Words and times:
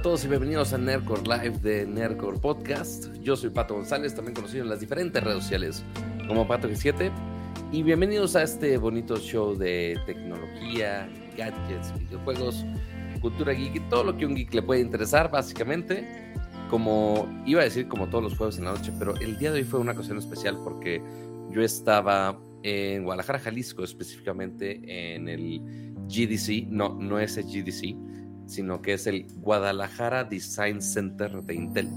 A 0.00 0.02
todos 0.02 0.24
y 0.24 0.28
bienvenidos 0.28 0.72
a 0.72 0.78
Nerdcore 0.78 1.24
Live 1.24 1.58
de 1.58 1.84
Nerdcore 1.84 2.38
Podcast. 2.38 3.12
Yo 3.20 3.36
soy 3.36 3.50
Pato 3.50 3.74
González, 3.74 4.14
también 4.14 4.34
conocido 4.34 4.62
en 4.62 4.70
las 4.70 4.80
diferentes 4.80 5.22
redes 5.22 5.42
sociales 5.42 5.84
como 6.26 6.48
Pato 6.48 6.70
G7. 6.70 7.12
Y 7.70 7.82
bienvenidos 7.82 8.34
a 8.34 8.42
este 8.44 8.78
bonito 8.78 9.18
show 9.18 9.54
de 9.54 10.00
tecnología, 10.06 11.06
gadgets, 11.36 11.92
videojuegos, 11.98 12.64
cultura 13.20 13.52
geek 13.52 13.76
y 13.76 13.80
todo 13.90 14.04
lo 14.04 14.16
que 14.16 14.24
un 14.24 14.34
geek 14.36 14.54
le 14.54 14.62
puede 14.62 14.80
interesar, 14.80 15.30
básicamente. 15.30 16.32
Como 16.70 17.28
iba 17.44 17.60
a 17.60 17.64
decir, 17.64 17.86
como 17.86 18.08
todos 18.08 18.24
los 18.24 18.38
jueves 18.38 18.56
en 18.56 18.64
la 18.64 18.72
noche, 18.72 18.92
pero 18.98 19.14
el 19.16 19.36
día 19.36 19.52
de 19.52 19.58
hoy 19.58 19.64
fue 19.64 19.80
una 19.80 19.92
ocasión 19.92 20.16
especial 20.16 20.56
porque 20.64 21.02
yo 21.50 21.60
estaba 21.60 22.40
en 22.62 23.04
Guadalajara, 23.04 23.38
Jalisco, 23.38 23.84
específicamente 23.84 24.80
en 25.14 25.28
el 25.28 25.60
GDC, 26.08 26.68
no, 26.70 26.94
no 26.98 27.20
es 27.20 27.36
el 27.36 27.44
GDC, 27.44 27.94
sino 28.50 28.82
que 28.82 28.94
es 28.94 29.06
el 29.06 29.26
Guadalajara 29.36 30.24
Design 30.24 30.82
Center 30.82 31.42
de 31.42 31.54
Intel, 31.54 31.88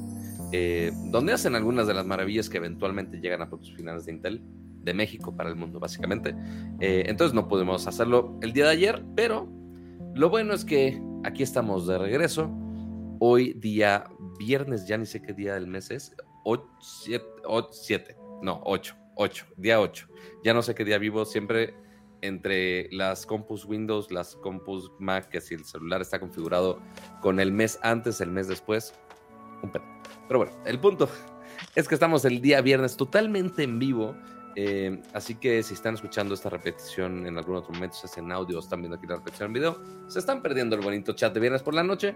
eh, 0.52 0.92
donde 1.12 1.34
hacen 1.34 1.56
algunas 1.56 1.88
de 1.88 1.94
las 1.94 2.06
maravillas 2.06 2.50
que 2.50 2.58
eventualmente 2.58 3.20
llegan 3.20 3.42
a 3.42 3.48
productos 3.48 3.76
finales 3.76 4.06
de 4.06 4.14
Intel, 4.14 4.42
de 4.84 4.94
México 4.94 5.36
para 5.36 5.50
el 5.50 5.56
mundo, 5.56 5.80
básicamente. 5.80 6.36
Eh, 6.80 7.06
entonces 7.08 7.34
no 7.34 7.48
pudimos 7.48 7.88
hacerlo 7.88 8.38
el 8.42 8.54
día 8.54 8.66
de 8.66 8.72
ayer, 8.72 9.04
pero 9.16 9.50
lo 10.14 10.30
bueno 10.30 10.54
es 10.54 10.64
que 10.64 11.02
aquí 11.24 11.42
estamos 11.42 11.88
de 11.88 11.98
regreso. 11.98 12.52
Hoy 13.20 13.54
día 13.54 14.06
viernes, 14.38 14.88
ya 14.88 14.98
ni 14.98 15.06
sé 15.06 15.22
qué 15.22 15.34
día 15.34 15.56
del 15.56 15.68
mes 15.68 15.90
es, 15.90 16.16
7, 16.92 18.18
no, 18.42 18.62
8, 18.66 18.96
8, 19.16 19.46
día 19.58 19.80
8. 19.80 20.08
Ya 20.44 20.54
no 20.54 20.62
sé 20.62 20.76
qué 20.76 20.86
día 20.86 20.98
vivo, 20.98 21.26
siempre 21.26 21.74
entre 22.24 22.90
las 22.92 23.26
compus 23.26 23.66
Windows, 23.66 24.12
las 24.12 24.36
compus 24.38 24.92
Mac, 24.98 25.30
que 25.30 25.42
si 25.42 25.54
el 25.54 25.66
celular 25.66 26.02
está 26.02 26.20
configurado 26.20 26.80
con 27.22 27.40
el 27.40 27.52
mes 27.52 27.80
antes, 27.84 28.22
el 28.22 28.32
mes 28.32 28.48
después, 28.48 28.94
un 29.62 29.72
pedo. 29.72 29.84
Pero 30.28 30.40
bueno, 30.40 30.54
el 30.66 30.80
punto 30.80 31.10
es 31.76 31.88
que 31.88 31.96
estamos 31.96 32.26
el 32.26 32.42
día 32.42 32.62
viernes 32.62 32.98
totalmente 32.98 33.64
en 33.64 33.78
vivo. 33.78 34.16
eh, 34.56 35.02
así 35.14 35.36
que 35.36 35.64
si 35.64 35.74
están 35.74 35.96
escuchando 35.96 36.34
esta 36.34 36.50
repetición 36.50 37.26
en 37.26 37.38
algún 37.38 37.56
otro 37.56 37.74
momento, 37.74 37.96
si 37.96 38.20
en 38.20 38.32
audio 38.32 38.60
están 38.60 38.82
viendo 38.82 38.98
aquí 38.98 39.08
la 39.08 39.16
repetición 39.16 39.48
en 39.48 39.54
video, 39.54 39.82
se 40.08 40.20
están 40.20 40.42
perdiendo 40.42 40.76
el 40.76 40.82
bonito 40.82 41.14
chat 41.14 41.34
de 41.34 41.40
viernes 41.40 41.64
por 41.64 41.74
la 41.74 41.84
noche. 41.84 42.16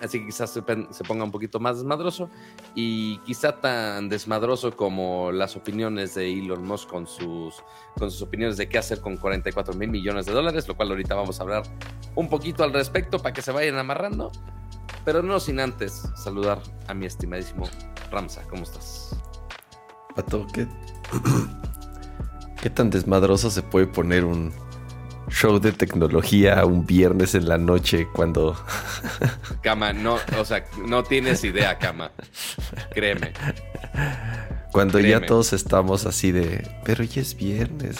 Así 0.00 0.20
que 0.20 0.26
quizás 0.26 0.50
se, 0.50 0.62
se, 0.90 1.04
ponga 1.04 1.24
un 1.24 1.32
poquito 1.32 1.58
más 1.58 1.78
desmadroso 1.78 2.30
y 2.74 3.18
quizá 3.18 3.60
tan 3.60 4.08
desmadroso 4.08 4.76
como 4.76 5.32
las 5.32 5.56
opiniones 5.56 6.14
de 6.14 6.32
Elon 6.32 6.64
Musk 6.64 6.88
con 6.88 7.06
sus, 7.06 7.62
con 7.98 8.10
sus 8.10 8.22
opiniones 8.22 8.56
de 8.56 8.68
qué 8.68 8.78
hacer 8.78 9.00
con 9.00 9.16
44 9.16 9.74
mil 9.74 9.90
millones 9.90 10.26
de 10.26 10.32
dólares, 10.32 10.68
lo 10.68 10.76
cual 10.76 10.90
ahorita 10.90 11.14
vamos 11.14 11.40
a 11.40 11.42
hablar 11.42 11.62
un 12.14 12.28
poquito 12.28 12.62
al 12.62 12.72
respecto 12.72 13.18
para 13.18 13.32
que 13.32 13.42
se 13.42 13.50
vayan 13.50 13.76
amarrando. 13.76 14.30
Pero 15.04 15.22
no 15.22 15.40
sin 15.40 15.58
antes 15.58 16.04
saludar 16.16 16.60
a 16.86 16.94
mi 16.94 17.06
estimadísimo 17.06 17.68
Ramsa. 18.10 18.42
¿Cómo 18.48 18.62
estás? 18.62 19.16
Pato, 20.14 20.46
¿qué, 20.52 20.66
¿qué 22.62 22.70
tan 22.70 22.90
desmadroso 22.90 23.50
se 23.50 23.62
puede 23.62 23.86
poner 23.86 24.24
un, 24.24 24.52
show 25.28 25.58
de 25.58 25.72
tecnología 25.72 26.64
un 26.64 26.86
viernes 26.86 27.34
en 27.34 27.48
la 27.48 27.58
noche 27.58 28.08
cuando. 28.12 28.56
Cama, 29.62 29.92
no, 29.92 30.18
o 30.38 30.44
sea, 30.44 30.64
no 30.86 31.02
tienes 31.02 31.44
idea, 31.44 31.78
Cama. 31.78 32.10
Créeme. 32.94 33.32
Cuando 34.72 34.98
Créeme. 34.98 35.20
ya 35.20 35.26
todos 35.26 35.52
estamos 35.52 36.06
así 36.06 36.32
de. 36.32 36.66
Pero 36.84 37.04
ya 37.04 37.22
es 37.22 37.36
viernes. 37.36 37.98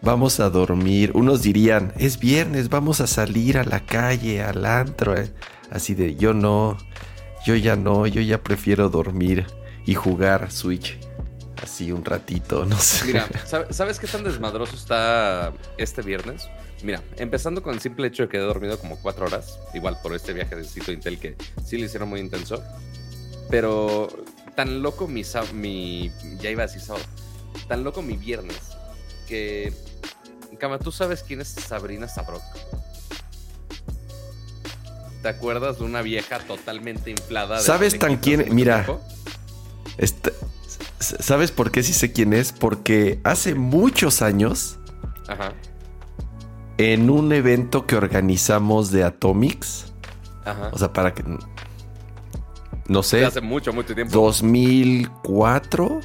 Vamos 0.00 0.38
a 0.38 0.48
dormir. 0.48 1.10
Unos 1.14 1.42
dirían, 1.42 1.92
es 1.98 2.18
viernes, 2.20 2.68
vamos 2.68 3.00
a 3.00 3.06
salir 3.06 3.58
a 3.58 3.64
la 3.64 3.80
calle, 3.80 4.42
al 4.42 4.64
antro. 4.64 5.16
Eh. 5.16 5.32
Así 5.70 5.94
de, 5.94 6.14
yo 6.14 6.34
no, 6.34 6.78
yo 7.44 7.56
ya 7.56 7.76
no, 7.76 8.06
yo 8.06 8.20
ya 8.20 8.42
prefiero 8.42 8.88
dormir 8.88 9.46
y 9.86 9.94
jugar 9.94 10.50
Switch 10.52 10.98
así 11.62 11.92
un 11.92 12.04
ratito, 12.04 12.64
no 12.64 12.78
sé. 12.78 13.06
Mira, 13.06 13.28
¿sabes 13.70 13.98
qué 13.98 14.06
tan 14.06 14.24
desmadroso 14.24 14.76
está 14.76 15.52
este 15.76 16.02
viernes? 16.02 16.48
Mira, 16.82 17.02
empezando 17.16 17.62
con 17.62 17.74
el 17.74 17.80
simple 17.80 18.06
hecho 18.06 18.24
de 18.24 18.28
que 18.28 18.36
he 18.36 18.40
dormido 18.40 18.78
como 18.78 19.00
cuatro 19.00 19.26
horas, 19.26 19.58
igual 19.74 19.98
por 20.02 20.14
este 20.14 20.32
viaje 20.32 20.54
de 20.54 20.64
sitio 20.64 20.92
Intel 20.92 21.18
que 21.18 21.36
sí 21.64 21.76
lo 21.76 21.86
hicieron 21.86 22.08
muy 22.08 22.20
intenso, 22.20 22.62
pero 23.50 24.08
tan 24.54 24.82
loco 24.82 25.08
mi, 25.08 25.22
mi 25.54 26.12
ya 26.40 26.50
iba 26.50 26.62
a 26.62 26.66
decir 26.66 26.80
sábado, 26.80 27.04
tan 27.66 27.82
loco 27.82 28.02
mi 28.02 28.16
viernes 28.16 28.58
que, 29.26 29.72
Cama, 30.58 30.78
¿tú 30.78 30.92
sabes 30.92 31.22
quién 31.22 31.40
es 31.40 31.48
Sabrina 31.48 32.08
Sabrok? 32.08 32.42
¿Te 35.22 35.28
acuerdas 35.28 35.78
de 35.78 35.84
una 35.84 36.00
vieja 36.00 36.38
totalmente 36.38 37.10
inflada? 37.10 37.60
¿Sabes 37.60 37.98
tan 37.98 38.18
quién? 38.18 38.54
Mira, 38.54 38.86
este, 39.98 40.32
¿Sabes 41.00 41.52
por 41.52 41.70
qué 41.70 41.82
sí 41.82 41.92
sé 41.92 42.12
quién 42.12 42.32
es? 42.32 42.52
Porque 42.52 43.20
hace 43.24 43.54
muchos 43.54 44.20
años, 44.22 44.78
Ajá. 45.28 45.52
en 46.76 47.08
un 47.10 47.32
evento 47.32 47.86
que 47.86 47.96
organizamos 47.96 48.90
de 48.90 49.04
Atomics, 49.04 49.92
Ajá. 50.44 50.70
o 50.72 50.78
sea, 50.78 50.92
para 50.92 51.14
que. 51.14 51.24
No 52.88 53.02
sé. 53.02 53.24
Hace 53.24 53.40
mucho, 53.40 53.72
mucho 53.72 53.94
tiempo. 53.94 54.12
2004, 54.12 55.84
uh 55.86 56.00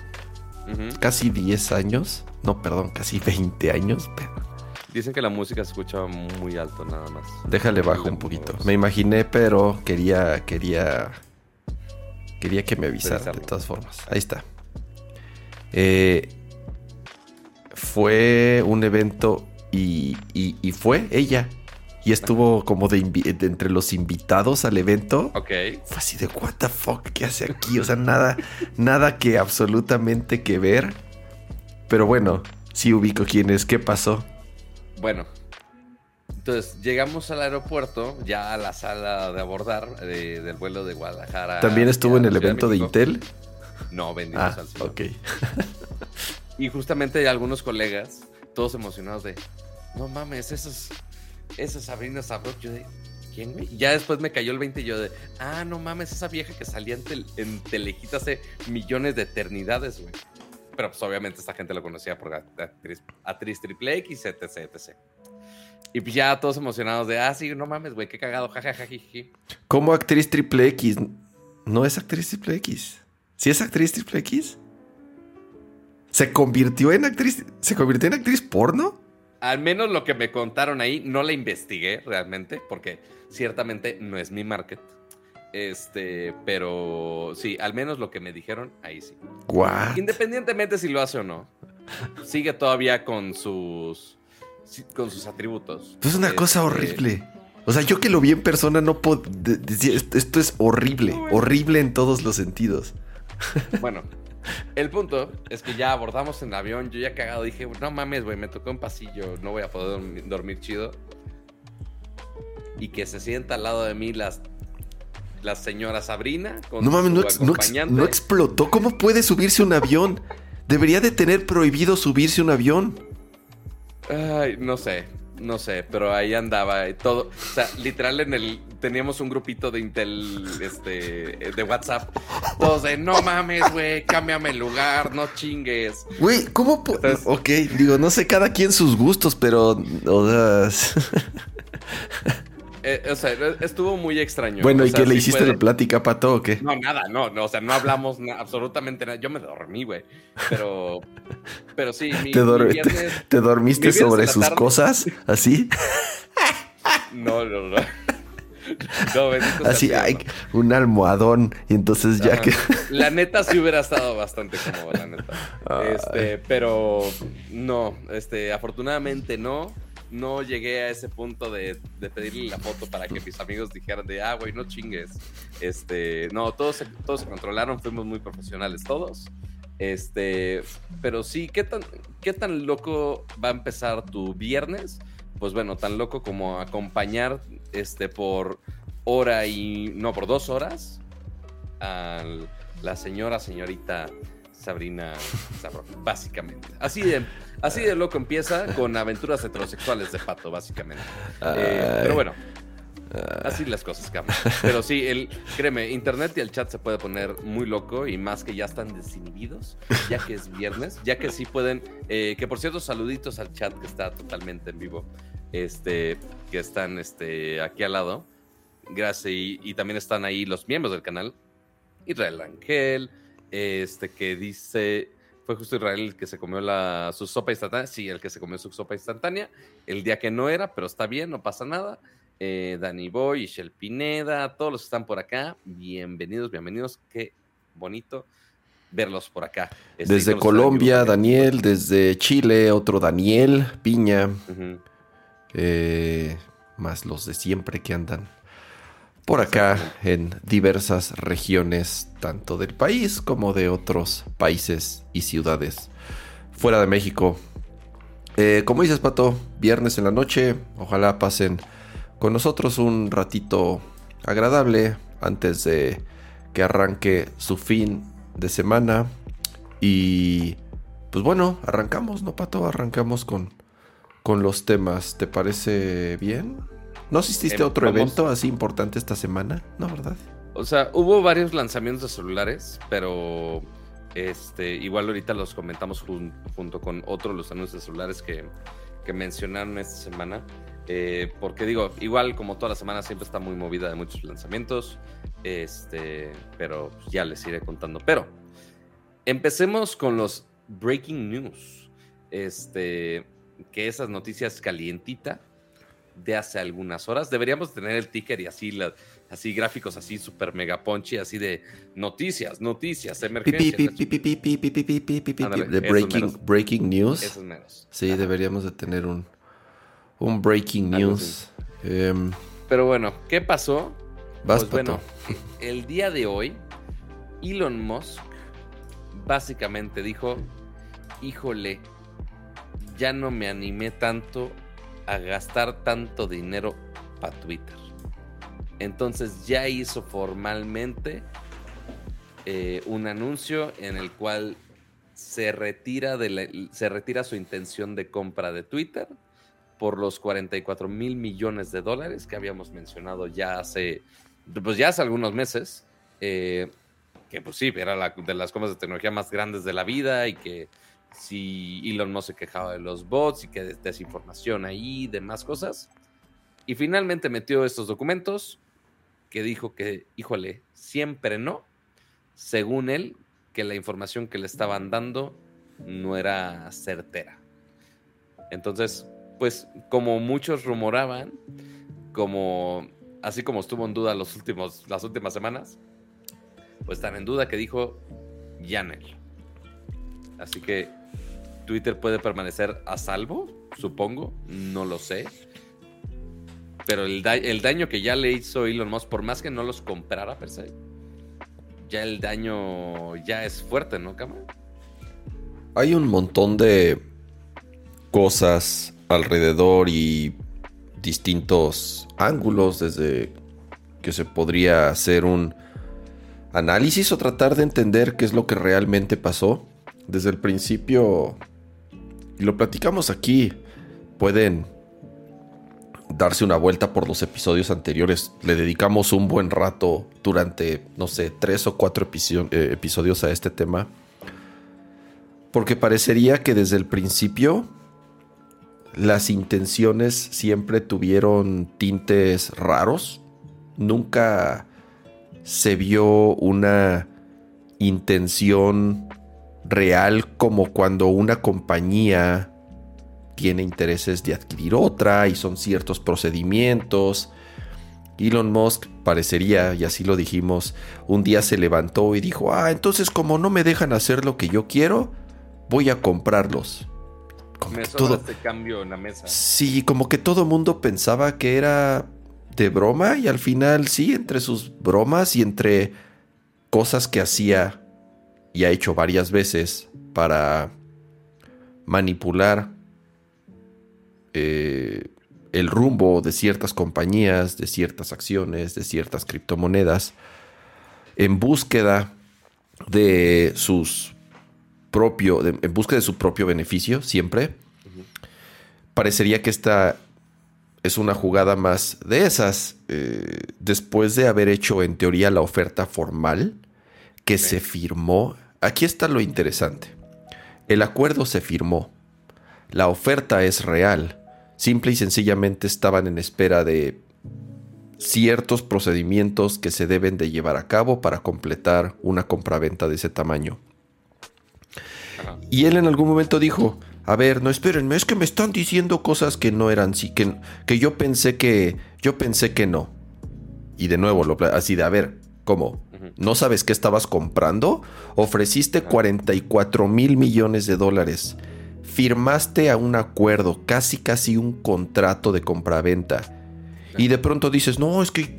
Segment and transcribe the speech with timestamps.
[0.67, 0.99] -huh.
[0.99, 2.23] casi 10 años.
[2.43, 4.09] No, perdón, casi 20 años.
[4.93, 7.23] Dicen que la música se escucha muy alto, nada más.
[7.49, 8.53] Déjale bajo un poquito.
[8.63, 11.11] Me imaginé, pero quería, quería,
[12.39, 13.97] quería que me avisara de todas formas.
[14.11, 14.43] Ahí está.
[15.73, 16.29] Eh,
[17.73, 21.50] fue un evento y, y, y, fue ella.
[22.06, 25.31] Y estuvo como de, de, entre los invitados al evento.
[25.34, 25.51] Ok.
[25.85, 27.79] Fue así de, what the fuck, ¿qué hace aquí?
[27.79, 28.38] O sea, nada,
[28.78, 30.94] nada que absolutamente que ver.
[31.88, 33.66] Pero bueno, sí ubico quién es.
[33.66, 34.23] ¿Qué pasó?
[35.01, 35.25] Bueno,
[36.29, 41.61] entonces llegamos al aeropuerto, ya a la sala de abordar de, del vuelo de Guadalajara.
[41.61, 43.19] ¿También estuvo en el evento de, de Intel?
[43.91, 44.89] No, bendito ah, al Señor.
[44.89, 45.01] Ok.
[46.57, 48.21] y justamente algunos colegas,
[48.53, 49.35] todos emocionados de,
[49.95, 50.89] no mames, esos,
[51.57, 52.85] esos Sabrina Sabrok, yo de,
[53.33, 53.67] ¿quién, güey?
[53.77, 56.66] Ya después me cayó el 20 y yo de, ah, no mames, esa vieja que
[56.66, 60.13] salía en, tel, en Telejita hace millones de eternidades, güey.
[60.75, 64.43] Pero pues obviamente esta gente lo conocía por actriz, actriz triple X, etc,
[64.73, 64.95] etc.
[65.93, 68.87] Y pues ya todos emocionados de, ah, sí, no mames, güey, qué cagado, jajaja.
[69.67, 70.97] ¿Cómo actriz triple X?
[71.66, 73.03] No es actriz triple X.
[73.43, 74.57] ¿Sí es actriz triple X?
[76.11, 77.45] ¿Se convirtió en actriz?
[77.59, 79.01] ¿Se convirtió en actriz porno?
[79.41, 84.31] Al menos lo que me contaron ahí, no la investigué realmente, porque ciertamente no es
[84.31, 84.79] mi market.
[85.51, 89.17] Este, pero sí, al menos lo que me dijeron, ahí sí.
[89.49, 89.97] What?
[89.97, 91.46] Independientemente si lo hace o no,
[92.23, 94.17] sigue todavía con sus
[94.96, 95.97] con sus atributos.
[96.01, 96.37] Es una este...
[96.37, 97.28] cosa horrible.
[97.66, 99.23] O sea, yo que lo vi en persona no puedo
[100.13, 102.93] esto es horrible, horrible en todos los sentidos.
[103.81, 104.03] Bueno,
[104.75, 108.23] el punto es que ya abordamos en el avión, yo ya cagado dije, no mames,
[108.23, 110.91] güey, me tocó en pasillo, no voy a poder dormir, dormir, chido.
[112.79, 114.41] Y que se sienta al lado de mí las,
[115.41, 118.69] la señora Sabrina con No mames, su no, ex, no, ex, no explotó.
[118.69, 120.19] ¿Cómo puede subirse un avión?
[120.67, 122.99] Debería de tener prohibido subirse un avión.
[124.09, 125.05] Ay, no sé.
[125.39, 127.29] no sé, pero ahí andaba y todo.
[127.29, 128.59] O sea, literal en el.
[128.84, 132.14] Teníamos un grupito de Intel este, de WhatsApp.
[132.59, 136.06] Todos de no mames, güey, cámbiame el lugar, no chingues.
[136.20, 136.84] Güey, ¿cómo?
[137.24, 139.82] ok, digo, no sé cada quien sus gustos, pero.
[140.06, 140.70] O sea...
[142.85, 143.32] Eh, o sea,
[143.62, 144.62] estuvo muy extraño.
[144.62, 146.59] Bueno, ¿y qué le hiciste de plática, Pato, o qué?
[146.62, 149.18] No, nada, no, no, o sea, no hablamos absolutamente nada.
[149.18, 150.03] Yo me dormí, güey.
[150.50, 151.00] Pero,
[151.78, 152.41] pero sí, mi, ¿Te,
[153.30, 155.06] ¿Te, dormiste sobre sus cosas?
[155.28, 155.70] ¿Así?
[157.14, 157.78] No, no, no.
[159.15, 159.31] No,
[159.65, 160.17] Así, hay
[160.53, 161.53] un almohadón.
[161.69, 162.51] Y entonces ya que.
[162.89, 165.33] La neta sí hubiera estado bastante cómodo, la neta.
[165.93, 167.03] Este, pero
[167.51, 169.73] no, este, afortunadamente no
[170.13, 171.81] no llegué a ese punto de,
[172.13, 175.09] pedirle la foto para que mis amigos dijeran de, ah, güey, no chingues.
[175.59, 179.25] Este, no, todos se, todos se controlaron, fuimos muy profesionales todos.
[179.79, 180.61] Este,
[181.01, 181.81] pero sí, ¿qué tan,
[182.21, 184.99] ¿qué tan loco va a empezar tu viernes?
[185.39, 187.41] Pues bueno, tan loco como acompañar
[187.73, 188.59] este, por
[189.03, 190.99] hora y, no, por dos horas
[191.79, 192.23] a
[192.81, 194.08] la señora, señorita
[194.52, 195.14] Sabrina
[195.97, 196.70] básicamente.
[196.79, 197.25] Así de,
[197.61, 201.03] así de loco empieza con aventuras heterosexuales de pato, básicamente.
[201.41, 202.34] Eh, pero bueno,
[203.43, 204.37] así las cosas cambian.
[204.61, 208.43] Pero sí, el, créeme, internet y el chat se puede poner muy loco y más
[208.43, 209.78] que ya están desinhibidos,
[210.09, 213.73] ya que es viernes, ya que sí pueden, eh, que por cierto, saluditos al chat
[213.78, 215.05] que está totalmente en vivo,
[215.53, 216.17] este,
[216.52, 218.26] que están este, aquí al lado.
[218.90, 221.34] Gracias, y, y también están ahí los miembros del canal.
[222.05, 223.09] Israel Ángel,
[223.50, 225.11] este que dice,
[225.46, 228.41] fue justo Israel el que se comió la, su sopa instantánea, sí, el que se
[228.41, 229.50] comió su sopa instantánea,
[229.88, 231.99] el día que no era, pero está bien, no pasa nada.
[232.40, 237.32] Eh, Dani Boy, Shell Pineda, todos los que están por acá, bienvenidos, bienvenidos, qué
[237.76, 238.26] bonito
[238.91, 239.70] verlos por acá.
[239.97, 244.29] Este, desde Colombia, Daniel, desde Chile, otro Daniel, Piña,
[245.53, 246.38] eh,
[246.78, 248.29] más los de siempre que andan
[249.26, 255.90] por acá en diversas regiones, tanto del país como de otros países y ciudades
[256.51, 257.38] fuera de México.
[258.36, 261.60] Eh, como dices, Pato, viernes en la noche, ojalá pasen
[262.20, 263.82] con nosotros un ratito
[264.25, 266.01] agradable antes de
[266.53, 268.03] que arranque su fin
[268.36, 269.08] de semana.
[269.82, 270.56] Y
[271.12, 272.65] pues bueno, arrancamos, ¿no, Pato?
[272.65, 273.53] Arrancamos con,
[274.24, 275.17] con los temas.
[275.17, 276.58] ¿Te parece bien?
[277.12, 279.62] ¿No asististe a otro evento así importante esta semana?
[279.77, 280.15] No, ¿verdad?
[280.55, 283.62] O sea, hubo varios lanzamientos de celulares, pero
[284.15, 286.03] este, igual ahorita los comentamos
[286.55, 288.46] junto con otros los anuncios de celulares que,
[289.13, 290.46] mencionaron esta semana.
[290.88, 294.98] Eh, porque digo, igual como toda la semana siempre está muy movida de muchos lanzamientos.
[295.43, 298.00] Este, pero ya les iré contando.
[298.00, 298.27] Pero
[299.25, 301.91] empecemos con los breaking news.
[302.31, 303.25] Este,
[303.71, 305.41] que esas noticias calientita
[306.15, 307.29] de hace algunas horas.
[307.29, 308.77] Deberíamos tener el ticker y así,
[309.29, 311.63] así gráficos así super mega punchy, así de
[311.95, 313.77] noticias, noticias, emergencias.
[313.77, 317.24] De breaking, breaking news.
[317.24, 317.88] Esos menos.
[317.89, 319.25] Sí, deberíamos de tener un,
[320.19, 321.50] un breaking news.
[322.69, 323.93] Pero bueno, ¿qué pasó?
[324.46, 325.00] pues bueno,
[325.62, 326.53] el día de hoy,
[327.41, 328.22] Elon Musk
[329.25, 330.38] básicamente dijo,
[331.22, 331.79] híjole,
[332.98, 334.52] ya no me animé tanto
[335.06, 336.76] a gastar tanto dinero
[337.20, 337.76] para Twitter.
[338.80, 341.24] Entonces ya hizo formalmente
[342.46, 344.58] eh, un anuncio en el cual
[345.14, 349.08] se retira, de se retira su intención de compra de Twitter
[349.78, 354.02] por los 44 mil millones de dólares que habíamos mencionado ya hace,
[354.64, 355.86] pues ya hace algunos meses.
[356.22, 356.70] Eh,
[357.30, 360.36] que pues sí, era de las compras de tecnología más grandes de la vida y
[360.36, 360.70] que
[361.13, 365.89] si Elon Musk se quejaba de los bots y que desinformación ahí, demás cosas.
[366.65, 368.60] Y finalmente metió estos documentos
[369.29, 371.65] que dijo que, híjole, siempre no,
[372.36, 373.17] según él,
[373.51, 375.36] que la información que le estaban dando
[375.86, 377.39] no era certera.
[378.51, 379.08] Entonces,
[379.39, 381.34] pues como muchos rumoraban,
[382.13, 382.88] como
[383.22, 385.79] así como estuvo en duda los últimos, las últimas semanas,
[386.86, 388.00] pues están en duda que dijo
[388.60, 389.15] Yanel.
[390.38, 390.89] Así que
[391.65, 395.25] Twitter puede permanecer a salvo, supongo, no lo sé.
[396.86, 400.38] Pero el, daño que ya le hizo Elon Musk, por más que no los comprara
[400.38, 400.74] per se,
[401.89, 404.36] ya el daño ya es fuerte, ¿no, Cama?
[405.75, 407.01] Hay un montón de
[408.12, 410.36] cosas alrededor y
[411.01, 413.32] distintos ángulos desde
[414.01, 415.55] que se podría hacer un
[416.51, 419.65] análisis o tratar de entender qué es lo que realmente pasó.
[420.08, 421.38] Desde el principio
[422.40, 423.54] y lo platicamos aquí,
[424.18, 424.66] pueden
[426.18, 428.32] darse una vuelta por los episodios anteriores.
[428.42, 433.50] Le dedicamos un buen rato durante, no sé, tres o cuatro eh, episodios a este
[433.50, 433.88] tema.
[435.52, 437.66] Porque parecería que desde el principio
[438.96, 443.22] las intenciones siempre tuvieron tintes raros.
[443.78, 444.68] Nunca
[445.44, 447.08] se vio una
[447.80, 449.10] intención
[449.65, 452.51] real como cuando una compañía
[453.36, 457.32] tiene intereses de adquirir otra y son ciertos procedimientos.
[458.17, 460.75] Elon Musk parecería, y así lo dijimos,
[461.08, 464.48] un día se levantó y dijo, ah, entonces como no me dejan hacer lo que
[464.50, 465.12] yo quiero,
[465.70, 466.88] voy a comprarlos.
[467.60, 469.25] Como todo este cambio en la mesa.
[469.27, 472.05] Sí, como que todo mundo pensaba que era
[472.55, 475.93] de broma y al final sí, entre sus bromas y entre
[476.70, 477.83] cosas que hacía
[478.53, 480.72] y ha hecho varias veces para
[481.86, 482.69] manipular
[484.33, 485.07] eh,
[485.51, 490.13] el rumbo de ciertas compañías, de ciertas acciones, de ciertas criptomonedas,
[491.15, 492.13] en búsqueda
[492.88, 494.15] de sus
[494.91, 497.55] propio, en búsqueda de su propio beneficio, siempre.
[498.93, 499.98] Parecería que esta
[500.83, 505.86] es una jugada más de esas, eh, después de haber hecho en teoría la oferta
[505.86, 506.55] formal
[507.25, 508.36] que se firmó.
[508.63, 509.89] Aquí está lo interesante.
[510.70, 511.91] El acuerdo se firmó.
[512.72, 514.20] La oferta es real
[514.55, 517.01] simple y sencillamente estaban en espera de
[517.98, 523.10] ciertos procedimientos que se deben de llevar a cabo para completar una compraventa de ese
[523.10, 523.60] tamaño.
[525.50, 529.03] Y él en algún momento dijo, a ver, no espérenme, es que me están diciendo
[529.03, 532.89] cosas que no eran sí, que, que yo pensé que yo pensé que no.
[533.77, 535.82] Y de nuevo, lo, así de, a ver, ¿cómo?
[536.18, 537.82] ¿No sabes qué estabas comprando?
[538.16, 541.38] Ofreciste 44 mil millones de dólares
[541.94, 546.22] firmaste a un acuerdo, casi casi un contrato de compraventa.
[546.98, 548.38] Y de pronto dices, no, es que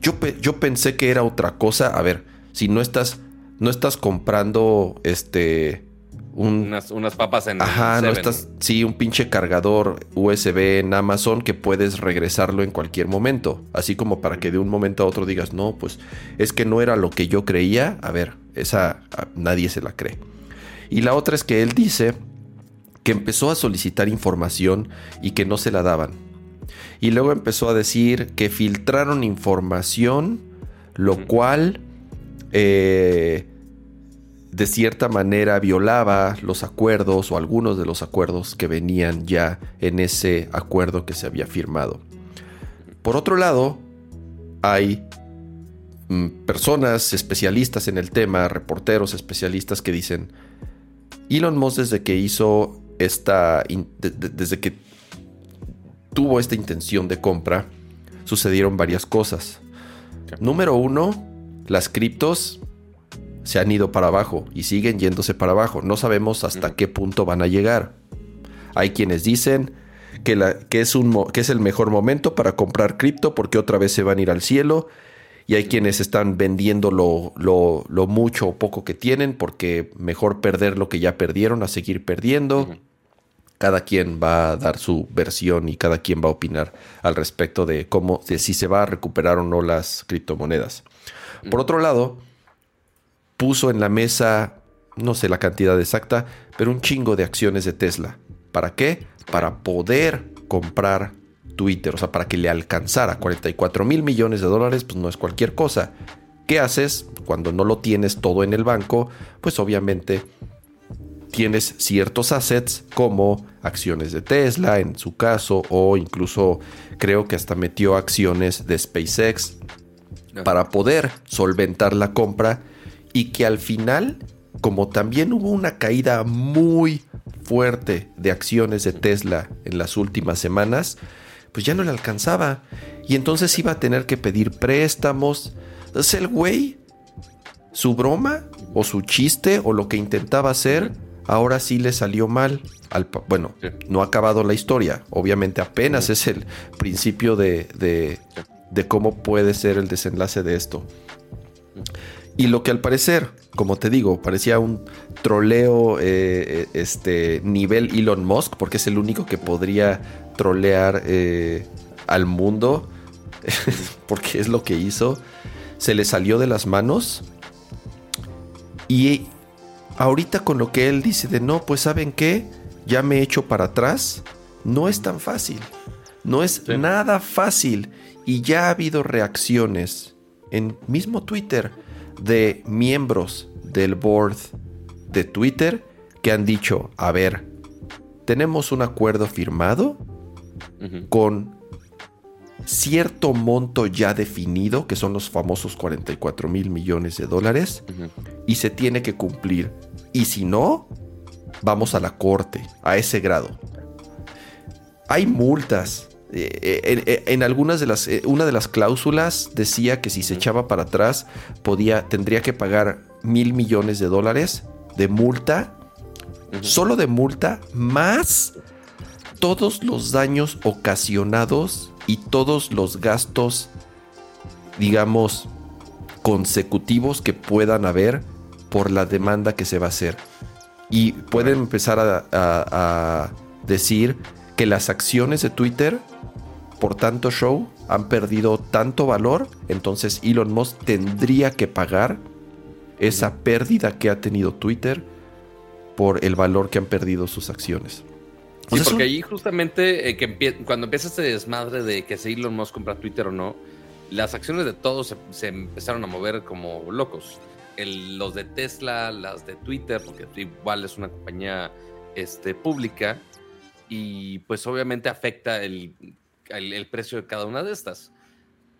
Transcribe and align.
yo, 0.00 0.14
yo 0.40 0.58
pensé 0.58 0.96
que 0.96 1.10
era 1.10 1.22
otra 1.22 1.58
cosa. 1.58 1.88
A 1.88 2.02
ver, 2.02 2.24
si 2.52 2.68
no 2.68 2.80
estás, 2.80 3.20
no 3.58 3.70
estás 3.70 3.96
comprando 3.96 5.00
este... 5.04 5.86
unas, 6.34 6.90
unas, 6.90 7.14
papas 7.14 7.46
en 7.46 7.60
Ajá, 7.60 8.00
no 8.00 8.10
estás. 8.10 8.48
Sí, 8.60 8.84
un 8.84 8.94
pinche 8.94 9.28
cargador 9.28 10.00
USB 10.14 10.78
en 10.78 10.94
Amazon 10.94 11.42
que 11.42 11.54
puedes 11.54 12.00
regresarlo 12.00 12.62
en 12.62 12.70
cualquier 12.70 13.06
momento. 13.06 13.62
Así 13.72 13.96
como 13.96 14.20
para 14.20 14.38
que 14.38 14.50
de 14.50 14.58
un 14.58 14.68
momento 14.68 15.02
a 15.02 15.06
otro 15.06 15.26
digas, 15.26 15.52
no, 15.52 15.76
pues 15.76 15.98
es 16.38 16.52
que 16.52 16.64
no 16.64 16.80
era 16.80 16.96
lo 16.96 17.10
que 17.10 17.28
yo 17.28 17.44
creía. 17.44 17.98
A 18.02 18.10
ver, 18.12 18.34
esa 18.54 19.02
nadie 19.34 19.68
se 19.68 19.82
la 19.82 19.92
cree. 19.94 20.18
Y 20.88 21.02
la 21.02 21.14
otra 21.14 21.34
es 21.34 21.44
que 21.44 21.62
él 21.62 21.72
dice 21.72 22.14
que 23.02 23.12
empezó 23.12 23.50
a 23.50 23.54
solicitar 23.54 24.08
información 24.08 24.88
y 25.22 25.32
que 25.32 25.44
no 25.44 25.58
se 25.58 25.70
la 25.70 25.82
daban. 25.82 26.12
Y 27.00 27.10
luego 27.10 27.32
empezó 27.32 27.68
a 27.68 27.74
decir 27.74 28.28
que 28.34 28.48
filtraron 28.48 29.24
información, 29.24 30.40
lo 30.94 31.26
cual 31.26 31.80
eh, 32.52 33.46
de 34.52 34.66
cierta 34.66 35.08
manera 35.08 35.58
violaba 35.60 36.36
los 36.42 36.62
acuerdos 36.62 37.32
o 37.32 37.38
algunos 37.38 37.78
de 37.78 37.86
los 37.86 38.02
acuerdos 38.02 38.54
que 38.54 38.66
venían 38.66 39.26
ya 39.26 39.58
en 39.80 39.98
ese 39.98 40.50
acuerdo 40.52 41.06
que 41.06 41.14
se 41.14 41.26
había 41.26 41.46
firmado. 41.46 42.00
Por 43.00 43.16
otro 43.16 43.36
lado, 43.36 43.78
hay 44.60 45.08
mm, 46.08 46.44
personas 46.46 47.14
especialistas 47.14 47.88
en 47.88 47.96
el 47.96 48.10
tema, 48.10 48.46
reporteros 48.48 49.14
especialistas 49.14 49.80
que 49.80 49.90
dicen, 49.90 50.32
Elon 51.30 51.56
Musk 51.56 51.78
desde 51.78 52.02
que 52.02 52.16
hizo 52.16 52.78
esta, 52.98 53.64
desde 53.98 54.60
que 54.60 54.74
tuvo 56.12 56.38
esta 56.38 56.54
intención 56.54 57.08
de 57.08 57.22
compra, 57.22 57.66
sucedieron 58.26 58.76
varias 58.76 59.06
cosas. 59.06 59.60
Número 60.40 60.74
uno, 60.74 61.24
las 61.66 61.88
criptos 61.88 62.60
se 63.44 63.58
han 63.58 63.70
ido 63.72 63.92
para 63.92 64.08
abajo 64.08 64.44
y 64.54 64.64
siguen 64.64 64.98
yéndose 64.98 65.34
para 65.34 65.52
abajo. 65.52 65.82
No 65.82 65.96
sabemos 65.96 66.44
hasta 66.44 66.74
qué 66.74 66.88
punto 66.88 67.24
van 67.24 67.42
a 67.42 67.46
llegar. 67.46 67.92
Hay 68.74 68.90
quienes 68.90 69.24
dicen 69.24 69.72
que, 70.24 70.36
la, 70.36 70.58
que, 70.58 70.80
es 70.80 70.94
un, 70.94 71.26
que 71.32 71.40
es 71.40 71.50
el 71.50 71.60
mejor 71.60 71.90
momento 71.90 72.34
para 72.34 72.56
comprar 72.56 72.96
cripto 72.96 73.34
porque 73.34 73.58
otra 73.58 73.78
vez 73.78 73.92
se 73.92 74.02
van 74.02 74.18
a 74.18 74.22
ir 74.22 74.30
al 74.30 74.42
cielo. 74.42 74.88
Y 75.46 75.56
hay 75.56 75.64
quienes 75.64 76.00
están 76.00 76.38
vendiendo 76.38 76.92
lo, 76.92 77.32
lo, 77.36 78.06
mucho 78.06 78.48
o 78.48 78.54
poco 78.54 78.84
que 78.84 78.94
tienen 78.94 79.34
porque 79.34 79.90
mejor 79.96 80.40
perder 80.40 80.78
lo 80.78 80.88
que 80.88 81.00
ya 81.00 81.18
perdieron 81.18 81.62
a 81.64 81.68
seguir 81.68 82.04
perdiendo 82.04 82.68
cada 83.58 83.82
quien 83.82 84.18
va 84.22 84.52
a 84.52 84.56
dar 84.56 84.78
su 84.78 85.08
versión 85.12 85.68
y 85.68 85.76
cada 85.76 85.98
quien 85.98 86.20
va 86.20 86.28
a 86.28 86.32
opinar 86.32 86.72
al 87.02 87.14
respecto 87.14 87.66
de 87.66 87.88
cómo, 87.88 88.20
de 88.26 88.38
si 88.38 88.54
se 88.54 88.66
va 88.66 88.82
a 88.82 88.86
recuperar 88.86 89.38
o 89.38 89.44
no 89.44 89.62
las 89.62 90.04
criptomonedas. 90.06 90.84
Por 91.48 91.60
otro 91.60 91.78
lado, 91.78 92.18
puso 93.42 93.70
en 93.70 93.80
la 93.80 93.88
mesa, 93.88 94.62
no 94.94 95.14
sé 95.16 95.28
la 95.28 95.40
cantidad 95.40 95.80
exacta, 95.80 96.26
pero 96.56 96.70
un 96.70 96.80
chingo 96.80 97.16
de 97.16 97.24
acciones 97.24 97.64
de 97.64 97.72
Tesla. 97.72 98.16
¿Para 98.52 98.76
qué? 98.76 99.04
Para 99.32 99.64
poder 99.64 100.32
comprar 100.46 101.14
Twitter, 101.56 101.92
o 101.92 101.98
sea, 101.98 102.12
para 102.12 102.28
que 102.28 102.36
le 102.36 102.48
alcanzara 102.48 103.18
44 103.18 103.84
mil 103.84 104.04
millones 104.04 104.42
de 104.42 104.46
dólares, 104.46 104.84
pues 104.84 104.94
no 104.94 105.08
es 105.08 105.16
cualquier 105.16 105.56
cosa. 105.56 105.90
¿Qué 106.46 106.60
haces 106.60 107.06
cuando 107.24 107.50
no 107.50 107.64
lo 107.64 107.78
tienes 107.78 108.20
todo 108.20 108.44
en 108.44 108.52
el 108.52 108.62
banco? 108.62 109.10
Pues 109.40 109.58
obviamente 109.58 110.22
tienes 111.32 111.74
ciertos 111.78 112.30
assets 112.30 112.84
como 112.94 113.44
acciones 113.62 114.12
de 114.12 114.22
Tesla 114.22 114.78
en 114.78 114.96
su 114.96 115.16
caso 115.16 115.62
o 115.68 115.96
incluso 115.96 116.60
creo 116.96 117.26
que 117.26 117.34
hasta 117.34 117.56
metió 117.56 117.96
acciones 117.96 118.68
de 118.68 118.78
SpaceX 118.78 119.56
para 120.44 120.68
poder 120.68 121.10
solventar 121.24 121.92
la 121.92 122.12
compra 122.12 122.62
y 123.12 123.26
que 123.26 123.46
al 123.46 123.58
final 123.58 124.18
como 124.60 124.88
también 124.88 125.32
hubo 125.32 125.50
una 125.50 125.78
caída 125.78 126.24
muy 126.24 127.02
fuerte 127.42 128.08
de 128.16 128.30
acciones 128.30 128.84
de 128.84 128.92
Tesla 128.92 129.48
en 129.64 129.78
las 129.78 129.96
últimas 129.96 130.38
semanas, 130.38 130.98
pues 131.52 131.66
ya 131.66 131.74
no 131.74 131.82
le 131.82 131.90
alcanzaba. 131.90 132.62
Y 133.08 133.16
entonces 133.16 133.58
iba 133.58 133.72
a 133.72 133.80
tener 133.80 134.06
que 134.06 134.16
pedir 134.16 134.52
préstamos. 134.52 135.54
Entonces 135.86 136.14
el 136.14 136.28
güey, 136.28 136.78
su 137.72 137.94
broma 137.94 138.44
o 138.74 138.84
su 138.84 139.02
chiste 139.02 139.60
o 139.62 139.72
lo 139.72 139.88
que 139.88 139.96
intentaba 139.96 140.50
hacer 140.50 140.92
ahora 141.26 141.58
sí 141.58 141.78
le 141.78 141.92
salió 141.92 142.28
mal. 142.28 142.60
Al, 142.90 143.08
bueno, 143.28 143.54
no 143.88 144.02
ha 144.02 144.06
acabado 144.06 144.44
la 144.44 144.54
historia. 144.54 145.02
Obviamente 145.10 145.60
apenas 145.60 146.10
es 146.10 146.26
el 146.26 146.46
principio 146.78 147.36
de, 147.36 147.66
de, 148.70 148.88
cómo 148.88 149.22
puede 149.22 149.54
ser 149.54 149.78
el 149.78 149.88
desenlace 149.88 150.42
de 150.42 150.54
esto. 150.54 150.86
Y 152.36 152.46
lo 152.46 152.62
que 152.62 152.70
al 152.70 152.80
parecer, 152.80 153.30
como 153.54 153.76
te 153.76 153.90
digo, 153.90 154.22
parecía 154.22 154.58
un 154.58 154.84
troleo 155.22 155.98
eh, 156.00 156.66
este, 156.72 157.40
nivel 157.44 157.96
Elon 157.96 158.24
Musk, 158.24 158.56
porque 158.56 158.78
es 158.78 158.86
el 158.86 158.98
único 158.98 159.26
que 159.26 159.38
podría 159.38 160.00
trolear 160.36 161.02
eh, 161.04 161.66
al 162.06 162.26
mundo, 162.26 162.88
porque 164.06 164.40
es 164.40 164.48
lo 164.48 164.62
que 164.62 164.74
hizo, 164.74 165.18
se 165.78 165.94
le 165.94 166.04
salió 166.04 166.38
de 166.38 166.46
las 166.46 166.66
manos. 166.66 167.22
Y 168.88 169.26
ahorita 169.98 170.40
con 170.40 170.58
lo 170.58 170.72
que 170.72 170.88
él 170.88 171.02
dice 171.02 171.28
de 171.28 171.40
no, 171.40 171.66
pues 171.66 171.82
saben 171.82 172.12
qué, 172.12 172.46
ya 172.86 173.02
me 173.02 173.18
he 173.18 173.22
hecho 173.22 173.46
para 173.46 173.66
atrás, 173.66 174.22
no 174.64 174.88
es 174.88 175.02
tan 175.02 175.20
fácil. 175.20 175.60
No 176.24 176.42
es 176.42 176.68
nada 176.68 177.20
fácil. 177.20 177.90
Y 178.24 178.42
ya 178.42 178.66
ha 178.66 178.70
habido 178.70 179.02
reacciones 179.02 180.14
en 180.50 180.76
mismo 180.86 181.24
Twitter 181.24 181.72
de 182.22 182.62
miembros 182.66 183.48
del 183.64 183.94
board 183.94 184.36
de 185.08 185.24
Twitter 185.24 185.84
que 186.22 186.32
han 186.32 186.44
dicho, 186.44 186.90
a 186.96 187.12
ver, 187.12 187.46
tenemos 188.24 188.72
un 188.72 188.82
acuerdo 188.82 189.26
firmado 189.26 189.98
con 191.08 191.56
cierto 192.64 193.34
monto 193.34 193.86
ya 193.86 194.14
definido, 194.14 194.86
que 194.86 194.96
son 194.96 195.12
los 195.12 195.30
famosos 195.30 195.76
44 195.76 196.48
mil 196.48 196.70
millones 196.70 197.16
de 197.16 197.26
dólares, 197.26 197.84
y 198.46 198.56
se 198.56 198.70
tiene 198.70 199.02
que 199.02 199.14
cumplir. 199.14 199.72
Y 200.12 200.26
si 200.26 200.44
no, 200.44 200.88
vamos 201.62 201.94
a 201.94 202.00
la 202.00 202.18
corte, 202.18 202.66
a 202.82 202.96
ese 202.96 203.20
grado. 203.20 203.58
Hay 205.08 205.26
multas. 205.26 206.08
Eh, 206.34 206.80
eh, 207.06 207.24
en, 207.26 207.42
algunas 207.42 207.78
de 207.78 207.86
las, 207.86 208.08
eh, 208.08 208.22
una 208.24 208.46
de 208.46 208.52
las 208.52 208.66
cláusulas 208.66 209.50
decía 209.54 210.00
que 210.00 210.08
si 210.08 210.22
se 210.22 210.34
echaba 210.34 210.66
para 210.66 210.84
atrás, 210.84 211.26
podía, 211.62 212.08
tendría 212.08 212.40
que 212.40 212.54
pagar 212.54 213.00
mil 213.22 213.52
millones 213.52 213.98
de 213.98 214.06
dólares 214.06 214.62
de 214.96 215.08
multa, 215.08 215.74
solo 216.62 216.96
de 216.96 217.06
multa, 217.06 217.60
más 217.74 218.54
todos 219.40 219.84
los 219.84 220.10
daños 220.10 220.58
ocasionados 220.64 221.92
y 222.06 222.16
todos 222.16 222.72
los 222.72 223.00
gastos, 223.00 223.68
digamos, 224.78 225.48
consecutivos 226.22 227.20
que 227.20 227.34
puedan 227.34 227.84
haber 227.84 228.22
por 228.70 228.90
la 228.90 229.04
demanda 229.04 229.54
que 229.54 229.66
se 229.66 229.78
va 229.78 229.86
a 229.86 229.88
hacer. 229.90 230.16
Y 230.88 231.12
pueden 231.12 231.58
empezar 231.58 231.98
a, 232.32 233.30
decir 233.66 234.16
que 234.56 234.66
las 234.66 234.90
acciones 234.90 235.40
de 235.42 235.50
Twitter 235.50 236.00
por 236.82 236.96
tanto 236.96 237.30
show 237.30 237.68
han 237.86 238.08
perdido 238.08 238.58
tanto 238.58 239.06
valor, 239.06 239.46
entonces 239.68 240.18
Elon 240.24 240.52
Musk 240.52 240.84
tendría 240.84 241.52
que 241.52 241.68
pagar 241.68 242.18
esa 242.98 243.36
pérdida 243.36 244.00
que 244.00 244.10
ha 244.10 244.20
tenido 244.20 244.52
Twitter 244.52 245.04
por 245.96 246.24
el 246.24 246.34
valor 246.34 246.70
que 246.70 246.78
han 246.78 246.86
perdido 246.86 247.28
sus 247.28 247.50
acciones. 247.50 248.02
Sí, 248.68 248.80
porque 248.84 249.04
ahí 249.04 249.22
justamente 249.22 250.08
eh, 250.08 250.16
que 250.16 250.56
cuando 250.64 250.86
empieza 250.86 251.06
este 251.06 251.22
desmadre 251.22 251.84
de 251.84 252.04
que 252.04 252.16
si 252.16 252.32
Elon 252.32 252.56
Musk 252.56 252.74
compra 252.74 252.96
Twitter 252.96 253.28
o 253.28 253.30
no, 253.30 253.54
las 254.10 254.34
acciones 254.34 254.64
de 254.64 254.72
todos 254.72 255.14
se 255.30 255.46
empezaron 255.46 256.02
a 256.02 256.08
mover 256.08 256.42
como 256.42 256.90
locos 256.90 257.38
los 257.78 258.34
de 258.34 258.42
Tesla, 258.42 259.12
las 259.12 259.46
de 259.46 259.54
Twitter, 259.54 260.02
porque 260.04 260.26
igual 260.34 260.84
es 260.84 260.98
una 260.98 261.08
compañía 261.08 261.70
este, 262.16 262.56
pública 262.56 263.22
y 263.88 264.40
pues 264.40 264.66
obviamente 264.66 265.08
afecta 265.08 265.62
el, 265.62 265.94
el, 266.58 266.86
precio 266.88 267.20
de 267.20 267.26
cada 267.26 267.46
una 267.46 267.62
de 267.62 267.72
estas. 267.72 268.12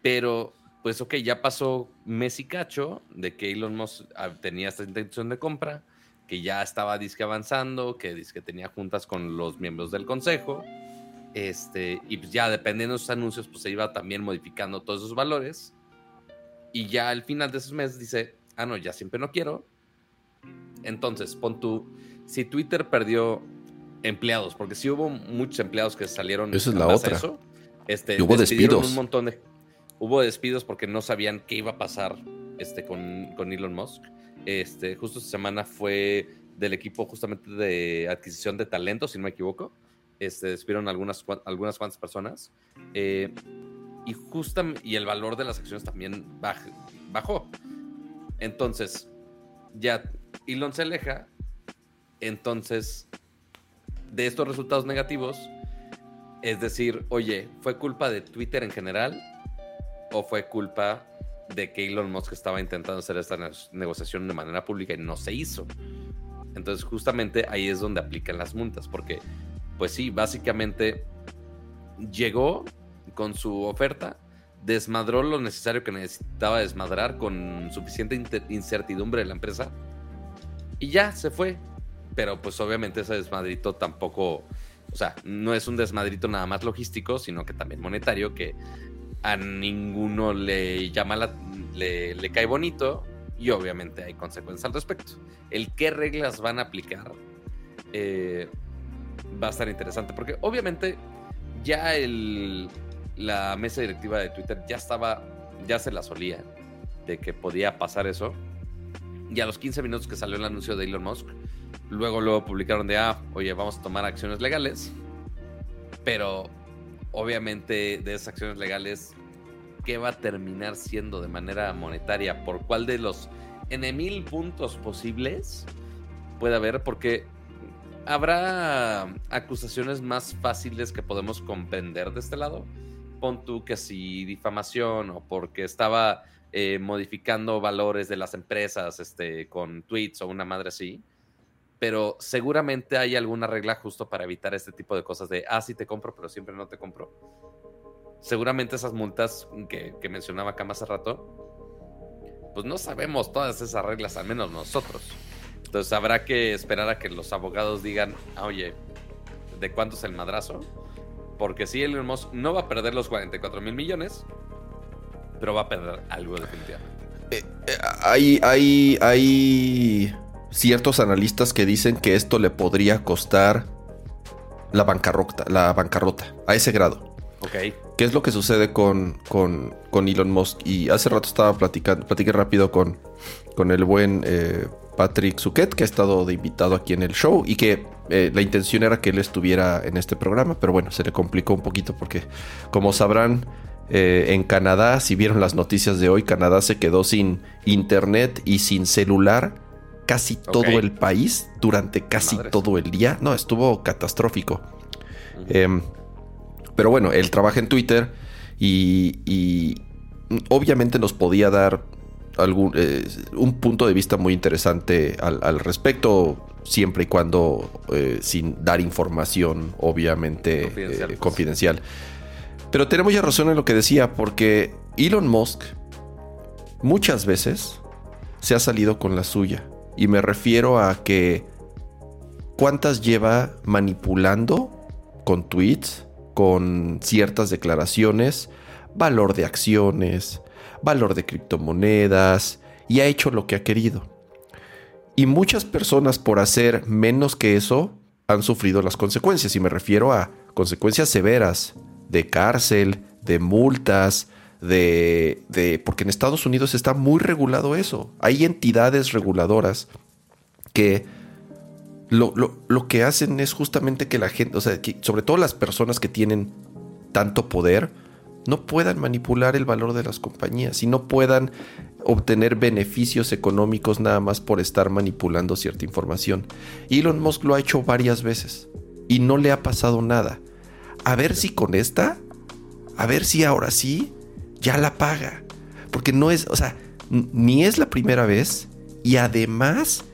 Pero 0.02 0.52
pues 0.82 1.00
ok, 1.00 1.14
ya 1.16 1.42
pasó 1.42 1.88
mes 2.04 2.40
y 2.40 2.44
cacho 2.44 3.02
de 3.14 3.36
que 3.36 3.52
Elon 3.52 3.76
Musk 3.76 4.04
ah, 4.16 4.34
tenía 4.40 4.68
esta 4.68 4.82
intención 4.82 5.28
de 5.28 5.38
compra, 5.38 5.84
que 6.26 6.42
ya 6.42 6.62
estaba 6.62 6.98
disque 6.98 7.22
avanzando, 7.22 7.98
que 7.98 8.14
disque 8.14 8.40
tenía 8.40 8.68
juntas 8.68 9.06
con 9.06 9.36
los 9.36 9.60
miembros 9.60 9.90
del 9.90 10.06
consejo. 10.06 10.64
Este, 11.34 12.00
y 12.08 12.16
pues 12.18 12.32
ya 12.32 12.50
dependiendo 12.50 12.94
de 12.94 12.98
sus 12.98 13.10
anuncios, 13.10 13.48
pues 13.48 13.62
se 13.62 13.70
iba 13.70 13.92
también 13.92 14.22
modificando 14.22 14.82
todos 14.82 15.02
esos 15.02 15.14
valores. 15.14 15.72
Y 16.72 16.86
ya 16.86 17.10
al 17.10 17.22
final 17.22 17.52
de 17.52 17.58
esos 17.58 17.72
meses 17.72 17.98
dice, 17.98 18.34
ah, 18.56 18.66
no, 18.66 18.76
ya 18.76 18.92
siempre 18.92 19.20
no 19.20 19.30
quiero. 19.30 19.64
Entonces, 20.82 21.36
pon 21.36 21.60
tú, 21.60 21.86
si 22.26 22.44
Twitter 22.44 22.88
perdió 22.88 23.42
empleados, 24.02 24.54
porque 24.54 24.74
sí 24.74 24.90
hubo 24.90 25.08
muchos 25.08 25.60
empleados 25.60 25.96
que 25.96 26.08
salieron. 26.08 26.52
Esa 26.54 26.70
es 26.70 26.76
la 26.76 26.88
otra. 26.88 27.20
Este, 27.88 28.20
hubo 28.22 28.36
despidos. 28.36 28.88
Un 28.88 28.94
montón 28.94 29.26
de, 29.26 29.40
hubo 29.98 30.20
despidos 30.20 30.64
porque 30.64 30.86
no 30.86 31.02
sabían 31.02 31.40
qué 31.46 31.56
iba 31.56 31.72
a 31.72 31.78
pasar 31.78 32.16
este, 32.58 32.84
con, 32.84 33.34
con 33.36 33.52
Elon 33.52 33.74
Musk. 33.74 34.02
Este, 34.46 34.96
justo 34.96 35.18
esta 35.18 35.30
semana 35.30 35.64
fue 35.64 36.28
del 36.56 36.72
equipo 36.72 37.06
justamente 37.06 37.50
de 37.50 38.08
adquisición 38.10 38.56
de 38.56 38.66
talento, 38.66 39.08
si 39.08 39.18
no 39.18 39.24
me 39.24 39.30
equivoco. 39.30 39.72
Este, 40.18 40.48
despidieron 40.48 40.88
algunas, 40.88 41.24
algunas 41.44 41.78
cuantas 41.78 41.98
personas. 41.98 42.52
Eh, 42.94 43.34
y, 44.04 44.16
y 44.82 44.96
el 44.96 45.06
valor 45.06 45.36
de 45.36 45.44
las 45.44 45.58
acciones 45.58 45.84
también 45.84 46.24
bajó. 46.40 47.48
Entonces, 48.38 49.08
ya 49.78 50.02
Elon 50.46 50.72
se 50.72 50.82
aleja. 50.82 51.28
Entonces, 52.20 53.08
de 54.12 54.26
estos 54.26 54.46
resultados 54.46 54.86
negativos, 54.86 55.38
es 56.42 56.60
decir, 56.60 57.06
oye, 57.08 57.48
¿fue 57.60 57.78
culpa 57.78 58.10
de 58.10 58.20
Twitter 58.20 58.64
en 58.64 58.70
general? 58.70 59.20
¿O 60.12 60.22
fue 60.22 60.48
culpa 60.48 61.06
de 61.54 61.72
que 61.72 61.86
Elon 61.86 62.10
Musk 62.10 62.32
estaba 62.32 62.60
intentando 62.60 62.98
hacer 62.98 63.16
esta 63.16 63.36
negociación 63.72 64.28
de 64.28 64.34
manera 64.34 64.64
pública 64.64 64.94
y 64.94 64.98
no 64.98 65.16
se 65.16 65.32
hizo? 65.32 65.66
Entonces, 66.54 66.84
justamente 66.84 67.46
ahí 67.48 67.68
es 67.68 67.80
donde 67.80 68.00
aplican 68.00 68.38
las 68.38 68.54
multas, 68.54 68.88
porque, 68.88 69.20
pues 69.78 69.92
sí, 69.92 70.10
básicamente 70.10 71.04
llegó 72.10 72.64
con 73.14 73.34
su 73.34 73.62
oferta, 73.64 74.18
desmadró 74.64 75.22
lo 75.22 75.40
necesario 75.40 75.82
que 75.82 75.92
necesitaba 75.92 76.60
desmadrar 76.60 77.18
con 77.18 77.70
suficiente 77.72 78.22
incertidumbre 78.48 79.22
de 79.22 79.26
la 79.26 79.34
empresa 79.34 79.70
y 80.78 80.90
ya 80.90 81.12
se 81.12 81.30
fue. 81.30 81.58
Pero 82.14 82.42
pues 82.42 82.60
obviamente 82.60 83.00
ese 83.00 83.14
desmadrito 83.14 83.74
tampoco, 83.74 84.44
o 84.92 84.96
sea, 84.96 85.14
no 85.24 85.54
es 85.54 85.68
un 85.68 85.76
desmadrito 85.76 86.28
nada 86.28 86.46
más 86.46 86.62
logístico, 86.64 87.18
sino 87.18 87.46
que 87.46 87.54
también 87.54 87.80
monetario, 87.80 88.34
que 88.34 88.54
a 89.22 89.36
ninguno 89.36 90.34
le 90.34 90.90
llama 90.90 91.16
la, 91.16 91.34
le, 91.74 92.30
cae 92.30 92.44
bonito 92.44 93.04
y 93.38 93.50
obviamente 93.50 94.04
hay 94.04 94.14
consecuencias 94.14 94.66
al 94.66 94.74
respecto. 94.74 95.12
El 95.50 95.72
qué 95.72 95.90
reglas 95.90 96.40
van 96.40 96.58
a 96.58 96.62
aplicar 96.62 97.12
eh, 97.92 98.48
va 99.42 99.46
a 99.46 99.50
estar 99.50 99.68
interesante, 99.68 100.12
porque 100.12 100.36
obviamente 100.42 100.96
ya 101.64 101.94
el, 101.94 102.68
la 103.16 103.56
mesa 103.56 103.80
directiva 103.80 104.18
de 104.18 104.28
Twitter 104.30 104.62
ya 104.68 104.76
estaba, 104.76 105.22
ya 105.66 105.78
se 105.78 105.90
la 105.90 106.02
solía 106.02 106.42
de 107.06 107.18
que 107.18 107.32
podía 107.32 107.78
pasar 107.78 108.06
eso. 108.06 108.34
Y 109.34 109.40
a 109.40 109.46
los 109.46 109.58
15 109.58 109.82
minutos 109.82 110.06
que 110.06 110.16
salió 110.16 110.36
el 110.36 110.44
anuncio 110.44 110.76
de 110.76 110.84
Elon 110.84 111.02
Musk, 111.02 111.26
luego 111.92 112.20
luego 112.20 112.44
publicaron 112.44 112.86
de, 112.86 112.96
ah, 112.96 113.20
oye, 113.34 113.52
vamos 113.52 113.78
a 113.78 113.82
tomar 113.82 114.04
acciones 114.04 114.40
legales. 114.40 114.92
Pero 116.04 116.44
obviamente 117.12 118.00
de 118.02 118.14
esas 118.14 118.28
acciones 118.28 118.56
legales, 118.56 119.14
¿qué 119.84 119.98
va 119.98 120.08
a 120.08 120.16
terminar 120.16 120.74
siendo 120.76 121.20
de 121.20 121.28
manera 121.28 121.72
monetaria? 121.72 122.44
¿Por 122.44 122.66
cuál 122.66 122.86
de 122.86 122.98
los 122.98 123.28
N 123.70 123.92
mil 123.92 124.24
puntos 124.24 124.76
posibles 124.76 125.66
puede 126.40 126.56
haber? 126.56 126.82
Porque 126.82 127.24
habrá 128.06 129.14
acusaciones 129.30 130.02
más 130.02 130.34
fáciles 130.40 130.92
que 130.92 131.02
podemos 131.02 131.40
comprender 131.40 132.10
de 132.12 132.20
este 132.20 132.36
lado 132.36 132.64
pon 133.22 133.44
tú 133.44 133.64
que 133.64 133.76
si 133.76 134.24
difamación 134.24 135.10
o 135.10 135.20
porque 135.20 135.62
estaba 135.62 136.24
eh, 136.50 136.80
modificando 136.80 137.60
valores 137.60 138.08
de 138.08 138.16
las 138.16 138.34
empresas 138.34 138.98
este, 138.98 139.48
con 139.48 139.84
tweets 139.84 140.20
o 140.22 140.26
una 140.26 140.44
madre 140.44 140.68
así. 140.68 141.00
Pero 141.82 142.16
seguramente 142.20 142.96
hay 142.96 143.16
alguna 143.16 143.48
regla 143.48 143.74
justo 143.74 144.08
para 144.08 144.22
evitar 144.22 144.54
este 144.54 144.70
tipo 144.70 144.94
de 144.94 145.02
cosas 145.02 145.28
de, 145.28 145.44
ah, 145.48 145.60
sí 145.60 145.74
te 145.74 145.84
compro, 145.84 146.14
pero 146.14 146.28
siempre 146.28 146.54
no 146.54 146.68
te 146.68 146.78
compro. 146.78 147.10
Seguramente 148.20 148.76
esas 148.76 148.92
multas 148.92 149.48
que, 149.68 149.92
que 150.00 150.08
mencionaba 150.08 150.50
acá 150.50 150.62
más 150.62 150.80
hace 150.80 150.92
rato, 150.92 152.52
pues 152.54 152.64
no 152.66 152.78
sabemos 152.78 153.32
todas 153.32 153.60
esas 153.60 153.84
reglas, 153.84 154.16
al 154.16 154.28
menos 154.28 154.52
nosotros. 154.52 155.02
Entonces 155.66 155.92
habrá 155.92 156.24
que 156.24 156.54
esperar 156.54 156.88
a 156.88 157.00
que 157.00 157.08
los 157.08 157.32
abogados 157.32 157.82
digan, 157.82 158.14
ah, 158.36 158.44
oye, 158.44 158.74
¿de 159.58 159.72
cuánto 159.72 159.96
es 159.96 160.04
el 160.04 160.12
madrazo? 160.12 160.60
Porque 161.36 161.66
sí, 161.66 161.82
Elon 161.82 162.06
no 162.30 162.54
va 162.54 162.60
a 162.60 162.68
perder 162.68 162.94
los 162.94 163.08
44 163.08 163.60
mil 163.60 163.74
millones, 163.74 164.24
pero 165.40 165.52
va 165.52 165.62
a 165.62 165.68
perder 165.68 166.00
algo 166.10 166.36
definitivamente. 166.36 167.04
Eh, 167.32 167.42
eh, 167.66 167.78
hay, 168.04 168.98
hay 169.00 170.14
ciertos 170.52 171.00
analistas 171.00 171.52
que 171.52 171.66
dicen 171.66 171.96
que 171.96 172.14
esto 172.14 172.38
le 172.38 172.50
podría 172.50 173.02
costar 173.02 173.66
la 174.72 174.84
bancarrota, 174.84 175.44
la 175.48 175.72
bancarrota 175.72 176.34
a 176.46 176.54
ese 176.54 176.70
grado. 176.72 177.16
Ok. 177.40 177.74
¿Qué 177.96 178.04
es 178.04 178.12
lo 178.14 178.22
que 178.22 178.30
sucede 178.30 178.72
con, 178.72 179.18
con, 179.28 179.74
con 179.90 180.08
Elon 180.08 180.30
Musk? 180.30 180.60
Y 180.64 180.88
hace 180.90 181.08
rato 181.08 181.28
estaba 181.28 181.56
platicando, 181.56 182.06
platiqué 182.06 182.32
rápido 182.32 182.70
con, 182.70 182.98
con 183.56 183.70
el 183.70 183.84
buen 183.84 184.22
eh, 184.24 184.66
Patrick 184.96 185.38
Zuquet, 185.38 185.74
que 185.74 185.84
ha 185.84 185.86
estado 185.86 186.24
de 186.24 186.34
invitado 186.34 186.74
aquí 186.74 186.92
en 186.92 187.02
el 187.02 187.12
show 187.12 187.42
y 187.46 187.56
que 187.56 187.86
eh, 188.08 188.30
la 188.34 188.42
intención 188.42 188.82
era 188.82 189.00
que 189.00 189.10
él 189.10 189.18
estuviera 189.18 189.82
en 189.84 189.96
este 189.96 190.16
programa, 190.16 190.58
pero 190.58 190.72
bueno, 190.72 190.90
se 190.90 191.02
le 191.02 191.12
complicó 191.12 191.54
un 191.54 191.62
poquito 191.62 191.96
porque, 191.96 192.22
como 192.70 192.92
sabrán, 192.92 193.46
eh, 193.90 194.26
en 194.28 194.42
Canadá, 194.42 195.00
si 195.00 195.14
vieron 195.14 195.40
las 195.40 195.54
noticias 195.54 196.00
de 196.00 196.08
hoy, 196.08 196.22
Canadá 196.22 196.62
se 196.62 196.78
quedó 196.78 197.04
sin 197.04 197.42
internet 197.64 198.40
y 198.44 198.60
sin 198.60 198.86
celular 198.86 199.61
casi 200.06 200.36
todo 200.36 200.78
el 200.78 200.92
país 200.92 201.48
durante 201.60 202.02
casi 202.02 202.38
todo 202.50 202.78
el 202.78 202.90
día. 202.90 203.18
No, 203.20 203.34
estuvo 203.34 203.82
catastrófico. 203.82 204.60
Em, 205.48 205.82
Pero 206.74 206.90
bueno, 206.90 207.12
él 207.12 207.30
trabaja 207.30 207.60
en 207.60 207.68
Twitter 207.68 208.12
y, 208.58 209.74
obviamente 210.48 210.98
nos 210.98 211.12
podía 211.12 211.50
dar 211.50 211.84
algún, 212.38 212.72
eh, 212.74 213.06
un 213.36 213.60
punto 213.60 213.86
de 213.86 213.92
vista 213.92 214.16
muy 214.16 214.32
interesante 214.32 215.16
al, 215.20 215.58
respecto, 215.58 216.46
siempre 216.64 217.04
y 217.04 217.06
cuando 217.06 217.82
eh, 217.92 218.20
sin 218.22 218.64
dar 218.64 218.80
información, 218.80 219.74
obviamente, 219.78 220.62
confidencial. 220.62 221.18
confidencial. 221.18 221.82
Pero 222.70 222.88
tenemos 222.88 223.12
ya 223.12 223.20
razón 223.20 223.50
en 223.50 223.56
lo 223.56 223.66
que 223.66 223.74
decía, 223.74 224.14
porque 224.14 224.74
Elon 224.96 225.28
Musk 225.28 225.62
muchas 226.82 227.26
veces 227.26 227.80
se 228.40 228.54
ha 228.54 228.58
salido 228.58 228.98
con 228.98 229.14
la 229.14 229.24
suya. 229.24 229.64
Y 229.96 230.08
me 230.08 230.22
refiero 230.22 230.78
a 230.78 231.02
que 231.04 231.44
cuántas 232.56 233.00
lleva 233.00 233.50
manipulando 233.64 234.70
con 235.24 235.48
tweets, 235.48 236.06
con 236.34 237.00
ciertas 237.02 237.50
declaraciones, 237.50 238.48
valor 238.94 239.34
de 239.34 239.44
acciones, 239.44 240.40
valor 240.82 241.14
de 241.14 241.24
criptomonedas, 241.24 242.60
y 242.88 243.00
ha 243.00 243.06
hecho 243.06 243.30
lo 243.30 243.46
que 243.46 243.54
ha 243.54 243.62
querido. 243.62 244.02
Y 245.16 245.26
muchas 245.26 245.64
personas 245.64 246.18
por 246.18 246.38
hacer 246.38 246.86
menos 246.86 247.36
que 247.36 247.56
eso 247.56 247.92
han 248.26 248.42
sufrido 248.42 248.82
las 248.82 248.96
consecuencias, 248.96 249.54
y 249.56 249.60
me 249.60 249.68
refiero 249.68 250.12
a 250.12 250.30
consecuencias 250.54 251.08
severas, 251.08 251.74
de 252.08 252.26
cárcel, 252.26 253.02
de 253.22 253.38
multas, 253.38 254.28
de, 254.62 255.42
de, 255.48 255.78
porque 255.80 256.04
en 256.04 256.10
Estados 256.10 256.46
Unidos 256.46 256.74
está 256.74 256.94
muy 256.94 257.20
regulado 257.20 257.76
eso. 257.76 258.10
Hay 258.20 258.44
entidades 258.44 259.12
reguladoras 259.12 259.88
que 260.72 261.04
lo, 262.08 262.32
lo, 262.68 262.88
que 262.88 263.02
hacen 263.02 263.40
es 263.40 263.52
justamente 263.52 264.06
que 264.06 264.18
la 264.18 264.28
gente, 264.28 264.56
o 264.56 264.60
sea, 264.60 264.80
sobre 265.00 265.22
todo 265.22 265.36
las 265.36 265.54
personas 265.54 265.98
que 265.98 266.08
tienen 266.08 266.52
tanto 267.10 267.48
poder, 267.48 267.90
no 268.46 268.66
puedan 268.66 268.98
manipular 268.98 269.56
el 269.56 269.64
valor 269.64 269.92
de 269.92 270.02
las 270.04 270.20
compañías 270.20 270.82
y 270.82 270.86
no 270.86 271.08
puedan 271.08 271.50
obtener 272.04 272.56
beneficios 272.56 273.32
económicos 273.32 274.00
nada 274.00 274.20
más 274.20 274.40
por 274.40 274.60
estar 274.60 274.90
manipulando 274.90 275.56
cierta 275.56 275.84
información. 275.84 276.46
Elon 276.90 277.20
Musk 277.20 277.44
lo 277.44 277.54
ha 277.54 277.60
hecho 277.60 277.82
varias 277.82 278.22
veces 278.22 278.68
y 279.08 279.18
no 279.20 279.36
le 279.38 279.52
ha 279.52 279.62
pasado 279.62 280.02
nada. 280.02 280.40
A 281.04 281.16
ver 281.16 281.34
si 281.34 281.50
con 281.50 281.74
esta, 281.74 282.18
a 282.96 283.06
ver 283.06 283.24
si 283.24 283.44
ahora 283.44 283.70
sí, 283.70 284.12
ya 284.62 284.78
la 284.78 284.94
paga. 284.94 285.42
Porque 285.90 286.12
no 286.14 286.30
es, 286.30 286.46
o 286.48 286.56
sea, 286.56 286.74
ni 287.10 287.64
es 287.64 287.76
la 287.76 287.90
primera 287.90 288.24
vez 288.24 288.68
y 289.02 289.16
además, 289.16 290.04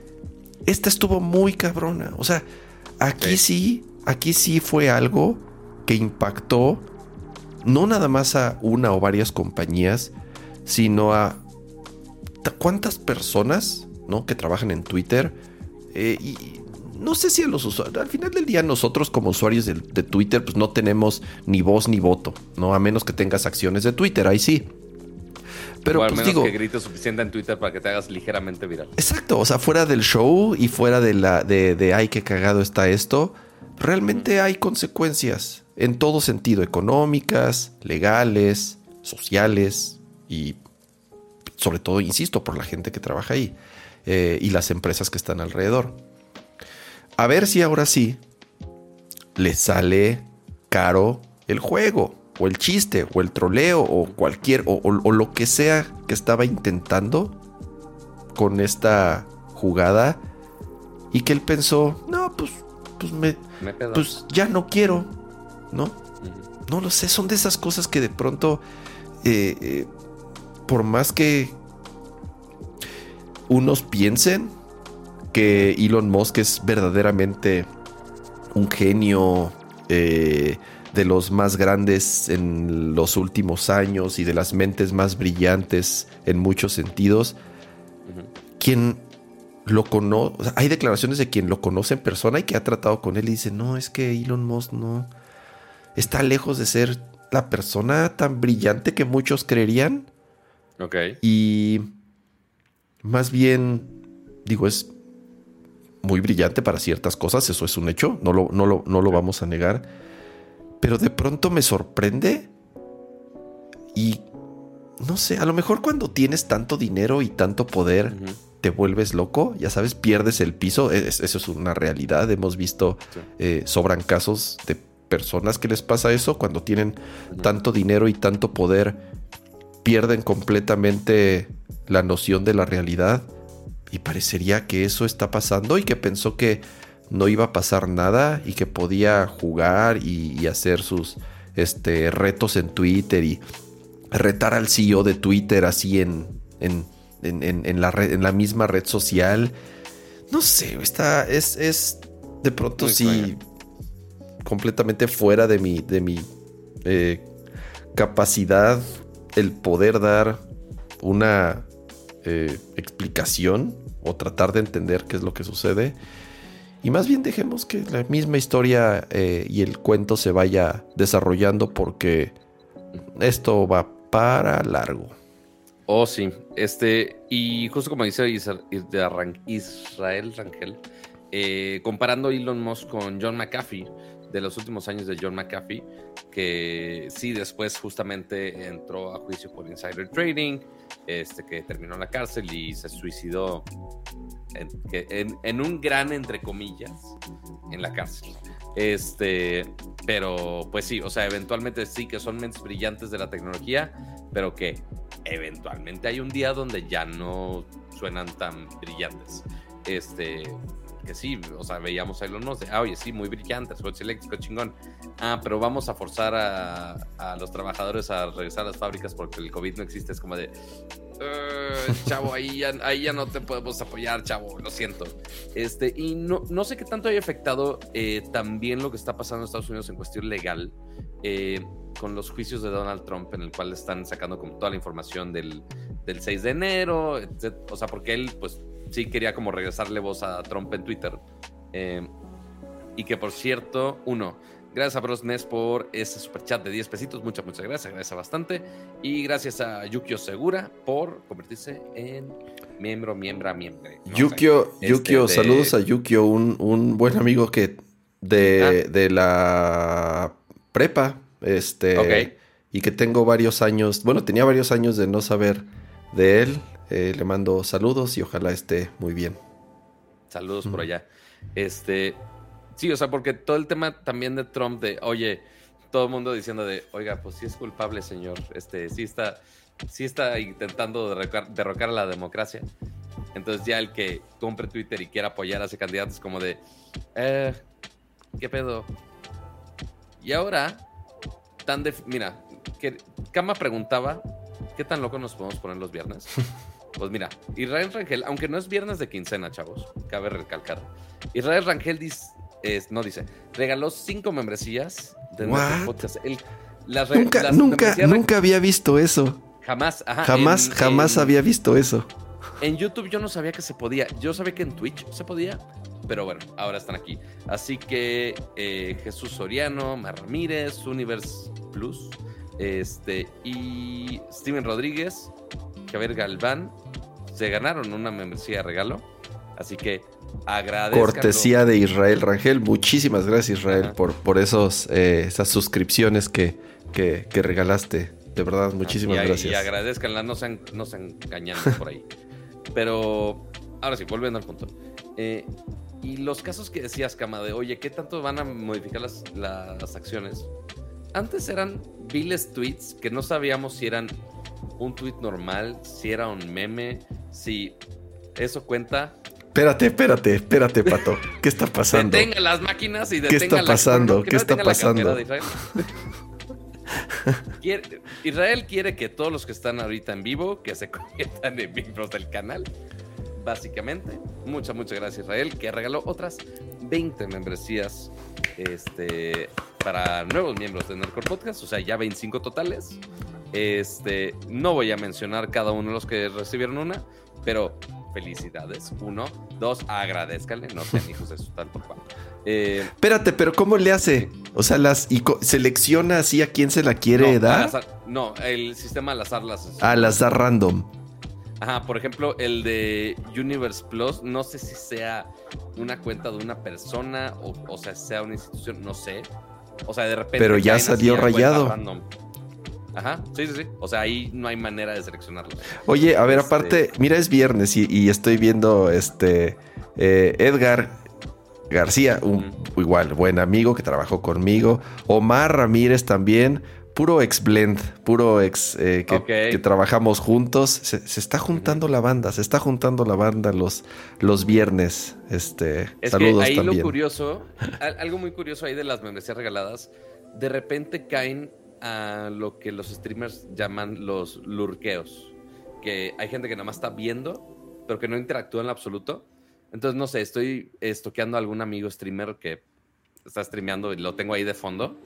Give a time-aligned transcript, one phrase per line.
[0.67, 2.13] esta estuvo muy cabrona.
[2.17, 2.43] O sea,
[2.99, 5.39] aquí sí, aquí sí fue algo
[5.87, 6.81] que impactó
[7.65, 10.13] no nada más a una o varias compañías,
[10.65, 11.37] sino a
[12.59, 14.27] cuántas personas, ¿no?
[14.27, 15.35] Que trabajan en Twitter
[15.95, 16.61] eh, y
[16.99, 20.45] no sé si a los usuarios, al final del día nosotros como usuarios de, Twitter
[20.45, 22.75] pues no tenemos ni voz ni voto, ¿no?
[22.75, 24.65] A menos que tengas acciones de Twitter, ahí sí.
[25.85, 28.89] Pero al pues, menos que grites suficiente en Twitter para que te hagas ligeramente viral.
[28.97, 32.61] Exacto, o sea, fuera del show y fuera de la de, de ay, qué cagado
[32.61, 33.33] está esto,
[33.79, 40.57] realmente hay consecuencias en todo sentido, económicas, legales, sociales y
[41.59, 43.55] sobre todo, insisto, por la gente que trabaja ahí
[44.07, 45.97] eh, y las empresas que están alrededor.
[47.19, 48.17] A ver si ahora sí
[49.35, 50.23] le sale
[50.69, 55.85] caro el juego, o el chiste, o el troleo, o cualquier, o, lo que sea
[56.07, 57.33] que estaba intentando
[58.37, 60.21] con esta jugada.
[61.13, 62.53] Y que él pensó, no, pues,
[63.01, 63.37] pues me,
[63.95, 65.05] pues ya no quiero,
[65.73, 65.91] ¿no?
[66.71, 68.61] No lo sé, son de esas cosas que de pronto,
[69.25, 69.87] eh, eh,
[70.69, 71.51] por más que
[73.49, 74.57] unos piensen,
[75.33, 77.65] que Elon Musk es verdaderamente
[78.55, 79.53] un genio
[79.89, 80.59] eh,
[80.95, 86.39] de los más grandes en los últimos años y de las mentes más brillantes en
[86.39, 87.37] muchos sentidos.
[88.59, 88.99] Quien
[89.65, 93.17] lo conoce, hay declaraciones de quien lo conoce en persona y que ha tratado con
[93.17, 95.09] él y dice, no, es que Elon Musk no
[95.95, 96.99] está lejos de ser
[97.31, 100.11] la persona tan brillante que muchos creerían.
[100.81, 100.97] Ok.
[101.21, 101.81] Y
[103.03, 103.87] más bien,
[104.45, 104.91] digo, es
[106.09, 108.67] muy brillante para ciertas cosas, eso es un hecho, no lo, no
[109.03, 109.83] lo, vamos a negar.
[110.81, 112.49] Pero de pronto me sorprende
[113.95, 114.21] y
[115.07, 118.17] no sé, a lo mejor cuando tienes tanto dinero y tanto poder,
[118.61, 120.91] te vuelves loco, ya sabes, pierdes el piso.
[120.91, 122.29] E, eso es una realidad.
[122.31, 122.99] Hemos visto,
[123.39, 124.77] eh, sobran casos de
[125.09, 126.95] personas que les pasa eso cuando tienen
[127.43, 128.97] tanto dinero y tanto poder,
[129.85, 131.49] pierden completamente
[131.87, 133.23] la noción de la realidad.
[133.91, 136.61] Y parecería que eso está pasando y que pensó que
[137.11, 141.17] no iba a pasar nada y que podía jugar y, hacer sus
[141.57, 143.41] este, retos en Twitter y
[144.11, 146.27] retar al CEO de Twitter así en,
[146.61, 146.85] en,
[147.23, 149.53] en, la, en la misma red social.
[150.31, 151.99] No sé, está, es, es
[152.43, 153.37] de pronto sí
[154.45, 156.21] completamente fuera de mi, de mi
[156.85, 157.23] eh,
[157.95, 158.81] capacidad
[159.37, 160.39] el poder dar
[161.03, 161.67] una
[162.25, 165.95] eh, explicación o tratar de entender qué es lo que sucede.
[166.83, 171.75] Y más bien dejemos que la misma historia eh, y el cuento se vaya desarrollando
[171.75, 172.33] porque
[173.21, 175.09] esto va para largo.
[175.87, 176.31] Oh, sí.
[176.55, 180.77] Este, y justo como dice Israel Rangel,
[181.33, 183.87] eh, comparando Elon Musk con John McAfee,
[184.33, 185.83] de los últimos años de John McAfee,
[186.31, 190.61] que sí después justamente entró a juicio por insider trading,
[191.07, 193.65] este, que terminó en la cárcel y se suicidó
[194.93, 196.93] en, un gran, entre comillas,
[197.71, 198.35] en la cárcel.
[198.77, 199.65] Este,
[200.07, 203.93] pero pues sí, o sea, eventualmente sí que son mentes brillantes de la tecnología,
[204.33, 204.81] pero que
[205.25, 207.65] eventualmente hay un día donde ya no
[207.99, 209.45] suenan tan brillantes.
[209.87, 210.43] Este,
[211.09, 214.05] que sí, o sea, veíamos a Elon Musk de, ah, oye, sí, muy brillante, coche
[214.05, 214.75] eléctrico, chingón.
[215.19, 219.41] Ah, pero vamos a forzar a, a, los trabajadores a regresar a las fábricas porque
[219.41, 220.13] el COVID no existe.
[220.13, 224.71] Es como de, uh, chavo, ahí ya, ahí ya no te podemos apoyar, chavo, lo
[224.71, 225.07] siento.
[225.55, 229.45] Este, y no, no sé qué tanto haya afectado eh, también lo que está pasando
[229.45, 230.71] en Estados Unidos en cuestión legal.
[231.23, 231.65] Eh,
[231.99, 235.33] con los juicios de Donald Trump, en el cual están sacando como toda la información
[235.33, 235.65] del,
[236.07, 237.19] del 6 de enero,
[237.71, 241.13] o sea, porque él, pues, sí quería como regresarle voz a Trump en Twitter.
[241.73, 242.07] Eh,
[242.97, 244.37] y que, por cierto, uno,
[244.75, 248.63] gracias a Bros por ese super chat de 10 pesitos, muchas, muchas gracias, agradece bastante.
[249.03, 252.33] Y gracias a Yukio Segura por convertirse en
[252.81, 253.91] miembro, miembra, miembro.
[254.07, 257.77] Yukio, Yukio este, saludos a Yukio, un, un, buen amigo que
[258.21, 258.89] de, ah.
[258.91, 260.33] de la
[260.73, 262.37] prepa este,
[262.73, 265.63] Y que tengo varios años, bueno, tenía varios años de no saber
[266.13, 266.59] de él.
[266.91, 269.37] Eh, le mando saludos y ojalá esté muy bien.
[270.29, 271.07] Saludos por allá.
[271.55, 272.15] Este,
[272.77, 275.43] sí, o sea, porque todo el tema también de Trump, de, oye,
[275.91, 278.39] todo el mundo diciendo de, oiga, pues sí es culpable, señor.
[278.55, 279.41] Este, sí está,
[279.89, 282.61] sí está intentando derrocar, derrocar a la democracia.
[283.35, 286.59] Entonces ya el que compre Twitter y quiera apoyar a ese candidato es como de,
[287.15, 287.53] eh,
[288.39, 288.85] ¿qué pedo?
[290.23, 290.77] Y ahora
[292.07, 292.41] Mira,
[292.79, 292.97] que
[293.31, 294.23] Kama preguntaba,
[294.77, 296.27] ¿qué tan loco nos podemos poner los viernes?
[296.99, 300.83] Pues mira, Israel Rangel, aunque no es viernes de quincena, chavos, cabe recalcar.
[301.33, 302.27] Israel Rangel dice,
[302.91, 306.17] no dice, regaló cinco membresías de nuestro podcast.
[307.15, 309.41] nunca, nunca, nunca había visto eso.
[309.63, 312.07] Jamás, jamás, jamás había visto eso.
[312.61, 314.07] En YouTube yo no sabía que se podía.
[314.19, 315.59] Yo sabía que en Twitch se podía,
[316.09, 317.19] pero bueno, ahora están aquí.
[317.47, 322.11] Así que eh, Jesús Soriano, Mar Ramírez, Universe Plus,
[322.59, 325.31] este, y Steven Rodríguez,
[325.93, 326.73] Javier Galván,
[327.39, 329.01] se ganaron una membresía de regalo.
[329.57, 330.03] Así que
[330.47, 331.01] agradezco.
[331.01, 332.61] Cortesía de Israel Rangel.
[332.61, 336.57] Muchísimas gracias, Israel, por, por esos, eh, esas suscripciones que,
[336.93, 338.13] que, regalaste.
[338.35, 339.53] De verdad, muchísimas gracias.
[339.53, 342.05] Y agradezcanla, no se, no se engañan por ahí.
[342.75, 343.47] Pero
[343.81, 344.67] ahora sí, volviendo al punto.
[345.17, 345.45] Eh,
[346.03, 349.97] y los casos que decías, Cama, de oye, ¿qué tanto van a modificar las, las
[349.97, 350.45] acciones?
[351.15, 354.09] Antes eran viles tweets que no sabíamos si eran
[354.79, 357.75] un tweet normal, si era un meme, si
[358.37, 359.15] eso cuenta.
[359.39, 361.19] Espérate, espérate, espérate, Pato.
[361.43, 362.17] ¿Qué está pasando?
[362.17, 364.23] Detenga las máquinas y detenga ¿Qué está pasando?
[364.23, 365.19] ¿Qué está pasando?
[365.21, 365.43] Israel.
[368.25, 372.11] Israel quiere que todos los que están ahorita en vivo, que se conviertan en miembros
[372.11, 372.65] del canal
[373.49, 374.19] básicamente.
[374.45, 376.37] Muchas, muchas gracias Israel, que regaló otras
[376.83, 378.11] 20 membresías
[378.59, 379.49] este,
[379.83, 382.99] para nuevos miembros de Nerdcore Podcast, o sea, ya 25 totales.
[383.53, 387.03] Este, no voy a mencionar cada uno de los que recibieron una,
[387.45, 387.79] pero
[388.13, 388.93] felicidades.
[389.01, 389.27] Uno,
[389.59, 391.99] dos, agradezcanle, no sean hijos de su tal por cual.
[392.45, 394.31] Eh, Espérate, pero ¿cómo le hace?
[394.55, 397.71] O sea, las y selecciona así a quién se la quiere dar.
[398.07, 399.83] no, el sistema al azar las.
[399.83, 400.85] Al azar random.
[401.61, 405.27] Ajá, por ejemplo, el de Universe Plus, no sé si sea
[405.77, 409.23] una cuenta de una persona o, o sea, sea una institución, no sé.
[409.87, 410.39] O sea, de repente.
[410.39, 411.75] Pero ya salió rayado.
[412.99, 413.63] Ajá, sí, sí, sí.
[413.79, 415.57] O sea, ahí no hay manera de seleccionarlo.
[415.87, 419.57] Oye, a ver, este aparte, mira, es viernes y, estoy viendo este
[419.97, 420.91] eh, Edgar
[421.71, 424.81] García, un igual buen amigo que trabajó conmigo.
[425.07, 430.71] Omar Ramírez también puro ex blend, puro ex eh, que, trabajamos juntos.
[430.71, 433.85] Se, está juntando la banda, se está juntando la banda los,
[434.19, 435.17] los viernes.
[435.31, 437.47] Este, es saludos que ahí lo curioso,
[438.01, 439.93] algo muy curioso ahí de las membresías regaladas,
[440.35, 445.33] de repente caen a lo que los streamers llaman los lurqueos.
[445.83, 449.25] Que hay gente que nada más está viendo, pero que no interactúa en absoluto.
[449.73, 452.63] Entonces, no sé, estoy estoqueando a algún amigo streamer que
[453.25, 454.97] está streameando y lo tengo ahí de fondo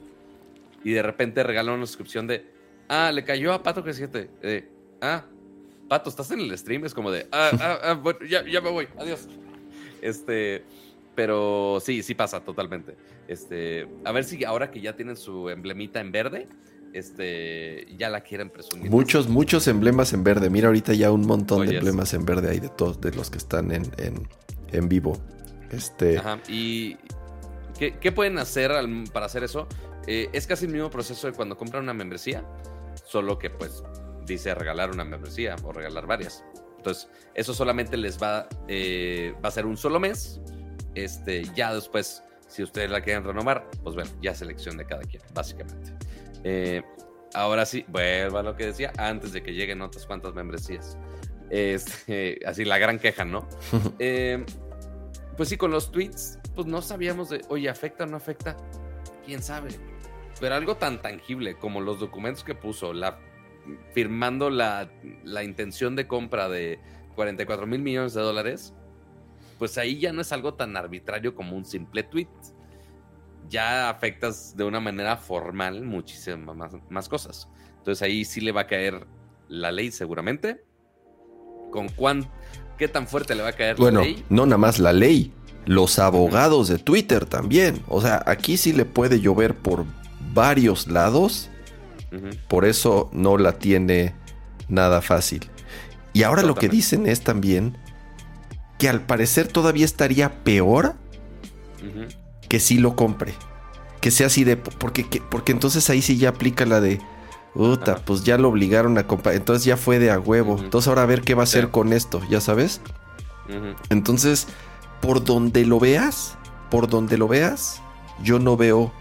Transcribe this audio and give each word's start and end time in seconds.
y 0.85 0.93
de 0.93 1.03
repente 1.03 1.43
regalan 1.43 1.77
una 1.77 1.87
suscripción 1.87 2.27
de, 2.27 2.47
ah, 2.89 3.11
le 3.13 3.25
cayó 3.25 3.53
a 3.53 3.63
Pato 3.63 3.85
que 3.85 3.93
siete. 3.93 4.31
Eh, 4.43 4.69
ah, 5.01 5.25
Pato, 5.89 6.11
¿estás 6.11 6.31
en 6.31 6.41
el 6.41 6.57
stream? 6.59 6.85
Es 6.85 6.95
como 6.95 7.11
de, 7.11 7.27
ah, 7.33 7.51
ah, 7.61 7.79
ah 7.83 7.95
bueno, 7.95 8.21
ya 8.25 8.61
me 8.61 8.71
voy, 8.71 8.89
adiós. 8.99 9.29
Este, 10.01 10.65
pero 11.15 11.79
sí, 11.81 12.03
sí 12.03 12.15
pasa 12.15 12.45
totalmente. 12.45 12.97
Este, 13.29 13.89
a 14.05 14.13
ver 14.13 14.25
si 14.25 14.45
ahora 14.45 14.71
que 14.71 14.81
ya 14.81 14.97
tienen 14.97 15.17
su 15.17 15.49
emblemita 15.49 16.01
en 16.01 16.13
verde, 16.13 16.49
este, 16.93 17.87
ya 17.97 18.11
la 18.11 18.21
quieren 18.21 18.51
presumir. 18.51 18.91
Muchos, 18.91 19.29
muchos 19.29 19.67
emblemas 19.69 20.13
en 20.13 20.25
verde. 20.25 20.51
Mira 20.51 20.69
ahorita 20.69 20.95
ya 20.95 21.11
un 21.11 21.27
montón 21.27 21.67
de 21.67 21.77
emblemas 21.77 22.15
en 22.15 22.25
verde 22.25 22.51
hay 22.51 22.61
de 22.61 22.69
todos, 22.69 23.01
de 23.01 23.13
los 23.13 23.31
que 23.31 23.39
están 23.39 23.73
en, 23.73 23.85
en, 23.99 24.29
en 24.73 24.89
vivo. 24.89 25.19
Este. 25.71 26.19
Ajá. 26.19 26.39
¿Y 26.49 26.97
qué, 27.79 27.97
qué 27.99 28.13
pueden 28.13 28.39
hacer 28.39 28.73
para 29.13 29.27
hacer 29.27 29.45
eso? 29.45 29.67
Eh, 30.07 30.29
es 30.33 30.47
casi 30.47 30.67
el 30.67 30.73
mismo 30.73 30.91
proceso 30.91 31.27
de 31.27 31.33
cuando 31.33 31.57
compran 31.57 31.85
una 31.85 31.95
membresía, 31.95 32.45
solo 33.07 33.39
que 33.39 33.51
pues 33.51 33.83
dice 34.27 34.55
regalar 34.55 34.91
una 34.91 35.05
membresía 35.05 35.57
o 35.63 35.73
regalar 35.73 36.07
varias. 36.07 36.45
Entonces, 36.77 37.09
eso 37.35 37.55
solamente 37.55 37.97
les 37.97 38.21
va, 38.21 38.49
eh, 38.67 39.35
va 39.43 39.49
a 39.49 39.53
ser 39.53 39.67
un 39.67 39.77
solo 39.77 40.01
mes. 40.01 40.41
Este, 40.95 41.45
ya 41.55 41.75
después, 41.75 42.23
si 42.47 42.63
ustedes 42.63 42.91
la 42.91 43.01
quieren 43.01 43.25
renovar, 43.25 43.69
pues 43.83 43.95
bueno, 43.95 44.11
ya 44.21 44.35
selección 44.35 44.77
de 44.77 44.87
cada 44.87 45.03
quien, 45.03 45.23
básicamente. 45.35 45.93
Eh, 46.45 46.83
ahora 47.35 47.65
sí, 47.67 47.85
vuelvo 47.89 48.39
a 48.39 48.43
lo 48.43 48.57
que 48.57 48.67
decía, 48.67 48.93
antes 48.99 49.33
de 49.33 49.43
que 49.43 49.53
lleguen 49.55 49.81
otras 49.81 50.07
cuantas 50.07 50.35
membresías. 50.35 50.99
Este, 51.51 52.41
así 52.47 52.65
la 52.65 52.79
gran 52.79 52.99
queja, 52.99 53.25
¿no? 53.25 53.49
pues 53.99 55.49
sí, 55.49 55.57
con 55.57 55.71
los 55.71 55.91
tweets, 55.91 56.39
pues 56.55 56.67
no 56.67 56.83
sabíamos 56.83 57.31
de, 57.31 57.43
oye, 57.49 57.69
¿afecta 57.69 58.05
o 58.05 58.07
no 58.07 58.17
afecta? 58.17 58.57
¿Quién 59.25 59.43
sabe? 59.43 59.71
Pero 60.41 60.55
algo 60.55 60.77
tan 60.77 61.01
tangible 61.01 61.57
como 61.57 61.81
los 61.81 62.01
documentos 62.01 62.43
que 62.45 62.55
puso, 62.55 62.93
la, 62.93 63.19
firmando 63.93 64.51
la, 64.51 64.91
la 65.25 65.45
intención 65.45 65.97
de 65.97 66.07
compra 66.07 66.49
de 66.49 66.81
44 67.15 67.67
mil 67.67 67.81
millones 67.81 68.15
de 68.15 68.23
dólares, 68.23 68.75
pues 69.63 69.79
ahí 69.79 70.01
ya 70.01 70.13
no 70.13 70.23
es 70.23 70.33
algo 70.33 70.55
tan 70.55 70.77
arbitrario 70.77 71.37
como 71.37 71.57
un 71.57 71.65
simple 71.65 72.03
tweet. 72.03 72.27
Ya 73.49 73.91
afectas 73.91 74.57
de 74.57 74.65
una 74.65 74.81
manera 74.81 75.17
formal 75.17 75.85
muchísimas 75.85 76.57
más, 76.57 76.73
más 76.91 77.09
cosas. 77.09 77.49
Entonces 77.79 78.03
ahí 78.03 78.25
sí 78.25 78.41
le 78.41 78.51
va 78.51 78.63
a 78.63 78.67
caer 78.67 79.07
la 79.47 79.71
ley 79.71 79.93
seguramente. 79.93 80.65
¿Con 81.71 81.89
cuán, 81.91 82.29
qué 82.77 82.89
tan 82.89 83.07
fuerte 83.07 83.37
le 83.37 83.45
va 83.45 83.51
a 83.51 83.53
caer 83.53 83.79
la 83.79 83.93
ley? 83.93 84.15
Bueno, 84.15 84.27
no 84.31 84.47
nada 84.47 84.59
más 84.59 84.81
la 84.81 84.93
ley, 84.93 85.33
los 85.65 86.01
abogados 86.01 86.67
de 86.67 86.79
Twitter 86.79 87.25
también. 87.25 87.85
O 87.87 88.01
sea, 88.01 88.21
aquí 88.27 88.57
sí 88.57 88.73
le 88.73 88.85
puede 88.85 89.21
llover 89.21 89.57
por 89.57 89.85
varios 90.35 90.89
lados. 90.89 91.51
Por 92.49 92.65
eso 92.65 93.11
no 93.13 93.39
la 93.39 93.61
tiene 93.61 94.13
nada 94.67 95.01
fácil. 95.03 95.49
Y 96.15 96.25
ahora 96.25 96.43
lo 96.43 96.57
que 96.57 96.69
dicen 96.69 97.07
es 97.07 97.21
también 97.21 97.79
que 98.83 98.89
al 98.89 99.01
parecer 99.01 99.47
todavía 99.47 99.85
estaría 99.85 100.43
peor 100.43 100.97
que 102.49 102.59
si 102.59 102.79
lo 102.79 102.97
compre. 102.97 103.33
Que 104.01 104.11
sea 104.11 104.27
así 104.27 104.43
de. 104.43 104.57
Porque, 104.57 105.07
porque 105.31 105.53
entonces 105.53 105.89
ahí 105.89 106.03
sí 106.03 106.19
ya 106.19 106.31
aplica 106.31 106.67
la 106.67 106.81
de. 106.81 107.01
Uta, 107.55 108.01
pues 108.05 108.25
ya 108.25 108.39
lo 108.39 108.49
obligaron 108.49 108.99
a 108.99 109.07
comprar. 109.07 109.37
Entonces 109.37 109.65
ya 109.65 109.77
fue 109.77 110.01
de 110.01 110.11
a 110.11 110.19
huevo. 110.19 110.59
Entonces 110.59 110.89
ahora 110.89 111.05
a 111.05 111.07
ver 111.07 111.23
qué 111.23 111.35
va 111.35 111.43
a 111.43 111.45
hacer 111.45 111.71
con 111.71 111.93
esto, 111.93 112.21
¿ya 112.29 112.41
sabes? 112.41 112.81
Entonces, 113.89 114.49
por 115.01 115.23
donde 115.23 115.65
lo 115.65 115.79
veas, 115.79 116.37
por 116.69 116.89
donde 116.89 117.19
lo 117.19 117.29
veas, 117.29 117.81
yo 118.25 118.41
no 118.41 118.57
veo 118.57 118.93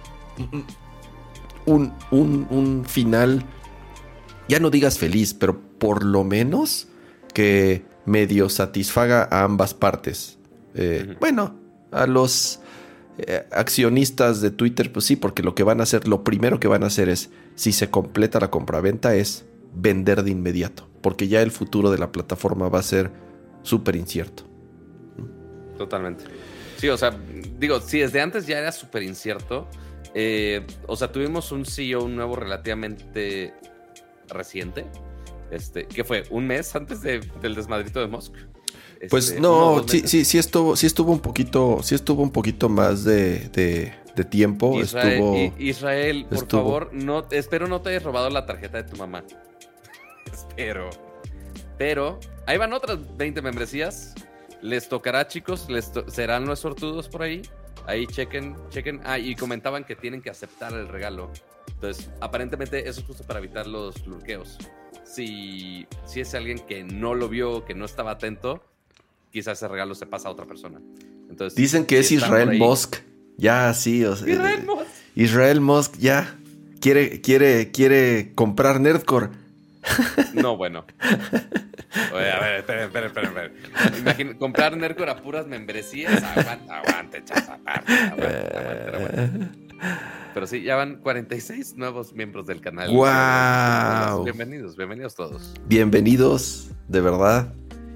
un, 1.65 1.91
un, 2.11 2.45
un 2.51 2.85
final. 2.87 3.43
Ya 4.47 4.59
no 4.59 4.69
digas 4.69 4.99
feliz, 4.99 5.33
pero 5.33 5.59
por 5.79 6.05
lo 6.05 6.23
menos 6.23 6.87
que 7.33 7.89
medio 8.11 8.49
satisfaga 8.49 9.27
a 9.31 9.43
ambas 9.43 9.73
partes. 9.73 10.37
Eh, 10.75 11.15
bueno, 11.19 11.59
a 11.91 12.05
los 12.05 12.59
eh, 13.17 13.45
accionistas 13.51 14.41
de 14.41 14.51
Twitter, 14.51 14.91
pues 14.91 15.05
sí, 15.05 15.15
porque 15.15 15.43
lo 15.43 15.55
que 15.55 15.63
van 15.63 15.79
a 15.79 15.83
hacer, 15.83 16.07
lo 16.07 16.23
primero 16.23 16.59
que 16.59 16.67
van 16.67 16.83
a 16.83 16.87
hacer 16.87 17.09
es, 17.09 17.31
si 17.55 17.71
se 17.71 17.89
completa 17.89 18.39
la 18.39 18.51
compraventa, 18.51 19.15
es 19.15 19.45
vender 19.73 20.23
de 20.23 20.31
inmediato, 20.31 20.89
porque 21.01 21.27
ya 21.27 21.41
el 21.41 21.51
futuro 21.51 21.89
de 21.89 21.97
la 21.97 22.11
plataforma 22.11 22.69
va 22.69 22.79
a 22.79 22.83
ser 22.83 23.11
súper 23.63 23.95
incierto. 23.95 24.43
Totalmente. 25.77 26.25
Sí, 26.77 26.89
o 26.89 26.97
sea, 26.97 27.17
digo, 27.59 27.79
si 27.79 27.99
desde 27.99 28.21
antes 28.21 28.45
ya 28.45 28.59
era 28.59 28.71
súper 28.71 29.03
incierto, 29.03 29.67
eh, 30.13 30.65
o 30.87 30.95
sea, 30.95 31.11
tuvimos 31.11 31.51
un 31.51 31.65
CEO 31.65 32.07
nuevo 32.09 32.35
relativamente 32.35 33.53
reciente, 34.27 34.85
este, 35.51 35.85
¿Qué 35.85 36.03
fue? 36.03 36.23
¿Un 36.29 36.47
mes 36.47 36.73
antes 36.75 37.01
del 37.01 37.55
desmadrito 37.55 37.99
de 37.99 38.07
Musk? 38.07 38.33
pues 39.09 39.29
este, 39.29 39.41
no, 39.41 39.85
sí, 39.87 40.03
sí, 40.05 40.25
sí 40.25 40.37
estuvo, 40.37 40.75
sí 40.75 40.85
estuvo 40.85 41.11
un 41.11 41.19
poquito, 41.19 41.79
sí 41.81 41.95
estuvo 41.95 42.21
un 42.21 42.31
poquito 42.31 42.69
más 42.69 43.03
de, 43.03 43.91
tiempo. 44.29 44.79
Israel, 44.79 45.51
Israel 45.57 46.27
por 46.29 46.47
favor, 46.47 46.89
no, 46.93 47.25
espero 47.31 47.67
no 47.67 47.81
te 47.81 47.89
hayas 47.89 48.03
robado 48.03 48.29
la 48.29 48.45
tarjeta 48.45 48.81
de 48.81 48.89
tu 48.89 48.95
mamá. 48.97 49.23
espero. 50.31 50.89
Pero 51.77 52.19
ahí 52.45 52.57
van 52.57 52.71
otras 52.73 52.99
20 53.17 53.41
membresías. 53.41 54.13
Les 54.61 54.87
tocará, 54.87 55.27
chicos, 55.27 55.67
les 55.69 55.91
serán 56.07 56.45
los 56.45 56.59
sortudos 56.59 57.09
por 57.09 57.23
ahí. 57.23 57.41
Ahí 57.87 58.05
chequen, 58.05 58.55
chequen. 58.69 59.01
Ah, 59.03 59.17
y 59.17 59.35
comentaban 59.35 59.83
que 59.83 59.95
tienen 59.95 60.21
que 60.21 60.29
aceptar 60.29 60.71
el 60.73 60.87
regalo. 60.87 61.31
Entonces, 61.73 62.11
aparentemente 62.19 62.87
eso 62.87 62.99
es 62.99 63.07
justo 63.07 63.23
para 63.23 63.39
evitar 63.39 63.65
los 63.65 64.05
lurqueos 64.05 64.59
si, 65.03 65.87
si 66.05 66.21
es 66.21 66.33
alguien 66.33 66.59
que 66.59 66.83
no 66.83 67.13
lo 67.13 67.29
vio, 67.29 67.65
que 67.65 67.73
no 67.73 67.85
estaba 67.85 68.11
atento, 68.11 68.63
quizás 69.31 69.57
ese 69.57 69.67
regalo 69.67 69.95
se 69.95 70.05
pasa 70.05 70.29
a 70.29 70.31
otra 70.31 70.45
persona. 70.45 70.79
Entonces, 71.29 71.55
Dicen 71.55 71.85
que 71.85 71.99
es 71.99 72.11
Israel 72.11 72.57
Musk. 72.57 72.97
Ya, 73.37 73.73
sí. 73.73 74.03
Israel 74.03 74.63
Musk. 74.65 74.87
Israel 75.15 75.61
Musk 75.61 75.97
ya 75.97 76.37
quiere, 76.79 77.21
quiere, 77.21 77.71
quiere 77.71 78.33
comprar 78.35 78.79
Nerdcore. 78.79 79.29
No, 80.33 80.57
bueno. 80.57 80.85
Oye, 82.13 82.31
a 82.31 82.39
ver, 82.39 82.59
esperen, 82.59 82.85
esperen, 82.85 83.09
esperen. 83.09 83.53
Imagina, 83.99 84.37
comprar 84.37 84.77
Nerdcore 84.77 85.11
a 85.11 85.21
puras 85.21 85.47
membresías. 85.47 86.23
Aguante, 86.23 86.71
aguante, 86.71 87.23
chapa, 87.25 87.59
aguante, 87.65 88.57
aguante, 88.57 88.95
aguante. 88.95 89.70
Pero 90.33 90.47
sí, 90.47 90.61
ya 90.63 90.75
van 90.75 90.97
46 90.97 91.75
nuevos 91.75 92.13
miembros 92.13 92.45
del 92.45 92.61
canal. 92.61 92.89
¡Wow! 92.89 94.23
Bienvenidos, 94.23 94.77
bienvenidos 94.77 95.15
todos. 95.15 95.53
Bienvenidos, 95.67 96.71
de 96.87 97.01
verdad. 97.01 97.53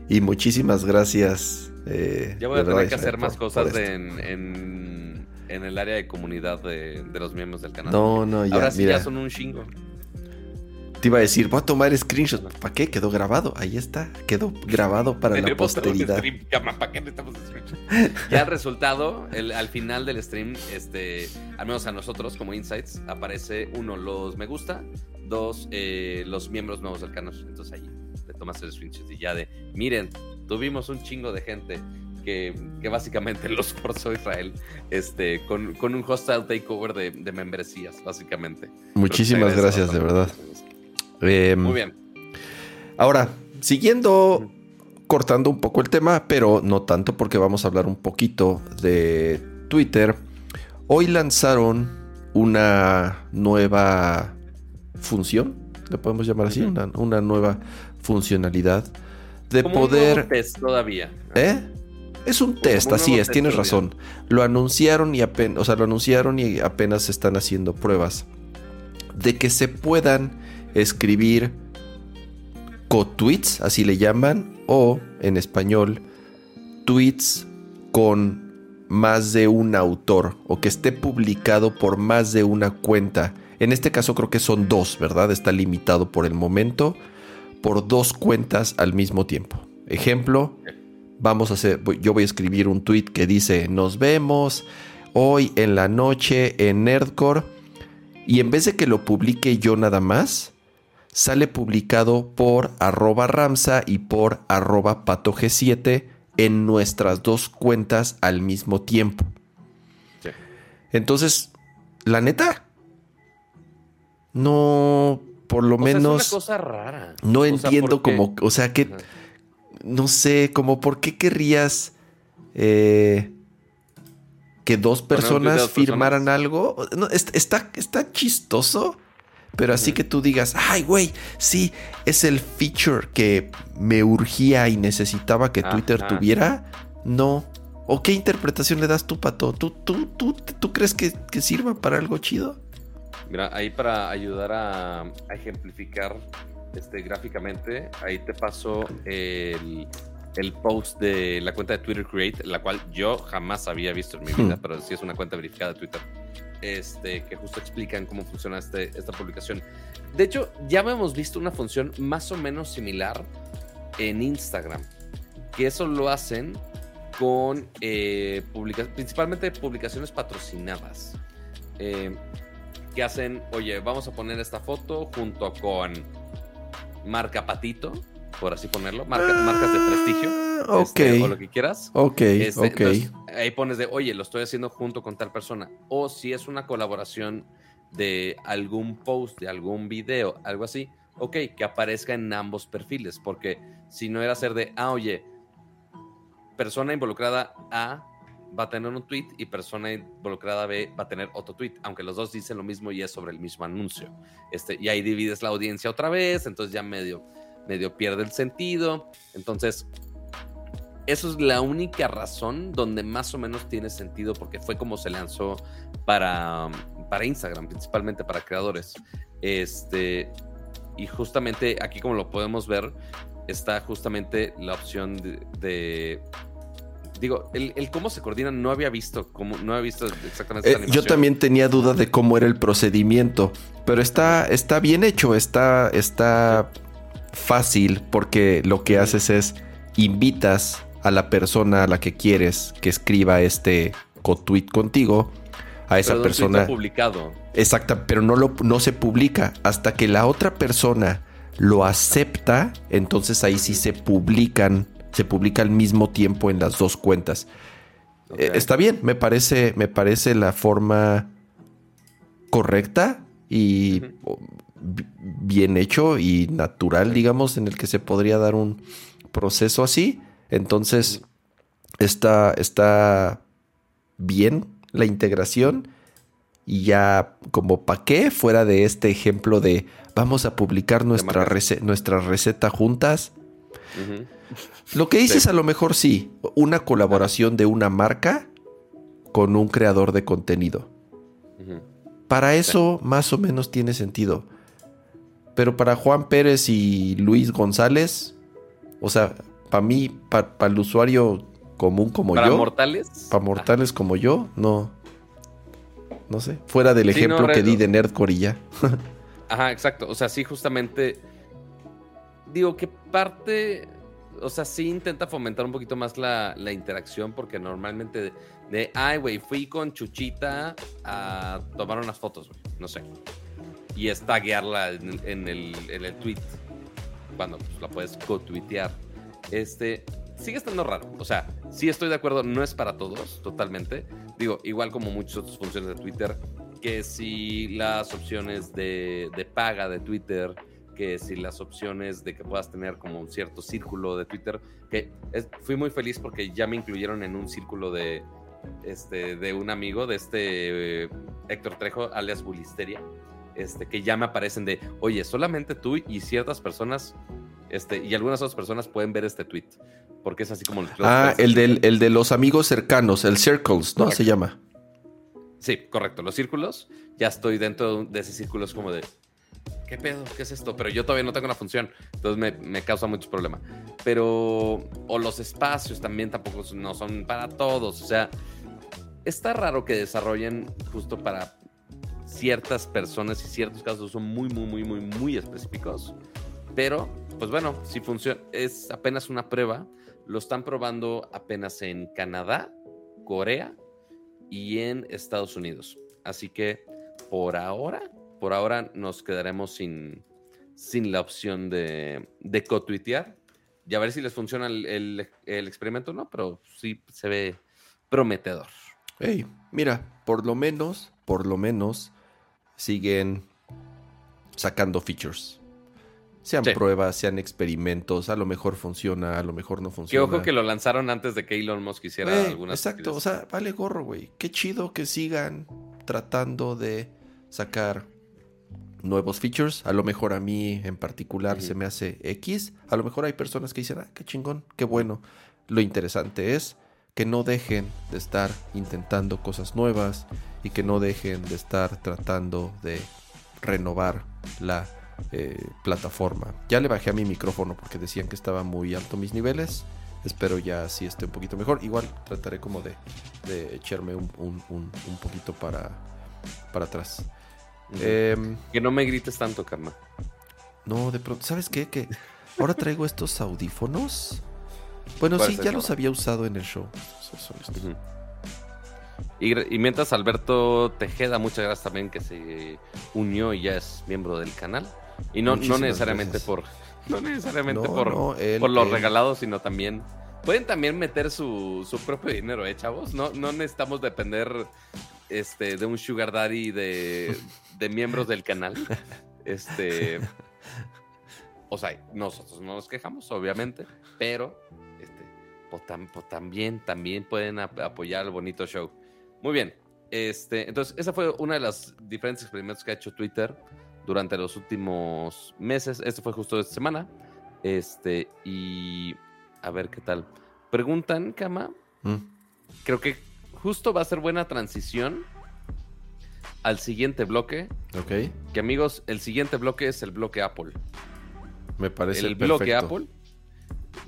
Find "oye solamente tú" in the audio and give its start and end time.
355.00-355.98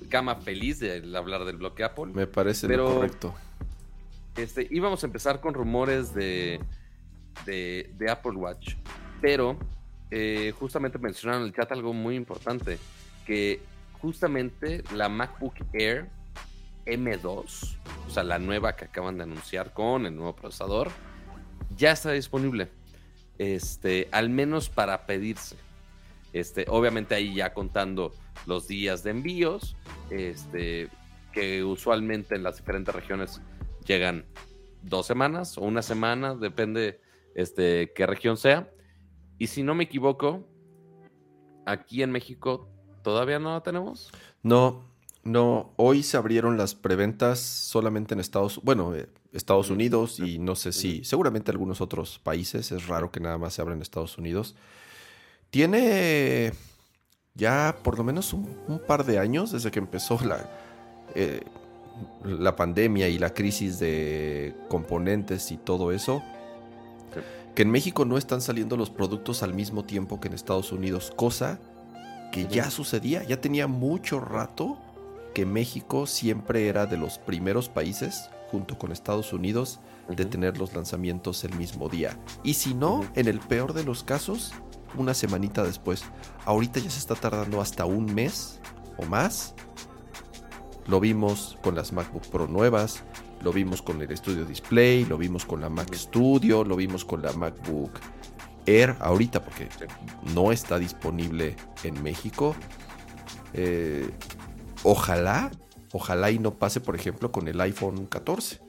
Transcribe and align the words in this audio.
Kama 0.10 0.36
feliz 0.36 0.80
de 0.80 1.04
hablar 1.16 1.46
del 1.46 1.58
bloque 1.58 1.84
Apple. 1.84 2.08
Me 2.14 2.28
parece 2.28 2.68
lo 2.68 2.96
correcto. 2.96 3.36
Este, 4.36 4.68
íbamos 4.70 5.04
a 5.04 5.08
empezar 5.08 5.42
con 5.42 5.54
rumores 5.54 6.14
de, 6.14 6.60
de, 7.46 7.92
de 7.98 8.12
Apple 8.12 8.34
Watch, 8.34 8.76
pero 9.20 9.58
eh, 10.12 10.54
justamente 10.58 10.98
mencionaron 11.00 11.44
en 11.44 11.48
el 11.50 11.56
chat 11.56 11.72
algo 11.72 11.94
muy 11.94 12.16
importante, 12.16 12.78
que 13.26 13.60
justamente 14.00 14.84
la 14.94 15.10
MacBook 15.10 15.56
Air 15.74 16.08
M2, 16.86 17.78
o 18.08 18.10
sea, 18.10 18.24
la 18.24 18.40
nueva 18.40 18.76
que 18.76 18.86
acaban 18.86 19.18
de 19.18 19.24
anunciar 19.24 19.74
con 19.74 20.06
el 20.06 20.16
nuevo 20.16 20.36
procesador, 20.36 20.90
ya 21.76 21.92
está 21.92 22.12
disponible. 22.12 22.70
Este, 23.38 24.08
al 24.12 24.30
menos 24.30 24.70
para 24.70 25.06
pedirse. 25.06 25.58
Este, 26.34 26.66
obviamente 26.70 27.16
ahí 27.16 27.36
ya 27.36 27.54
contando 27.54 28.14
los 28.46 28.68
días 28.68 29.04
de 29.04 29.12
envíos, 29.12 29.76
este, 30.10 30.90
que 31.32 31.64
usualmente 31.64 32.36
en 32.36 32.44
las 32.44 32.58
diferentes 32.58 32.94
regiones 32.94 33.42
llegan 33.86 34.26
dos 34.84 35.06
semanas 35.06 35.58
o 35.58 35.62
una 35.62 35.82
semana, 35.82 36.36
depende 36.36 37.02
este, 37.36 37.92
qué 37.96 38.06
región 38.06 38.38
sea. 38.38 38.70
Y 39.38 39.48
si 39.48 39.64
no 39.64 39.76
me 39.76 39.84
equivoco, 39.84 40.48
aquí 41.66 42.02
en 42.02 42.12
México 42.12 42.70
todavía 43.04 43.40
no 43.40 43.54
la 43.54 43.62
tenemos. 43.62 44.12
No, 44.42 44.86
no. 45.24 45.74
Hoy 45.78 46.04
se 46.04 46.18
abrieron 46.18 46.58
las 46.58 46.74
preventas 46.74 47.40
solamente 47.40 48.14
en 48.14 48.20
Estados, 48.20 48.60
bueno, 48.64 48.96
eh, 48.96 49.08
Estados 49.34 49.70
Unidos 49.70 50.20
y 50.20 50.40
no 50.40 50.56
sé 50.56 50.72
si, 50.72 51.04
seguramente 51.04 51.52
algunos 51.52 51.82
otros 51.82 52.20
países. 52.20 52.72
Es 52.72 52.88
raro 52.88 53.12
que 53.12 53.20
nada 53.20 53.38
más 53.38 53.54
se 53.54 53.62
abra 53.62 53.76
en 53.76 53.82
Estados 53.82 54.18
Unidos. 54.18 54.56
Tiene 55.52 56.54
ya 57.38 57.78
por 57.84 57.98
lo 57.98 58.04
menos 58.04 58.34
un, 58.34 58.82
par 58.88 59.06
de 59.06 59.20
años 59.20 59.52
desde 59.52 59.72
que 59.72 59.80
empezó 59.80 60.20
la, 60.26 60.50
eh, 61.16 61.42
la 62.26 62.56
pandemia 62.56 63.08
y 63.08 63.18
la 63.18 63.34
crisis 63.34 63.80
de 63.80 64.56
componentes 64.68 65.52
y 65.52 65.58
todo 65.58 65.92
eso 65.92 66.22
que 67.58 67.64
en 67.64 67.72
México 67.72 68.06
no 68.06 68.20
están 68.20 68.40
saliendo 68.40 68.78
los 68.78 68.92
productos 68.92 69.42
al 69.42 69.56
mismo 69.56 69.84
tiempo 69.84 70.20
que 70.20 70.28
en 70.28 70.36
Estados 70.36 70.72
Unidos, 70.72 71.12
cosa 71.16 71.60
que 72.32 72.46
ya 72.46 72.70
sucedía, 72.70 73.24
ya 73.24 73.42
tenía 73.42 73.66
mucho 73.66 74.20
rato 74.20 74.78
que 75.34 75.48
México 75.48 76.06
siempre 76.06 76.68
era 76.68 76.86
de 76.86 76.98
los 76.98 77.18
primeros 77.18 77.68
países, 77.68 78.30
junto 78.52 78.78
con 78.78 78.92
Estados 78.92 79.34
Unidos, 79.34 79.80
de 80.08 80.26
tener 80.26 80.60
los 80.60 80.76
lanzamientos 80.76 81.44
el 81.46 81.56
mismo 81.56 81.90
día. 81.90 82.20
Y 82.44 82.54
si 82.54 82.76
no, 82.76 83.04
en 83.16 83.28
el 83.28 83.40
peor 83.40 83.74
de 83.74 83.84
los 83.84 84.04
casos, 84.04 84.54
una 84.96 85.14
semanita 85.14 85.64
después. 85.64 86.04
Ahorita 86.46 86.80
ya 86.80 86.90
se 86.90 87.00
está 87.00 87.16
tardando 87.16 87.62
hasta 87.62 87.86
un 87.86 88.14
mes 88.14 88.60
o 88.98 89.06
más. 89.06 89.54
Lo 90.88 91.00
vimos 91.00 91.58
con 91.62 91.76
las 91.76 91.92
MacBook 91.92 92.28
Pro 92.28 92.48
nuevas, 92.48 93.04
lo 93.42 93.52
vimos 93.52 93.82
con 93.82 94.02
el 94.02 94.18
Studio 94.18 94.46
Display, 94.46 95.06
lo 95.06 95.18
vimos 95.18 95.46
con 95.46 95.62
la 95.62 95.70
Mac 95.70 95.94
Studio, 95.94 96.64
lo 96.64 96.76
vimos 96.76 97.04
con 97.04 97.22
la 97.22 97.34
MacBook 97.34 97.92
Air 98.66 98.96
ahorita 99.00 99.44
porque 99.44 99.70
no 100.34 100.52
está 100.52 100.80
disponible 100.80 101.56
en 101.84 102.02
México. 102.04 102.56
Eh, 103.54 104.10
ojalá, 104.84 105.52
ojalá 105.92 106.32
y 106.32 106.40
no 106.40 106.56
pase, 106.56 106.80
por 106.80 106.96
ejemplo, 106.96 107.32
con 107.32 107.48
el 107.48 107.60
iPhone 107.62 108.06
14. 108.06 108.62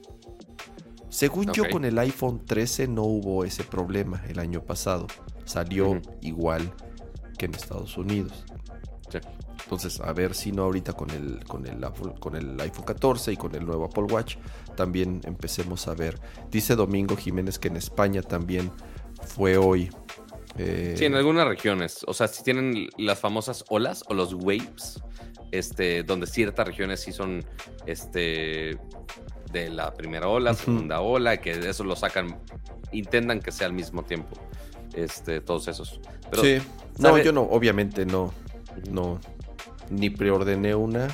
Según 1.09 1.51
yo, 1.51 1.69
con 1.69 1.85
el 1.85 1.97
iPhone 1.97 2.45
13 2.45 2.87
no 2.87 3.03
hubo 3.03 3.43
ese 3.43 3.63
problema 3.63 4.21
el 4.27 4.39
año 4.39 4.63
pasado. 4.63 5.07
Salió 5.49 5.99
igual 6.21 6.71
que 7.39 7.47
en 7.47 7.55
Estados 7.55 7.97
Unidos. 7.97 8.45
Entonces, 9.63 9.99
a 9.99 10.13
ver 10.13 10.35
si 10.35 10.51
no 10.51 10.61
ahorita 10.63 10.93
con 10.93 11.09
el, 11.09 11.43
con 11.45 11.65
el, 11.65 11.83
con 12.19 12.35
el 12.35 12.61
iPhone 12.61 12.85
14 12.85 13.33
y 13.33 13.37
con 13.37 13.55
el 13.55 13.65
nuevo 13.65 13.85
Apple 13.85 14.03
Watch 14.03 14.35
también 14.75 15.21
empecemos 15.25 15.87
a 15.87 15.95
ver. 15.95 16.19
Dice 16.51 16.75
Domingo 16.75 17.17
Jiménez 17.17 17.57
que 17.57 17.69
en 17.69 17.77
España 17.77 18.21
también 18.21 18.71
fue 19.25 19.57
hoy. 19.57 19.89
Eh, 20.59 20.93
sí, 20.95 21.05
en 21.05 21.15
algunas 21.15 21.47
regiones. 21.47 22.01
O 22.05 22.13
sea, 22.13 22.27
si 22.27 22.43
tienen 22.43 22.87
las 22.99 23.17
famosas 23.17 23.65
olas 23.69 24.03
o 24.07 24.13
los 24.13 24.35
waves, 24.35 25.01
este, 25.51 26.03
donde 26.03 26.27
ciertas 26.27 26.67
regiones 26.67 26.99
sí 26.99 27.11
son 27.11 27.43
este, 27.87 28.77
de 29.51 29.69
la 29.71 29.95
primera 29.95 30.27
ola, 30.27 30.53
segunda 30.53 31.01
ola, 31.01 31.37
que 31.37 31.51
eso 31.51 31.83
lo 31.83 31.95
sacan, 31.95 32.39
intentan 32.91 33.39
que 33.39 33.51
sea 33.51 33.65
al 33.65 33.73
mismo 33.73 34.03
tiempo. 34.03 34.37
Este, 35.03 35.41
todos 35.41 35.67
esos. 35.67 35.99
sí. 36.41 36.59
No, 36.97 37.17
yo 37.17 37.31
no, 37.31 37.43
obviamente 37.43 38.05
no. 38.05 38.33
No, 38.89 39.19
ni 39.89 40.09
preordené 40.09 40.75
una. 40.75 41.07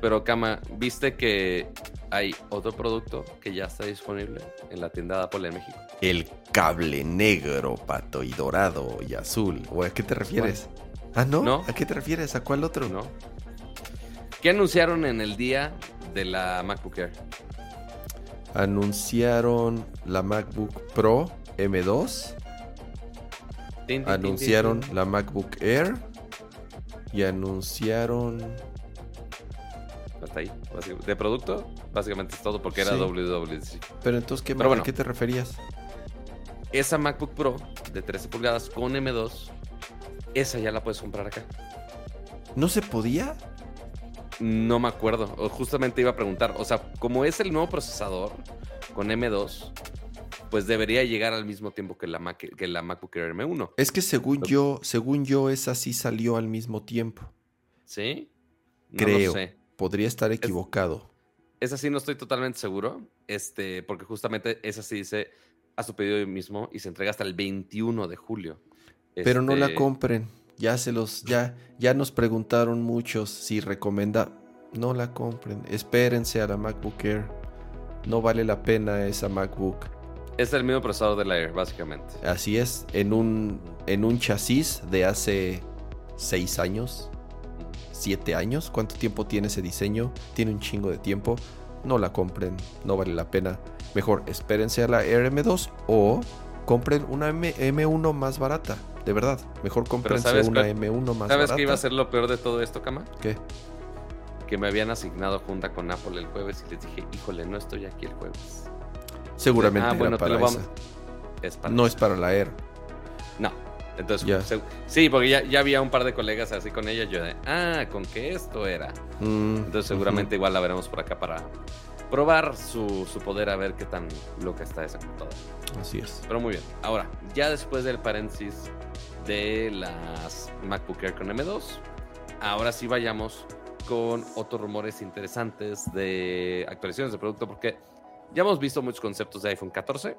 Pero 0.00 0.24
Kama, 0.24 0.60
¿viste 0.78 1.14
que 1.14 1.68
hay 2.10 2.34
otro 2.50 2.72
producto 2.72 3.24
que 3.40 3.54
ya 3.54 3.66
está 3.66 3.86
disponible 3.86 4.40
en 4.70 4.80
la 4.80 4.90
tienda 4.90 5.18
de 5.18 5.22
Apple 5.22 5.48
en 5.48 5.54
México? 5.54 5.78
El 6.00 6.28
cable 6.52 7.04
negro, 7.04 7.76
pato, 7.76 8.24
y 8.24 8.30
dorado 8.30 8.98
y 9.08 9.14
azul. 9.14 9.62
¿O 9.70 9.84
a 9.84 9.90
qué 9.90 10.02
te 10.02 10.14
refieres? 10.14 10.68
Ah, 11.14 11.24
¿no? 11.24 11.64
¿A 11.68 11.72
qué 11.72 11.86
te 11.86 11.94
refieres? 11.94 12.34
¿A 12.34 12.42
cuál 12.42 12.64
otro? 12.64 12.88
No. 12.88 13.02
¿Qué 14.42 14.50
anunciaron 14.50 15.04
en 15.04 15.20
el 15.20 15.36
día 15.36 15.72
de 16.14 16.24
la 16.24 16.62
MacBook 16.64 16.98
Air? 16.98 17.12
Anunciaron 18.54 19.84
la 20.04 20.22
MacBook 20.22 20.92
Pro 20.92 21.30
M2. 21.58 22.34
Anunciaron 24.06 24.80
la 24.92 25.04
MacBook 25.04 25.56
Air 25.60 25.94
y 27.12 27.22
anunciaron. 27.22 28.40
Hasta 30.22 30.40
ahí. 30.40 30.50
De 31.06 31.16
producto, 31.16 31.68
básicamente 31.92 32.34
es 32.34 32.42
todo 32.42 32.62
porque 32.62 32.82
era 32.82 32.96
WWDC. 32.96 33.84
Pero 34.02 34.18
entonces, 34.18 34.44
¿qué, 34.44 34.54
bueno, 34.54 34.82
¿a 34.82 34.84
qué 34.84 34.92
te 34.92 35.02
referías? 35.02 35.56
Esa 36.72 36.96
MacBook 36.96 37.34
Pro 37.34 37.56
de 37.92 38.02
13 38.02 38.28
pulgadas 38.28 38.70
con 38.70 38.94
M2, 38.94 39.50
esa 40.34 40.58
ya 40.58 40.70
la 40.70 40.82
puedes 40.82 41.00
comprar 41.00 41.26
acá. 41.26 41.42
¿No 42.56 42.68
se 42.68 42.82
podía? 42.82 43.36
No 44.40 44.78
me 44.78 44.88
acuerdo. 44.88 45.26
Justamente 45.50 46.00
iba 46.00 46.10
a 46.10 46.16
preguntar. 46.16 46.54
O 46.56 46.64
sea, 46.64 46.80
como 46.98 47.24
es 47.24 47.40
el 47.40 47.52
nuevo 47.52 47.68
procesador 47.68 48.32
con 48.94 49.08
M2, 49.08 49.72
pues 50.52 50.66
debería 50.66 51.02
llegar 51.02 51.32
al 51.32 51.46
mismo 51.46 51.70
tiempo 51.70 51.96
que 51.96 52.06
la, 52.06 52.18
Mac, 52.18 52.36
que 52.36 52.68
la 52.68 52.82
MacBook 52.82 53.16
Air 53.16 53.32
M1. 53.34 53.70
Es 53.78 53.90
que 53.90 54.02
según 54.02 54.42
yo, 54.42 54.80
según 54.82 55.24
yo, 55.24 55.48
esa 55.48 55.74
sí 55.74 55.94
salió 55.94 56.36
al 56.36 56.46
mismo 56.46 56.82
tiempo. 56.82 57.22
¿Sí? 57.86 58.30
Creo. 58.94 59.32
Podría 59.76 60.06
estar 60.06 60.30
equivocado. 60.30 61.10
esa 61.58 61.78
sí 61.78 61.88
no 61.88 61.96
estoy 61.96 62.16
totalmente 62.16 62.58
seguro, 62.58 63.00
este, 63.28 63.82
porque 63.82 64.04
justamente 64.04 64.58
esa 64.62 64.82
sí 64.82 64.96
dice 64.96 65.30
a 65.74 65.82
su 65.84 65.94
pedido 65.96 66.26
mismo 66.26 66.68
y 66.70 66.80
se 66.80 66.88
entrega 66.88 67.12
hasta 67.12 67.24
el 67.24 67.32
21 67.32 68.06
de 68.06 68.16
julio. 68.16 68.60
Pero 69.14 69.40
no 69.40 69.56
la 69.56 69.66
Este, 69.66 69.76
compren. 69.78 70.28
Ya 70.58 70.76
se 70.76 70.92
los, 70.92 71.22
ya, 71.22 71.56
ya 71.78 71.94
nos 71.94 72.12
preguntaron 72.12 72.82
muchos 72.82 73.30
si 73.30 73.60
recomienda. 73.60 74.28
No 74.74 74.92
la 74.92 75.14
compren. 75.14 75.62
Espérense 75.70 76.42
a 76.42 76.46
la 76.46 76.58
MacBook 76.58 77.02
Air. 77.04 77.24
No 78.06 78.20
vale 78.20 78.44
la 78.44 78.62
pena 78.62 79.06
esa 79.06 79.30
MacBook. 79.30 80.01
Es 80.42 80.52
el 80.52 80.64
mismo 80.64 80.80
procesador 80.80 81.16
del 81.16 81.30
Air, 81.30 81.52
básicamente. 81.52 82.14
Así 82.26 82.58
es, 82.58 82.84
en 82.92 83.12
un, 83.12 83.60
en 83.86 84.04
un 84.04 84.18
chasis 84.18 84.82
de 84.90 85.04
hace 85.04 85.62
seis 86.16 86.58
años, 86.58 87.10
siete 87.92 88.34
años. 88.34 88.70
¿Cuánto 88.70 88.96
tiempo 88.96 89.24
tiene 89.26 89.46
ese 89.46 89.62
diseño? 89.62 90.12
Tiene 90.34 90.50
un 90.50 90.58
chingo 90.58 90.90
de 90.90 90.98
tiempo. 90.98 91.36
No 91.84 91.96
la 91.98 92.12
compren, 92.12 92.56
no 92.84 92.96
vale 92.96 93.14
la 93.14 93.30
pena. 93.30 93.60
Mejor 93.94 94.22
espérense 94.26 94.82
a 94.82 94.88
la 94.88 95.04
Air 95.04 95.32
M2 95.32 95.68
o 95.86 96.20
compren 96.66 97.04
una 97.08 97.28
M, 97.28 97.54
M1 97.54 98.12
más 98.12 98.38
barata. 98.40 98.76
De 99.04 99.12
verdad, 99.12 99.40
mejor 99.62 99.84
¿sabes 100.20 100.46
una 100.48 100.62
cuál- 100.62 100.76
M1 100.76 101.14
más 101.14 101.28
¿Sabes 101.28 101.50
barata. 101.50 101.56
qué 101.56 101.62
iba 101.62 101.74
a 101.74 101.76
ser 101.76 101.92
lo 101.92 102.10
peor 102.10 102.28
de 102.28 102.36
todo 102.36 102.62
esto, 102.62 102.82
Kama? 102.82 103.04
¿Qué? 103.20 103.36
Que 104.48 104.58
me 104.58 104.66
habían 104.66 104.90
asignado 104.90 105.38
junta 105.40 105.72
con 105.72 105.90
Apple 105.90 106.18
el 106.18 106.26
jueves 106.26 106.64
y 106.66 106.70
les 106.74 106.82
dije, 106.82 107.04
híjole, 107.12 107.46
no 107.46 107.56
estoy 107.56 107.84
aquí 107.86 108.06
el 108.06 108.12
jueves. 108.14 108.64
Seguramente 109.36 109.88
Ah, 109.90 109.94
bueno, 109.94 110.18
para 110.18 110.34
vamos. 110.36 110.58
Es 111.42 111.56
para 111.56 111.74
No 111.74 111.86
es 111.86 111.94
para 111.94 112.16
la 112.16 112.32
Air. 112.34 112.50
No. 113.38 113.50
Entonces, 113.98 114.44
se- 114.46 114.60
sí, 114.86 115.08
porque 115.10 115.28
ya, 115.28 115.42
ya 115.42 115.60
había 115.60 115.82
un 115.82 115.90
par 115.90 116.04
de 116.04 116.14
colegas 116.14 116.52
así 116.52 116.70
con 116.70 116.88
ella. 116.88 117.04
Yo 117.04 117.22
de, 117.22 117.36
ah, 117.46 117.86
con 117.90 118.04
que 118.04 118.30
esto 118.32 118.66
era. 118.66 118.88
Mm, 119.20 119.56
Entonces, 119.56 119.86
seguramente 119.86 120.34
igual 120.36 120.52
la 120.54 120.60
veremos 120.60 120.88
por 120.88 121.00
acá 121.00 121.18
para 121.18 121.44
probar 122.10 122.56
su, 122.56 123.06
su 123.10 123.20
poder 123.20 123.48
a 123.50 123.56
ver 123.56 123.74
qué 123.74 123.84
tan 123.84 124.06
loca 124.42 124.62
está 124.64 124.84
esa 124.84 124.98
computadora. 124.98 125.36
Así 125.80 125.98
es. 125.98 126.22
Pero 126.26 126.40
muy 126.40 126.52
bien. 126.52 126.62
Ahora, 126.82 127.06
ya 127.34 127.50
después 127.50 127.84
del 127.84 127.98
paréntesis 127.98 128.70
de 129.26 129.70
las 129.72 130.50
MacBook 130.64 131.02
Air 131.02 131.14
con 131.14 131.28
M2, 131.28 131.62
ahora 132.40 132.72
sí 132.72 132.86
vayamos 132.86 133.46
con 133.88 134.24
otros 134.36 134.60
rumores 134.60 135.00
interesantes 135.02 135.90
de 135.92 136.66
actualizaciones 136.68 137.12
de 137.12 137.18
producto, 137.18 137.46
porque 137.46 137.76
ya 138.34 138.42
hemos 138.42 138.58
visto 138.58 138.82
muchos 138.82 139.00
conceptos 139.00 139.42
de 139.42 139.50
iPhone 139.50 139.70
14, 139.70 140.16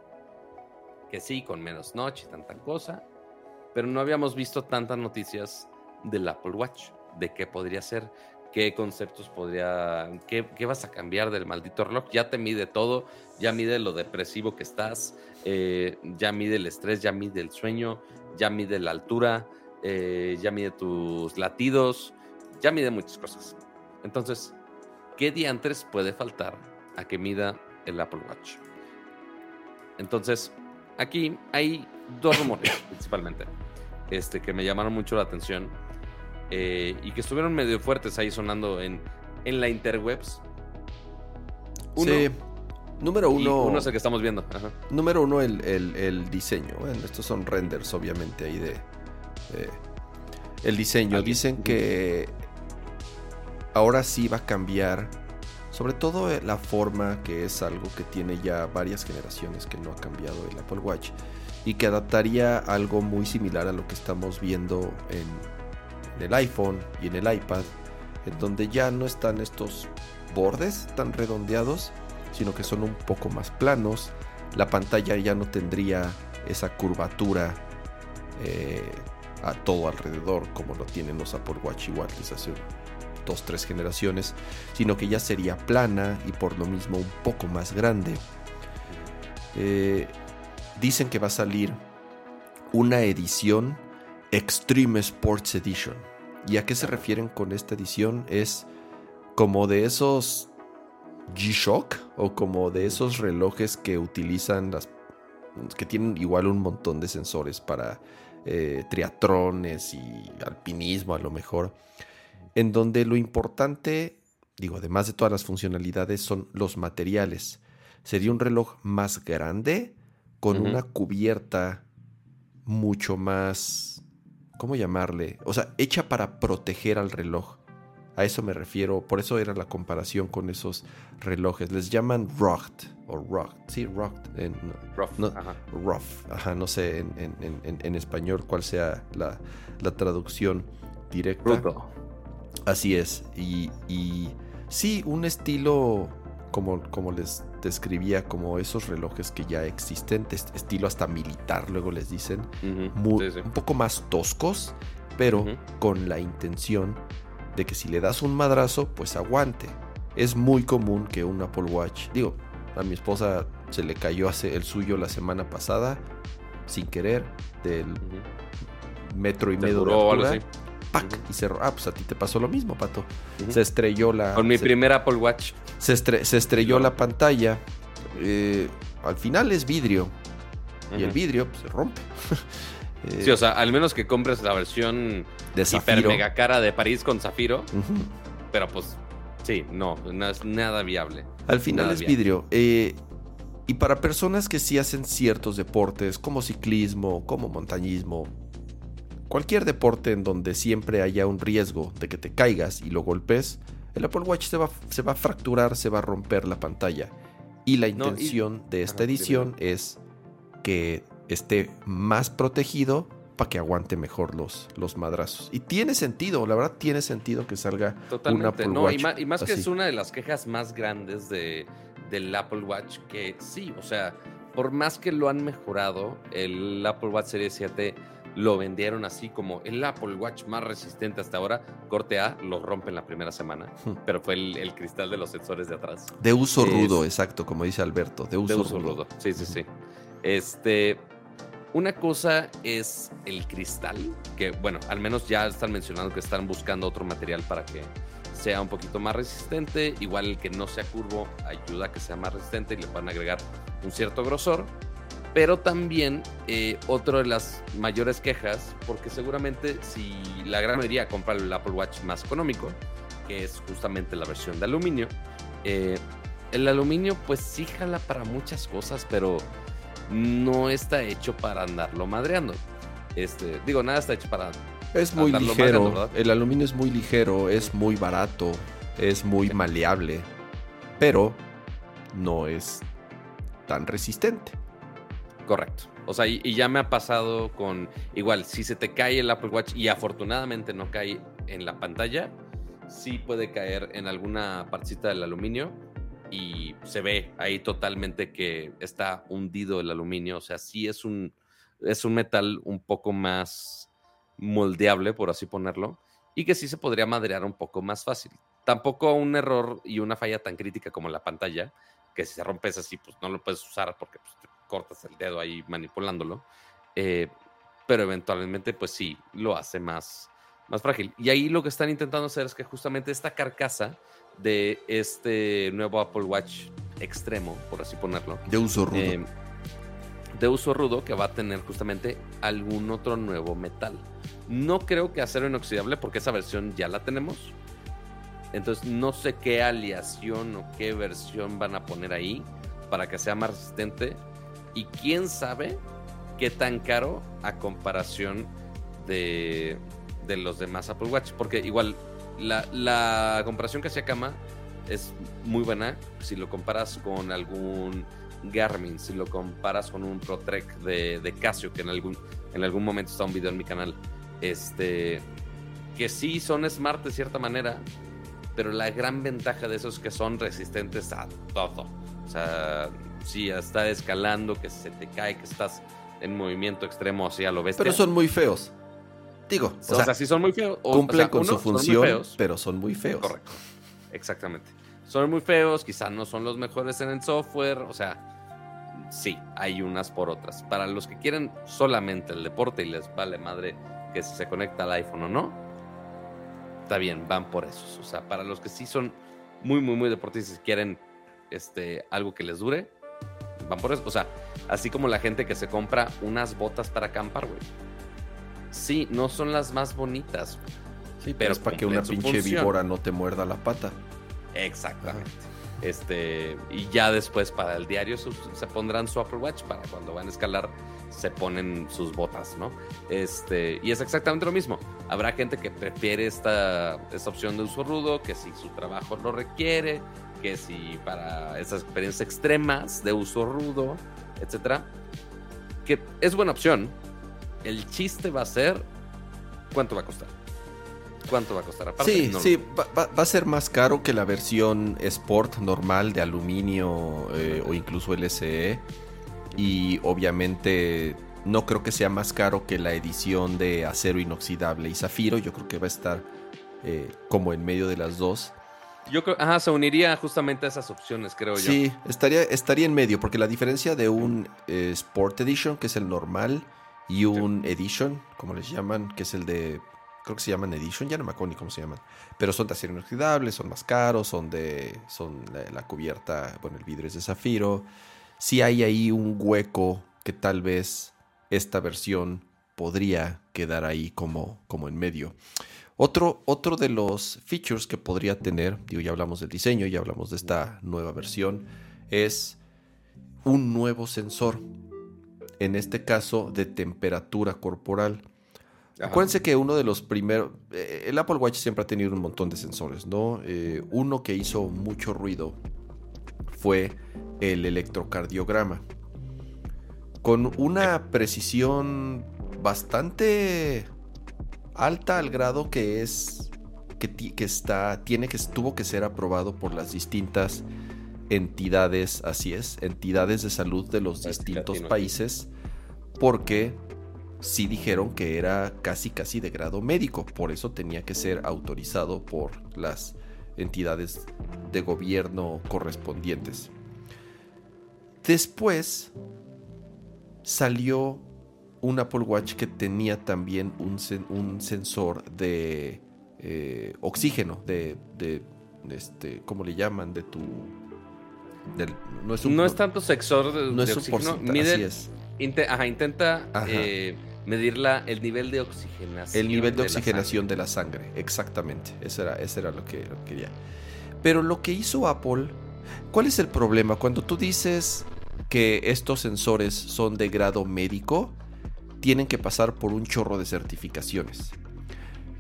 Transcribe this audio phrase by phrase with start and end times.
[1.10, 3.04] que sí, con menos notch y tanta cosa,
[3.74, 5.68] pero no habíamos visto tantas noticias
[6.04, 6.90] del Apple Watch,
[7.20, 8.10] de qué podría ser,
[8.52, 12.06] qué conceptos podría, qué, qué vas a cambiar del maldito reloj.
[12.12, 13.06] Ya te mide todo,
[13.40, 18.02] ya mide lo depresivo que estás, eh, ya mide el estrés, ya mide el sueño,
[18.38, 19.48] ya mide la altura,
[19.82, 22.14] eh, ya mide tus latidos,
[22.62, 23.58] ya mide muchas cosas.
[24.04, 24.54] Entonces,
[25.18, 26.56] ¿qué diantres puede faltar
[26.96, 28.56] a que mida el Apple Watch?
[29.98, 30.52] Entonces,
[30.98, 31.88] aquí hay
[32.22, 33.46] dos rumores principalmente
[34.12, 35.70] este, que me llamaron mucho la atención
[36.52, 39.02] eh, y que estuvieron medio fuertes ahí sonando en,
[39.46, 40.42] en la interwebs.
[41.96, 42.30] Uno, sí.
[43.00, 43.64] Número uno.
[43.66, 44.46] uno es el que estamos viendo.
[44.54, 44.72] Ajá.
[44.90, 46.76] Número uno, el, el- el diseño.
[46.80, 48.72] Bueno, estos son renders, obviamente, ahí de.
[48.72, 49.70] eh,
[50.64, 51.22] el diseño.
[51.22, 52.30] Dicen que
[53.74, 55.10] ahora sí va a cambiar.
[55.74, 59.92] Sobre todo eh, la forma, que es algo que tiene ya varias generaciones que no
[59.92, 61.10] ha cambiado el Apple Watch.
[61.66, 65.26] Y que adaptaría algo muy similar a lo que estamos viendo en,
[66.24, 67.64] el iPhone y en el iPad.
[68.28, 69.88] En donde ya no están estos
[70.36, 71.92] bordes tan redondeados
[72.34, 74.12] sino que son un poco más planos.
[74.56, 76.12] La pantalla ya no tendría
[76.48, 77.54] esa curvatura
[78.44, 78.92] eh,
[79.44, 82.10] a todo alrededor como lo tienen los Apple Watch igual
[83.26, 84.34] dos, tres generaciones,
[84.74, 88.14] sino que ya sería plana y por lo mismo un poco más grande.
[89.56, 90.08] Eh,
[90.82, 91.74] dicen que va a salir
[92.72, 93.78] una edición
[94.32, 95.96] Extreme Sports Edition.
[96.48, 98.26] ¿Y a qué se refieren con esta edición?
[98.28, 98.66] Es
[99.36, 100.50] como de esos
[101.36, 104.90] G-Shock o como de esos relojes que utilizan las
[105.78, 108.00] que tienen igual un montón de sensores para
[108.46, 111.72] eh, triatrones y alpinismo a lo mejor,
[112.56, 114.20] en donde lo importante,
[114.58, 117.60] digo, además de todas las funcionalidades, son los materiales.
[118.04, 119.96] Sería un reloj más grande
[120.40, 121.86] con una cubierta
[122.66, 124.04] mucho más,
[124.58, 125.38] ¿cómo llamarle?
[125.46, 127.58] O sea, hecha para proteger al reloj.
[128.16, 130.84] A eso me refiero, por eso era la comparación con esos
[131.20, 131.72] relojes.
[131.72, 134.54] Les llaman rocked o rocked, sí, rocked en
[134.96, 135.28] Rough, No.
[135.28, 135.56] ajá.
[135.72, 139.40] rough, ajá, no sé en, español cuál sea la,
[139.82, 140.64] la traducción
[141.12, 141.62] directa.
[142.66, 144.30] Así es, y, y
[144.70, 146.08] sí, un estilo
[146.52, 151.92] como, como les describía, como esos relojes que ya existen, est- estilo hasta militar, luego
[151.92, 153.40] les dicen, Ujú, muy- sí, sí.
[153.44, 154.76] un poco más toscos,
[155.18, 155.46] pero
[155.80, 156.96] con la intención
[157.56, 159.68] de que si le das un madrazo, pues aguante.
[160.16, 162.36] Es muy común que un Apple Watch, digo,
[162.76, 165.98] a mi esposa se le cayó hace el suyo la semana pasada,
[166.66, 167.24] sin querer,
[167.64, 167.86] del
[169.16, 170.30] metro y medio de altura,
[170.94, 171.20] ¡pac!
[171.30, 171.60] Y cerró.
[171.62, 173.04] Ah, pues a ti te pasó lo mismo, pato.
[173.50, 174.34] Se estrelló la.
[174.36, 175.52] Con mi se- primer Apple Watch.
[175.80, 177.60] se, estre- se estrelló la pantalla.
[178.22, 178.70] Eh,
[179.04, 180.08] al final es vidrio.
[180.98, 182.02] Y el vidrio pues, se rompe.
[183.06, 185.26] Eh, Sí, o sea, al menos que compres la versión
[185.56, 187.66] de hiper mega cara de París con zafiro,
[188.50, 188.96] pero pues
[189.44, 191.26] sí, no, no es nada viable.
[191.48, 192.46] Al final Nada es vidrio.
[192.50, 192.96] Eh,
[193.68, 198.26] y para personas que sí hacen ciertos deportes, como ciclismo, como montañismo,
[199.34, 203.58] cualquier deporte en donde siempre haya un riesgo de que te caigas y lo golpes,
[203.96, 207.10] el Apple Watch se va, se va a fracturar, se va a romper la pantalla.
[207.66, 209.98] Y la No, y- intención de esta edición es
[210.62, 215.50] que esté más protegido, para que aguante mejor los, los madrazos.
[215.52, 218.48] Y tiene sentido, la verdad tiene sentido que salga Totalmente.
[218.50, 221.66] Apple no, Y más, que es una de las quejas más grandes de,
[222.12, 224.14] del Apple Watch, que sí, o sea,
[224.54, 227.96] por más que lo han mejorado, el Apple Watch Series 7
[228.36, 231.66] lo vendieron así como el Apple Watch más resistente hasta ahora.
[231.90, 233.92] Corte A lo rompe en la primera semana, hmm.
[234.06, 236.08] pero fue el, cristal de los sensores de atrás.
[236.22, 238.80] De uso rudo, exacto, como dice Alberto, de uso, rudo.
[238.80, 239.08] rudo.
[239.18, 239.66] Sí, sí, sí.
[240.24, 240.98] Este,
[241.74, 243.98] una cosa es el cristal,
[244.38, 247.82] que bueno, al menos ya están mencionando que están buscando otro material para que
[248.34, 249.96] sea un poquito más resistente.
[250.00, 253.10] Igual el que no sea curvo ayuda a que sea más resistente y le puedan
[253.10, 253.38] agregar
[253.84, 254.66] un cierto grosor.
[255.34, 260.14] Pero también eh, otra de las mayores quejas, porque seguramente si
[260.46, 262.70] la gran mayoría compra el Apple Watch más económico,
[263.28, 265.08] que es justamente la versión de aluminio,
[265.64, 265.98] eh,
[266.52, 269.38] el aluminio pues sí jala para muchas cosas, pero
[270.12, 272.54] no está hecho para andarlo madreando.
[273.16, 274.52] Este, digo, nada está hecho para.
[274.94, 276.10] Es muy ligero.
[276.14, 278.52] el aluminio es muy ligero, es muy barato,
[279.00, 280.22] es muy maleable,
[281.00, 281.34] pero
[282.16, 282.82] no es
[283.66, 284.63] tan resistente.
[285.46, 285.84] Correcto.
[286.06, 287.90] O sea, y, ya me ha pasado con.
[288.16, 292.32] Igual, si se te cae el Apple Watch y afortunadamente no cae en la pantalla,
[292.88, 295.72] sí puede caer en alguna partecita del aluminio
[296.32, 300.38] y se ve ahí totalmente que está hundido el aluminio.
[300.38, 301.34] O sea, sí es un,
[301.82, 303.92] es un metal un poco más
[304.38, 306.00] moldeable, por así ponerlo,
[306.36, 308.32] y que sí se podría madrear un poco más fácil.
[308.66, 311.74] Tampoco un error y una falla tan crítica como la pantalla,
[312.16, 314.36] que si se rompes así, pues no lo puedes usar porque pues,
[314.68, 316.44] cortas el dedo ahí manipulándolo.
[316.96, 317.28] Eh,
[317.88, 320.30] pero eventualmente, pues sí, lo hace más,
[320.68, 321.14] más frágil.
[321.18, 323.98] Y ahí lo que están intentando hacer es que justamente esta carcasa
[324.38, 326.68] de este nuevo Apple Watch
[327.00, 328.40] extremo, por así ponerlo.
[328.48, 329.00] De uso rudo.
[329.00, 329.26] Eh,
[330.40, 333.98] de uso rudo que va a tener justamente algún otro nuevo metal.
[334.48, 337.38] No creo que acero inoxidable porque esa versión ya la tenemos.
[338.52, 342.44] Entonces no sé qué aleación o qué versión van a poner ahí
[342.90, 344.16] para que sea más resistente.
[344.76, 345.78] Y quién sabe
[346.38, 348.48] qué tan caro a comparación
[349.08, 349.78] de,
[350.28, 351.32] de los demás Apple Watch.
[351.34, 351.96] Porque igual
[352.40, 354.34] la, comparación que hacía Kama
[354.88, 355.14] es
[355.46, 358.06] muy buena si lo comparas con algún
[358.44, 362.18] Garmin, si lo comparas con un ProTrek de, de Casio, que en algún,
[362.54, 363.96] en algún momento está un video en mi canal,
[364.42, 365.22] este,
[365.98, 367.78] que sí son smart de cierta manera,
[368.56, 371.88] pero la gran ventaja de esos es que son resistentes a todo.
[372.26, 372.90] O sea,
[373.24, 375.82] si está escalando, que se te cae, que estás
[376.22, 377.78] en movimiento extremo, así a lo ves.
[377.78, 378.72] Pero son muy feos.
[379.50, 380.80] Digo, o, sea, sí son muy feos.
[380.82, 383.22] cumplen con su función, pero son muy feos.
[383.22, 383.52] Correcto.
[384.12, 384.70] Exactamente.
[385.08, 389.82] Son muy feos, quizás no son los mejores en el software, o sea, sí, hay
[389.82, 390.64] unas por otras.
[390.64, 393.76] Para los que quieren solamente el deporte y les vale madre
[394.14, 395.54] que se conecta al iPhone o no,
[396.84, 398.00] está bien, van por esos.
[398.00, 399.14] O sea, para los que sí son
[399.64, 400.98] muy, muy, muy deportistas y quieren
[401.52, 402.90] este, algo que les dure,
[403.70, 404.04] van por eso.
[404.06, 404.28] O sea,
[404.68, 407.60] así como la gente que se compra unas botas para acampar, güey
[408.72, 410.58] Sí, no son las más bonitas.
[411.24, 413.92] Sí, pero es para que una pinche víbora no te muerda la pata.
[414.56, 415.30] Exactamente.
[415.82, 420.28] Este, y ya después para el diario se pondrán su Apple Watch para cuando van
[420.28, 420.70] a escalar
[421.10, 422.72] se ponen sus botas, ¿no?
[423.10, 424.80] Este, y es exactamente lo mismo.
[425.10, 429.32] Habrá gente que prefiere esta, esta opción de uso rudo, que si su trabajo lo
[429.32, 430.02] requiere,
[430.44, 433.96] que si para esas experiencias extremas de uso rudo,
[434.42, 434.86] etcétera,
[435.86, 436.90] que es buena opción,
[437.64, 438.84] el chiste va a ser
[439.74, 440.28] cuánto va a costar.
[441.30, 441.88] ¿Cuánto va a costar?
[441.88, 447.30] Aparte, sí, sí, va, a ser más caro que la versión Sport normal de aluminio
[447.34, 448.82] eh, o incluso LCE.
[449.56, 451.16] Y obviamente
[451.46, 455.38] no creo que sea más caro que la edición de acero inoxidable y zafiro.
[455.38, 456.22] Yo creo que va a estar
[456.84, 458.52] eh, como en medio de las dos.
[459.12, 461.72] Yo creo, ajá, se uniría justamente a esas opciones, creo yo.
[461.72, 465.96] Sí, estaría, estaría en medio, porque la diferencia de un eh, Sport Edition, que es
[465.96, 466.64] el normal,
[467.08, 469.82] y un Edition, como les llaman, que es el de.
[470.24, 472.00] Creo que se llaman Edition, ya no me acuerdo ni cómo se llaman.
[472.38, 475.00] Pero son de acero inoxidable, son más caros, son de.
[475.08, 477.84] Son la, cubierta, bueno, el vidrio es de zafiro.
[478.38, 481.14] Si hay ahí un hueco que tal vez
[481.50, 482.44] esta versión
[482.76, 485.36] podría quedar ahí como, como en medio.
[485.96, 490.32] Otro, otro de los features que podría tener, digo, ya hablamos del diseño, ya hablamos
[490.32, 491.66] de esta nueva versión,
[492.10, 492.58] es
[493.44, 494.60] un nuevo sensor
[495.60, 498.22] en este caso de temperatura corporal.
[499.02, 502.50] Acuérdense que uno de los primeros, eh, el Apple Watch siempre ha tenido un montón
[502.50, 503.42] de sensores, ¿no?
[503.44, 505.54] Eh, uno que hizo mucho ruido
[506.58, 506.92] fue
[507.40, 508.82] el electrocardiograma.
[510.22, 512.24] Con una precisión
[512.62, 513.86] bastante
[514.76, 516.50] alta al grado que es
[517.00, 520.64] que, que está tiene que tuvo que ser aprobado por las distintas
[521.30, 525.48] entidades, así es, entidades de salud de los distintos países
[526.20, 526.74] porque
[527.40, 532.24] sí dijeron que era casi casi de grado médico, por eso tenía que ser autorizado
[532.24, 533.16] por las
[533.58, 534.26] entidades
[534.72, 536.72] de gobierno correspondientes.
[538.26, 539.12] Después
[540.44, 541.20] salió
[541.84, 543.98] un Apple Watch que tenía también un,
[544.30, 546.02] un sensor de
[546.40, 548.42] eh, oxígeno, de, de,
[548.90, 550.14] este, ¿cómo le llaman?
[550.14, 550.40] De tu...
[552.26, 554.90] no, es no, es tanto sensor de, no es oxígeno, mide,
[555.38, 557.76] intenta eh, medir
[558.08, 559.42] el nivel de oxigenación.
[559.42, 561.92] El nivel de, oxigenación de la sangre, exactamente.
[562.00, 563.50] Eso era, eso era lo, que, lo que quería.
[564.22, 565.50] Pero lo que hizo Apple,
[566.14, 566.96] ¿cuál es el problema?
[566.96, 568.06] Cuando tú dices
[568.48, 571.34] que estos sensores son de grado médico,
[572.04, 574.52] tienen que pasar por un chorro de certificaciones.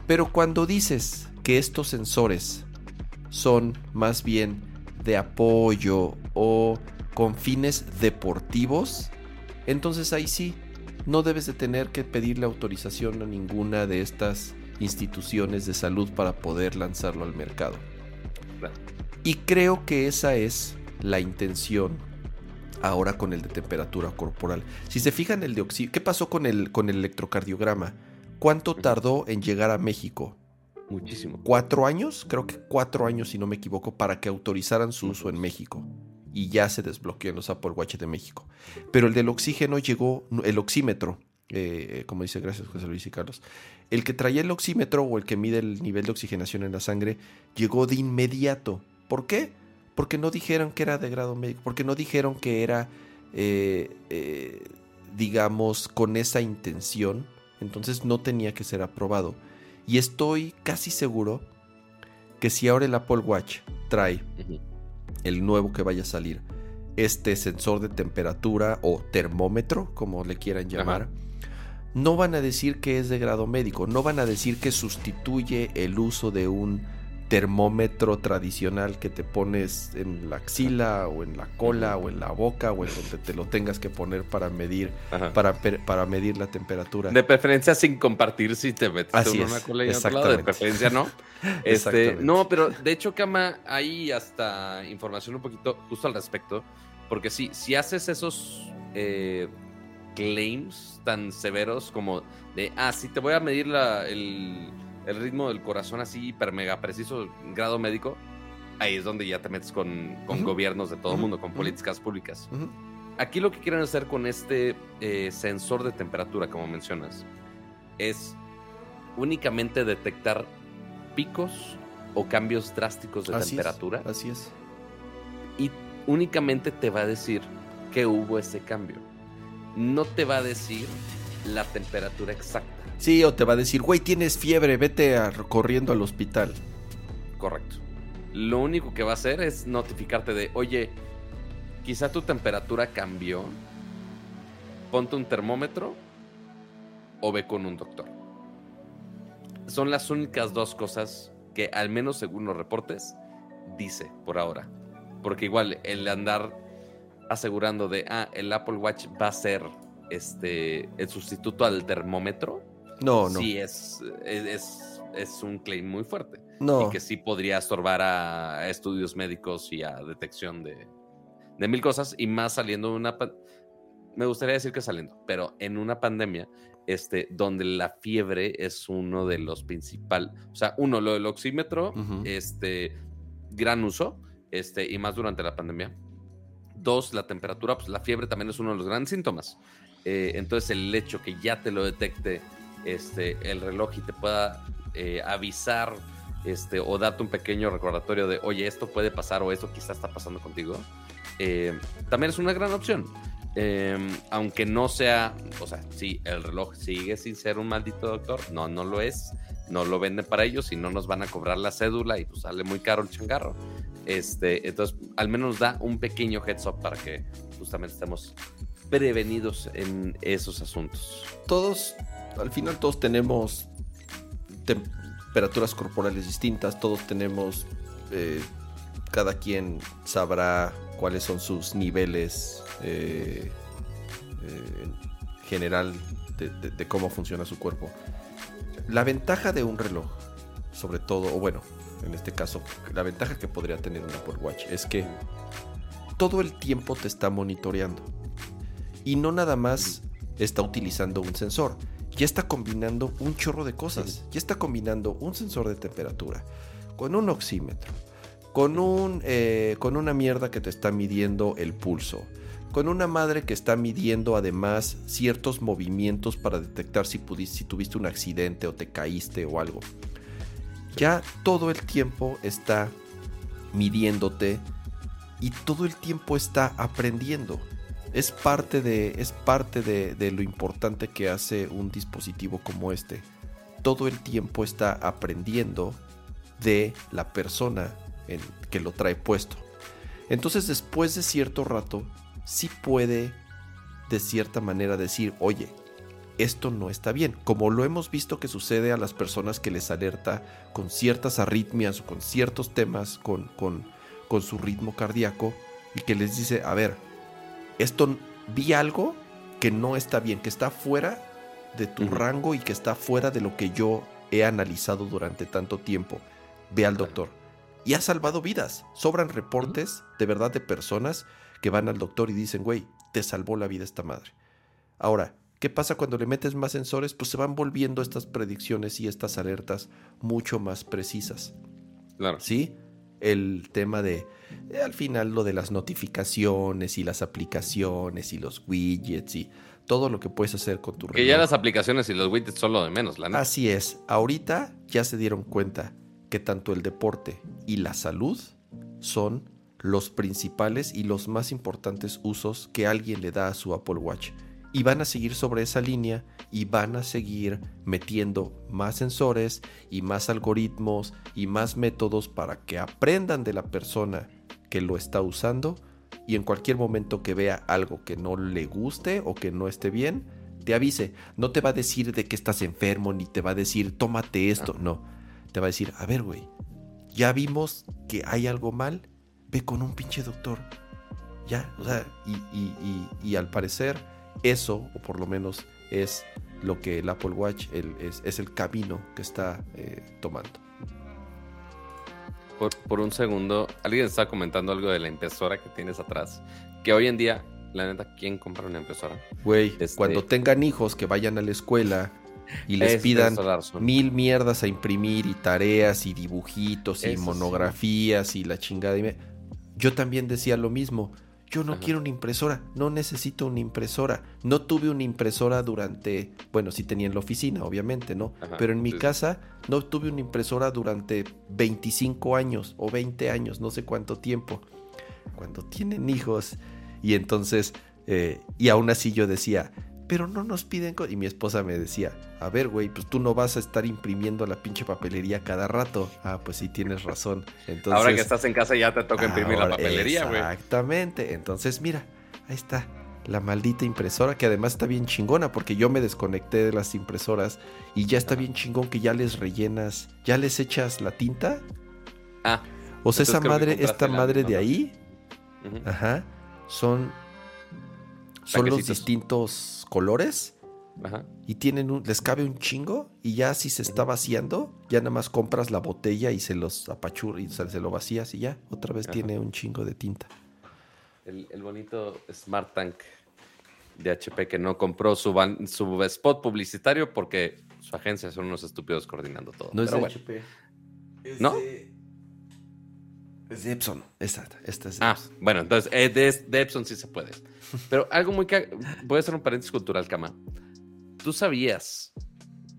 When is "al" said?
17.25-17.35, 96.07-96.13, 135.91-136.01, 151.73-151.89, 161.65-161.85, 215.17-215.29, 222.37-222.51, 316.85-316.97, 321.87-321.97, 334.83-334.93, 383.35-383.49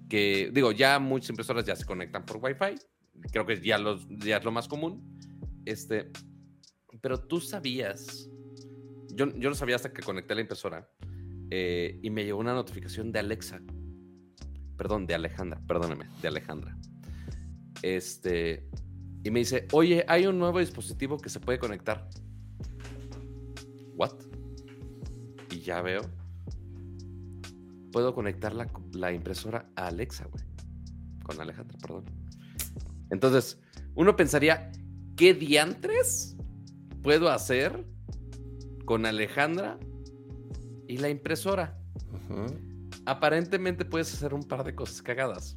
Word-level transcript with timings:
que, 0.09 0.51
digo, 0.53 0.72
ya 0.72 0.99
muchas 0.99 1.30
impresoras 1.30 1.64
ya 1.64 1.76
se 1.76 1.84
conectan 1.84 2.24
por 2.24 2.38
Wi-Fi? 2.38 2.74
Creo 3.32 3.47
que 3.47 3.61
ya, 3.61 3.78
los, 3.78 4.07
ya 4.09 4.38
es 4.38 4.45
lo 4.45 4.53
más 4.53 4.68
común. 4.68 5.18
Este, 5.64 6.11
pero 7.01 7.18
tú 7.18 7.40
sabías... 7.40 8.28
Yo, 9.14 9.28
yo 9.36 9.49
no 9.49 9.55
sabía 9.55 9.76
hasta 9.76 9.92
que 9.92 10.03
conecté 10.03 10.34
la 10.34 10.40
impresora 10.40 10.88
eh, 11.51 12.01
y 12.03 12.11
me 12.11 12.24
llegó 12.24 12.40
una 12.40 12.53
notificación 12.53 13.12
de 13.12 13.20
Alexa. 13.20 13.61
Perdón, 14.76 15.07
de 15.07 15.14
Alejandra, 15.14 15.61
perdóneme, 15.68 16.07
de 16.20 16.28
Alejandra. 16.28 16.76
Este, 17.80 18.68
y 19.22 19.30
me 19.30 19.38
dice, 19.40 19.68
oye, 19.72 20.05
hay 20.09 20.26
un 20.26 20.38
nuevo 20.38 20.59
dispositivo 20.59 21.16
que 21.18 21.28
se 21.28 21.38
puede 21.38 21.59
conectar. 21.61 22.09
¿What? 23.95 24.14
Ya 25.65 25.81
veo. 25.81 26.03
Puedo 27.91 28.15
conectar 28.15 28.55
la, 28.55 29.12
impresora 29.12 29.71
a 29.77 29.87
Alexa, 29.87 30.27
güey. 30.27 30.45
Con 31.23 31.41
Alejandra, 31.41 31.79
perdón. 31.79 32.05
Entonces, 33.11 33.59
uno 33.95 34.15
pensaría, 34.15 34.71
¿qué 35.17 35.33
diantres 35.33 36.37
puedo 37.03 37.31
hacer 37.31 37.87
con 38.85 39.07
Alejandra 39.07 39.79
y 40.87 40.99
la 40.99 41.09
impresora? 41.09 41.81
aparentemente 43.07 43.85
puedes 43.85 44.12
hacer 44.12 44.35
un 44.35 44.43
par 44.43 44.65
de 44.65 44.75
cosas 44.75 45.01
cagadas. 45.01 45.57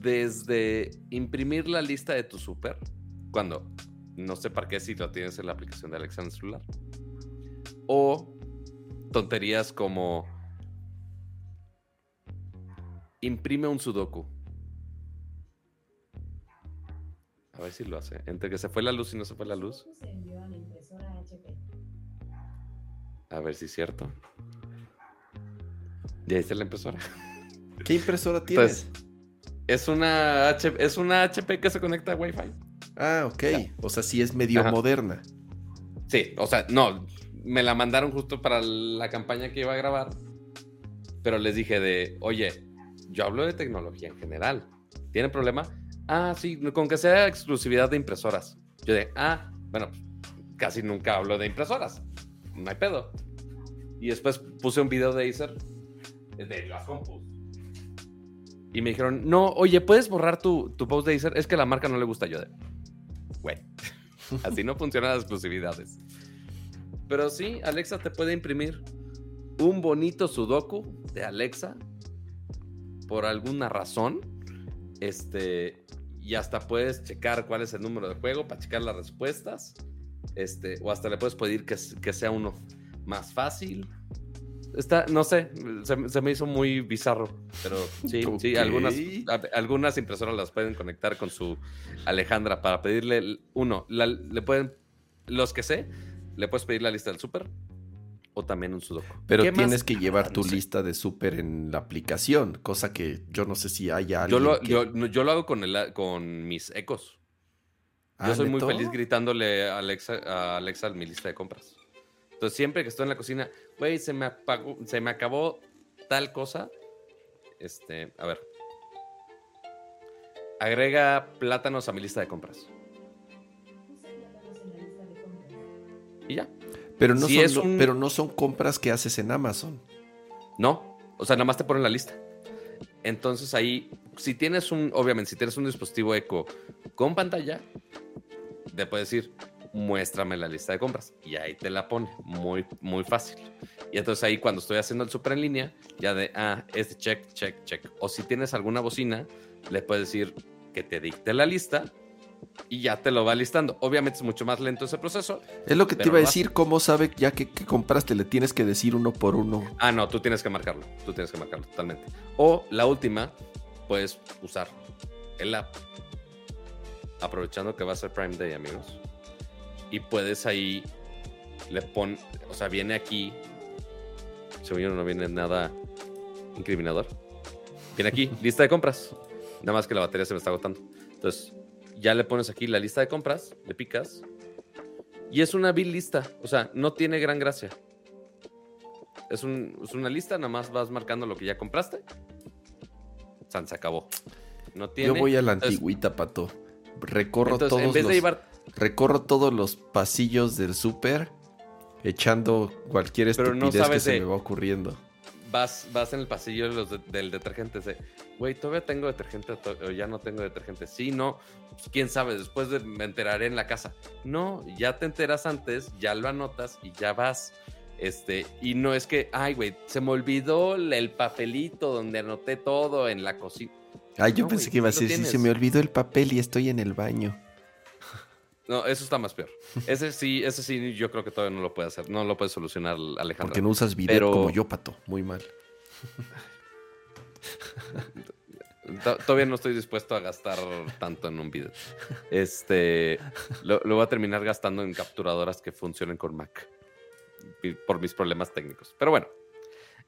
Desde 0.00 0.90
imprimir 1.10 1.68
la 1.68 1.80
lista 1.80 2.14
de 2.14 2.24
tu 2.24 2.38
súper, 2.38 2.78
cuando 3.30 3.70
no 4.16 4.36
sé 4.36 4.50
para 4.50 4.68
qué 4.68 4.80
si 4.80 4.94
lo 4.94 5.10
tienes 5.10 5.38
en 5.38 5.46
la 5.46 5.52
aplicación 5.52 5.90
de 5.90 5.98
Alexa 5.98 6.20
en 6.22 6.26
el 6.26 6.32
celular. 6.32 6.62
O 7.86 8.35
tonterías 9.16 9.72
como 9.72 10.26
imprime 13.22 13.66
un 13.66 13.80
sudoku. 13.80 14.26
A 17.54 17.62
ver 17.62 17.72
si 17.72 17.84
lo 17.84 17.96
hace. 17.96 18.20
Entre 18.26 18.50
que 18.50 18.58
se 18.58 18.68
fue 18.68 18.82
la 18.82 18.92
luz 18.92 19.14
y 19.14 19.16
no 19.16 19.24
se 19.24 19.34
fue 19.34 19.46
la 19.46 19.56
luz. 19.56 19.86
A 23.30 23.40
ver 23.40 23.54
si 23.54 23.64
es 23.64 23.72
cierto. 23.72 24.12
Y 26.26 26.34
ahí 26.34 26.40
está 26.40 26.54
la 26.54 26.64
impresora. 26.64 26.98
¿Qué 27.86 27.94
impresora 27.94 28.44
tienes? 28.44 28.86
es 29.66 29.88
una, 29.88 30.50
es 30.50 30.98
una 30.98 31.22
HP 31.22 31.58
que 31.58 31.70
se 31.70 31.80
conecta 31.80 32.12
a 32.12 32.16
Wi-Fi. 32.16 32.52
Ah, 32.96 33.30
ok. 33.32 33.44
O 33.80 33.88
sea, 33.88 34.02
sí 34.02 34.20
es 34.20 34.34
medio 34.34 34.62
moderna. 34.64 35.22
Sí, 36.08 36.34
o 36.36 36.46
sea, 36.46 36.66
no. 36.68 37.06
Me 37.46 37.62
la 37.62 37.76
mandaron 37.76 38.10
justo 38.10 38.42
para 38.42 38.60
la 38.60 39.08
campaña 39.08 39.52
que 39.52 39.60
iba 39.60 39.72
a 39.72 39.76
grabar. 39.76 40.10
Pero 41.22 41.38
les 41.38 41.54
dije 41.54 41.78
de, 41.78 42.16
oye, 42.20 42.52
yo 43.10 43.24
hablo 43.24 43.46
de 43.46 43.52
tecnología 43.52 44.08
en 44.08 44.16
general. 44.18 44.68
¿Tiene 45.12 45.28
problema? 45.28 45.62
Ah, 46.08 46.34
sí, 46.36 46.58
con 46.72 46.88
que 46.88 46.96
sea 46.96 47.28
exclusividad 47.28 47.88
de 47.88 47.96
impresoras. 47.96 48.58
Yo 48.84 48.94
de, 48.94 49.10
ah, 49.14 49.50
bueno, 49.70 49.90
casi 50.56 50.82
nunca 50.82 51.16
hablo 51.16 51.38
de 51.38 51.46
impresoras. 51.46 52.02
No 52.54 52.68
hay 52.68 52.76
pedo. 52.76 53.12
Y 54.00 54.08
después 54.08 54.38
puse 54.60 54.80
un 54.80 54.88
video 54.88 55.12
de 55.12 55.28
Acer 55.28 55.54
de 56.36 56.66
las 56.66 56.84
compus. 56.84 57.22
Y 58.72 58.82
me 58.82 58.90
dijeron, 58.90 59.22
no, 59.24 59.50
oye, 59.50 59.80
¿puedes 59.80 60.08
borrar 60.08 60.38
tu, 60.38 60.74
tu 60.76 60.86
post 60.86 61.06
de 61.06 61.14
Acer? 61.14 61.32
Es 61.36 61.46
que 61.46 61.56
la 61.56 61.64
marca 61.64 61.88
no 61.88 61.96
le 61.96 62.04
gusta 62.04 62.26
yo 62.26 62.40
de, 62.40 62.48
güey, 63.40 63.56
así 64.42 64.64
no 64.64 64.74
funcionan 64.74 65.10
las 65.10 65.20
exclusividades. 65.20 65.98
Pero 67.08 67.30
sí, 67.30 67.60
Alexa 67.62 67.98
te 67.98 68.10
puede 68.10 68.32
imprimir 68.32 68.82
un 69.60 69.80
bonito 69.80 70.28
sudoku 70.28 71.04
de 71.12 71.24
Alexa 71.24 71.76
por 73.08 73.24
alguna 73.24 73.68
razón. 73.68 74.20
Este, 75.00 75.84
y 76.20 76.34
hasta 76.34 76.60
puedes 76.60 77.04
checar 77.04 77.46
cuál 77.46 77.62
es 77.62 77.74
el 77.74 77.82
número 77.82 78.08
de 78.08 78.14
juego 78.16 78.48
para 78.48 78.60
checar 78.60 78.82
las 78.82 78.96
respuestas. 78.96 79.74
Este, 80.34 80.78
o 80.82 80.90
hasta 80.90 81.08
le 81.08 81.16
puedes 81.16 81.34
pedir 81.34 81.64
que, 81.64 81.76
que 82.00 82.12
sea 82.12 82.30
uno 82.30 82.54
más 83.06 83.32
fácil. 83.32 83.88
Está, 84.76 85.06
no 85.06 85.24
sé, 85.24 85.50
se, 85.84 86.20
me 86.20 86.30
hizo 86.30 86.44
muy 86.44 86.82
bizarro, 86.82 87.30
pero 87.62 87.78
sí, 88.06 88.22
sí, 88.38 88.56
algunas, 88.56 88.94
algunas 89.54 89.96
impresoras 89.96 90.36
las 90.36 90.50
pueden 90.50 90.74
conectar 90.74 91.16
con 91.16 91.30
su 91.30 91.56
Alejandra 92.04 92.60
para 92.60 92.82
pedirle, 92.82 93.38
uno, 93.54 93.86
le 93.88 94.42
pueden, 94.42 94.74
los 95.28 95.54
que 95.54 95.62
sé, 95.62 95.88
le 96.36 96.48
puedes 96.48 96.64
pedir 96.64 96.82
la 96.82 96.90
lista 96.90 97.10
del 97.10 97.18
súper 97.18 97.48
o 98.38 98.44
también 98.44 98.74
un 98.74 98.82
sudoku. 98.82 99.06
Pero 99.26 99.50
tienes 99.50 99.82
que 99.82 99.96
llevar 99.96 100.26
ah, 100.26 100.30
tu 100.30 100.44
lista 100.44 100.82
de 100.82 100.92
súper 100.92 101.40
en 101.40 101.70
la 101.70 101.78
aplicación, 101.78 102.58
cosa 102.62 102.92
que 102.92 103.22
yo 103.30 103.46
no 103.46 103.54
sé 103.54 103.70
si 103.70 103.88
haya 103.90 104.24
alguien 104.24 104.42
yo 104.42 104.58
lo, 104.84 105.06
yo, 105.06 105.24
lo 105.24 105.30
hago 105.30 105.46
con, 105.46 105.64
el, 105.64 105.94
con 105.94 106.46
mis 106.46 106.70
ecos. 106.76 107.18
Yo 108.18 108.32
ah, 108.32 108.34
soy 108.34 108.50
muy 108.50 108.60
feliz 108.60 108.90
gritándole 108.90 109.70
a 109.70 109.78
Alexa, 109.78 110.20
a 110.26 110.58
Alexa 110.58 110.90
mi 110.90 111.06
lista 111.06 111.28
de 111.28 111.34
compras. 111.34 111.76
Entonces, 112.30 112.54
siempre 112.54 112.82
que 112.82 112.90
estoy 112.90 113.04
en 113.04 113.08
la 113.08 113.16
cocina, 113.16 113.50
güey, 113.78 113.98
se 113.98 114.12
me 114.12 114.26
apagó, 114.26 114.76
se 114.84 115.00
me 115.00 115.10
acabó 115.10 115.58
tal 116.10 116.32
cosa. 116.32 116.68
Este, 117.58 118.12
a 118.18 118.26
ver. 118.26 118.40
Agrega 120.60 121.32
plátanos 121.38 121.88
a 121.88 121.92
mi 121.94 122.02
lista 122.02 122.20
de 122.20 122.28
compras. 122.28 122.66
Y 126.28 126.36
ya. 126.36 126.48
Pero 126.98 127.14
no, 127.14 127.28
son, 127.28 127.76
pero 127.78 127.94
no 127.94 128.08
son 128.08 128.28
compras 128.28 128.78
que 128.78 128.90
haces 128.90 129.18
en 129.18 129.30
Amazon. 129.30 129.80
No, 130.58 130.98
o 131.18 131.24
sea, 131.24 131.36
nada 131.36 131.44
más 131.44 131.56
te 131.56 131.64
ponen 131.64 131.82
la 131.82 131.88
lista. 131.88 132.14
Entonces 133.02 133.54
ahí, 133.54 133.90
si 134.16 134.34
tienes 134.34 134.72
un, 134.72 134.90
obviamente, 134.94 135.30
si 135.30 135.36
tienes 135.36 135.56
un 135.56 135.66
dispositivo 135.66 136.14
eco 136.14 136.46
con 136.94 137.14
pantalla, 137.14 137.60
te 138.74 138.86
puedes 138.86 139.10
decir, 139.10 139.32
muéstrame 139.72 140.36
la 140.36 140.48
lista 140.48 140.72
de 140.72 140.78
compras. 140.78 141.12
Y 141.22 141.36
ahí 141.36 141.54
te 141.54 141.70
la 141.70 141.86
pone, 141.86 142.08
muy, 142.24 142.64
muy 142.80 143.04
fácil. 143.04 143.38
Y 143.92 143.98
entonces 143.98 144.24
ahí 144.24 144.38
cuando 144.38 144.60
estoy 144.60 144.78
haciendo 144.78 145.04
el 145.04 145.10
super 145.10 145.34
en 145.34 145.42
línea, 145.42 145.74
ya 145.98 146.14
de, 146.14 146.32
ah, 146.34 146.64
este 146.74 146.96
check, 146.96 147.32
check, 147.34 147.62
check. 147.64 147.86
O 148.00 148.08
si 148.08 148.22
tienes 148.22 148.54
alguna 148.54 148.80
bocina, 148.80 149.26
le 149.70 149.82
puedes 149.82 150.08
decir 150.08 150.34
que 150.72 150.82
te 150.82 150.98
dicte 150.98 151.32
la 151.34 151.46
lista 151.46 151.84
y 152.68 152.80
ya 152.80 153.00
te 153.02 153.10
lo 153.10 153.24
va 153.24 153.34
listando. 153.34 153.76
Obviamente 153.80 154.18
es 154.18 154.22
mucho 154.22 154.44
más 154.44 154.60
lento 154.60 154.84
ese 154.84 154.98
proceso. 154.98 155.40
Es 155.66 155.76
lo 155.76 155.86
que 155.86 155.96
te 155.96 156.08
iba 156.08 156.18
a 156.18 156.20
decir, 156.20 156.52
¿cómo 156.52 156.80
sabe 156.80 157.10
ya 157.16 157.30
que, 157.30 157.48
compraste? 157.48 158.14
Le 158.14 158.24
tienes 158.24 158.52
que 158.52 158.64
decir 158.64 158.94
uno 158.94 159.12
por 159.12 159.36
uno. 159.36 159.64
Ah, 159.78 159.92
no, 159.92 160.08
tú 160.08 160.20
tienes 160.20 160.42
que 160.42 160.48
marcarlo, 160.48 160.84
tú 161.04 161.12
tienes 161.12 161.30
que 161.30 161.38
marcarlo 161.38 161.66
totalmente. 161.66 162.04
O 162.36 162.64
la 162.70 162.86
última, 162.86 163.32
puedes 163.88 164.18
usar 164.42 164.68
el 165.38 165.54
app. 165.54 165.74
Aprovechando 167.20 167.74
que 167.74 167.84
va 167.84 167.92
a 167.92 167.96
ser 167.96 168.12
Prime 168.12 168.36
Day, 168.36 168.52
amigos 168.52 168.96
y 169.90 170.00
puedes 170.00 170.46
ahí, 170.46 170.82
le 171.70 171.82
pon, 171.82 172.18
o 172.50 172.54
sea, 172.54 172.68
viene 172.68 172.94
aquí, 172.94 173.32
según 174.62 174.82
yo 174.82 174.90
no 174.90 175.04
viene 175.04 175.28
nada 175.28 175.70
incriminador. 176.56 177.06
Viene 177.96 178.08
aquí, 178.08 178.30
lista 178.42 178.62
de 178.62 178.68
compras. 178.68 179.14
Nada 179.62 179.72
más 179.72 179.86
que 179.86 179.94
la 179.94 180.00
batería 180.00 180.24
se 180.24 180.34
me 180.34 180.38
está 180.38 180.50
agotando. 180.50 180.80
Entonces, 181.12 181.52
ya 181.98 182.14
le 182.14 182.24
pones 182.24 182.50
aquí 182.50 182.66
la 182.66 182.78
lista 182.78 183.00
de 183.00 183.08
compras, 183.08 183.54
le 183.66 183.74
picas. 183.74 184.22
Y 185.30 185.40
es 185.40 185.54
una 185.54 185.72
bill 185.72 185.92
lista. 185.92 186.30
O 186.42 186.48
sea, 186.48 186.70
no 186.74 186.92
tiene 186.92 187.18
gran 187.18 187.38
gracia. 187.38 187.70
Es, 189.30 189.42
una 189.42 190.08
lista, 190.08 190.38
nada 190.38 190.48
más 190.48 190.70
vas 190.70 190.90
marcando 190.90 191.26
lo 191.26 191.36
que 191.36 191.46
ya 191.46 191.58
compraste. 191.58 192.02
San, 193.48 193.66
se 193.66 193.74
acabó. 193.74 194.08
No 194.74 194.90
tiene. 194.90 195.14
Yo 195.14 195.20
voy 195.20 195.36
a 195.36 195.42
la 195.42 195.52
antigüita, 195.52 196.14
pato. 196.14 196.48
Recorro 197.00 197.58
todos 197.58 197.80
en 197.80 197.92
vez 197.92 198.06
de 198.06 198.14
llevar 198.14 198.46
recorro 198.74 199.22
todos 199.22 199.52
los 199.52 199.76
pasillos 199.76 200.56
del 200.56 200.74
súper 200.74 201.30
echando 202.04 202.72
cualquier 202.88 203.28
estupidez 203.28 203.88
que 203.88 204.00
se 204.00 204.20
me 204.20 204.26
va 204.26 204.36
ocurriendo. 204.36 204.96
Vas, 205.50 205.88
vas 205.92 206.12
en 206.12 206.20
el 206.20 206.26
pasillo 206.26 206.84
del 206.84 207.30
detergente, 207.30 207.80
de, 207.80 207.96
güey, 208.38 208.54
todavía 208.54 208.84
tengo 208.84 209.06
detergente 209.06 209.52
o 209.52 209.90
ya 209.90 210.06
no 210.06 210.18
tengo 210.18 210.42
detergente. 210.42 210.86
Sí, 210.86 211.12
no, 211.12 211.38
pues, 211.70 211.88
quién 211.90 212.08
sabe, 212.08 212.36
después 212.36 212.68
de, 212.68 212.80
me 212.80 213.04
enteraré 213.04 213.46
en 213.46 213.56
la 213.56 213.66
casa. 213.66 213.94
No, 214.24 214.64
ya 214.76 214.98
te 214.98 215.06
enteras 215.06 215.46
antes, 215.46 215.92
ya 215.98 216.14
lo 216.14 216.28
anotas 216.28 216.78
y 216.82 216.92
ya 216.92 217.12
vas. 217.12 217.52
Este, 217.98 218.44
y 218.60 218.74
no 218.74 218.92
es 218.92 219.06
que, 219.06 219.30
ay, 219.32 219.54
güey, 219.54 219.76
se 219.86 220.00
me 220.00 220.10
olvidó 220.10 220.74
el 220.74 221.10
papelito 221.10 221.94
donde 221.94 222.18
anoté 222.18 222.56
todo 222.56 223.08
en 223.08 223.24
la 223.24 223.38
cocina. 223.38 223.72
Ay, 224.18 224.32
yo 224.32 224.48
pensé 224.48 224.70
que 224.70 224.78
iba 224.78 224.88
a 224.88 224.92
decir, 224.92 225.10
sí, 225.10 225.24
se 225.24 225.38
me 225.38 225.50
olvidó 225.50 225.78
el 225.78 225.90
papel 225.90 226.32
y 226.32 226.38
estoy 226.38 226.68
en 226.68 226.78
el 226.78 226.94
baño. 226.94 227.40
No, 228.68 228.84
eso 228.86 229.04
está 229.04 229.18
más 229.18 229.32
peor. 229.34 229.50
Ese 229.86 230.12
sí, 230.12 230.42
ese 230.44 230.62
sí, 230.62 230.94
yo 230.94 231.10
creo 231.10 231.24
que 231.24 231.30
todavía 231.30 231.56
no 231.56 231.62
lo 231.62 231.72
puede 231.72 231.88
hacer. 231.88 232.10
No 232.10 232.24
lo 232.24 232.36
puede 232.36 232.48
solucionar 232.48 232.96
Alejandro. 233.18 233.48
Porque 233.48 233.62
no 233.62 233.68
usas 233.68 233.94
video 233.94 234.30
como 234.30 234.50
yo, 234.50 234.66
pato. 234.66 234.96
Muy 235.06 235.22
mal. 235.22 235.42
todavía 239.26 239.46
no 239.46 239.54
estoy 239.54 239.74
dispuesto 239.74 240.14
a 240.14 240.20
gastar 240.20 240.58
tanto 240.98 241.28
en 241.28 241.38
un 241.38 241.50
video. 241.50 241.70
Este, 242.30 243.20
lo, 243.62 243.80
lo, 243.84 243.96
voy 243.96 244.04
a 244.04 244.08
terminar 244.08 244.44
gastando 244.44 244.82
en 244.82 244.92
capturadoras 244.92 245.62
que 245.62 245.72
funcionen 245.72 246.16
con 246.16 246.36
Mac. 246.36 246.68
Por 247.86 248.00
mis 248.00 248.14
problemas 248.14 248.52
técnicos. 248.52 248.94
Pero 248.98 249.12
bueno, 249.12 249.28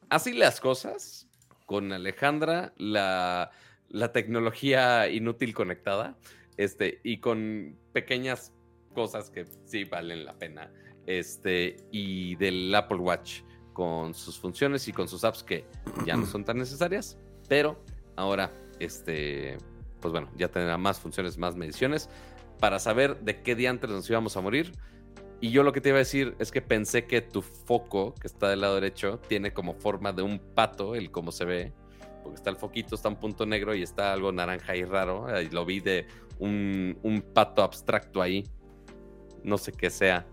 así 0.08 0.32
las 0.32 0.60
cosas. 0.60 1.26
Con 1.66 1.92
Alejandra, 1.92 2.72
la, 2.76 3.50
la 3.88 4.12
tecnología 4.12 5.08
inútil 5.08 5.54
conectada. 5.54 6.16
Este, 6.58 7.00
y 7.04 7.20
con 7.20 7.78
pequeñas 7.92 8.52
cosas 8.94 9.30
que 9.30 9.46
sí 9.64 9.84
valen 9.84 10.24
la 10.26 10.38
pena. 10.38 10.70
Este, 11.06 11.76
y 11.90 12.36
del 12.36 12.74
Apple 12.74 12.98
Watch 12.98 13.40
con 13.72 14.12
sus 14.12 14.38
funciones 14.38 14.88
y 14.88 14.92
con 14.92 15.08
sus 15.08 15.24
apps 15.24 15.42
que 15.42 15.64
ya 16.04 16.16
no 16.16 16.26
son 16.26 16.44
tan 16.44 16.58
necesarias, 16.58 17.16
pero 17.48 17.82
ahora, 18.16 18.52
este, 18.80 19.56
pues 20.00 20.12
bueno, 20.12 20.30
ya 20.36 20.48
tendrá 20.48 20.76
más 20.76 20.98
funciones, 20.98 21.38
más 21.38 21.56
mediciones 21.56 22.10
para 22.58 22.80
saber 22.80 23.20
de 23.20 23.40
qué 23.42 23.54
día 23.54 23.70
antes 23.70 23.88
nos 23.88 24.10
íbamos 24.10 24.36
a 24.36 24.40
morir. 24.40 24.72
Y 25.40 25.50
yo 25.50 25.62
lo 25.62 25.72
que 25.72 25.80
te 25.80 25.90
iba 25.90 25.96
a 25.96 26.00
decir 26.00 26.34
es 26.40 26.50
que 26.50 26.60
pensé 26.60 27.06
que 27.06 27.20
tu 27.20 27.42
foco, 27.42 28.14
que 28.16 28.26
está 28.26 28.50
del 28.50 28.62
lado 28.62 28.74
derecho, 28.74 29.20
tiene 29.28 29.52
como 29.52 29.74
forma 29.74 30.12
de 30.12 30.22
un 30.22 30.40
pato, 30.40 30.96
el 30.96 31.12
cómo 31.12 31.30
se 31.30 31.44
ve, 31.44 31.72
porque 32.24 32.34
está 32.34 32.50
el 32.50 32.56
foquito, 32.56 32.96
está 32.96 33.08
un 33.08 33.20
punto 33.20 33.46
negro 33.46 33.76
y 33.76 33.82
está 33.84 34.12
algo 34.12 34.32
naranja 34.32 34.74
y 34.74 34.84
raro. 34.84 35.28
Y 35.40 35.48
lo 35.50 35.64
vi 35.64 35.78
de 35.78 36.08
un, 36.38 37.24
pato 37.34 37.62
abstracto 37.62 38.22
ahí. 38.22 38.44
No 39.42 39.58
sé 39.58 39.72
qué 39.72 39.90
sea. 39.90 40.26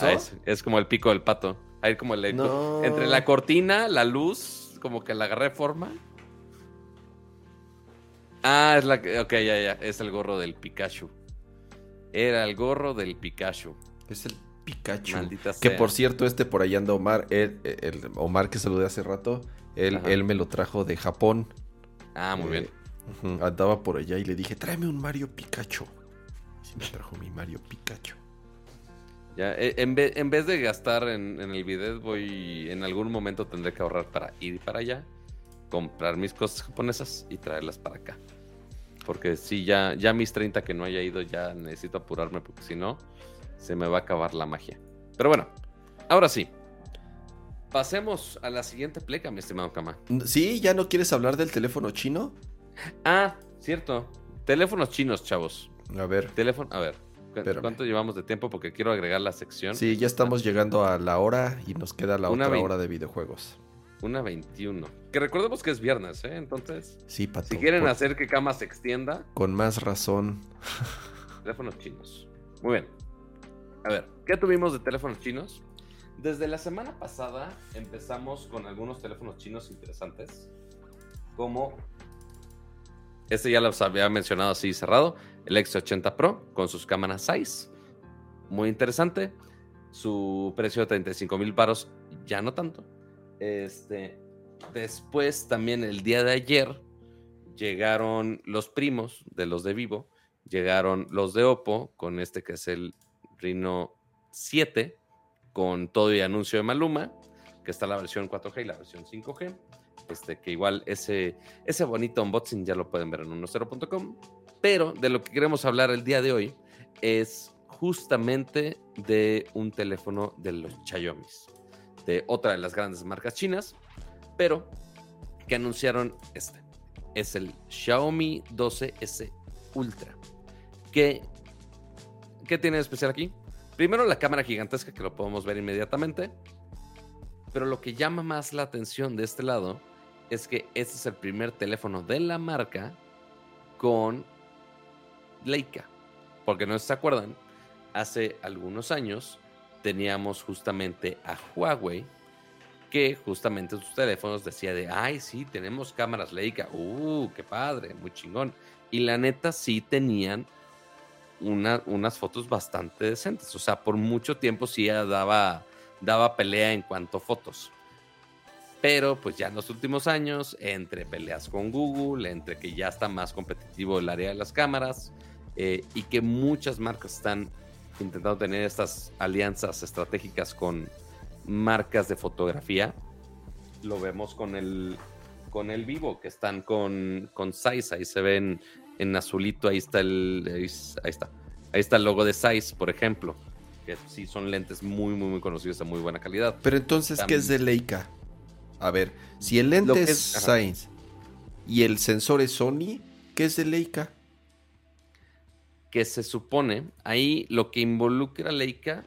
Ah, 0.00 0.16
es, 0.44 0.62
como 0.62 0.78
el 0.78 0.86
pico 0.86 1.08
del 1.08 1.22
pato. 1.22 1.56
Ahí 1.82 1.96
como 1.96 2.14
el 2.14 2.24
entre 2.24 3.06
la 3.06 3.24
cortina, 3.24 3.88
la 3.88 4.04
luz, 4.04 4.78
como 4.82 5.02
que 5.02 5.14
la 5.14 5.26
agarré 5.26 5.50
forma. 5.50 5.92
Ah, 8.42 8.76
es 8.78 8.84
la 8.84 9.00
que. 9.00 9.18
Ok, 9.20 9.32
ya, 9.32 9.60
ya. 9.60 9.72
Es 9.80 10.00
el 10.00 10.10
gorro 10.10 10.38
del 10.38 10.54
Pikachu. 10.54 11.10
Era 12.12 12.44
el 12.44 12.54
gorro 12.56 12.94
del 12.94 13.16
Pikachu. 13.16 13.76
Es 14.08 14.26
el 14.26 14.34
Pikachu. 14.64 15.16
Que 15.60 15.70
por 15.70 15.90
cierto, 15.90 16.26
este 16.26 16.44
por 16.44 16.62
ahí 16.62 16.74
anda 16.74 16.92
Omar. 16.92 17.26
el 17.30 18.10
Omar 18.16 18.50
que 18.50 18.58
saludé 18.58 18.86
hace 18.86 19.02
rato. 19.02 19.42
Él, 19.76 20.00
él, 20.06 20.24
me 20.24 20.34
lo 20.34 20.48
trajo 20.48 20.84
de 20.84 20.96
Japón. 20.96 21.52
Ah, 22.14 22.36
muy 22.36 22.50
bien. 22.50 22.79
Andaba 23.40 23.82
por 23.82 23.96
allá 23.96 24.18
y 24.18 24.24
le 24.24 24.34
dije, 24.34 24.54
tráeme 24.54 24.88
un 24.88 25.00
Mario 25.00 25.28
Pikachu. 25.28 25.84
Y 26.62 26.66
sí 26.66 26.74
me 26.78 26.86
trajo 26.86 27.16
mi 27.16 27.30
Mario 27.30 27.60
Pikachu. 27.68 28.14
Ya, 29.36 29.54
eh, 29.54 29.74
en, 29.78 29.94
vez, 29.94 30.12
en 30.16 30.30
vez 30.30 30.46
de 30.46 30.60
gastar 30.60 31.08
en, 31.08 31.40
el 31.40 31.64
video, 31.64 32.00
voy. 32.00 32.68
En 32.70 32.82
algún 32.82 33.10
momento 33.10 33.46
tendré 33.46 33.72
que 33.72 33.82
ahorrar 33.82 34.06
para 34.06 34.34
ir 34.40 34.60
para 34.60 34.80
allá, 34.80 35.04
comprar 35.70 36.16
mis 36.16 36.34
cosas 36.34 36.62
japonesas 36.62 37.26
y 37.30 37.38
traerlas 37.38 37.78
para 37.78 37.96
acá. 37.96 38.18
Porque 39.06 39.36
si 39.36 39.64
ya, 39.64 39.94
ya 39.94 40.12
mis 40.12 40.32
30 40.32 40.62
que 40.62 40.74
no 40.74 40.84
haya 40.84 41.00
ido, 41.00 41.22
ya 41.22 41.54
necesito 41.54 41.98
apurarme 41.98 42.40
porque 42.40 42.62
si 42.62 42.74
no, 42.74 42.98
se 43.56 43.76
me 43.76 43.86
va 43.86 43.98
a 43.98 44.00
acabar 44.00 44.34
la 44.34 44.46
magia. 44.46 44.78
Pero 45.16 45.30
bueno, 45.30 45.48
ahora 46.08 46.28
sí. 46.28 46.48
Pasemos 47.70 48.38
a 48.42 48.50
la 48.50 48.64
siguiente 48.64 49.00
pleca, 49.00 49.30
mi 49.30 49.38
estimado 49.38 49.72
Kama. 49.72 49.96
Sí, 50.26 50.60
¿ya 50.60 50.74
no 50.74 50.88
quieres 50.88 51.12
hablar 51.12 51.36
del 51.36 51.52
teléfono 51.52 51.92
chino? 51.92 52.34
Ah, 53.04 53.36
cierto. 53.60 54.10
Teléfonos 54.44 54.90
chinos, 54.90 55.24
chavos. 55.24 55.70
A 55.98 56.06
ver. 56.06 56.30
Teléfono, 56.32 56.70
a 56.72 56.80
ver. 56.80 56.96
¿Cuánto 57.60 57.84
llevamos 57.84 58.14
de 58.14 58.22
tiempo? 58.22 58.50
Porque 58.50 58.72
quiero 58.72 58.92
agregar 58.92 59.20
la 59.20 59.32
sección. 59.32 59.74
Sí, 59.74 59.96
ya 59.96 60.06
estamos 60.06 60.42
llegando 60.42 60.84
a 60.84 60.98
la 60.98 61.18
hora 61.18 61.60
y 61.66 61.74
nos 61.74 61.92
queda 61.92 62.18
la 62.18 62.30
otra 62.30 62.58
hora 62.58 62.76
de 62.76 62.88
videojuegos. 62.88 63.58
Una 64.02 64.22
21. 64.22 64.86
Que 65.12 65.20
recordemos 65.20 65.62
que 65.62 65.70
es 65.70 65.80
viernes, 65.80 66.24
¿eh? 66.24 66.36
Entonces. 66.36 66.98
Sí, 67.06 67.26
Pato. 67.26 67.48
Si 67.48 67.58
quieren 67.58 67.86
hacer 67.86 68.16
que 68.16 68.26
Cama 68.26 68.54
se 68.54 68.64
extienda. 68.64 69.24
Con 69.34 69.54
más 69.54 69.82
razón. 69.82 70.40
teléfonos 71.42 71.78
chinos. 71.78 72.26
Muy 72.62 72.72
bien. 72.72 72.88
A 73.84 73.88
ver, 73.90 74.08
¿qué 74.26 74.36
tuvimos 74.36 74.72
de 74.72 74.78
teléfonos 74.78 75.20
chinos? 75.20 75.62
Desde 76.18 76.48
la 76.48 76.58
semana 76.58 76.98
pasada 76.98 77.50
empezamos 77.74 78.46
con 78.46 78.66
algunos 78.66 79.00
teléfonos 79.00 79.38
chinos 79.38 79.70
interesantes. 79.70 80.50
Como. 81.36 81.76
Este 83.30 83.50
ya 83.50 83.60
los 83.60 83.80
había 83.80 84.08
mencionado 84.08 84.50
así 84.50 84.74
cerrado 84.74 85.14
el 85.46 85.56
X80 85.56 86.16
Pro 86.16 86.52
con 86.52 86.68
sus 86.68 86.84
cámaras 86.84 87.22
6. 87.22 87.70
Muy 88.50 88.68
interesante. 88.68 89.32
Su 89.92 90.52
precio 90.56 90.82
de 90.82 90.86
35 90.86 91.38
mil 91.38 91.54
paros, 91.54 91.90
ya 92.26 92.42
no 92.42 92.54
tanto. 92.54 92.84
Este, 93.38 94.18
después, 94.74 95.48
también 95.48 95.82
el 95.84 96.02
día 96.02 96.22
de 96.22 96.32
ayer, 96.32 96.80
llegaron 97.56 98.42
los 98.44 98.68
primos 98.68 99.24
de 99.30 99.46
los 99.46 99.62
de 99.62 99.74
Vivo. 99.74 100.08
Llegaron 100.48 101.06
los 101.10 101.32
de 101.32 101.44
Oppo 101.44 101.92
con 101.96 102.18
este 102.18 102.42
que 102.42 102.54
es 102.54 102.66
el 102.66 102.94
Reno 103.38 103.94
7 104.32 104.96
con 105.52 105.88
todo 105.88 106.14
y 106.14 106.20
anuncio 106.20 106.58
de 106.58 106.62
Maluma, 106.62 107.12
que 107.64 107.70
está 107.70 107.86
la 107.86 107.96
versión 107.96 108.28
4G 108.28 108.62
y 108.62 108.64
la 108.64 108.76
versión 108.76 109.04
5G. 109.04 109.56
Este, 110.10 110.38
que 110.38 110.50
igual 110.50 110.82
ese, 110.86 111.36
ese 111.64 111.84
bonito 111.84 112.22
unboxing 112.22 112.64
ya 112.64 112.74
lo 112.74 112.90
pueden 112.90 113.10
ver 113.10 113.20
en 113.20 113.42
10.com. 113.42 114.16
Pero 114.60 114.92
de 114.92 115.08
lo 115.08 115.22
que 115.22 115.32
queremos 115.32 115.64
hablar 115.64 115.90
el 115.90 116.04
día 116.04 116.20
de 116.20 116.32
hoy 116.32 116.54
es 117.00 117.54
justamente 117.68 118.78
de 118.96 119.46
un 119.54 119.70
teléfono 119.70 120.34
de 120.36 120.52
los 120.52 120.76
Xiaomi, 120.84 121.24
de 122.04 122.24
otra 122.26 122.52
de 122.52 122.58
las 122.58 122.74
grandes 122.74 123.04
marcas 123.04 123.34
chinas, 123.34 123.74
pero 124.36 124.68
que 125.48 125.54
anunciaron 125.54 126.14
este. 126.34 126.60
Es 127.14 127.34
el 127.34 127.52
Xiaomi 127.68 128.42
12S 128.54 129.32
Ultra. 129.74 130.14
¿Qué, 130.92 131.22
¿Qué 132.46 132.58
tiene 132.58 132.76
de 132.76 132.82
especial 132.82 133.10
aquí? 133.10 133.32
Primero 133.76 134.04
la 134.04 134.18
cámara 134.18 134.44
gigantesca 134.44 134.92
que 134.92 135.02
lo 135.02 135.16
podemos 135.16 135.44
ver 135.44 135.56
inmediatamente. 135.56 136.30
Pero 137.52 137.66
lo 137.66 137.80
que 137.80 137.94
llama 137.94 138.22
más 138.22 138.52
la 138.52 138.62
atención 138.62 139.16
de 139.16 139.24
este 139.24 139.42
lado 139.42 139.80
es 140.30 140.46
que 140.48 140.66
este 140.74 140.94
es 140.94 141.06
el 141.06 141.14
primer 141.14 141.52
teléfono 141.52 142.02
de 142.02 142.20
la 142.20 142.38
marca 142.38 142.92
con 143.76 144.24
Leica. 145.44 145.84
Porque 146.44 146.66
no 146.66 146.78
se 146.78 146.92
acuerdan, 146.92 147.34
hace 147.92 148.36
algunos 148.42 148.92
años 148.92 149.38
teníamos 149.82 150.42
justamente 150.42 151.18
a 151.24 151.36
Huawei 151.56 152.04
que 152.90 153.16
justamente 153.24 153.76
sus 153.76 153.94
teléfonos 153.94 154.44
decía 154.44 154.74
de, 154.74 154.88
ay, 154.88 155.20
sí, 155.20 155.44
tenemos 155.44 155.92
cámaras 155.92 156.32
Leica, 156.32 156.68
uh, 156.72 157.30
qué 157.34 157.44
padre, 157.44 157.94
muy 157.94 158.10
chingón. 158.10 158.52
Y 158.90 159.00
la 159.00 159.16
neta 159.16 159.52
sí 159.52 159.80
tenían 159.80 160.44
una, 161.40 161.82
unas 161.86 162.18
fotos 162.18 162.48
bastante 162.48 163.04
decentes, 163.04 163.54
o 163.54 163.58
sea, 163.58 163.80
por 163.80 163.96
mucho 163.96 164.36
tiempo 164.36 164.66
sí 164.66 164.88
daba, 164.88 165.64
daba 166.00 166.36
pelea 166.36 166.72
en 166.72 166.82
cuanto 166.82 167.18
a 167.18 167.20
fotos. 167.20 167.72
Pero 168.80 169.20
pues 169.20 169.36
ya 169.36 169.48
en 169.48 169.54
los 169.54 169.68
últimos 169.68 170.06
años, 170.06 170.56
entre 170.60 171.04
peleas 171.04 171.48
con 171.48 171.70
Google, 171.70 172.30
entre 172.30 172.58
que 172.58 172.74
ya 172.74 172.88
está 172.88 173.08
más 173.08 173.32
competitivo 173.32 173.98
el 173.98 174.08
área 174.08 174.30
de 174.30 174.34
las 174.34 174.52
cámaras, 174.52 175.12
eh, 175.56 175.84
y 175.94 176.04
que 176.04 176.20
muchas 176.20 176.78
marcas 176.78 177.16
están 177.16 177.50
intentando 178.00 178.38
tener 178.38 178.62
estas 178.64 179.12
alianzas 179.18 179.82
estratégicas 179.82 180.54
con 180.54 180.88
marcas 181.44 182.08
de 182.08 182.16
fotografía. 182.16 182.94
Lo 183.82 184.00
vemos 184.00 184.34
con 184.34 184.56
el, 184.56 184.96
con 185.50 185.70
el 185.70 185.84
vivo, 185.84 186.20
que 186.20 186.28
están 186.28 186.62
con, 186.62 187.30
con 187.34 187.52
Zeiss, 187.52 187.92
ahí 187.92 188.06
se 188.06 188.22
ven 188.22 188.60
en 188.98 189.16
azulito, 189.16 189.68
ahí 189.68 189.78
está 189.78 190.00
el, 190.00 190.50
ahí, 190.54 190.64
está, 191.10 191.28
ahí 191.72 191.80
está 191.80 191.96
el 191.96 192.04
logo 192.04 192.24
de 192.24 192.32
Zeiss, 192.32 192.72
por 192.72 192.88
ejemplo, 192.88 193.34
que 193.84 193.96
sí 194.06 194.26
son 194.26 194.50
lentes 194.50 194.82
muy, 194.82 195.14
muy, 195.14 195.28
muy 195.28 195.40
conocidos 195.40 195.78
de 195.78 195.84
muy 195.84 196.00
buena 196.00 196.20
calidad. 196.20 196.56
Pero 196.62 196.76
entonces, 196.76 197.20
¿qué 197.26 197.34
es 197.34 197.48
de 197.48 197.58
Leica? 197.58 198.08
A 198.80 198.90
ver, 198.90 199.12
si 199.38 199.58
el 199.58 199.70
lente 199.70 200.02
es, 200.02 200.34
es 200.34 200.88
y 201.66 201.82
el 201.84 201.98
sensor 201.98 202.40
es 202.40 202.52
Sony, 202.52 203.00
¿qué 203.34 203.44
es 203.44 203.56
de 203.56 203.64
Leica? 203.64 204.10
que 205.90 206.04
se 206.04 206.22
supone, 206.22 206.88
ahí 207.04 207.46
lo 207.48 207.70
que 207.70 207.80
involucra 207.80 208.52
Leica, 208.52 209.04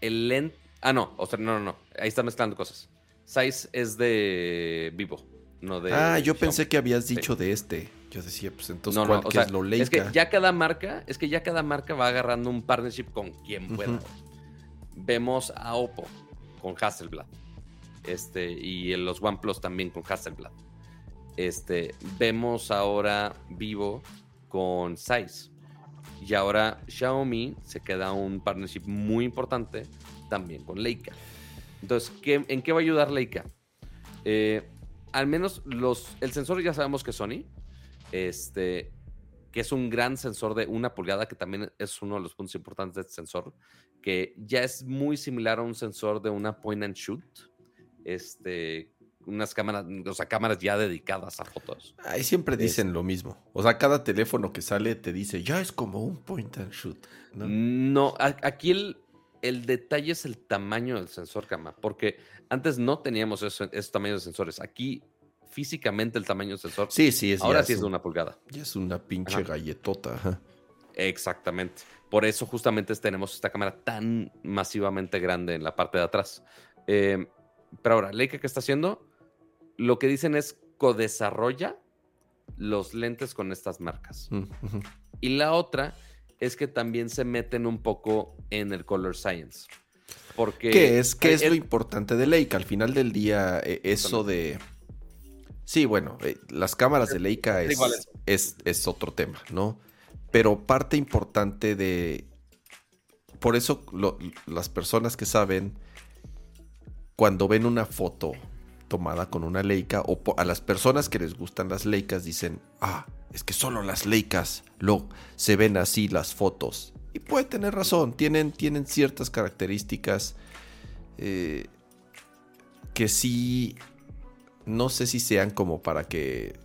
el 0.00 0.28
lente... 0.28 0.56
Ah, 0.80 0.92
no, 0.92 1.12
o 1.18 1.26
sea, 1.26 1.38
no, 1.38 1.58
no, 1.58 1.64
no, 1.64 1.76
ahí 1.98 2.08
está 2.08 2.22
mezclando 2.22 2.56
cosas. 2.56 2.88
Size 3.26 3.68
es 3.72 3.98
de 3.98 4.92
Vivo, 4.94 5.22
no 5.60 5.80
de... 5.80 5.92
Ah, 5.92 6.18
yo 6.18 6.34
pensé 6.34 6.68
que 6.68 6.78
habías 6.78 7.06
dicho 7.06 7.36
de 7.36 7.52
este. 7.52 7.88
Yo 8.10 8.22
decía, 8.22 8.50
pues 8.50 8.70
entonces, 8.70 9.06
¿cuál 9.06 9.22
es 9.38 9.50
lo 9.52 9.62
Leica? 9.62 9.84
Es 9.84 9.90
que 9.90 10.04
ya 10.12 10.30
cada 10.30 10.52
marca, 10.52 11.04
es 11.06 11.18
que 11.18 11.28
ya 11.28 11.42
cada 11.42 11.62
marca 11.62 11.94
va 11.94 12.08
agarrando 12.08 12.50
un 12.50 12.62
partnership 12.62 13.12
con 13.12 13.30
quien 13.44 13.68
pueda. 13.68 14.00
Vemos 14.96 15.52
a 15.54 15.74
Oppo 15.74 16.06
con 16.60 16.74
Hasselblad. 16.80 17.26
Este, 18.04 18.50
y 18.50 18.92
en 18.92 19.04
los 19.04 19.22
OnePlus 19.22 19.60
también 19.60 19.90
con 19.90 20.02
Hasselblad. 20.08 20.52
Este, 21.36 21.94
vemos 22.18 22.70
ahora 22.70 23.34
Vivo 23.50 24.02
con 24.48 24.96
Size. 24.96 25.50
Y 26.26 26.34
ahora 26.34 26.82
Xiaomi 26.86 27.56
se 27.64 27.80
queda 27.80 28.12
un 28.12 28.40
partnership 28.40 28.82
muy 28.84 29.24
importante 29.24 29.84
también 30.28 30.64
con 30.64 30.82
Leica. 30.82 31.12
Entonces, 31.82 32.12
¿en 32.24 32.62
qué 32.62 32.72
va 32.72 32.80
a 32.80 32.82
ayudar 32.82 33.10
Leica? 33.10 33.44
Eh, 34.24 34.68
al 35.12 35.26
menos 35.26 35.62
los, 35.64 36.16
el 36.20 36.32
sensor 36.32 36.62
ya 36.62 36.74
sabemos 36.74 37.02
que 37.02 37.12
Sony, 37.12 37.44
este, 38.12 38.92
que 39.50 39.60
es 39.60 39.72
un 39.72 39.90
gran 39.90 40.16
sensor 40.16 40.54
de 40.54 40.66
una 40.66 40.94
pulgada, 40.94 41.26
que 41.26 41.34
también 41.34 41.72
es 41.78 42.00
uno 42.02 42.16
de 42.16 42.20
los 42.20 42.34
puntos 42.34 42.54
importantes 42.54 42.96
de 42.96 43.00
este 43.02 43.14
sensor, 43.14 43.54
que 44.02 44.34
ya 44.36 44.62
es 44.62 44.84
muy 44.84 45.16
similar 45.16 45.58
a 45.58 45.62
un 45.62 45.74
sensor 45.74 46.20
de 46.22 46.30
una 46.30 46.60
point 46.60 46.82
and 46.82 46.94
shoot, 46.94 47.24
este, 48.04 48.90
unas 49.26 49.54
cámaras, 49.54 49.84
o 50.06 50.14
sea, 50.14 50.26
cámaras 50.26 50.58
ya 50.58 50.76
dedicadas 50.76 51.40
a 51.40 51.44
fotos. 51.44 51.94
Ahí 52.04 52.24
siempre 52.24 52.56
dicen 52.56 52.92
lo 52.92 53.02
mismo. 53.02 53.36
O 53.52 53.62
sea, 53.62 53.78
cada 53.78 54.04
teléfono 54.04 54.52
que 54.52 54.62
sale 54.62 54.94
te 54.94 55.12
dice, 55.12 55.42
ya 55.42 55.60
es 55.60 55.72
como 55.72 56.04
un 56.04 56.18
point 56.18 56.56
and 56.58 56.72
shoot. 56.72 57.06
No, 57.34 58.14
aquí 58.18 58.70
el, 58.70 58.96
el 59.42 59.66
detalle 59.66 60.12
es 60.12 60.24
el 60.24 60.38
tamaño 60.38 60.96
del 60.96 61.08
sensor 61.08 61.46
cama, 61.46 61.74
porque 61.76 62.18
antes 62.48 62.78
no 62.78 62.98
teníamos 62.98 63.42
ese, 63.42 63.68
ese 63.72 63.90
tamaño 63.90 64.14
de 64.14 64.20
sensores. 64.20 64.60
Aquí 64.60 65.02
físicamente 65.50 66.18
el 66.18 66.24
tamaño 66.24 66.50
del 66.50 66.58
sensor. 66.58 66.88
Sí, 66.90 67.12
sí, 67.12 67.32
es. 67.32 67.42
Ahora 67.42 67.62
sí 67.62 67.74
es 67.74 67.80
de 67.80 67.86
una 67.86 68.02
pulgada. 68.02 68.38
Ya 68.50 68.62
es 68.62 68.76
una 68.76 68.98
pinche 68.98 69.42
galletota. 69.42 70.40
Exactamente. 70.94 71.82
Por 72.08 72.24
eso 72.24 72.46
justamente 72.46 72.94
tenemos 72.96 73.34
esta 73.34 73.50
cámara 73.50 73.76
tan 73.84 74.32
masivamente 74.42 75.20
grande 75.20 75.54
en 75.54 75.62
la 75.62 75.76
parte 75.76 75.98
de 75.98 76.04
atrás. 76.04 76.42
Eh, 76.86 77.28
pero 77.82 77.96
ahora, 77.96 78.12
Leica, 78.12 78.38
¿qué 78.38 78.46
está 78.46 78.60
haciendo? 78.60 79.06
lo 79.80 79.98
que 79.98 80.08
dicen 80.08 80.36
es 80.36 80.56
codesarrolla 80.76 81.76
los 82.58 82.92
lentes 82.92 83.32
con 83.32 83.50
estas 83.50 83.80
marcas. 83.80 84.28
Mm, 84.30 84.44
y 85.22 85.30
la 85.30 85.52
otra 85.52 85.94
es 86.38 86.54
que 86.54 86.68
también 86.68 87.08
se 87.08 87.24
meten 87.24 87.66
un 87.66 87.82
poco 87.82 88.36
en 88.50 88.72
el 88.72 88.84
color 88.84 89.16
science. 89.16 89.68
Porque 90.36 90.70
¿Qué 90.70 90.98
es, 90.98 91.14
qué 91.14 91.32
es, 91.32 91.48
lo 91.48 91.54
importante 91.54 92.14
de 92.16 92.26
Leica? 92.26 92.58
Al 92.58 92.64
final 92.64 92.92
del 92.92 93.12
día, 93.12 93.60
eh, 93.64 93.80
eso 93.84 94.22
de, 94.22 94.58
Sí, 95.64 95.86
bueno, 95.86 96.18
eh, 96.22 96.36
las 96.50 96.76
cámaras 96.76 97.10
de 97.10 97.20
Leica 97.20 97.62
es, 97.62 97.78
es, 98.26 98.56
es, 98.64 98.86
otro 98.86 99.12
tema, 99.12 99.40
¿no? 99.50 99.78
Pero 100.30 100.66
parte 100.66 100.96
importante 100.96 101.74
de... 101.74 102.26
Por 103.38 103.56
eso 103.56 103.84
las 104.46 104.68
personas 104.68 105.16
que 105.16 105.26
saben, 105.26 105.78
cuando 107.20 107.48
ven 107.48 107.66
una 107.66 107.84
foto 107.84 108.32
tomada 108.88 109.28
con 109.28 109.44
una 109.44 109.62
Leica, 109.62 110.00
o 110.06 110.18
a 110.38 110.44
las 110.46 110.62
personas 110.62 111.10
que 111.10 111.18
les 111.18 111.34
gustan 111.34 111.68
las 111.68 111.84
Leicas 111.84 112.24
dicen, 112.24 112.62
ah, 112.80 113.04
es 113.30 113.44
que 113.44 113.52
solo 113.52 113.82
las 113.82 114.06
Leicas 114.06 114.64
lo, 114.78 115.06
se 115.36 115.56
ven 115.56 115.76
así 115.76 116.08
las 116.08 116.32
fotos. 116.32 116.94
Y 117.12 117.18
puede 117.18 117.44
tener 117.44 117.74
razón, 117.74 118.14
tienen, 118.14 118.52
tienen 118.52 118.86
ciertas 118.86 119.28
características 119.28 120.34
eh, 121.18 121.66
que 122.94 123.06
sí, 123.06 123.76
no 124.64 124.88
sé 124.88 125.06
si 125.06 125.20
sean 125.20 125.50
como 125.50 125.82
para 125.82 126.04
que 126.04 126.58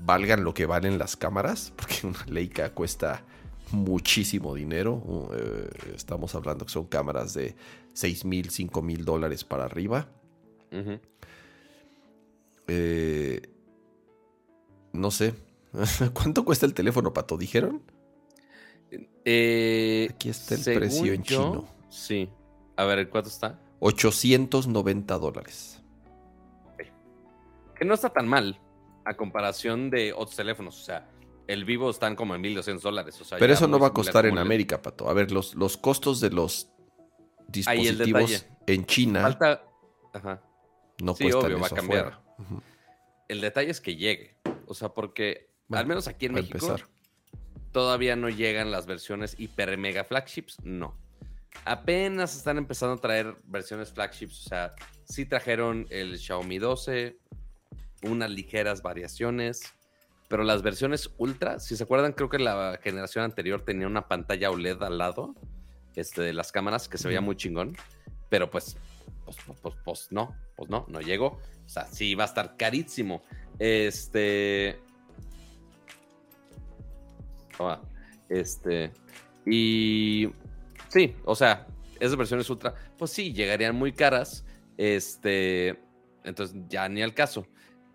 valgan 0.00 0.42
lo 0.42 0.54
que 0.54 0.64
valen 0.64 0.96
las 0.96 1.16
cámaras, 1.16 1.70
porque 1.76 2.06
una 2.06 2.24
Leica 2.28 2.70
cuesta 2.72 3.22
muchísimo 3.72 4.54
dinero. 4.54 4.94
Uh, 4.94 5.28
eh, 5.34 5.68
estamos 5.94 6.34
hablando 6.34 6.64
que 6.64 6.72
son 6.72 6.86
cámaras 6.86 7.34
de 7.34 7.54
6 7.94 8.24
mil, 8.24 8.50
5 8.50 8.82
mil 8.82 9.04
dólares 9.04 9.44
para 9.44 9.64
arriba. 9.64 10.08
Eh, 12.66 13.40
no 14.92 15.10
sé. 15.10 15.34
¿Cuánto 16.12 16.44
cuesta 16.44 16.66
el 16.66 16.74
teléfono, 16.74 17.12
Pato? 17.12 17.36
¿Dijeron? 17.36 17.82
Eh, 19.24 20.08
Aquí 20.10 20.28
está 20.28 20.54
el 20.54 20.78
precio 20.78 21.12
en 21.12 21.22
chino. 21.22 21.66
Sí. 21.88 22.28
A 22.76 22.84
ver, 22.84 23.08
¿cuánto 23.08 23.28
está? 23.28 23.58
890 23.80 25.18
dólares. 25.18 25.80
Que 27.76 27.84
no 27.84 27.94
está 27.94 28.10
tan 28.10 28.28
mal 28.28 28.60
a 29.04 29.16
comparación 29.16 29.90
de 29.90 30.12
otros 30.12 30.36
teléfonos. 30.36 30.80
O 30.80 30.84
sea, 30.84 31.08
el 31.46 31.64
vivo 31.64 31.90
están 31.90 32.16
como 32.16 32.34
en 32.34 32.40
1200 32.40 32.82
dólares. 32.82 33.20
Pero 33.38 33.52
eso 33.52 33.68
no 33.68 33.78
va 33.78 33.88
a 33.88 33.92
costar 33.92 34.26
en 34.26 34.38
América, 34.38 34.80
Pato. 34.80 35.08
A 35.08 35.12
ver, 35.12 35.30
los, 35.30 35.54
los 35.54 35.76
costos 35.76 36.20
de 36.20 36.30
los 36.30 36.70
dispositivos 37.48 38.46
en 38.66 38.86
China 38.86 39.22
Falta... 39.22 39.64
Ajá. 40.12 40.42
no 41.02 41.14
eso 41.18 41.60
va 41.60 41.66
a 41.66 41.70
cambiar. 41.70 42.20
El 43.28 43.40
detalle 43.40 43.70
es 43.70 43.80
que 43.80 43.96
llegue. 43.96 44.36
O 44.66 44.74
sea, 44.74 44.90
porque 44.90 45.50
al 45.70 45.86
menos 45.86 46.08
aquí 46.08 46.26
en 46.26 46.34
México 46.34 46.76
todavía 47.72 48.14
no 48.14 48.28
llegan 48.28 48.70
las 48.70 48.86
versiones 48.86 49.34
hiper 49.38 49.76
mega 49.76 50.04
flagships. 50.04 50.56
No. 50.62 50.96
Apenas 51.64 52.36
están 52.36 52.58
empezando 52.58 52.94
a 52.94 52.98
traer 52.98 53.36
versiones 53.44 53.92
flagships. 53.92 54.46
O 54.46 54.48
sea, 54.48 54.74
sí 55.04 55.26
trajeron 55.26 55.86
el 55.90 56.18
Xiaomi 56.18 56.58
12, 56.58 57.18
unas 58.02 58.30
ligeras 58.30 58.82
variaciones. 58.82 59.62
Pero 60.28 60.44
las 60.44 60.62
versiones 60.62 61.10
Ultra, 61.18 61.58
si 61.58 61.76
se 61.76 61.82
acuerdan, 61.82 62.12
creo 62.12 62.28
que 62.28 62.38
la 62.38 62.78
generación 62.82 63.24
anterior 63.24 63.62
tenía 63.62 63.86
una 63.86 64.08
pantalla 64.08 64.50
OLED 64.50 64.82
al 64.82 64.98
lado 64.98 65.34
este, 65.96 66.22
de 66.22 66.32
las 66.32 66.52
cámaras 66.52 66.88
que 66.88 66.98
se 66.98 67.08
veía 67.08 67.20
muy 67.20 67.36
chingón. 67.36 67.76
Pero 68.28 68.50
pues, 68.50 68.76
pues, 69.24 69.36
pues, 69.46 69.60
pues, 69.60 69.74
pues 69.84 70.08
no, 70.10 70.36
pues 70.56 70.70
no, 70.70 70.86
no 70.88 71.00
llegó. 71.00 71.38
O 71.64 71.68
sea, 71.68 71.86
sí 71.86 72.14
va 72.14 72.24
a 72.24 72.26
estar 72.26 72.56
carísimo. 72.56 73.22
Este. 73.58 74.80
este. 78.28 78.92
Y. 79.46 80.28
Sí, 80.88 81.14
o 81.24 81.34
sea, 81.34 81.66
esas 81.98 82.16
versiones 82.16 82.48
ultra, 82.50 82.74
pues 82.96 83.10
sí, 83.10 83.32
llegarían 83.32 83.76
muy 83.76 83.92
caras. 83.92 84.44
Este. 84.76 85.80
Entonces, 86.24 86.56
ya 86.68 86.88
ni 86.88 87.02
al 87.02 87.14
caso. 87.14 87.46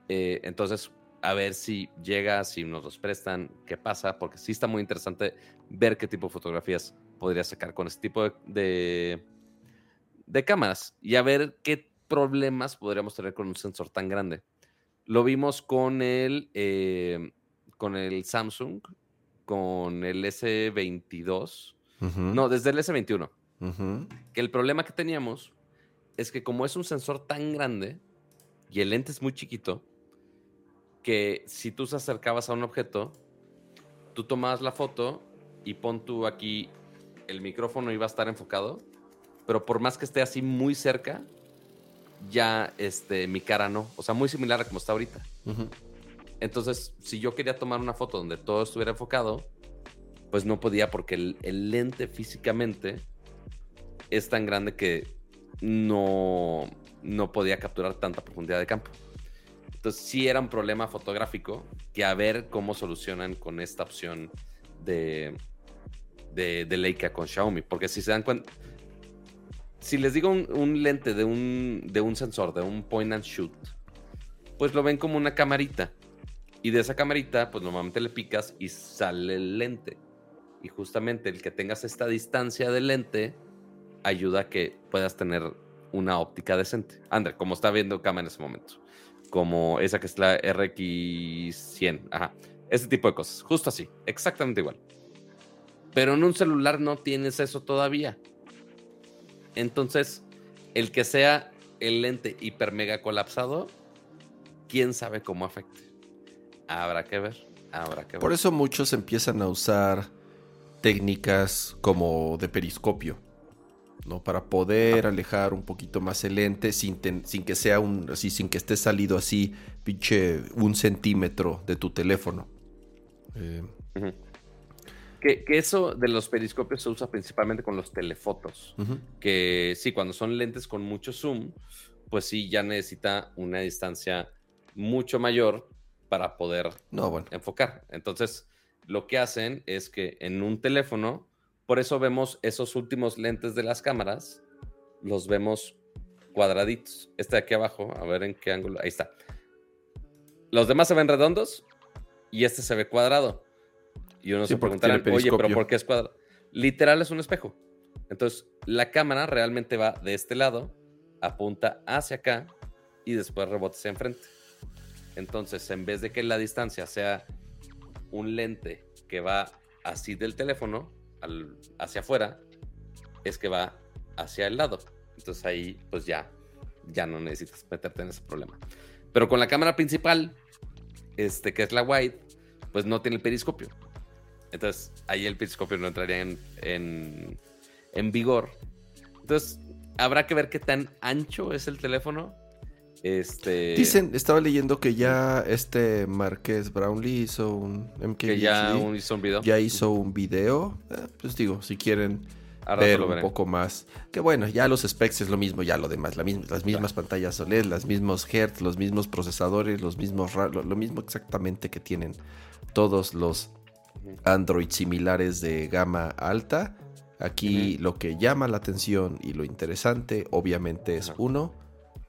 Eh, 0.08 0.40
entonces, 0.44 0.92
a 1.22 1.34
ver 1.34 1.54
si 1.54 1.90
llega, 2.04 2.44
si 2.44 2.64
nos 2.64 2.84
los 2.84 2.98
prestan, 2.98 3.52
qué 3.66 3.78
pasa, 3.78 4.18
porque 4.18 4.38
sí 4.38 4.52
está 4.52 4.68
muy 4.68 4.82
interesante 4.82 5.36
ver 5.70 5.98
qué 5.98 6.08
tipo 6.08 6.28
de 6.28 6.34
fotografías 6.34 6.96
podría 7.20 7.44
sacar 7.44 7.74
con 7.74 7.88
este 7.88 8.02
tipo 8.02 8.24
de, 8.48 9.22
de, 10.26 10.46
cámaras 10.46 10.96
y 11.02 11.16
a 11.16 11.22
ver 11.22 11.60
qué 11.62 11.92
problemas 12.08 12.78
podríamos 12.78 13.16
tener 13.16 13.34
con 13.34 13.48
un 13.48 13.56
sensor 13.56 13.90
tan 13.90 14.10
grande. 14.10 14.42
Lo 15.06 15.24
vimos 15.24 15.62
con 15.62 16.02
el, 16.02 16.50
eh, 16.54 17.32
con 17.78 17.96
el 17.96 18.24
Samsung, 18.26 18.82
con 19.46 20.04
el 20.04 20.24
S22, 20.24 21.76
no, 22.16 22.48
desde 22.48 22.70
el 22.70 22.78
S21, 22.78 23.30
que 24.34 24.40
el 24.40 24.52
problema 24.52 24.84
que 24.84 24.94
teníamos 24.94 25.52
es 26.16 26.32
que 26.32 26.44
como 26.44 26.66
es 26.66 26.76
un 26.76 26.84
sensor 26.84 27.28
tan 27.28 27.54
grande 27.54 28.00
y 28.70 28.82
el 28.82 28.92
lente 28.92 29.12
es 29.12 29.22
muy 29.22 29.34
chiquito, 29.34 29.84
que 31.04 31.44
si 31.48 31.72
tú 31.72 31.88
se 31.88 31.96
acercabas 31.96 32.50
a 32.50 32.54
un 32.54 32.64
objeto, 32.64 33.12
tú 34.14 34.24
tomabas 34.24 34.62
la 34.62 34.72
foto 34.72 35.24
y 35.64 35.74
pon 35.76 36.06
tú 36.06 36.28
aquí 36.28 36.70
el 37.30 37.42
micrófono 37.42 37.92
iba 37.92 38.06
a 38.06 38.08
estar 38.08 38.28
enfocado, 38.28 38.80
pero 39.46 39.66
por 39.66 39.80
más 39.80 39.98
que 39.98 40.06
esté 40.06 40.22
así 40.22 40.42
muy 40.42 40.76
cerca, 40.76 41.22
ya 42.30 42.74
este, 42.78 43.28
mi 43.28 43.42
cara 43.42 43.70
no. 43.70 43.90
O 43.96 44.04
sea, 44.04 44.14
muy 44.14 44.30
similar 44.30 44.60
a 44.62 44.66
como 44.66 44.80
está 44.80 44.92
ahorita. 44.92 45.22
Entonces, 46.40 46.94
si 47.02 47.20
yo 47.20 47.36
quería 47.36 47.58
tomar 47.58 47.80
una 47.80 47.94
foto 47.94 48.18
donde 48.18 48.38
todo 48.38 48.64
estuviera 48.64 48.92
enfocado, 48.92 49.46
pues 50.32 50.46
no 50.46 50.60
podía 50.60 50.92
porque 50.92 51.16
el, 51.16 51.72
lente 51.72 52.08
físicamente 52.08 53.02
es 54.10 54.30
tan 54.30 54.46
grande 54.46 54.76
que 54.76 55.08
no, 55.62 56.70
no 57.04 57.32
podía 57.32 57.58
capturar 57.58 57.96
tanta 57.96 58.24
profundidad 58.24 58.60
de 58.60 58.66
campo. 58.66 58.92
Entonces 59.74 60.02
sí 60.02 60.28
era 60.28 60.40
un 60.40 60.50
problema 60.50 60.88
fotográfico 60.88 61.64
que 61.94 62.04
a 62.04 62.14
ver 62.14 62.50
cómo 62.50 62.74
solucionan 62.74 63.36
con 63.36 63.60
esta 63.60 63.84
opción 63.84 64.30
de, 64.84 65.36
de, 66.34 66.66
Leica 66.78 67.12
con 67.12 67.28
Xiaomi. 67.28 67.62
Porque 67.62 67.88
si 67.88 68.02
se 68.02 68.12
dan 68.12 68.24
cuenta, 68.24 68.52
si 69.80 69.98
les 69.98 70.14
digo 70.14 70.30
un, 70.30 70.84
lente 70.84 71.14
de 71.14 71.24
un, 71.24 71.84
de 71.86 72.02
un 72.02 72.16
sensor, 72.16 72.54
de 72.54 72.62
un 72.62 72.84
point 72.84 73.12
and 73.14 73.24
shoot, 73.24 73.52
pues 74.58 74.74
lo 74.74 74.84
ven 74.84 74.98
como 74.98 75.18
una 75.18 75.36
camarita. 75.36 75.92
Y 76.62 76.72
de 76.72 76.82
esa 76.82 76.96
camarita, 76.96 77.52
pues 77.52 77.64
normalmente 77.64 78.02
le 78.02 78.10
picas 78.10 78.54
y 78.60 78.70
sale 78.70 79.36
el 79.36 79.58
lente. 79.58 79.98
Y 80.62 80.68
justamente 80.68 81.30
el 81.30 81.42
que 81.42 81.52
tengas 81.52 81.84
esta 81.86 82.06
distancia 82.08 82.70
del 82.70 82.88
lente 82.88 83.34
ayuda 84.04 84.42
a 84.42 84.50
que 84.50 84.78
puedas 84.92 85.16
tener 85.16 85.54
una 85.94 86.20
óptica 86.20 86.58
decente. 86.58 87.02
André, 87.10 87.36
como 87.38 87.54
está 87.54 87.72
viendo 87.72 88.02
cámara 88.02 88.22
en 88.22 88.28
ese 88.28 88.42
momento 88.42 88.80
como 89.30 89.80
esa 89.80 90.00
que 90.00 90.08
es 90.08 90.18
la 90.20 90.40
RX100. 90.40 92.08
Ajá. 92.12 92.34
Ese 92.70 92.88
tipo 92.88 93.08
de 93.08 93.14
cosas. 93.16 93.42
Justo 93.42 93.70
así. 93.70 93.90
Exactamente 94.06 94.62
igual. 94.62 94.78
Pero 95.94 96.14
en 96.14 96.24
un 96.24 96.34
celular 96.34 96.80
no 96.80 96.98
tienes 96.98 97.40
eso 97.40 97.62
todavía. 97.62 98.18
Entonces, 99.56 100.24
el 100.74 100.92
que 100.92 101.04
sea 101.04 101.52
el 101.80 102.02
lente 102.02 102.38
hiper 102.40 102.72
mega 102.72 103.02
colapsado, 103.02 103.68
quién 104.68 104.94
sabe 104.94 105.22
cómo 105.22 105.46
afecte. 105.46 105.82
Habrá 106.68 107.04
que 107.04 107.20
ver. 107.20 107.48
Habrá 107.72 108.08
que 108.08 108.14
ver. 108.14 108.22
Por 108.22 108.34
eso 108.34 108.52
muchos 108.52 108.94
empiezan 108.94 109.42
a 109.42 109.48
usar 109.48 110.08
técnicas 110.82 111.76
como 111.82 112.38
de 112.40 112.48
periscopio 112.48 113.18
¿no? 114.06 114.24
Para 114.24 114.46
poder 114.46 115.08
alejar 115.08 115.54
un 115.54 115.64
poquito 115.64 116.02
más 116.02 116.24
el 116.24 116.36
lente 116.36 116.72
sin, 116.72 117.00
sin 117.26 117.44
que 117.44 117.56
sea 117.56 117.80
un, 117.80 118.10
así, 118.12 118.30
sin 118.30 118.50
que 118.50 118.58
esté 118.58 118.78
salido 118.78 119.18
así, 119.18 119.54
pinche, 119.84 120.42
un 120.56 120.76
centímetro 120.76 121.64
de 121.66 121.76
tu 121.76 121.90
teléfono. 121.92 122.48
Eh, 123.36 123.64
que, 125.20 125.44
eso 125.48 125.94
de 125.94 126.08
los 126.08 126.30
periscopios 126.30 126.84
se 126.84 126.90
usa 126.90 127.10
principalmente 127.10 127.64
con 127.64 127.76
los 127.76 127.92
telefotos. 127.92 128.76
Que 129.20 129.74
sí, 129.76 129.92
cuando 129.92 130.14
son 130.14 130.38
lentes 130.38 130.68
con 130.68 130.82
mucho 130.82 131.14
zoom, 131.14 131.52
pues 132.10 132.26
sí, 132.26 132.50
ya 132.50 132.64
necesita 132.64 133.32
una 133.36 133.60
distancia 133.60 134.30
mucho 134.76 135.20
mayor 135.20 135.70
para 136.08 136.38
poder 136.38 136.70
enfocar. 137.32 137.86
Entonces, 137.90 138.48
lo 138.88 139.08
que 139.08 139.20
hacen 139.20 139.64
es 139.66 139.90
que 139.90 140.18
en 140.20 140.42
un 140.42 140.62
teléfono 140.62 141.30
por 141.70 141.78
eso 141.78 142.00
vemos 142.00 142.40
esos 142.42 142.76
últimos 142.76 143.20
lentes 143.20 143.54
de 143.54 143.62
las 143.62 143.84
cámaras, 143.84 144.42
los 145.04 145.28
vemos 145.28 145.76
cuadraditos. 146.34 147.12
Este 147.16 147.36
de 147.36 147.44
aquí 147.44 147.54
abajo, 147.54 147.94
a 147.96 148.06
ver 148.06 148.24
en 148.24 148.34
qué 148.34 148.52
ángulo, 148.52 148.80
ahí 148.82 148.88
está. 148.88 149.12
Los 150.50 150.68
demás 150.68 150.88
se 150.88 150.96
ven 150.96 151.08
redondos 151.08 151.64
y 152.32 152.46
este 152.46 152.64
se 152.64 152.74
ve 152.74 152.90
cuadrado. 152.90 153.44
Y 154.22 154.34
uno 154.34 154.46
se 154.46 154.58
preguntará, 154.58 155.02
oye, 155.12 155.32
pero 155.36 155.50
¿por 155.50 155.68
qué 155.68 155.76
es 155.76 155.84
cuadrado? 155.84 156.16
Literal 156.52 157.02
es 157.02 157.12
un 157.12 157.20
espejo. 157.20 157.56
Entonces, 158.10 158.48
la 158.66 158.92
cámara 158.92 159.26
realmente 159.26 159.78
va 159.78 159.92
de 159.92 160.14
este 160.14 160.36
lado, 160.36 160.76
apunta 161.22 161.82
hacia 161.86 162.18
acá 162.18 162.48
y 163.06 163.14
después 163.14 163.48
rebota 163.48 163.78
hacia 163.78 163.90
enfrente. 163.90 164.22
Entonces, 165.16 165.70
en 165.70 165.86
vez 165.86 166.02
de 166.02 166.12
que 166.12 166.24
la 166.24 166.38
distancia 166.38 166.86
sea 166.86 167.26
un 168.12 168.36
lente 168.36 168.86
que 169.08 169.20
va 169.20 169.52
así 169.84 170.16
del 170.16 170.36
teléfono, 170.36 170.92
hacia 171.78 172.02
afuera 172.02 172.40
es 173.24 173.38
que 173.38 173.48
va 173.48 173.78
hacia 174.18 174.48
el 174.48 174.58
lado. 174.58 174.80
Entonces 175.18 175.46
ahí 175.46 175.78
pues 175.90 176.06
ya, 176.06 176.30
ya 176.88 177.06
no 177.06 177.20
necesitas 177.20 177.66
meterte 177.70 178.02
en 178.02 178.10
ese 178.10 178.22
problema. 178.22 178.58
Pero 179.12 179.28
con 179.28 179.40
la 179.40 179.48
cámara 179.48 179.76
principal, 179.76 180.34
este, 181.18 181.54
que 181.54 181.64
es 181.64 181.72
la 181.72 181.82
wide, 181.84 182.18
pues 182.72 182.86
no 182.86 183.02
tiene 183.02 183.18
el 183.18 183.22
periscopio. 183.22 183.68
Entonces, 184.52 184.92
ahí 185.08 185.26
el 185.26 185.38
periscopio 185.38 185.78
no 185.78 185.88
entraría 185.88 186.22
en, 186.22 186.40
en, 186.62 187.40
en 187.94 188.12
vigor. 188.12 188.50
Entonces, 189.22 189.60
habrá 189.98 190.26
que 190.26 190.34
ver 190.34 190.50
qué 190.50 190.60
tan 190.60 190.90
ancho 191.02 191.54
es 191.54 191.68
el 191.68 191.78
teléfono. 191.78 192.34
Este... 193.04 193.76
Dicen, 193.76 194.12
estaba 194.14 194.42
leyendo 194.42 194.80
que 194.80 194.96
ya 194.96 195.44
este 195.48 196.06
Marqués 196.08 196.74
Brownlee 196.74 197.22
hizo 197.22 197.56
un 197.56 198.16
Que 198.18 198.40
ya 198.40 198.76
hizo 198.96 199.16
un 199.16 199.22
video. 199.22 199.42
Ya 199.42 199.60
hizo 199.60 199.92
un 199.92 200.14
video. 200.14 200.78
Eh, 200.90 201.08
pues 201.22 201.36
digo, 201.36 201.62
si 201.62 201.78
quieren 201.78 202.26
ver 202.78 203.02
un 203.02 203.22
poco 203.22 203.46
más. 203.46 203.88
Que 204.12 204.20
bueno, 204.20 204.48
ya 204.48 204.68
los 204.68 204.82
specs 204.82 205.22
es 205.22 205.30
lo 205.30 205.38
mismo, 205.38 205.64
ya 205.64 205.78
lo 205.78 205.88
demás, 205.88 206.18
la 206.18 206.24
misma, 206.24 206.44
las 206.50 206.66
mismas 206.66 206.94
pantallas 206.94 207.40
OLED, 207.40 207.66
los 207.66 207.86
mismos 207.86 208.28
hertz, 208.32 208.62
los 208.62 208.78
mismos 208.78 209.08
procesadores, 209.08 209.82
los 209.82 209.98
mismos 209.98 210.36
lo, 210.36 210.50
lo 210.50 210.76
mismo 210.76 211.02
exactamente 211.02 211.70
que 211.70 211.80
tienen 211.80 212.14
todos 212.74 213.14
los 213.14 213.50
Android 214.24 214.70
similares 214.70 215.42
de 215.42 215.68
gama 215.68 216.10
alta. 216.10 216.78
Aquí 217.20 217.78
lo 217.78 217.96
que 217.96 218.18
llama 218.18 218.48
la 218.48 218.58
atención 218.58 219.20
y 219.22 219.34
lo 219.34 219.44
interesante, 219.44 220.26
obviamente, 220.32 220.96
es 220.96 221.12
uno, 221.18 221.54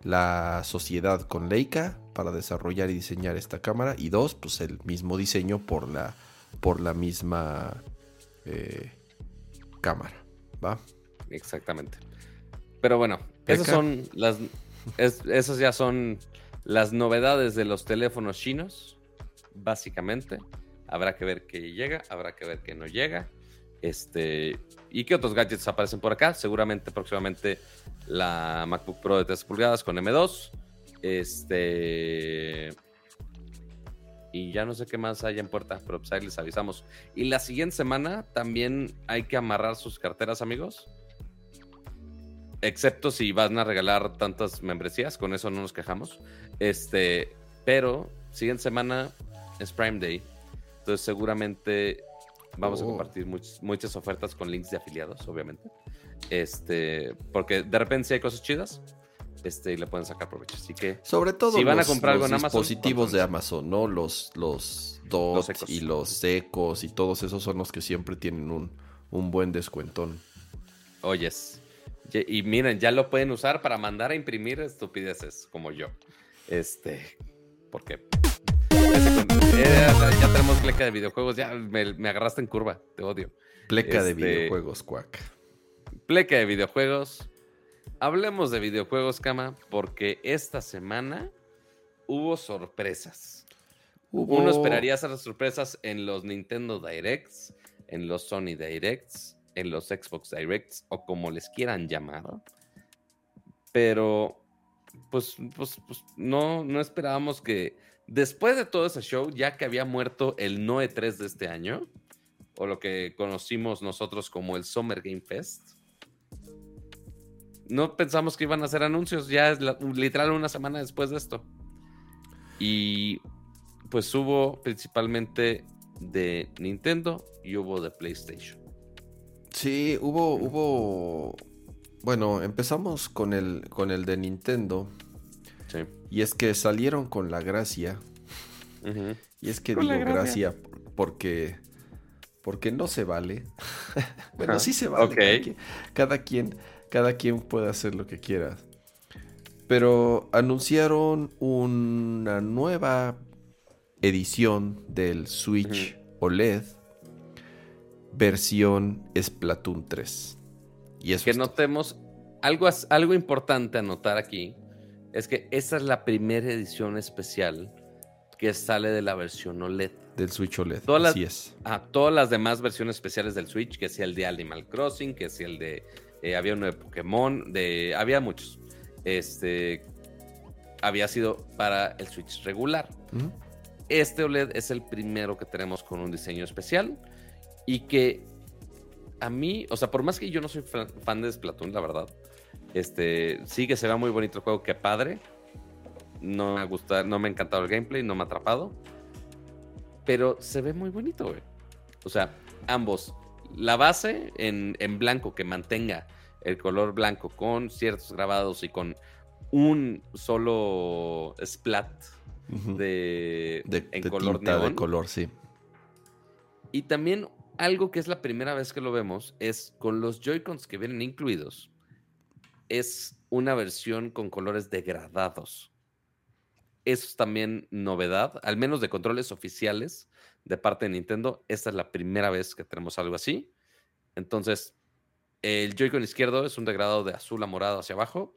la 0.02 0.62
sociedad 0.64 1.22
con 1.22 1.48
Leica 1.48 1.98
para 2.14 2.30
desarrollar 2.30 2.90
y 2.90 2.94
diseñar 2.94 3.36
esta 3.36 3.60
cámara. 3.60 3.96
Y 3.98 4.10
dos, 4.10 4.34
pues 4.34 4.60
el 4.60 4.78
mismo 4.84 5.16
diseño 5.16 5.58
por 5.58 5.88
la, 5.88 6.14
por 6.60 6.80
la 6.80 6.94
misma 6.94 7.82
eh, 8.44 8.92
cámara. 9.80 10.14
¿Va? 10.64 10.78
Exactamente. 11.30 11.98
Pero 12.80 12.98
bueno, 12.98 13.18
esas 13.46 13.66
son 13.66 14.02
las. 14.12 14.38
esas 14.96 15.58
ya 15.58 15.72
son 15.72 16.18
las 16.64 16.92
novedades 16.92 17.54
de 17.54 17.64
los 17.64 17.84
teléfonos 17.84 18.38
chinos. 18.38 18.96
Básicamente. 19.54 20.38
Habrá 20.90 21.16
que 21.16 21.24
ver 21.24 21.46
qué 21.46 21.72
llega, 21.72 22.02
habrá 22.08 22.34
que 22.34 22.44
ver 22.44 22.60
qué 22.60 22.74
no 22.74 22.86
llega. 22.86 23.30
Este, 23.80 24.58
¿Y 24.90 25.04
qué 25.04 25.14
otros 25.14 25.34
gadgets 25.34 25.66
aparecen 25.68 26.00
por 26.00 26.12
acá? 26.12 26.34
Seguramente 26.34 26.90
próximamente 26.90 27.58
la 28.06 28.64
MacBook 28.66 29.00
Pro 29.00 29.16
de 29.16 29.24
3 29.24 29.44
pulgadas 29.44 29.84
con 29.84 29.96
M2. 29.96 30.50
Este. 31.02 32.70
Y 34.32 34.52
ya 34.52 34.64
no 34.64 34.74
sé 34.74 34.86
qué 34.86 34.98
más 34.98 35.24
hay 35.24 35.38
en 35.38 35.48
puerta, 35.48 35.80
pero 35.86 35.98
pues 35.98 36.12
ahí 36.12 36.20
les 36.20 36.38
avisamos. 36.38 36.84
Y 37.14 37.24
la 37.24 37.38
siguiente 37.38 37.74
semana 37.74 38.24
también 38.32 38.92
hay 39.06 39.24
que 39.24 39.36
amarrar 39.36 39.76
sus 39.76 39.98
carteras, 39.98 40.42
amigos. 40.42 40.88
Excepto 42.62 43.10
si 43.10 43.32
van 43.32 43.58
a 43.58 43.64
regalar 43.64 44.18
tantas 44.18 44.62
membresías, 44.62 45.18
con 45.18 45.34
eso 45.34 45.50
no 45.50 45.62
nos 45.62 45.72
quejamos. 45.72 46.20
Este, 46.58 47.32
pero 47.64 48.08
siguiente 48.30 48.62
semana 48.62 49.10
es 49.58 49.72
Prime 49.72 49.98
Day. 49.98 50.22
Entonces 50.80 51.00
seguramente 51.00 52.04
Vamos 52.58 52.80
a 52.80 52.84
oh. 52.84 52.88
compartir 52.88 53.26
muchas 53.26 53.96
ofertas 53.96 54.34
con 54.34 54.50
links 54.50 54.70
de 54.70 54.76
afiliados, 54.76 55.26
obviamente. 55.28 55.70
Este, 56.28 57.14
porque 57.32 57.62
de 57.62 57.78
repente 57.78 58.08
si 58.08 58.14
hay 58.14 58.20
cosas 58.20 58.42
chidas, 58.42 58.80
este, 59.42 59.72
y 59.72 59.76
le 59.76 59.86
pueden 59.86 60.04
sacar 60.04 60.28
provecho. 60.28 60.56
Así 60.56 60.74
que, 60.74 60.98
sobre 61.02 61.32
todo, 61.32 61.52
si 61.52 61.64
van 61.64 61.80
a 61.80 61.84
comprar 61.84 62.14
algo 62.14 62.26
en 62.26 62.34
Amazon, 62.34 62.60
dispositivos 62.60 63.12
de 63.12 63.22
Amazon, 63.22 63.70
¿no? 63.70 63.86
Los, 63.86 64.30
los 64.34 65.00
dos 65.08 65.48
y 65.66 65.80
los 65.80 66.08
secos 66.10 66.84
y 66.84 66.88
todos 66.88 67.22
esos 67.22 67.42
son 67.42 67.58
los 67.58 67.72
que 67.72 67.80
siempre 67.80 68.16
tienen 68.16 68.50
un, 68.50 68.70
un 69.10 69.30
buen 69.30 69.52
descuentón. 69.52 70.20
Oyes. 71.00 71.62
Y 72.12 72.42
miren, 72.42 72.80
ya 72.80 72.90
lo 72.90 73.08
pueden 73.08 73.30
usar 73.30 73.62
para 73.62 73.78
mandar 73.78 74.10
a 74.10 74.14
imprimir 74.14 74.60
estupideces 74.60 75.46
como 75.50 75.70
yo. 75.70 75.86
Este, 76.48 77.16
porque 77.70 77.98
ya 79.58 80.28
tenemos 80.32 80.58
pleca 80.58 80.84
de 80.84 80.90
videojuegos. 80.90 81.36
Ya 81.36 81.48
me, 81.54 82.08
agarraste 82.08 82.40
en 82.40 82.46
curva. 82.46 82.80
Te 82.96 83.02
odio. 83.02 83.30
Pleca 83.68 84.02
de 84.02 84.10
este, 84.10 84.22
videojuegos, 84.22 84.82
cuac. 84.82 85.18
Pleca 86.06 86.36
de 86.36 86.44
videojuegos. 86.44 87.28
Hablemos 87.98 88.50
de 88.50 88.60
videojuegos, 88.60 89.20
Cama, 89.20 89.56
porque 89.70 90.20
esta 90.22 90.60
semana 90.60 91.30
hubo 92.06 92.36
sorpresas. 92.36 93.46
Uno 94.10 94.50
esperaría 94.50 94.94
esas 94.94 95.20
sorpresas 95.20 95.78
en 95.82 96.06
los 96.06 96.24
Nintendo 96.24 96.80
Directs, 96.80 97.54
en 97.86 98.08
los 98.08 98.28
Sony 98.28 98.56
Directs, 98.56 99.36
en 99.54 99.70
los 99.70 99.88
Xbox 99.88 100.30
Directs 100.30 100.84
o 100.88 101.04
como 101.04 101.30
les 101.30 101.48
quieran 101.50 101.88
llamar. 101.88 102.24
Pero, 103.70 104.40
pues, 105.10 105.36
pues, 105.54 105.80
pues 105.86 106.04
no, 106.16 106.64
no 106.64 106.80
esperábamos 106.80 107.40
que 107.40 107.76
Después 108.10 108.56
de 108.56 108.64
todo 108.64 108.86
ese 108.86 109.02
show, 109.02 109.30
ya 109.30 109.56
que 109.56 109.64
había 109.64 109.84
muerto 109.84 110.34
el 110.36 110.66
Noe 110.66 110.88
3 110.88 111.16
de 111.16 111.26
este 111.26 111.46
año, 111.46 111.86
o 112.58 112.66
lo 112.66 112.80
que 112.80 113.14
conocimos 113.16 113.82
nosotros 113.82 114.28
como 114.28 114.56
el 114.56 114.64
Summer 114.64 115.00
Game 115.00 115.20
Fest, 115.20 115.76
no 117.68 117.96
pensamos 117.96 118.36
que 118.36 118.42
iban 118.42 118.62
a 118.62 118.64
hacer 118.64 118.82
anuncios, 118.82 119.28
ya 119.28 119.52
es 119.52 119.60
literal 119.94 120.32
una 120.32 120.48
semana 120.48 120.80
después 120.80 121.10
de 121.10 121.18
esto. 121.18 121.44
Y 122.58 123.20
pues 123.90 124.12
hubo 124.12 124.60
principalmente 124.60 125.64
de 126.00 126.48
Nintendo 126.58 127.24
y 127.44 127.56
hubo 127.56 127.80
de 127.80 127.92
PlayStation. 127.92 128.58
Sí, 129.50 129.96
hubo, 130.00 130.34
hubo. 130.34 131.36
Bueno, 132.02 132.42
empezamos 132.42 133.08
con 133.08 133.32
el, 133.32 133.68
con 133.68 133.92
el 133.92 134.04
de 134.04 134.16
Nintendo. 134.16 134.88
Y 136.10 136.22
es 136.22 136.34
que 136.34 136.54
salieron 136.54 137.08
con 137.08 137.30
la 137.30 137.40
gracia. 137.40 138.00
Y 139.40 139.48
es 139.48 139.60
que 139.60 139.74
digo 139.74 139.98
gracia. 140.00 140.54
porque 140.96 141.56
porque 142.42 142.72
no 142.72 142.88
se 142.88 143.04
vale. 143.04 143.44
bueno, 144.36 144.58
sí 144.58 144.72
se 144.72 144.88
vale. 144.88 145.08
Cada, 145.92 146.18
quien, 146.22 146.56
cada, 146.88 147.16
quien, 147.16 147.40
puede 147.40 147.68
hacer 147.68 147.94
lo 147.94 148.06
que 148.06 148.18
quiera. 148.18 148.56
Pero 149.68 150.28
anunciaron 150.32 151.32
una 151.38 152.40
nueva 152.40 153.16
edición 154.02 154.84
del 154.88 155.26
Switch 155.26 155.96
OLED 156.18 156.64
versión 158.12 159.02
Splatoon 159.16 159.88
3. 159.88 160.38
Y 161.02 161.12
es 161.12 161.22
que 161.22 161.34
notemos 161.34 162.00
algo, 162.42 162.68
algo 162.88 163.14
importante 163.14 163.78
a 163.78 163.82
notar 163.82 164.18
aquí 164.18 164.56
es 165.12 165.28
que 165.28 165.48
esta 165.50 165.76
es 165.76 165.82
la 165.82 166.04
primera 166.04 166.50
edición 166.50 166.96
especial 166.96 167.72
que 168.38 168.54
sale 168.54 168.88
de 168.90 169.02
la 169.02 169.14
versión 169.14 169.60
OLED. 169.62 169.90
Del 170.16 170.30
Switch 170.30 170.58
OLED, 170.58 170.82
todas 170.82 171.10
así 171.10 171.20
las, 171.20 171.32
es. 171.32 171.56
A 171.64 171.80
todas 171.80 172.12
las 172.14 172.30
demás 172.30 172.60
versiones 172.60 172.96
especiales 172.96 173.34
del 173.34 173.46
Switch, 173.46 173.78
que 173.78 173.88
sea 173.88 174.04
el 174.04 174.14
de 174.14 174.26
Animal 174.26 174.66
Crossing, 174.66 175.14
que 175.14 175.28
sea 175.28 175.46
el 175.46 175.58
de... 175.58 175.84
Eh, 176.22 176.36
había 176.36 176.54
uno 176.54 176.66
de 176.66 176.72
Pokémon, 176.72 177.52
de, 177.52 177.94
había 177.96 178.20
muchos. 178.20 178.58
Este 179.04 179.82
había 180.82 181.08
sido 181.08 181.36
para 181.56 181.88
el 181.98 182.06
Switch 182.08 182.42
regular. 182.44 182.88
Este 183.88 184.24
OLED 184.24 184.50
es 184.54 184.70
el 184.70 184.82
primero 184.82 185.36
que 185.36 185.44
tenemos 185.44 185.82
con 185.82 186.00
un 186.00 186.10
diseño 186.10 186.44
especial 186.44 186.96
y 187.66 187.80
que 187.80 188.24
a 189.20 189.28
mí, 189.28 189.66
o 189.70 189.76
sea, 189.76 189.90
por 189.90 190.02
más 190.02 190.18
que 190.18 190.30
yo 190.30 190.40
no 190.40 190.48
soy 190.48 190.62
fan 190.62 191.20
de 191.22 191.30
Splatoon, 191.32 191.72
la 191.72 191.80
verdad, 191.80 192.08
este, 192.74 193.40
sí 193.46 193.66
que 193.66 193.76
se 193.76 193.88
ve 193.88 193.96
muy 193.96 194.10
bonito 194.10 194.38
el 194.38 194.44
juego, 194.44 194.62
qué 194.62 194.74
padre. 194.74 195.18
No 196.20 196.56
me 196.56 196.64
gusta, 196.64 197.02
no 197.02 197.18
me 197.18 197.28
ha 197.28 197.30
encantado 197.30 197.64
el 197.64 197.68
gameplay, 197.68 198.02
no 198.02 198.14
me 198.14 198.22
ha 198.22 198.24
atrapado. 198.26 198.72
Pero 200.04 200.36
se 200.40 200.60
ve 200.60 200.72
muy 200.72 200.90
bonito, 200.90 201.24
güey. 201.24 201.40
O 202.04 202.08
sea, 202.08 202.34
ambos. 202.66 203.14
La 203.56 203.76
base 203.76 204.32
en, 204.36 204.98
blanco 204.98 205.34
que 205.34 205.44
mantenga 205.44 206.06
el 206.42 206.56
color 206.56 206.92
blanco 206.92 207.28
con 207.28 207.68
ciertos 207.68 208.12
grabados 208.12 208.62
y 208.62 208.68
con 208.68 208.96
un 209.50 210.02
solo 210.14 211.34
splat 211.44 211.90
de, 212.48 213.62
en 213.66 214.08
color 214.08 214.40
de 214.40 214.74
color, 214.74 215.08
sí. 215.08 215.28
Y 216.70 216.82
también 216.82 217.28
algo 217.58 217.90
que 217.90 217.98
es 217.98 218.06
la 218.06 218.22
primera 218.22 218.54
vez 218.54 218.72
que 218.72 218.80
lo 218.80 218.92
vemos 218.92 219.34
es 219.40 219.74
con 219.78 220.00
los 220.00 220.20
Joy-Cons 220.20 220.66
que 220.66 220.78
vienen 220.78 221.02
incluidos 221.02 221.69
es 222.70 223.18
una 223.28 223.54
versión 223.54 224.10
con 224.10 224.30
colores 224.30 224.70
degradados. 224.70 225.72
Eso 226.86 227.06
es 227.06 227.16
también 227.16 227.68
novedad, 227.70 228.40
al 228.42 228.56
menos 228.56 228.80
de 228.80 228.88
controles 228.88 229.32
oficiales 229.32 230.08
de 230.44 230.56
parte 230.56 230.86
de 230.86 230.90
Nintendo. 230.90 231.44
Esta 231.48 231.68
es 231.68 231.76
la 231.76 231.92
primera 231.92 232.30
vez 232.30 232.54
que 232.54 232.64
tenemos 232.64 232.98
algo 232.98 233.14
así. 233.14 233.52
Entonces, 234.14 234.74
el 235.42 235.74
Joy-Con 235.74 236.02
izquierdo 236.02 236.46
es 236.46 236.56
un 236.56 236.64
degradado 236.64 237.04
de 237.04 237.12
azul 237.12 237.42
a 237.42 237.46
morado 237.46 237.80
hacia 237.80 237.94
abajo. 237.94 238.36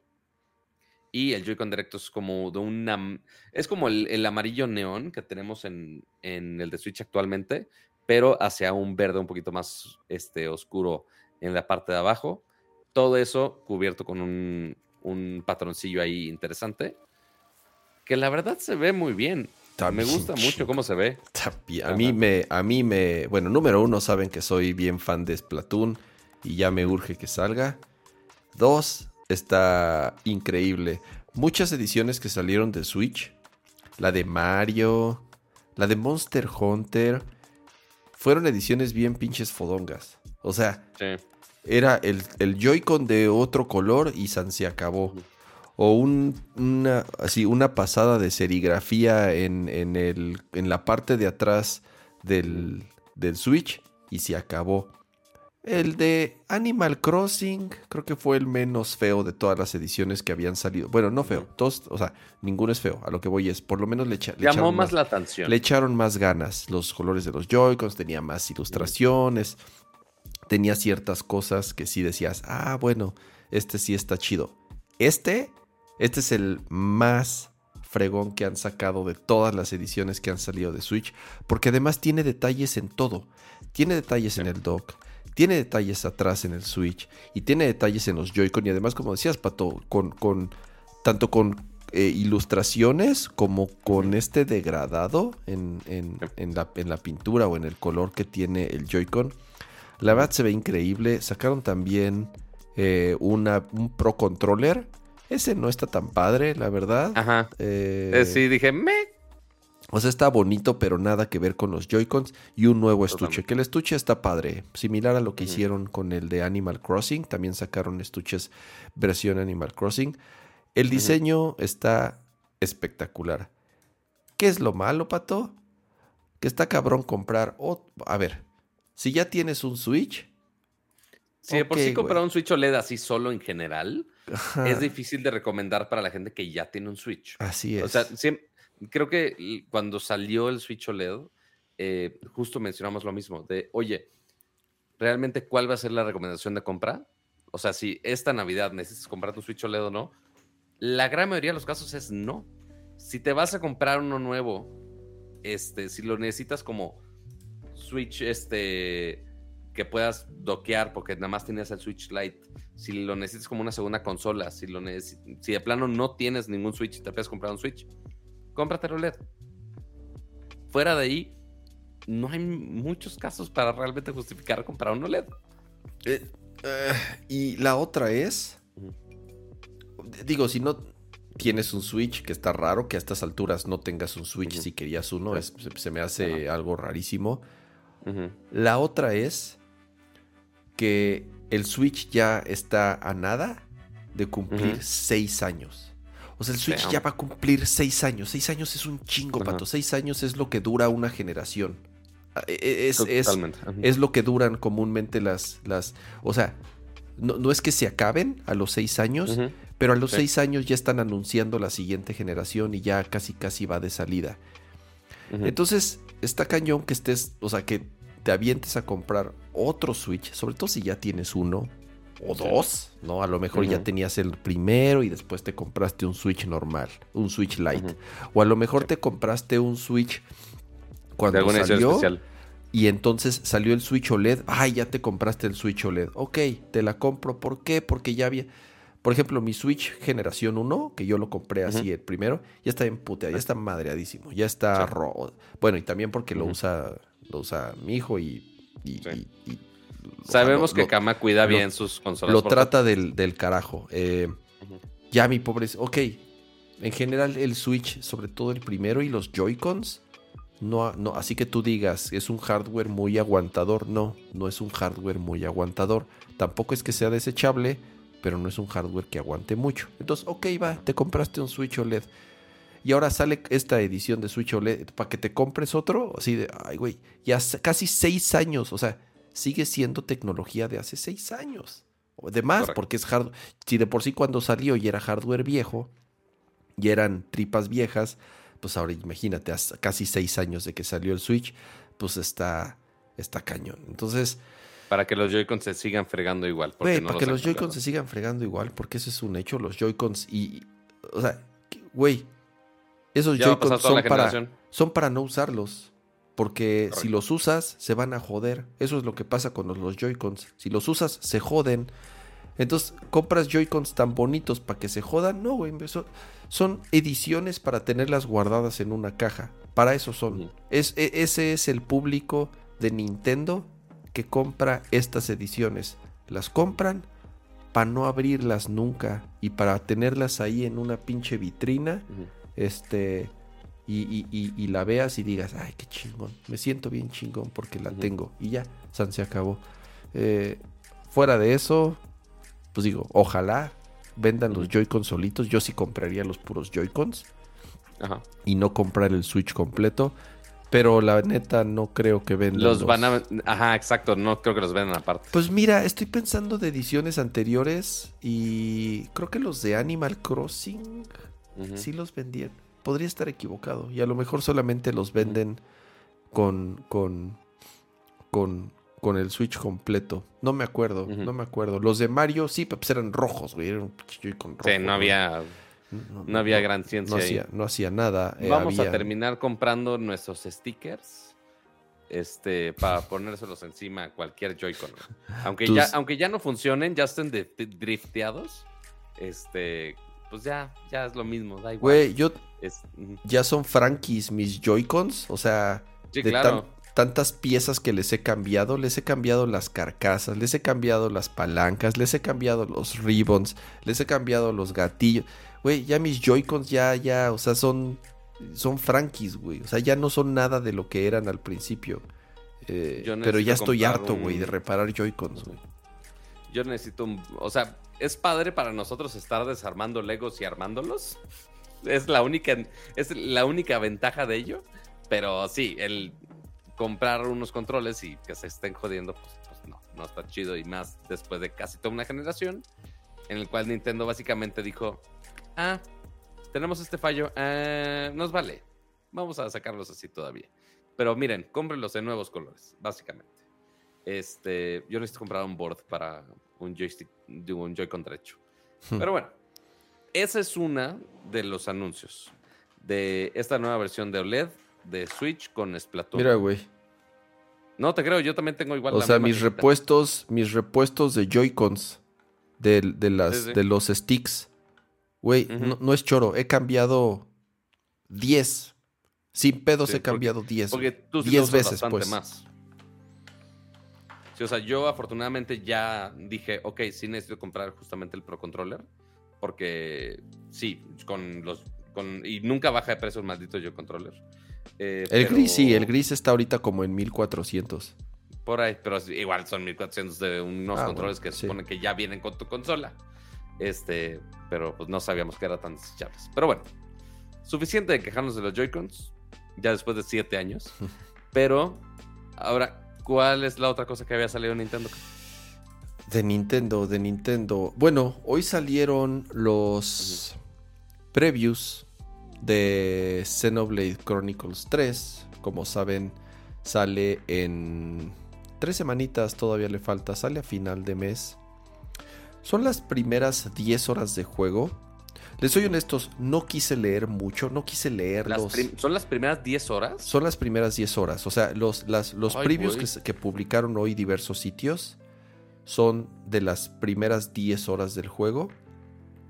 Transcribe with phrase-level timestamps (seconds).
[1.12, 3.22] Y el Joy-Con directo es como de una.
[3.52, 7.70] Es como el, amarillo neón que tenemos en, el de Switch actualmente,
[8.08, 11.06] pero hacia un verde un poquito más este, oscuro
[11.40, 12.44] en la parte de abajo.
[12.94, 16.96] Todo eso cubierto con un, patroncillo ahí interesante.
[18.06, 19.50] que la verdad se ve muy bien.
[19.92, 21.18] me gusta mucho cómo se ve.
[21.84, 25.36] A mí me, a mí me, bueno, número uno, saben que soy bien fan de
[25.36, 25.98] Splatoon
[26.44, 27.78] y ya me urge que salga.
[28.56, 31.02] Dos, está increíble.
[31.34, 33.34] Muchas ediciones que salieron de Switch,
[33.98, 35.24] la de Mario,
[35.76, 37.24] la de Monster Hunter,
[38.14, 40.20] fueron ediciones bien pinches fodongas.
[40.44, 40.84] O sea,
[41.66, 45.14] era el, el Joy-Con de otro color y San se acabó
[45.76, 51.82] o una, así, una pasada de serigrafía en, el, en la parte de atrás
[52.22, 52.84] del,
[53.36, 54.90] Switch y se acabó.
[55.64, 60.34] El de Animal Crossing creo que fue el menos feo de todas las ediciones que
[60.34, 60.90] habían salido.
[60.90, 63.00] Bueno, no feo, todos, o sea, ninguno es feo.
[63.06, 65.50] A lo que voy es, por lo menos le, echaron más, la atención.
[65.50, 66.70] Le echaron más ganas.
[66.70, 69.58] Los colores de los Joy-Cons, tenía más ilustraciones,
[70.54, 73.16] tenía ciertas cosas que sí decías, ah, bueno,
[73.50, 74.52] este sí está chido.
[75.00, 75.50] Este
[75.98, 77.50] este es el más
[77.82, 81.12] fregón que han sacado de todas las ediciones que han salido de Switch,
[81.48, 83.26] porque además tiene detalles en todo.
[83.72, 84.94] Tiene detalles en el dock,
[85.34, 89.14] tiene detalles atrás en el Switch y tiene detalles en los Joy-Con y además, como
[89.14, 90.52] decías, Pato, con, con
[91.04, 95.80] tanto con eh, ilustraciones como con este degradado en,
[96.54, 99.34] la, en, la, pintura o en el color que tiene el Joy-Con.
[100.04, 101.22] La verdad se ve increíble.
[101.22, 102.30] Sacaron también
[102.76, 104.88] eh, una, un Pro Controller
[105.34, 107.12] ese no está tan padre, la verdad.
[107.16, 107.50] Ajá.
[107.58, 108.94] Eh, eh, sí, dije, me.
[109.90, 112.34] O sea, está bonito, pero nada que ver con los Joy-Cons.
[112.56, 113.44] Y un nuevo estuche.
[113.44, 114.64] Que el estuche está padre.
[114.74, 117.26] Similar a lo que hicieron con el de Animal Crossing.
[117.26, 118.52] También sacaron estuches
[118.94, 120.18] versión Animal Crossing.
[120.76, 122.20] El diseño está
[122.60, 123.50] espectacular.
[124.38, 125.54] ¿Qué es lo malo, pato?
[126.40, 127.56] Que está cabrón comprar.
[128.06, 128.44] a ver,
[128.94, 130.30] si ya tienes un Switch.
[131.42, 134.08] Sí, por si comprar un Switch OLED así solo en general
[134.66, 137.36] es difícil de recomendar para la gente que ya tiene un Switch.
[137.40, 137.84] Así es.
[137.84, 138.06] O sea,
[138.90, 141.20] creo que cuando salió el Switch OLED,
[141.78, 144.10] eh, justo mencionamos lo mismo, de, oye,
[144.98, 147.08] ¿realmente cuál va a ser la recomendación de compra?
[147.52, 150.12] O sea, si esta Navidad necesitas comprar tu Switch OLED o no,
[150.80, 152.46] la gran mayoría de los casos es no.
[152.98, 154.70] Si te vas a comprar uno nuevo,
[155.44, 157.03] este, si lo necesitas como
[157.84, 159.26] Switch, este,
[159.74, 162.42] que puedas doquear porque nada más tenías el Switch Lite,
[162.76, 166.74] si lo necesitas como una segunda consola, si, lo si de plano no tienes ningún
[166.74, 167.86] Switch y te puedes comprar un Switch,
[168.54, 169.14] cómprate el OLED.
[170.70, 171.36] Fuera de ahí,
[172.08, 175.26] no hay muchos casos para realmente justificar comprar un OLED.
[176.06, 176.26] Eh,
[176.64, 176.94] eh,
[177.28, 178.58] y la otra es,
[180.26, 180.84] digo, si no
[181.38, 184.72] tienes un Switch, que está raro que a estas alturas no tengas un Switch si
[184.72, 187.42] querías uno, se, me hace algo rarísimo.
[188.52, 189.58] La otra es
[190.76, 193.64] que el Switch ya está a nada
[194.14, 195.94] de cumplir seis años.
[196.38, 198.30] O sea, el Switch ya va a cumplir seis años.
[198.30, 199.66] Seis años es un chingo, pato.
[199.66, 201.78] Seis años es lo que dura una generación.
[202.36, 203.00] Ah, e, e, es,
[203.82, 205.62] es, lo que duran comúnmente las.
[205.64, 205.94] las
[206.24, 206.56] o sea,
[207.18, 209.38] no, es que se acaben a los seis años,
[209.78, 213.66] pero a los seis años ya están anunciando la siguiente generación y ya casi casi
[213.66, 214.38] va de salida.
[215.32, 217.88] Entonces, está cañón que estés, o sea, que
[218.24, 221.68] te avientes a comprar otro Switch, sobre todo si ya tienes uno
[222.26, 223.22] o dos, ¿no?
[223.22, 227.30] A lo mejor ya tenías el primero y después te compraste un Switch normal, un
[227.30, 227.96] Switch Lite.
[228.34, 230.22] O a lo mejor te compraste un Switch
[231.18, 232.00] cuando salió
[232.72, 234.40] y entonces salió el Switch OLED.
[234.48, 236.10] Ay, ya te compraste el Switch OLED.
[236.16, 236.40] Ok,
[236.72, 237.40] te la compro.
[237.40, 237.84] ¿Por qué?
[237.84, 238.48] Porque ya había...
[239.04, 242.86] Por ejemplo, mi Switch generación 1, que yo lo compré así el primero, ya está
[242.86, 245.34] en puta, ya está madreadísimo, ya está rojo.
[245.60, 246.96] Bueno, y también porque lo usa
[247.30, 248.44] lo usa mi hijo y...
[250.26, 252.34] Sabemos que Kama cuida bien sus consolas.
[252.34, 253.88] Lo trata del, carajo.
[253.92, 254.30] Eh,
[255.12, 255.68] ya mi pobre...
[255.78, 255.98] Ok,
[256.82, 260.02] en general el Switch, sobre todo el primero y los Joy-Cons,
[260.62, 263.88] no, no, así que tú digas, es un hardware muy aguantador.
[263.88, 266.06] No, no es un hardware muy aguantador.
[266.38, 267.80] Tampoco es que sea desechable,
[268.24, 269.90] pero no es un hardware que aguante mucho.
[270.00, 272.04] Entonces, ok, va, te compraste un Switch OLED
[272.82, 276.48] y ahora sale esta edición de Switch OLED para que te compres otro, así de,
[276.64, 278.98] ay, güey, ya casi seis años, o sea,
[279.34, 281.84] sigue siendo tecnología de hace seis años.
[282.22, 283.34] De más, porque es hardware.
[283.66, 285.90] Si de por sí cuando salió y era hardware viejo,
[286.78, 288.18] y eran tripas viejas,
[288.62, 291.54] pues ahora imagínate, hace casi seis años de que salió el Switch,
[291.98, 292.78] pues está,
[293.18, 293.80] está cañón.
[293.90, 294.38] Entonces...
[294.94, 296.76] Para que los Joy-Cons se sigan fregando igual.
[296.80, 299.58] Güey, para que los Joy-Cons se sigan fregando igual, porque eso es un hecho.
[299.58, 300.62] Los Joy-Cons y...
[301.14, 301.42] O sea,
[301.96, 302.28] güey,
[303.16, 305.92] esos Joy-Cons son para, son para no usarlos.
[306.36, 308.68] Porque si los usas, se van a joder.
[308.78, 310.50] Eso es lo que pasa con los, Joy-Cons.
[310.58, 311.92] Si los usas, se joden.
[312.60, 315.42] Entonces, compras Joy-Cons tan bonitos para que se jodan.
[315.42, 315.74] No, güey.
[316.50, 319.50] Son, ediciones para tenerlas guardadas en una caja.
[319.74, 320.52] Para eso son.
[320.70, 323.66] es, e, ese es el público de Nintendo
[324.14, 325.98] que compra estas ediciones.
[326.28, 327.04] Las compran
[327.74, 332.02] para no abrirlas nunca y para tenerlas ahí en una pinche vitrina.
[332.56, 333.30] Este.
[333.86, 336.32] Y, la veas y digas, ay, qué chingón.
[336.48, 338.32] Me siento bien chingón porque la tengo.
[338.40, 339.58] Y ya, San se acabó.
[340.14, 340.58] Eh,
[341.10, 341.98] fuera de eso,
[342.72, 343.74] pues digo, ojalá
[344.16, 345.50] vendan los Joy-Cons solitos.
[345.50, 347.26] Yo sí compraría los puros Joy-Cons.
[348.46, 350.14] Y no comprar el Switch completo.
[350.74, 352.64] Pero la neta no creo que vendan.
[352.64, 353.22] Los, van a.
[353.46, 354.16] Ajá, exacto.
[354.16, 355.30] No creo que los vendan aparte.
[355.32, 358.12] Pues mira, estoy pensando de ediciones anteriores.
[358.24, 361.04] Y creo que los de Animal Crossing
[361.76, 362.50] sí los vendían.
[362.82, 363.92] Podría estar equivocado.
[363.92, 365.62] Y a lo mejor solamente los venden
[366.32, 366.84] con.
[366.90, 367.38] con.
[368.32, 370.24] con con el Switch completo.
[370.42, 371.80] No me acuerdo, no me acuerdo.
[371.80, 373.68] Los de Mario sí, pues eran rojos, güey.
[373.68, 373.92] Eran
[374.38, 375.44] con rojo, sí, no había,
[376.26, 377.16] no, había gran ciencia.
[377.16, 378.38] No, Hacía, no hacía nada.
[378.40, 381.36] Eh, Vamos a terminar comprando nuestros stickers
[382.10, 384.92] este, para ponérselos encima a cualquier Joy-Con.
[385.44, 388.66] Aunque, ya, aunque ya no funcionen, ya estén drifteados,
[389.18, 389.96] este,
[390.30, 391.80] pues ya, ya es lo mismo, da igual.
[391.80, 392.32] Güey, yo...
[393.26, 395.84] Ya son Frankies mis Joy-Cons, o sea...
[396.12, 398.78] Sí, claro tantas piezas que les he cambiado.
[398.78, 403.56] Les he cambiado las carcasas, les he cambiado las palancas, les he cambiado los ribbons,
[403.84, 405.26] les he cambiado los gatillos.
[405.64, 407.98] Güey, ya mis Joy-Cons ya, ya, o sea, son,
[408.54, 409.62] son frankies, güey.
[409.62, 412.02] O sea, ya no son nada de lo que eran al principio.
[412.68, 415.58] Eh, pero ya estoy harto, güey, de reparar Joy-Cons, güey.
[416.54, 417.22] Yo necesito un...
[417.40, 421.18] O sea, es padre para nosotros estar desarmando Legos y armándolos.
[421.86, 422.56] Es la única,
[422.96, 424.64] es la única ventaja de ello.
[425.10, 426.14] Pero sí, el
[426.76, 430.56] comprar unos controles y que se estén jodiendo, pues, pues, no, no está chido.
[430.56, 432.64] Y más después de casi toda una generación,
[433.30, 435.02] en el cual Nintendo básicamente dijo,
[435.56, 435.80] ah,
[436.52, 438.64] tenemos este fallo, ah, nos vale,
[439.12, 440.50] vamos a sacarlos así todavía.
[440.96, 443.32] Pero miren, cómprenlos en nuevos colores, básicamente.
[444.06, 446.26] Este, yo necesito comprar un board para
[446.60, 448.38] un joystick, un Joy-Con derecho.
[448.90, 449.00] Hmm.
[449.00, 449.30] Pero bueno,
[450.14, 451.00] esa es una
[451.32, 452.32] de los anuncios
[452.82, 454.50] de esta nueva versión de OLED
[454.84, 456.22] de Switch con Splatoon.
[456.22, 456.60] Mira, güey.
[457.78, 458.94] No te creo, yo también tengo igual.
[458.94, 462.02] O sea, mis repuestos, mis repuestos de Joy-Cons,
[462.60, 464.50] de, las, de los sticks.
[465.22, 465.48] Güey,
[465.80, 467.28] no, es choro, he cambiado
[468.10, 468.76] 10.
[469.34, 470.72] Sin pedos he cambiado 10.
[470.72, 472.08] Porque tú 10 veces, pues.
[472.10, 472.46] más.
[474.38, 478.84] Sí, o sea, yo afortunadamente ya dije, ok, sí necesito comprar justamente el Pro Controller.
[479.40, 481.64] Porque sí, con los.
[481.94, 484.14] Con, y nunca baja de precio el maldito Joy Controller.
[484.80, 487.96] Eh, el gris sí, el gris está ahorita como en 1400.
[488.44, 491.94] Por ahí, pero igual son 1400 de unos ah, controles que se supone que ya
[491.94, 492.94] vienen con tu consola.
[493.60, 494.20] Este,
[494.50, 496.30] pero pues no sabíamos que era tan desechables.
[496.36, 496.64] Pero bueno,
[497.44, 499.14] suficiente de quejarnos de los Joy-Cons,
[499.58, 500.74] ya después de 7 años.
[501.32, 501.80] pero,
[502.36, 504.90] ahora, ¿cuál es la otra cosa que había salido en Nintendo?
[506.12, 507.74] De Nintendo, de Nintendo.
[507.78, 510.36] Bueno, hoy salieron los
[511.14, 511.88] previews
[512.46, 515.28] de Xenoblade Chronicles 3.
[515.42, 516.12] Como saben,
[516.64, 518.12] sale en
[518.60, 521.38] tres semanitas, todavía le falta, sale a final de mes.
[522.42, 524.72] Son las primeras 10 horas de juego.
[525.40, 528.28] Les soy honestos, no quise leer mucho, no quise leer
[528.78, 530.02] ¿Son las primeras 10 horas?
[530.02, 531.28] Son las primeras 10 horas.
[531.28, 534.98] O sea, los, los previews que, publicaron hoy diversos sitios
[535.66, 538.50] son de las primeras 10 horas del juego.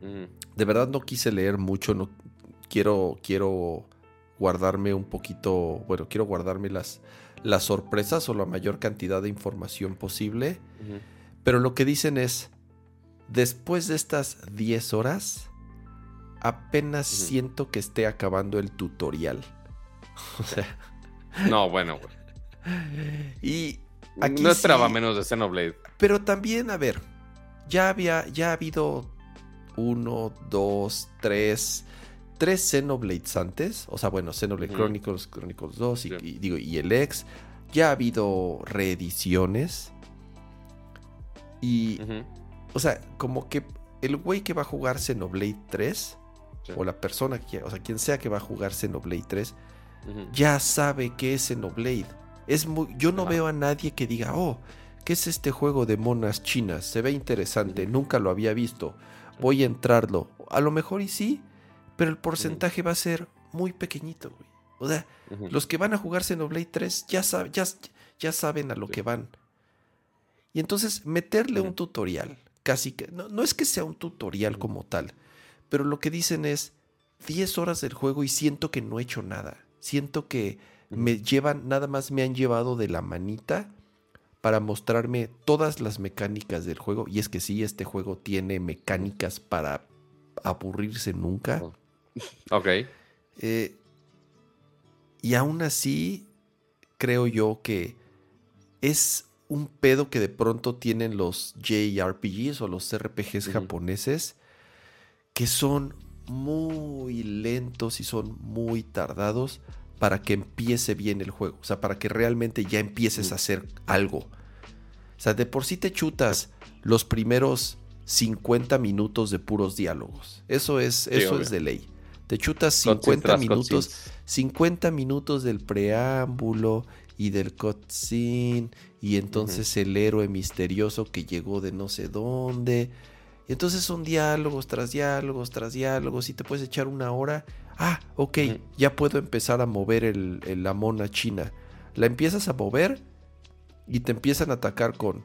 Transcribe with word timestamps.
Mm. 0.02 0.56
De 0.56 0.65
verdad 0.65 0.88
no 0.88 1.02
quise 1.02 1.31
leer 1.31 1.57
mucho, 1.57 1.94
no, 1.94 2.10
quiero, 2.73 3.19
quiero 3.21 3.85
guardarme 4.39 4.95
un 4.95 5.03
poquito, 5.03 5.83
bueno, 5.87 6.07
quiero 6.09 6.25
guardarme 6.25 6.71
las, 6.71 7.01
las 7.43 7.65
sorpresas 7.65 8.27
o 8.29 8.33
la 8.33 8.45
mayor 8.45 8.79
cantidad 8.79 9.21
de 9.21 9.29
información 9.29 9.93
posible. 9.93 10.59
Pero 11.43 11.59
lo 11.59 11.75
que 11.75 11.85
dicen 11.85 12.17
es, 12.17 12.49
después 13.27 13.87
de 13.87 13.95
estas 13.95 14.39
10 14.55 14.95
horas, 14.95 15.51
apenas 16.41 17.05
siento 17.05 17.69
que 17.69 17.77
esté 17.77 18.07
acabando 18.07 18.57
el 18.57 18.71
tutorial. 18.71 19.43
o 20.39 20.43
sea... 20.43 20.65
No, 21.47 21.69
bueno, 21.69 21.99
Y 23.43 23.81
aquí 24.19 24.41
no 24.41 24.49
esperaba 24.49 24.89
menos 24.89 25.15
de 25.15 25.23
Xenoblade. 25.23 25.75
Pero 25.99 26.23
también, 26.23 26.71
a 26.71 26.77
ver, 26.77 26.99
ya 27.69 27.89
había, 27.89 28.27
ya 28.29 28.49
ha 28.49 28.53
habido 28.53 29.11
uno, 29.75 30.33
dos, 30.49 31.09
tres 31.21 31.85
tres 32.38 32.61
Xenoblades 32.61 33.38
antes, 33.38 33.85
o 33.89 33.97
sea, 33.97 34.10
bueno, 34.10 34.34
Xenoblade 34.34 34.73
Chronicles, 34.73 35.30
Chronicles 35.30 35.77
2 35.77 36.05
y, 36.05 36.10
digo, 36.39 36.57
y 36.57 36.77
el 36.77 36.91
X. 36.91 37.26
Ya 37.72 37.89
ha 37.89 37.91
habido 37.91 38.61
reediciones. 38.65 39.91
Y, 41.61 41.99
o 42.73 42.80
sea, 42.80 43.01
como 43.18 43.49
que 43.49 43.64
el 44.01 44.18
güey 44.18 44.41
que 44.41 44.53
va 44.53 44.64
a 44.64 44.65
jugar 44.65 44.99
Xenoblade 44.99 45.57
3, 45.69 46.18
o 46.76 46.84
la 46.84 46.99
persona, 46.99 47.39
que, 47.39 47.64
o 47.64 47.69
sea, 47.69 47.80
quien 47.80 47.99
sea 47.99 48.18
que 48.18 48.30
va 48.30 48.38
a 48.38 48.41
jugar 48.41 48.73
Xenoblade 48.73 49.23
3, 49.27 49.55
ya 50.34 50.60
sabe 50.60 51.14
qué 51.15 51.34
es 51.34 51.47
Xenoblade. 51.47 52.07
Es 52.47 52.68
muy, 52.68 52.88
yo 52.97 53.11
no 53.11 53.26
veo 53.26 53.47
a 53.47 53.53
nadie 53.53 53.91
que 53.91 54.05
diga, 54.05 54.35
oh, 54.35 54.60
¿qué 55.05 55.14
es 55.14 55.27
este 55.27 55.51
juego 55.51 55.85
de 55.85 55.97
monas 55.97 56.43
chinas? 56.43 56.85
Se 56.85 57.01
ve 57.01 57.11
interesante, 57.11 57.88
nunca 57.88 58.19
lo 58.19 58.30
había 58.30 58.53
visto. 58.53 58.95
Voy 59.39 59.64
a 59.64 59.65
entrarlo. 59.65 60.30
A 60.49 60.60
lo 60.60 60.72
mejor 60.72 61.01
y 61.01 61.07
sí, 61.07 61.41
pero 61.95 62.11
el 62.11 62.17
porcentaje 62.17 62.81
va 62.81 62.91
a 62.91 62.95
ser 62.95 63.27
muy 63.51 63.73
pequeñito, 63.73 64.29
güey. 64.29 64.49
O 64.79 64.87
sea, 64.87 65.05
los 65.49 65.65
que 65.65 65.77
van 65.77 65.93
a 65.93 65.97
jugar 65.97 66.23
Xenoblade 66.23 66.65
3 66.65 67.05
ya, 67.07 67.21
ya, 67.21 67.63
ya 68.19 68.31
saben 68.31 68.71
a 68.71 68.75
lo 68.75 68.87
que 68.87 69.01
van. 69.01 69.29
Y 70.51 70.59
entonces 70.59 71.05
meterle 71.05 71.61
un 71.61 71.73
tutorial 71.73 72.37
casi 72.63 72.91
que, 72.91 73.07
no, 73.07 73.29
no 73.29 73.43
es 73.43 73.53
que 73.53 73.65
sea 73.65 73.83
un 73.83 73.95
tutorial 73.95 74.57
como 74.57 74.83
tal, 74.83 75.13
pero 75.69 75.83
lo 75.83 75.99
que 75.99 76.09
dicen 76.09 76.45
es 76.45 76.73
10 77.27 77.57
horas 77.57 77.81
del 77.81 77.93
juego 77.93 78.23
y 78.23 78.27
siento 78.27 78.71
que 78.71 78.81
no 78.81 78.99
he 78.99 79.03
hecho 79.03 79.21
nada. 79.21 79.65
Siento 79.79 80.27
que 80.27 80.59
me 80.89 81.21
llevan, 81.21 81.67
nada 81.67 81.87
más 81.87 82.11
me 82.11 82.23
han 82.23 82.35
llevado 82.35 82.75
de 82.75 82.87
la 82.87 83.01
manita 83.01 83.73
para 84.41 84.59
mostrarme 84.59 85.29
todas 85.45 85.79
las 85.79 85.99
mecánicas 85.99 86.65
del 86.65 86.77
juego. 86.77 87.05
Y 87.07 87.19
es 87.19 87.29
que 87.29 87.39
sí, 87.39 87.63
este 87.63 87.85
juego 87.85 88.17
tiene 88.17 88.59
mecánicas 88.59 89.39
para 89.39 89.87
aburrirse 90.43 91.13
nunca. 91.13 91.63
Ok. 92.52 92.68
Eh, 93.40 93.76
y 95.22 95.34
aún 95.35 95.61
así, 95.61 96.27
creo 96.98 97.27
yo 97.27 97.61
que 97.64 97.95
es 98.81 99.26
un 99.48 99.68
pedo 99.68 100.10
que 100.10 100.19
de 100.19 100.30
pronto 100.30 100.76
tienen 100.76 101.18
los 101.18 101.56
JRPGs 101.56 102.61
o 102.61 102.68
los 102.68 102.95
RPGs 102.95 103.49
japoneses, 103.49 104.35
que 105.34 105.48
son 105.48 105.95
muy 106.27 107.23
lentos 107.23 107.99
y 107.99 108.03
son 108.03 108.38
muy 108.41 108.84
tardados 108.84 109.61
para 109.99 110.22
que 110.22 110.34
empiece 110.34 110.95
bien 110.95 111.22
el 111.22 111.31
juego. 111.31 111.57
O 111.61 111.64
sea, 111.64 111.80
para 111.80 111.98
que 111.99 112.10
realmente 112.10 112.65
ya 112.65 112.80
empieces 112.80 113.31
a 113.31 113.35
hacer 113.35 113.68
algo. 113.85 114.19
O 114.19 115.19
sea, 115.23 115.34
de 115.34 115.45
por 115.45 115.65
sí 115.65 115.77
te 115.77 115.91
chutas 115.91 116.49
los 116.81 117.06
primeros 117.06 117.77
50 118.06 118.77
minutos 118.80 119.30
de 119.30 119.40
puros 119.40 119.76
diálogos. 119.76 120.44
Eso 120.48 120.80
es, 120.80 121.07
eso 121.07 121.40
es 121.40 121.49
de 121.49 121.61
ley. 121.61 121.88
Te 122.34 122.39
chutas 122.39 122.73
50 122.73 123.38
minutos, 123.38 124.10
50 124.26 124.89
minutos 124.89 125.43
del 125.43 125.60
preámbulo 125.60 126.84
y 127.15 127.30
del 127.30 127.53
cutscene 127.53 128.72
y 128.99 129.18
entonces 129.18 129.77
el 129.77 129.95
héroe 129.95 130.27
misterioso 130.27 131.05
que 131.05 131.26
llegó 131.26 131.61
de 131.61 131.72
no 131.72 131.89
sé 131.89 132.07
dónde. 132.07 132.89
Y 133.47 133.51
entonces 133.51 133.84
son 133.84 134.03
diálogos 134.03 134.65
tras 134.65 134.93
diálogos 134.93 135.51
tras 135.51 135.73
diálogos 135.73 136.27
y 136.30 136.34
te 136.34 136.43
puedes 136.43 136.65
echar 136.65 136.88
una 136.88 137.11
hora. 137.11 137.45
Ah, 137.77 137.99
ok, 138.15 138.39
ya 138.80 138.95
puedo 138.95 139.19
empezar 139.19 139.61
a 139.61 139.68
mover 139.68 140.03
el, 140.03 140.41
la 140.64 140.73
mona 140.73 141.10
china. 141.10 141.53
La 141.93 142.07
empiezas 142.07 142.47
a 142.47 142.53
mover 142.53 142.99
y 143.88 143.99
te 143.99 144.11
empiezan 144.11 144.49
a 144.49 144.55
atacar 144.55 144.97
con 144.97 145.23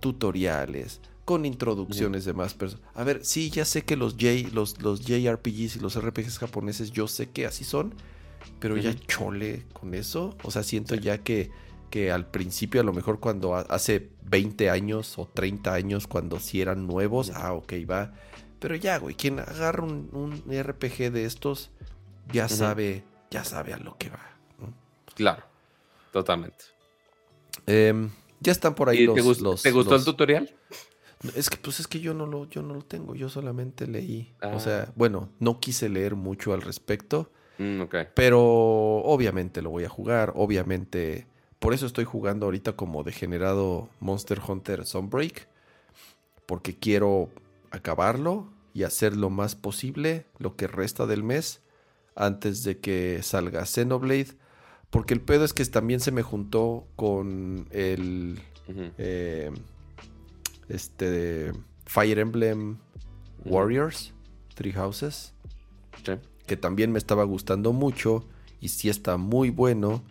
tutoriales, 0.00 1.00
con 1.24 1.46
introducciones 1.46 2.24
de 2.24 2.34
más 2.34 2.54
personas. 2.54 2.86
A 2.94 3.04
ver, 3.04 3.24
sí, 3.24 3.50
ya 3.50 3.64
sé 3.64 3.82
que 3.82 3.96
los, 3.96 4.14
J, 4.14 4.50
los, 4.52 4.80
los 4.82 5.00
JRPGs 5.00 5.76
y 5.76 5.80
los 5.80 5.98
RPGs 5.98 6.38
japoneses, 6.38 6.90
yo 6.92 7.08
sé 7.08 7.30
que 7.30 7.46
así 7.46 7.64
son, 7.64 7.94
pero 8.60 8.76
ya 8.76 8.94
chole 8.94 9.64
con 9.72 9.94
eso. 9.94 10.36
O 10.42 10.50
sea, 10.50 10.62
siento 10.62 10.94
ya 10.94 11.18
que, 11.18 11.50
que 11.90 12.12
al 12.12 12.26
principio, 12.26 12.80
a 12.80 12.84
lo 12.84 12.92
mejor 12.92 13.20
cuando 13.20 13.54
hace 13.54 14.10
20 14.24 14.70
años 14.70 15.18
o 15.18 15.26
30 15.26 15.72
años, 15.72 16.06
cuando 16.06 16.38
sí 16.40 16.60
eran 16.60 16.86
nuevos, 16.86 17.30
ah, 17.30 17.52
ok, 17.54 17.72
va. 17.90 18.12
Pero 18.58 18.76
ya, 18.76 18.98
güey, 18.98 19.14
quien 19.14 19.40
agarra 19.40 19.82
un, 19.82 20.42
RPG 20.46 21.10
de 21.10 21.24
estos, 21.24 21.70
ya 22.32 22.48
sabe, 22.48 23.04
ya 23.30 23.44
sabe 23.44 23.72
a 23.72 23.78
lo 23.78 23.96
que 23.96 24.10
va. 24.10 24.36
Claro, 25.14 25.42
totalmente. 26.12 26.64
Em, 27.66 28.10
ya 28.40 28.52
están 28.52 28.74
por 28.74 28.88
ahí 28.88 29.06
los, 29.06 29.14
te, 29.14 29.22
gustó, 29.22 29.54
¿Te 29.56 29.70
gustó 29.70 29.96
el 29.96 30.04
tutorial? 30.04 30.54
Es 31.34 31.48
que 31.48 31.56
pues 31.56 31.80
es 31.80 31.88
que 31.88 32.00
yo 32.00 32.14
no 32.14 32.26
lo, 32.26 32.48
yo 32.48 32.62
no 32.62 32.74
lo 32.74 32.82
tengo, 32.82 33.14
yo 33.14 33.28
solamente 33.28 33.86
leí. 33.86 34.32
O 34.42 34.60
sea, 34.60 34.86
ah. 34.88 34.92
bueno, 34.96 35.30
no 35.38 35.60
quise 35.60 35.88
leer 35.88 36.14
mucho 36.14 36.52
al 36.52 36.62
respecto. 36.62 37.30
Mm, 37.58 37.82
pero 38.14 38.42
obviamente 38.42 39.62
lo 39.62 39.70
voy 39.70 39.84
a 39.84 39.88
jugar. 39.88 40.32
Obviamente. 40.36 41.26
Por 41.58 41.72
eso 41.72 41.86
estoy 41.86 42.04
jugando 42.04 42.44
ahorita 42.44 42.74
como 42.74 43.04
degenerado 43.04 43.88
Monster 44.00 44.40
Hunter 44.46 44.84
Sunbreak. 44.84 45.48
Porque 46.46 46.76
quiero 46.76 47.30
acabarlo 47.70 48.50
y 48.74 48.82
hacer 48.82 49.16
lo 49.16 49.30
más 49.30 49.54
posible 49.54 50.26
lo 50.38 50.56
que 50.56 50.66
resta 50.66 51.06
del 51.06 51.22
mes 51.22 51.62
antes 52.16 52.64
de 52.64 52.78
que 52.80 53.22
salga 53.22 53.64
Xenoblade. 53.64 54.36
Porque 54.90 55.14
el 55.14 55.22
pedo 55.22 55.44
es 55.44 55.54
que 55.54 55.64
también 55.64 56.00
se 56.00 56.12
me 56.12 56.22
juntó 56.22 56.86
con 56.96 57.66
el 57.70 58.40
este 60.68 61.52
Fire 61.86 62.18
Emblem 62.18 62.78
Warriors, 63.44 64.12
Three 64.54 64.72
Houses, 64.72 65.34
que 66.46 66.56
también 66.56 66.92
me 66.92 66.98
estaba 66.98 67.24
gustando 67.24 67.72
mucho 67.72 68.24
y 68.60 68.68
sí 68.68 68.88
está 68.88 69.16
muy 69.16 69.50
bueno, 69.50 70.02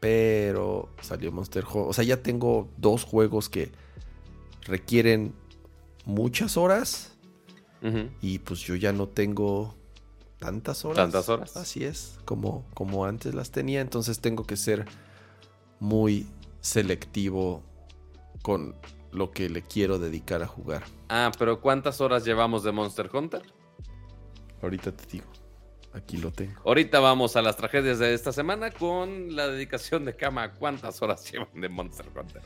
pero 0.00 0.88
salió 1.00 1.32
Monster 1.32 1.64
Hunter. 1.64 1.88
O 1.88 1.92
sea, 1.92 2.04
ya 2.04 2.22
tengo 2.22 2.68
dos 2.76 3.04
juegos 3.04 3.48
que 3.48 3.72
requieren 4.62 5.34
muchas 6.04 6.56
horas 6.56 7.12
y 8.22 8.38
pues 8.38 8.60
yo 8.60 8.76
ya 8.76 8.92
no 8.92 9.08
tengo 9.08 9.74
tantas 10.38 10.84
horas. 10.84 10.96
Tantas 10.96 11.28
horas. 11.28 11.56
Así 11.56 11.84
es, 11.84 12.18
como, 12.24 12.64
como 12.72 13.04
antes 13.04 13.34
las 13.34 13.50
tenía, 13.50 13.80
entonces 13.82 14.20
tengo 14.20 14.44
que 14.44 14.56
ser 14.56 14.86
muy 15.80 16.26
selectivo 16.60 17.62
con 18.42 18.74
lo 19.14 19.30
que 19.30 19.48
le 19.48 19.62
quiero 19.62 19.98
dedicar 19.98 20.42
a 20.42 20.46
jugar. 20.46 20.82
Ah, 21.08 21.30
pero 21.38 21.60
¿cuántas 21.60 22.00
horas 22.00 22.24
llevamos 22.24 22.64
de 22.64 22.72
Monster 22.72 23.08
Hunter? 23.12 23.42
Ahorita 24.60 24.92
te 24.92 25.06
digo. 25.06 25.26
Aquí 25.92 26.16
lo 26.16 26.32
tengo. 26.32 26.60
Ahorita 26.64 26.98
vamos 26.98 27.36
a 27.36 27.42
las 27.42 27.56
tragedias 27.56 28.00
de 28.00 28.12
esta 28.14 28.32
semana 28.32 28.72
con 28.72 29.36
la 29.36 29.46
dedicación 29.46 30.04
de 30.04 30.16
cama. 30.16 30.52
¿Cuántas 30.52 31.00
horas 31.00 31.24
llevan 31.32 31.60
de 31.60 31.68
Monster 31.68 32.06
Hunter? 32.08 32.42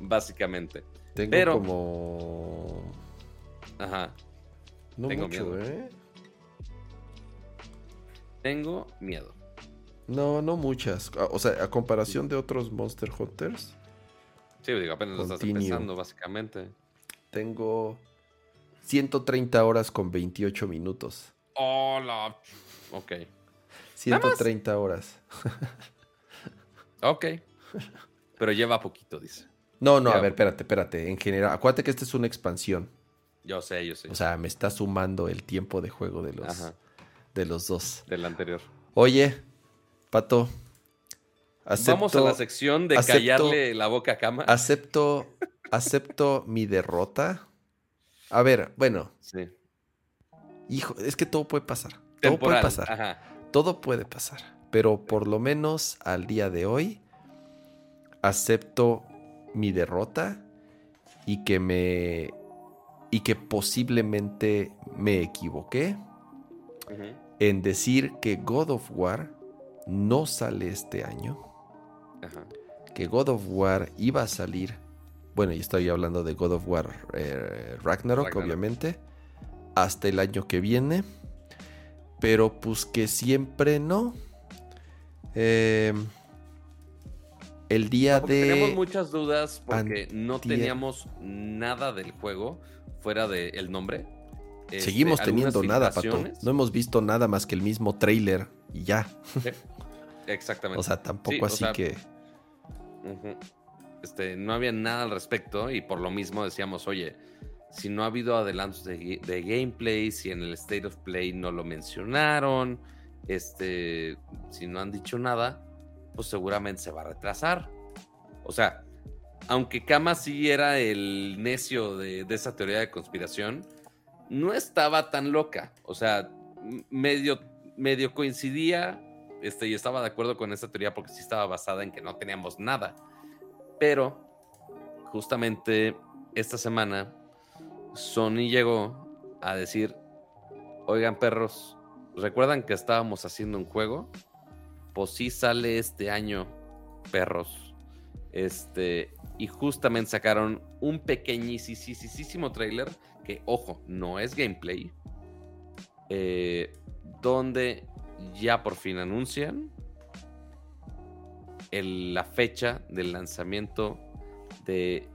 Básicamente. 0.00 0.82
Tengo 1.14 1.52
como. 1.52 2.92
Ajá. 3.78 4.14
No 4.96 5.08
Tengo 5.08 5.28
mucho, 5.28 5.44
miedo. 5.44 5.62
¿eh? 5.62 5.88
Tengo 8.42 8.86
miedo. 9.00 9.34
No, 10.06 10.40
no 10.40 10.56
muchas. 10.56 11.10
O 11.30 11.38
sea, 11.38 11.62
a 11.62 11.68
comparación 11.68 12.28
de 12.28 12.36
otros 12.36 12.72
Monster 12.72 13.10
Hunters, 13.16 13.76
Sí, 14.62 14.72
digo, 14.72 14.94
apenas 14.94 15.16
lo 15.16 15.22
estás 15.22 15.42
empezando, 15.42 15.96
básicamente. 15.96 16.68
Tengo 17.30 17.98
130 18.82 19.64
horas 19.64 19.90
con 19.90 20.10
28 20.10 20.66
minutos. 20.66 21.32
Hola. 21.54 22.36
Ok. 22.92 23.12
130 23.94 24.78
horas. 24.78 25.20
ok. 27.02 27.26
Pero 28.38 28.52
lleva 28.52 28.80
poquito, 28.80 29.18
dice. 29.18 29.46
No, 29.80 30.00
no, 30.00 30.10
a 30.10 30.20
ver, 30.20 30.32
espérate, 30.32 30.62
espérate. 30.62 31.08
En 31.08 31.18
general, 31.18 31.52
acuérdate 31.52 31.84
que 31.84 31.90
esta 31.90 32.04
es 32.04 32.14
una 32.14 32.26
expansión. 32.26 32.88
Yo 33.44 33.62
sé, 33.62 33.86
yo 33.86 33.94
sé. 33.94 34.08
O 34.08 34.14
sea, 34.14 34.36
me 34.36 34.48
está 34.48 34.70
sumando 34.70 35.28
el 35.28 35.42
tiempo 35.42 35.80
de 35.80 35.88
juego 35.88 36.22
de 36.22 36.32
los, 36.32 36.72
de 37.34 37.46
los 37.46 37.66
dos. 37.66 38.04
Del 38.06 38.24
anterior. 38.24 38.60
Oye, 38.94 39.40
Pato, 40.10 40.48
Vamos 41.86 42.14
a 42.14 42.20
la 42.20 42.34
sección 42.34 42.88
de 42.88 42.96
callarle 42.96 43.74
la 43.74 43.88
boca 43.88 44.12
a 44.12 44.18
Cama. 44.18 44.44
Acepto, 44.44 45.36
acepto 45.70 46.44
mi 46.46 46.66
derrota. 46.66 47.48
A 48.30 48.42
ver, 48.42 48.72
bueno. 48.76 49.12
Sí. 49.20 49.50
Hijo, 50.70 50.96
es 50.98 51.16
que 51.16 51.26
todo 51.26 51.46
puede 51.46 51.64
pasar. 51.64 52.00
Todo 52.22 52.38
puede 52.38 52.62
pasar. 52.62 53.20
Todo 53.50 53.80
puede 53.80 54.04
pasar. 54.04 54.40
Pero 54.70 55.04
por 55.04 55.26
lo 55.28 55.38
menos 55.38 55.98
al 56.04 56.26
día 56.26 56.50
de 56.50 56.66
hoy 56.66 57.00
acepto 58.22 59.04
mi 59.54 59.72
derrota 59.72 60.42
y 61.26 61.44
que 61.44 61.60
me 61.60 62.30
y 63.10 63.20
que 63.20 63.36
posiblemente 63.36 64.72
me 64.96 65.22
equivoqué 65.22 65.96
en 67.38 67.62
decir 67.62 68.12
que 68.20 68.36
God 68.36 68.70
of 68.70 68.90
War 68.90 69.30
no 69.86 70.26
sale 70.26 70.68
este 70.68 71.04
año 71.04 71.47
que 72.94 73.06
God 73.06 73.28
of 73.28 73.42
War 73.46 73.92
iba 73.96 74.22
a 74.22 74.28
salir. 74.28 74.74
Bueno, 75.34 75.52
y 75.52 75.60
estoy 75.60 75.88
hablando 75.88 76.24
de 76.24 76.34
God 76.34 76.52
of 76.52 76.62
War 76.66 77.06
eh, 77.14 77.76
Ragnarok, 77.82 78.34
obviamente. 78.36 78.98
Hasta 79.74 80.08
el 80.08 80.18
año 80.18 80.48
que 80.48 80.60
viene. 80.60 81.04
Pero 82.20 82.60
pues 82.60 82.84
que 82.84 83.06
siempre 83.06 83.78
no. 83.78 84.14
Eh, 85.34 85.94
el 87.68 87.90
día 87.90 88.20
de. 88.20 88.48
Tenemos 88.48 88.74
muchas 88.74 89.10
dudas 89.10 89.62
porque 89.64 90.08
no 90.12 90.40
teníamos 90.40 91.06
nada 91.20 91.92
del 91.92 92.10
juego 92.12 92.60
fuera 93.00 93.28
del 93.28 93.70
nombre. 93.70 94.06
Seguimos 94.76 95.20
este, 95.20 95.30
teniendo 95.30 95.62
nada, 95.62 95.90
Pato. 95.90 96.24
No 96.42 96.50
hemos 96.50 96.72
visto 96.72 97.00
nada 97.00 97.28
más 97.28 97.46
que 97.46 97.54
el 97.54 97.62
mismo 97.62 97.96
trailer 97.96 98.48
y 98.74 98.82
ya. 98.82 99.06
Exactamente. 100.28 100.80
O 100.80 100.82
sea, 100.82 101.02
tampoco 101.02 101.46
así 101.46 101.64
que. 101.72 101.96
Este, 104.02 104.36
no 104.36 104.52
había 104.52 104.70
nada 104.70 105.02
al 105.02 105.10
respecto 105.10 105.70
y 105.70 105.80
por 105.80 106.00
lo 106.00 106.10
mismo 106.10 106.44
decíamos, 106.44 106.86
oye, 106.86 107.16
si 107.70 107.88
no 107.88 108.04
ha 108.04 108.06
habido 108.06 108.36
adelantos 108.36 108.84
de, 108.84 109.18
gameplay, 109.44 110.10
si 110.12 110.30
en 110.30 110.42
el 110.42 110.52
State 110.54 110.86
of 110.86 110.96
Play 110.98 111.32
no 111.32 111.50
lo 111.50 111.64
mencionaron, 111.64 112.78
este, 113.26 114.16
si 114.50 114.66
no 114.66 114.80
han 114.80 114.92
dicho 114.92 115.18
nada, 115.18 115.64
pues 116.14 116.28
seguramente 116.28 116.82
se 116.82 116.90
va 116.90 117.02
a 117.02 117.04
retrasar. 117.04 117.68
O 118.44 118.52
sea, 118.52 118.84
aunque 119.48 119.84
Kama 119.84 120.14
sí 120.14 120.50
era 120.50 120.78
el 120.78 121.42
necio 121.42 121.96
de, 121.96 122.24
esa 122.28 122.54
teoría 122.54 122.78
de 122.80 122.90
conspiración, 122.90 123.66
no 124.30 124.52
estaba 124.52 125.10
tan 125.10 125.32
loca. 125.32 125.72
O 125.82 125.94
sea, 125.94 126.30
medio, 126.90 127.40
medio 127.76 128.14
coincidía 128.14 129.00
este, 129.42 129.68
y 129.68 129.74
estaba 129.74 130.00
de 130.00 130.08
acuerdo 130.08 130.36
con 130.36 130.52
esa 130.52 130.68
teoría 130.70 130.94
porque 130.94 131.12
sí 131.12 131.20
estaba 131.20 131.46
basada 131.46 131.82
en 131.82 131.92
que 131.92 132.00
no 132.00 132.16
teníamos 132.16 132.58
nada. 132.58 132.94
Pero 133.78 134.18
justamente 135.12 135.96
esta 136.34 136.58
semana 136.58 137.14
Sony 137.94 138.48
llegó 138.48 139.08
a 139.40 139.54
decir, 139.54 139.94
oigan 140.86 141.18
perros, 141.18 141.76
¿recuerdan 142.16 142.62
que 142.62 142.74
estábamos 142.74 143.24
haciendo 143.24 143.58
un 143.58 143.64
juego? 143.64 144.10
Pues 144.92 145.10
sí 145.10 145.30
sale 145.30 145.78
este 145.78 146.10
año, 146.10 146.46
perros. 147.10 147.74
Este, 148.32 149.14
y 149.38 149.46
justamente 149.46 150.10
sacaron 150.10 150.62
un 150.80 151.00
pequeñísimo 151.00 152.52
trailer 152.52 152.88
que, 153.24 153.42
ojo, 153.46 153.82
no 153.86 154.18
es 154.18 154.34
gameplay, 154.34 154.92
eh, 156.08 156.72
donde 157.20 157.86
ya 158.34 158.62
por 158.62 158.74
fin 158.74 158.98
anuncian 158.98 159.70
la 161.70 162.24
fecha 162.24 162.80
del 162.88 163.12
lanzamiento 163.12 163.98
de 164.64 165.08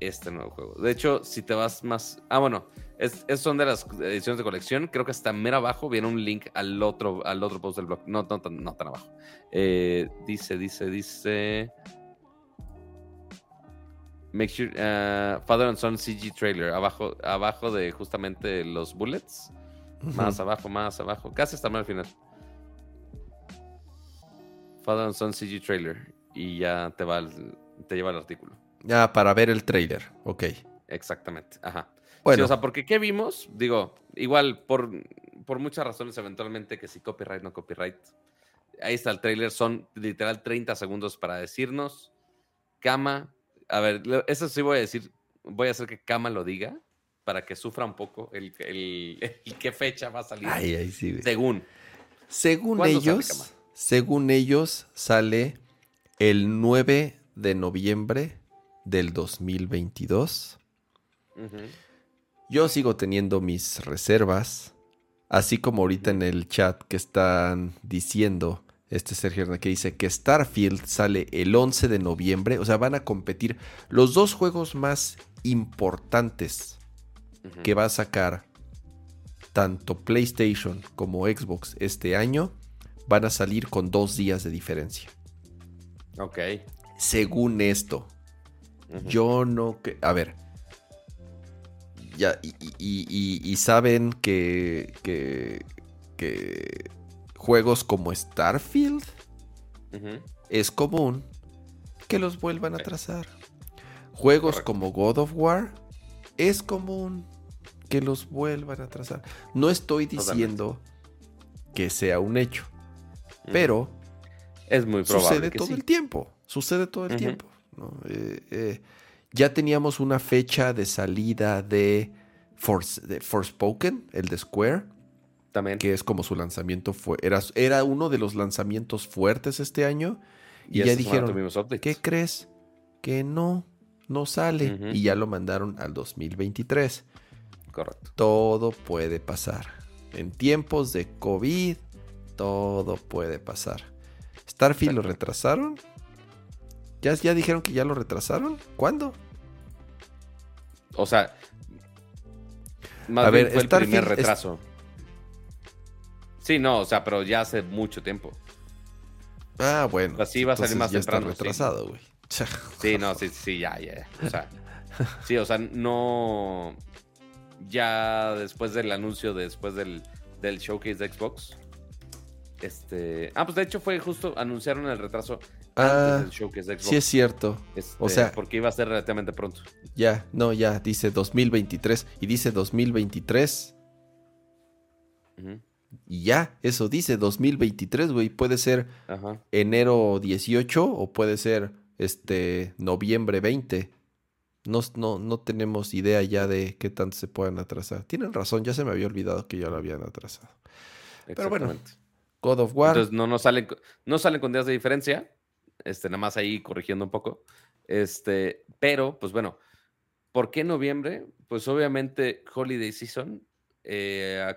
este 0.00 0.30
nuevo 0.30 0.50
juego. 0.50 0.74
De 0.74 0.90
hecho, 0.90 1.22
si 1.24 1.42
te 1.42 1.54
vas 1.54 1.84
más... 1.84 2.22
Ah, 2.28 2.38
bueno, 2.38 2.66
es, 2.98 3.24
son 3.36 3.56
de 3.56 3.66
las 3.66 3.86
ediciones 4.00 4.38
de 4.38 4.44
colección. 4.44 4.88
Creo 4.88 5.04
que 5.04 5.12
hasta 5.12 5.32
mera 5.32 5.58
abajo 5.58 5.88
viene 5.88 6.08
un 6.08 6.24
link 6.24 6.46
al 6.54 6.82
otro, 6.82 7.24
al 7.24 7.42
otro 7.42 7.60
post 7.60 7.76
del 7.76 7.86
blog. 7.86 8.00
No, 8.06 8.26
no, 8.28 8.42
no 8.50 8.74
tan 8.74 8.88
abajo. 8.88 9.08
Eh, 9.52 10.08
dice, 10.26 10.58
dice, 10.58 10.86
dice... 10.86 11.70
Make 14.32 14.48
sure, 14.48 14.70
uh, 14.70 15.40
Father 15.46 15.68
and 15.68 15.78
Son 15.78 15.96
CG 15.96 16.34
trailer, 16.34 16.74
abajo, 16.74 17.16
abajo 17.22 17.70
de 17.70 17.92
justamente 17.92 18.64
los 18.64 18.92
bullets. 18.92 19.52
Más 20.02 20.40
abajo, 20.40 20.68
más 20.68 20.98
abajo. 20.98 21.32
Casi 21.32 21.54
hasta 21.54 21.68
al 21.68 21.84
final. 21.84 22.06
Father 24.84 25.06
and 25.06 25.14
Son 25.14 25.32
CG 25.32 25.60
trailer. 25.64 26.14
Y 26.34 26.58
ya 26.58 26.92
te 26.96 27.04
va 27.04 27.22
te 27.88 27.96
lleva 27.96 28.10
el 28.10 28.16
artículo. 28.16 28.56
Ya, 28.82 29.12
para 29.12 29.34
ver 29.34 29.50
el 29.50 29.64
trailer. 29.64 30.02
Ok. 30.24 30.44
Exactamente. 30.88 31.58
Ajá. 31.62 31.88
Bueno. 32.22 32.44
o 32.44 32.48
sea, 32.48 32.60
porque 32.60 32.86
¿qué 32.86 32.98
vimos? 32.98 33.48
Digo, 33.52 33.94
igual 34.14 34.64
por, 34.64 34.90
por 35.44 35.58
muchas 35.58 35.84
razones, 35.84 36.16
eventualmente, 36.16 36.78
que 36.78 36.88
si 36.88 37.00
copyright, 37.00 37.42
no 37.42 37.52
copyright. 37.52 37.96
Ahí 38.80 38.94
está 38.94 39.10
el 39.10 39.20
trailer. 39.20 39.50
Son 39.50 39.88
literal 39.94 40.42
30 40.42 40.74
segundos 40.76 41.16
para 41.16 41.36
decirnos. 41.36 42.12
Cama, 42.80 43.34
a 43.68 43.80
ver, 43.80 44.02
eso 44.26 44.48
sí 44.48 44.60
voy 44.60 44.78
a 44.78 44.80
decir, 44.80 45.10
voy 45.42 45.68
a 45.68 45.70
hacer 45.70 45.86
que 45.86 46.02
Kama 46.02 46.28
lo 46.28 46.44
diga 46.44 46.78
para 47.24 47.46
que 47.46 47.56
sufra 47.56 47.84
un 47.84 47.96
poco 47.96 48.30
el, 48.32 48.52
qué 49.58 49.72
fecha 49.72 50.10
va 50.10 50.20
a 50.20 50.24
salir. 50.24 50.48
Ay, 50.48 50.90
sí, 50.90 51.20
según. 51.22 51.64
Según 52.28 52.84
ellos, 52.84 53.53
según 53.74 54.30
ellos, 54.30 54.86
sale 54.94 55.58
el 56.18 56.60
9 56.60 57.20
de 57.34 57.54
noviembre 57.54 58.38
del 58.84 59.12
2022. 59.12 60.58
Yo 62.48 62.68
sigo 62.68 62.96
teniendo 62.96 63.40
mis 63.40 63.84
reservas, 63.84 64.74
así 65.28 65.58
como 65.58 65.82
ahorita 65.82 66.10
en 66.12 66.22
el 66.22 66.48
chat 66.48 66.82
que 66.84 66.96
están 66.96 67.74
diciendo 67.82 68.64
este 68.90 69.16
Sergio 69.16 69.50
que 69.58 69.70
dice 69.70 69.96
que 69.96 70.08
Starfield 70.08 70.86
sale 70.86 71.26
el 71.32 71.54
11 71.54 71.88
de 71.88 71.98
noviembre. 71.98 72.58
O 72.60 72.64
sea, 72.64 72.76
van 72.76 72.94
a 72.94 73.04
competir 73.04 73.56
los 73.88 74.14
dos 74.14 74.34
juegos 74.34 74.74
más 74.74 75.16
importantes 75.42 76.78
que 77.62 77.74
va 77.74 77.86
a 77.86 77.90
sacar 77.90 78.46
tanto 79.52 80.00
PlayStation 80.00 80.80
como 80.94 81.26
Xbox 81.26 81.76
este 81.80 82.16
año. 82.16 82.52
Van 83.06 83.24
a 83.24 83.30
salir 83.30 83.68
con 83.68 83.90
dos 83.90 84.16
días 84.16 84.44
de 84.44 84.50
diferencia. 84.50 85.10
Ok. 86.18 86.38
Según 86.98 87.60
esto. 87.60 88.06
Yo 89.06 89.44
no... 89.44 89.78
A 90.00 90.12
ver. 90.12 90.36
Ya, 92.16 92.38
y, 92.78 93.56
saben 93.56 94.12
que, 94.12 94.92
que, 95.02 95.64
que 96.16 96.90
juegos 97.36 97.84
como 97.84 98.14
Starfield, 98.14 99.04
es 100.48 100.70
común 100.70 101.24
que 102.08 102.18
los 102.18 102.40
vuelvan 102.40 102.74
a 102.74 102.78
trazar. 102.78 103.26
Juegos 104.12 104.60
como 104.60 104.92
God 104.92 105.18
of 105.18 105.32
War, 105.34 105.74
es 106.36 106.62
común 106.62 107.26
que 107.88 108.00
los 108.00 108.30
vuelvan 108.30 108.80
a 108.80 108.88
trazar. 108.88 109.22
No 109.52 109.70
estoy 109.70 110.06
diciendo 110.06 110.80
que 111.74 111.90
sea 111.90 112.18
un 112.20 112.36
hecho, 112.36 112.64
pero 113.50 113.88
es 114.68 114.86
muy 114.86 115.02
probable. 115.02 115.28
Sucede 115.28 115.50
todo 115.50 115.74
el 115.74 115.84
tiempo. 115.84 116.30
Sucede 116.46 116.86
todo 116.86 117.06
el 117.06 117.16
tiempo. 117.16 117.46
Eh, 118.08 118.40
eh, 118.50 118.82
ya 119.32 119.52
teníamos 119.52 120.00
una 120.00 120.18
fecha 120.18 120.72
de 120.72 120.86
salida 120.86 121.62
de, 121.62 122.12
de 123.02 123.20
Forspoken, 123.20 124.06
el 124.12 124.26
de 124.26 124.38
Square. 124.38 124.84
Que 125.78 125.92
es 125.92 126.02
como 126.02 126.24
su 126.24 126.34
lanzamiento 126.34 126.92
fue. 126.92 127.16
Era, 127.22 127.40
era 127.54 127.84
uno 127.84 128.08
de 128.08 128.18
los 128.18 128.34
lanzamientos 128.34 129.06
fuertes 129.06 129.60
este 129.60 129.84
año. 129.84 130.20
Y, 130.68 130.82
ya 130.82 130.96
dijeron, 130.96 131.32
¿qué 131.80 131.94
crees? 131.94 132.48
Que 133.00 133.22
no, 133.22 133.64
no 134.08 134.26
sale. 134.26 134.78
Y 134.92 135.02
ya 135.02 135.14
lo 135.14 135.28
mandaron 135.28 135.76
al 135.78 135.94
2023. 135.94 137.04
Correcto. 137.70 138.10
Todo 138.16 138.70
puede 138.72 139.20
pasar. 139.20 139.66
En 140.12 140.32
tiempos 140.32 140.92
de 140.92 141.08
COVID, 141.20 141.76
todo 142.36 142.96
puede 142.96 143.38
pasar. 143.38 143.82
Starfield 144.48 144.96
lo 144.96 145.02
retrasaron. 145.02 145.78
¿Ya, 147.02 147.14
¿Ya 147.14 147.34
dijeron 147.34 147.62
que 147.62 147.72
ya 147.72 147.84
lo 147.84 147.94
retrasaron? 147.94 148.58
¿Cuándo? 148.76 149.12
O 150.96 151.06
sea, 151.06 151.34
más 153.08 153.26
a 153.26 153.30
ver, 153.30 153.50
fue 153.50 153.62
el 153.62 153.68
primer 153.68 154.04
retraso. 154.04 154.58
Sí, 156.40 156.58
no, 156.58 156.80
o 156.80 156.84
sea, 156.84 157.04
pero 157.04 157.22
ya 157.22 157.40
hace 157.40 157.62
mucho 157.62 158.02
tiempo. 158.02 158.30
Ah, 159.58 159.88
bueno. 159.90 160.16
Así 160.20 160.44
va 160.44 160.54
a 160.54 160.56
salir 160.56 160.76
más 160.76 160.90
ya 160.90 161.00
temprano. 161.00 161.30
Está 161.30 161.44
retrasado, 161.44 161.88
güey. 161.88 162.00
Sí. 162.80 162.98
no, 162.98 163.14
sí, 163.14 163.28
sí, 163.28 163.58
ya, 163.58 163.78
ya. 163.78 164.08
O 164.22 164.28
sea, 164.28 164.48
sí, 165.24 165.36
o 165.36 165.44
sea, 165.44 165.58
no. 165.58 166.74
Ya 167.68 168.34
después 168.34 168.74
del 168.74 168.90
anuncio, 168.92 169.32
después 169.34 169.74
del, 169.74 170.02
del 170.40 170.58
showcase 170.58 170.96
de 170.96 171.12
Xbox. 171.12 171.56
Este. 172.62 173.32
Ah, 173.34 173.44
pues 173.44 173.56
de 173.56 173.62
hecho 173.62 173.80
fue 173.80 173.98
justo, 173.98 174.34
anunciaron 174.36 174.86
el 174.86 174.98
retraso 174.98 175.38
ah, 175.76 176.20
del 176.20 176.30
showcase 176.30 176.72
de 176.72 176.78
Xbox. 176.78 176.88
Sí, 176.88 176.96
es 176.96 177.04
cierto. 177.04 177.58
o 177.98 178.08
sea. 178.08 178.32
Porque 178.32 178.56
iba 178.58 178.68
a 178.68 178.72
ser 178.72 178.88
relativamente 178.88 179.32
pronto. 179.32 179.60
Ya, 179.94 180.26
no, 180.32 180.52
ya, 180.52 180.80
dice 180.80 181.10
2023. 181.10 182.06
Y 182.20 182.26
dice 182.26 182.50
2023. 182.50 183.74
Ajá. 185.38 185.60
Y 186.06 186.24
ya, 186.24 186.58
eso 186.62 186.88
dice 186.88 187.16
2023, 187.16 188.12
güey. 188.12 188.28
Puede 188.28 188.58
ser 188.58 188.86
enero 189.52 190.20
18 190.20 190.84
o 190.84 191.12
puede 191.12 191.36
ser 191.36 191.72
este 191.98 192.74
noviembre 192.78 193.40
20. 193.40 193.90
No, 194.66 194.80
no, 194.96 195.18
no 195.18 195.40
tenemos 195.40 195.92
idea 195.94 196.22
ya 196.22 196.46
de 196.46 196.76
qué 196.78 196.90
tanto 196.90 197.16
se 197.16 197.28
puedan 197.28 197.58
atrasar. 197.58 198.04
Tienen 198.04 198.32
razón, 198.32 198.64
ya 198.64 198.72
se 198.72 198.84
me 198.84 198.92
había 198.92 199.06
olvidado 199.06 199.46
que 199.46 199.58
ya 199.58 199.68
lo 199.68 199.76
habían 199.76 200.02
atrasado. 200.02 200.48
Pero 201.26 201.48
bueno, 201.48 201.74
God 202.44 202.60
of 202.60 202.72
War. 202.74 202.90
Entonces 202.90 203.12
no, 203.12 203.26
no, 203.26 203.38
salen, 203.38 203.66
no 204.04 204.18
salen 204.18 204.40
con 204.40 204.52
días 204.52 204.66
de 204.66 204.72
diferencia. 204.72 205.30
Este, 205.84 206.08
nada 206.08 206.18
más 206.18 206.36
ahí 206.36 206.62
corrigiendo 206.62 207.04
un 207.04 207.10
poco. 207.10 207.42
Este, 207.86 208.64
pero, 208.78 209.18
pues 209.18 209.32
bueno, 209.32 209.58
¿por 210.32 210.50
qué 210.50 210.62
noviembre? 210.64 211.26
Pues 211.48 211.66
obviamente 211.68 212.44
Holiday 212.54 212.92
Season. 212.92 213.42
Eh, 213.82 214.54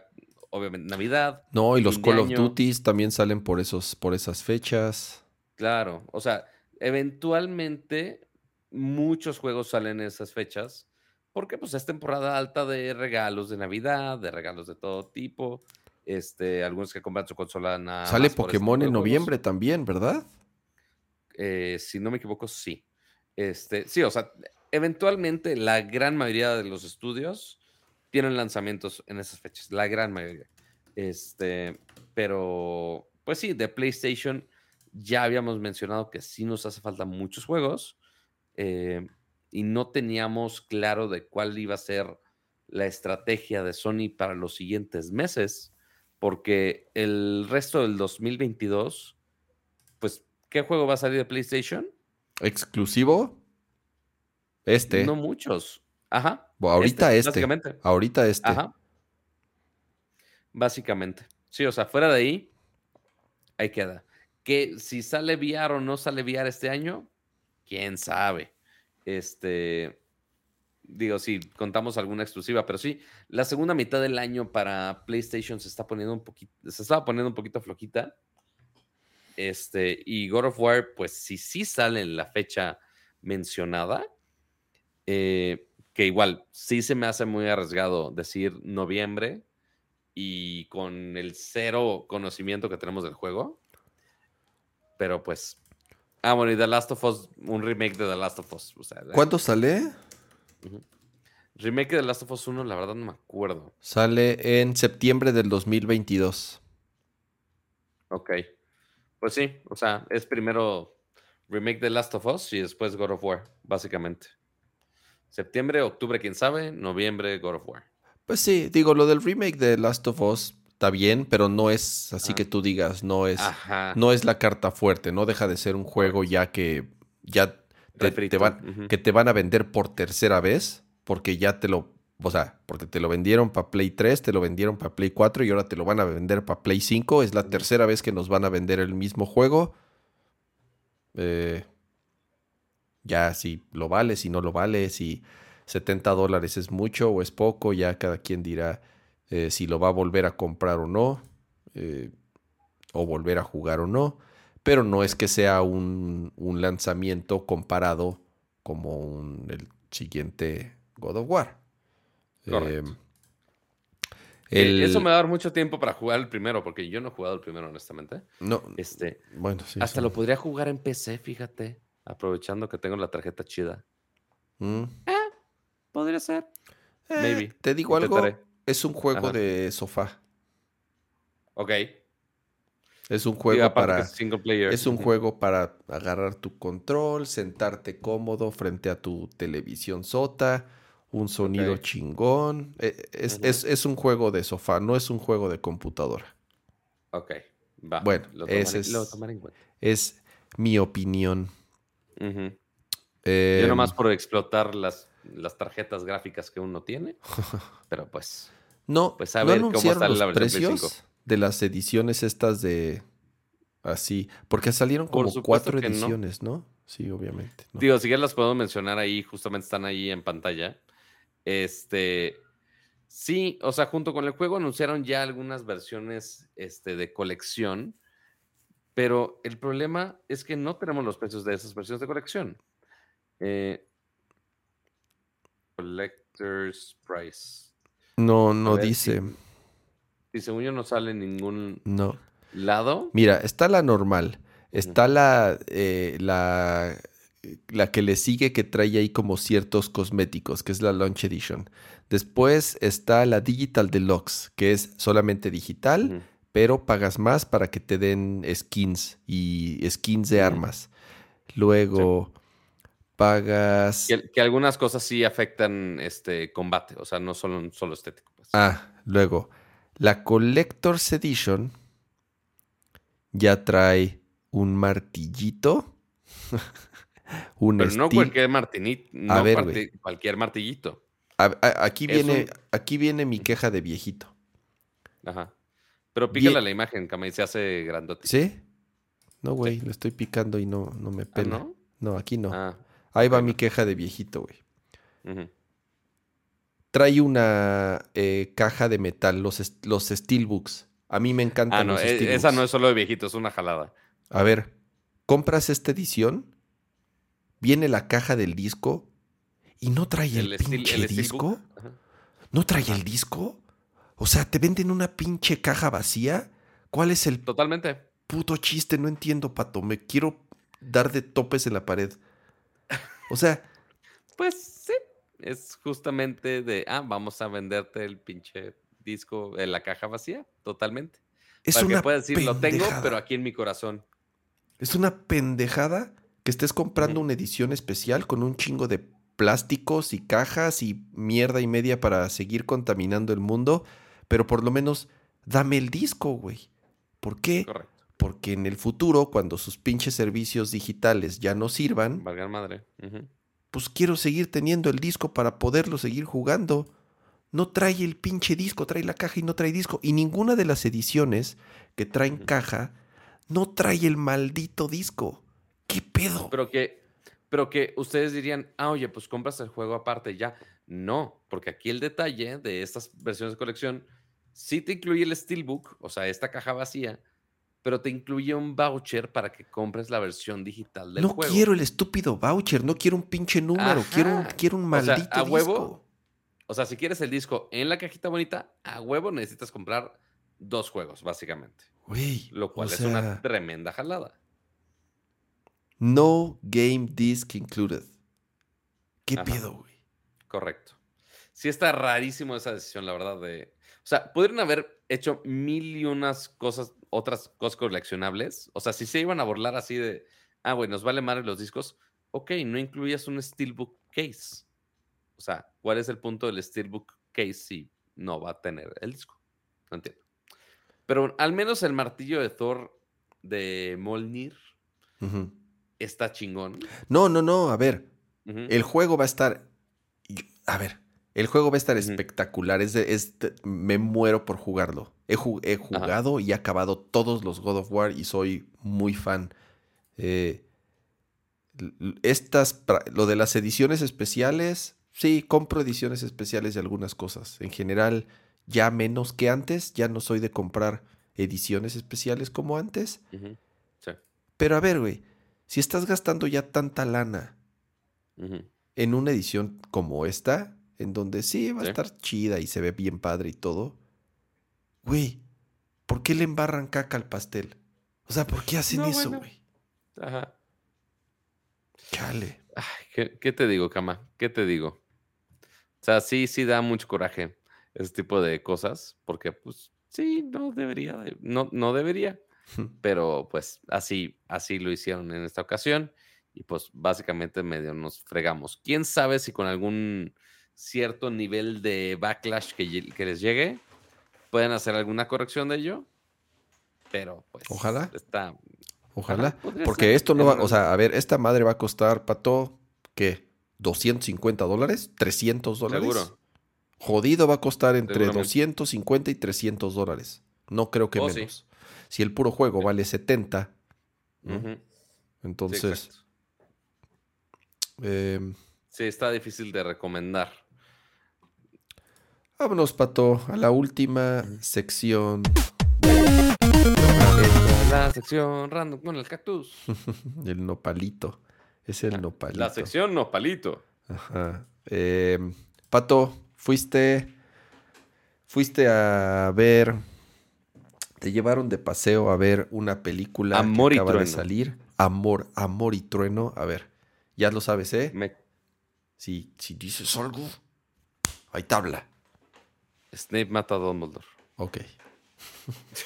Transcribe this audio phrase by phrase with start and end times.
[0.50, 1.44] obviamente Navidad.
[1.52, 5.24] No, y los Call of Duty también salen por, esos, por esas fechas.
[5.56, 6.46] Claro, o sea,
[6.80, 8.28] eventualmente
[8.70, 10.88] muchos juegos salen en esas fechas
[11.32, 15.62] porque pues es temporada alta de regalos de Navidad, de regalos de todo tipo.
[16.08, 20.26] Este, algunos que compran su consola nada Sale Pokémon en noviembre también, ¿verdad?
[21.38, 22.86] Eh, si no me equivoco, sí.
[23.36, 24.32] Este, sí, o sea,
[24.72, 27.60] eventualmente la gran mayoría de los estudios
[28.10, 30.50] tienen lanzamientos en esas fechas, la gran mayoría.
[30.96, 31.78] Este,
[32.14, 34.48] pero, pues sí, de PlayStation
[34.94, 38.00] ya habíamos mencionado que sí nos hace falta muchos juegos.
[38.56, 39.06] eh,
[39.52, 42.20] y no teníamos claro de cuál iba a ser
[42.68, 45.74] la estrategia de Sony para los siguientes meses,
[46.20, 49.18] porque el resto del 2022,
[50.00, 51.88] pues, ¿qué juego va a salir de PlayStation?
[52.42, 53.38] ¿Exclusivo?
[54.66, 55.06] Este.
[55.06, 55.82] No muchos.
[56.10, 56.52] Ajá.
[56.60, 57.30] ahorita este, este.
[57.30, 57.80] Básicamente.
[57.84, 58.50] Ahorita este.
[58.50, 58.76] Ajá.
[60.54, 61.26] Básicamente.
[61.50, 62.52] Sí, o sea, fuera de ahí,
[63.58, 64.04] ahí queda.
[64.44, 67.08] Que si sale VR o no sale VR este año,
[67.66, 68.54] quién sabe.
[69.06, 70.00] Este,
[70.88, 75.68] digo, si contamos alguna exclusiva, pero sí, la segunda mitad del año para PlayStation se
[75.68, 78.16] está poniendo un poquito, se estaba poniendo un poquito floquita.
[79.36, 82.80] Este, y God of War, pues si sí sale en la fecha
[83.22, 84.04] mencionada,
[85.06, 89.44] eh, que igual sí se me hace muy arriesgado decir noviembre
[90.14, 93.62] y con el cero conocimiento que tenemos del juego.
[94.98, 95.58] Pero pues.
[96.24, 98.74] Ah, bueno, y The Last of Us, un remake de The Last of Us.
[99.14, 99.94] ¿Cuánto sale?
[101.56, 103.74] Remake de Last of Us 1, la verdad no me acuerdo.
[103.80, 106.62] Sale en septiembre del 2022.
[108.10, 108.32] Ok.
[109.20, 110.96] Pues sí, o sea, es primero
[111.50, 114.28] remake de Last of Us y después God of War, básicamente.
[115.30, 117.84] Septiembre, octubre, quién sabe, noviembre, God of War.
[118.26, 122.14] Pues sí, digo, lo del remake de Last of Us está bien, pero no es
[122.14, 123.40] así que tú digas, no es,
[123.96, 126.88] no es la carta fuerte, no deja de ser un juego ya que
[127.24, 127.64] ya
[127.98, 132.32] te, van, que te van a vender por tercera vez, porque ya te lo, o
[132.32, 135.50] sea, porque te lo vendieron para Play 3, te lo vendieron para Play 4 y
[135.50, 138.30] ahora te lo van a vender para Play 5, es la tercera vez que nos
[138.30, 139.74] van a vender el mismo juego.
[141.16, 141.64] Eh,
[143.04, 145.24] ya si lo vale, si no lo vale, si
[145.66, 148.82] 70 dólares es mucho o es poco, ya cada quien dirá
[149.30, 151.22] eh, si lo va a volver a comprar o no,
[151.74, 152.12] eh,
[152.94, 154.18] o volver a jugar o no,
[154.68, 158.20] pero no es que sea un, lanzamiento comparado
[158.64, 161.58] como el siguiente God of War.
[164.50, 167.08] Eh, eso me va a dar mucho tiempo para jugar el primero, porque yo no
[167.08, 168.24] he jugado el primero, honestamente.
[168.42, 168.62] No.
[168.76, 173.86] Este, bueno, Hasta lo podría jugar en PC, fíjate, aprovechando que tengo la tarjeta chida.
[174.58, 174.84] Mm.
[175.94, 176.46] podría ser.
[177.10, 177.54] Maybe.
[177.62, 178.22] Te digo algo.
[178.66, 180.22] Es un juego de sofá.
[181.54, 181.72] Ok.
[183.10, 184.02] Es un juego para.
[184.02, 190.66] Es un juego para agarrar tu control, sentarte cómodo frente a tu televisión sota,
[191.12, 192.76] un sonido chingón.
[192.80, 196.36] E, es, un juego de sofá, no es un juego de computadora.
[197.12, 197.32] Ok,
[197.92, 198.02] va.
[198.02, 198.94] Bueno, ese es,
[199.80, 200.22] es
[200.58, 201.48] mi opinión.
[202.20, 202.52] Yo
[203.24, 207.16] em, nomás por explotar las, las tarjetas gráficas que uno tiene,
[207.90, 208.52] pero pues.
[208.86, 213.04] No, pues a ver cómo está los precios de las ediciones estas de
[213.84, 216.66] así, porque salieron como cuatro ediciones, no.
[216.86, 217.66] Sí, obviamente.
[217.74, 220.80] Digo, si ya las puedo mencionar ahí, justamente están ahí en pantalla.
[221.44, 222.38] Este,
[223.08, 227.94] sí, o sea, junto con el juego anunciaron ya algunas versiones este, de colección,
[228.94, 232.58] pero el problema es que no tenemos los precios de esas versiones de colección.
[233.42, 233.86] Eh,
[235.76, 237.72] collector's Price.
[238.16, 239.20] No, no dice.
[239.20, 239.47] Si,
[240.34, 242.18] según yo no sale en ningún no.
[242.54, 243.10] lado.
[243.14, 244.40] Mira, está la normal.
[244.72, 246.96] Está la, eh, la,
[247.70, 251.70] la que le sigue que trae ahí como ciertos cosméticos, que es la Launch Edition.
[252.10, 257.98] Después está la Digital Deluxe, que es solamente digital, pero pagas más para que te
[257.98, 260.90] den skins y skins de armas.
[261.56, 262.32] Luego
[263.18, 264.08] pagas.
[264.08, 268.32] Que, algunas cosas sí afectan este combate, o sea, no solo, solo estético.
[268.36, 268.50] Pues.
[268.54, 269.50] Ah, luego,
[269.98, 271.72] la Collector's Edition
[273.32, 274.20] ya trae
[274.52, 275.96] un martillito.
[277.60, 279.10] un Pero no cualquier martillito.
[279.14, 279.44] No
[280.02, 281.04] cualquier martillito.
[281.38, 284.34] aquí, viene, aquí viene mi queja de viejito.
[285.26, 285.54] Ajá.
[286.14, 288.28] Pero pícala la imagen, que se hace grandote.
[288.28, 288.60] ¿Sí?
[289.42, 291.60] No, güey, lo estoy picando y no, no me ¿Ah, pela.
[291.60, 291.76] no?
[292.00, 292.18] no?
[292.18, 292.52] aquí no.
[292.54, 292.76] Ah.
[293.14, 295.48] Ahí va mi queja de viejito, güey.
[296.98, 300.88] Trae una eh, caja de metal, los, los Steelbooks.
[301.10, 303.36] A mí me encantan ah, no, los e, Esa no es solo de viejito, es
[303.36, 303.94] una jalada.
[304.32, 304.74] A ver,
[305.28, 306.56] compras esta edición,
[307.60, 309.08] viene la caja del disco
[309.80, 311.60] y no trae el, pinche disco.
[312.50, 313.62] ¿No trae el disco?
[314.16, 316.50] O sea, ¿te venden una pinche caja vacía?
[316.90, 318.02] ¿Cuál es el Totalmente.
[318.26, 318.98] puto chiste?
[318.98, 319.84] No entiendo, pato.
[319.84, 320.40] Me quiero
[320.80, 322.12] dar de topes en la pared.
[323.30, 323.64] O sea.
[324.36, 324.77] Pues.
[325.40, 331.20] Es justamente de, ah, vamos a venderte el pinche disco en la caja vacía, totalmente.
[331.64, 334.04] Es Para una que puedas decir, lo tengo, pero aquí en mi corazón.
[334.80, 339.00] Es una pendejada que estés comprando una edición especial con un chingo de
[339.36, 343.84] plásticos y cajas y mierda y media para seguir contaminando el mundo,
[344.28, 345.08] pero por lo menos
[345.46, 346.70] dame el disco, güey.
[347.20, 347.66] ¿Por qué?
[347.66, 347.92] Correcto.
[348.18, 352.84] Porque en el futuro, cuando sus pinches servicios digitales ya no sirvan, Valga madre.
[353.78, 356.88] Pues quiero seguir teniendo el disco para poderlo seguir jugando.
[357.52, 360.00] No trae el pinche disco, trae la caja y no trae disco.
[360.02, 361.60] Y ninguna de las ediciones
[361.96, 362.96] que traen caja
[363.48, 365.44] no trae el maldito disco.
[365.86, 366.50] ¿Qué pedo?
[366.50, 367.04] Pero que,
[367.50, 370.56] pero que ustedes dirían, ah, oye, pues compras el juego aparte ya.
[370.88, 374.08] No, porque aquí el detalle de estas versiones de colección
[374.54, 377.20] sí te incluye el Steelbook, o sea, esta caja vacía,
[377.88, 381.48] pero te incluye un voucher para que compres la versión digital del no juego.
[381.48, 385.14] No quiero el estúpido voucher, no quiero un pinche número, quiero un, quiero un maldito
[385.14, 385.54] o sea, a disco.
[385.54, 386.06] Huevo,
[386.66, 390.20] o sea, si quieres el disco en la cajita bonita, a huevo necesitas comprar
[390.60, 391.86] dos juegos, básicamente.
[392.06, 394.38] Güey, lo cual es sea, una tremenda jalada.
[395.98, 398.04] No game disc included.
[399.24, 399.46] ¿Qué Ajá.
[399.46, 399.94] pedo, güey?
[400.50, 401.00] Correcto.
[401.54, 403.74] Sí está rarísimo esa decisión, la verdad, de...
[403.80, 408.70] O sea, pudieron haber hecho mil y unas cosas, otras cosas coleccionables.
[408.74, 410.26] O sea, si se iban a burlar así de,
[410.64, 411.98] ah, güey, nos vale madre los discos,
[412.32, 414.66] ok, no incluyas un Steelbook case.
[415.38, 419.12] O sea, ¿cuál es el punto del Steelbook case si no va a tener el
[419.12, 419.40] disco?
[419.92, 420.22] No entiendo.
[421.06, 423.00] Pero al menos el martillo de Thor
[423.42, 424.56] de Molnir
[426.00, 426.80] está chingón.
[427.08, 428.10] No, no, no, a ver.
[428.46, 429.68] El juego va a estar.
[430.66, 431.00] A ver,
[431.40, 432.82] el juego va a estar espectacular.
[432.82, 433.34] Es es
[433.64, 435.14] me muero por jugarlo.
[435.28, 439.14] He, ju- he jugado y he acabado todos los God of War y soy muy
[439.14, 439.54] fan.
[440.18, 440.64] Eh,
[442.24, 442.82] estas,
[443.14, 447.58] lo de las ediciones especiales, sí, compro ediciones especiales de algunas cosas.
[447.62, 448.26] En general,
[448.66, 449.94] ya menos que antes.
[449.94, 451.04] Ya no soy de comprar
[451.36, 453.20] ediciones especiales como antes.
[454.00, 454.12] Sí.
[454.58, 455.22] Pero a ver, güey,
[455.68, 457.56] si estás gastando ya tanta lana
[458.96, 461.90] en una edición como esta, en donde sí va a Sí.
[461.90, 463.98] estar chida y se ve bien padre y todo,
[465.04, 465.42] güey,
[466.06, 467.76] ¿por qué le embarran caca al pastel?
[468.28, 469.40] O sea, ¿por qué hacen No, eso, bueno.
[469.40, 469.62] güey?
[470.20, 470.54] Ajá.
[472.12, 472.62] Chale.
[472.76, 472.84] Ay,
[473.14, 474.28] ¿qué, qué te digo, Cama?
[474.38, 475.04] ¿Qué te digo?
[476.00, 477.58] O sea, sí, sí da mucho coraje
[477.94, 482.40] ese tipo de cosas, porque pues sí, no debería, de- no, no debería,
[483.02, 486.12] pero pues así, así lo hicieron en esta ocasión
[486.54, 488.80] y pues básicamente medio nos fregamos.
[488.84, 490.34] ¿Quién sabe si con algún
[490.78, 492.86] cierto nivel de backlash que,
[493.26, 493.80] les llegue,
[494.52, 496.06] pueden hacer alguna corrección de ello?
[497.12, 498.10] Pero pues Ojalá.
[498.14, 498.56] está...
[499.16, 499.48] Ojalá.
[499.48, 502.26] Ajá, Porque ser, esto no va, o sea, a ver, esta madre va a costar,
[502.26, 502.78] Pato,
[503.16, 503.48] ¿qué?
[503.80, 505.10] ¿250 dólares?
[505.18, 506.04] ¿300 dólares?
[506.08, 506.40] Seguro.
[507.00, 508.44] Jodido va a costar entre Seguramente.
[508.44, 510.44] 250 y 300 dólares.
[510.70, 511.40] No creo que Oh, sí.
[511.40, 511.66] menos.
[512.10, 513.72] Si el puro juego vale 70,
[514.44, 514.58] ¿no?
[514.58, 514.68] Ujú.
[514.76, 514.80] Sí,
[515.44, 516.26] entonces, exacto.
[518.04, 518.54] eh,
[518.90, 520.52] Sí, está difícil de recomendar.
[522.60, 525.44] Vámonos, Pato, a la última sección.
[527.90, 529.74] La sección random con el cactus.
[530.46, 531.40] El nopalito.
[531.86, 532.60] Es el nopalito.
[532.60, 533.82] La sección no palito.
[534.10, 534.66] Ajá.
[534.88, 535.40] Eh,
[535.90, 537.34] Pato, fuiste.
[538.46, 539.96] Fuiste a ver.
[541.20, 544.36] Te llevaron de paseo a ver una película Amor y que acaba de Trueno.
[544.38, 544.78] salir.
[544.98, 546.54] Amor, amor y trueno.
[546.58, 546.90] A ver,
[547.38, 548.12] ya lo sabes, ¿eh?
[548.14, 548.36] Me...
[549.16, 550.48] Si, si dices algo,
[551.52, 552.06] hay tabla.
[553.14, 554.26] Snape mata a Dumbledore.
[554.58, 554.78] Ok.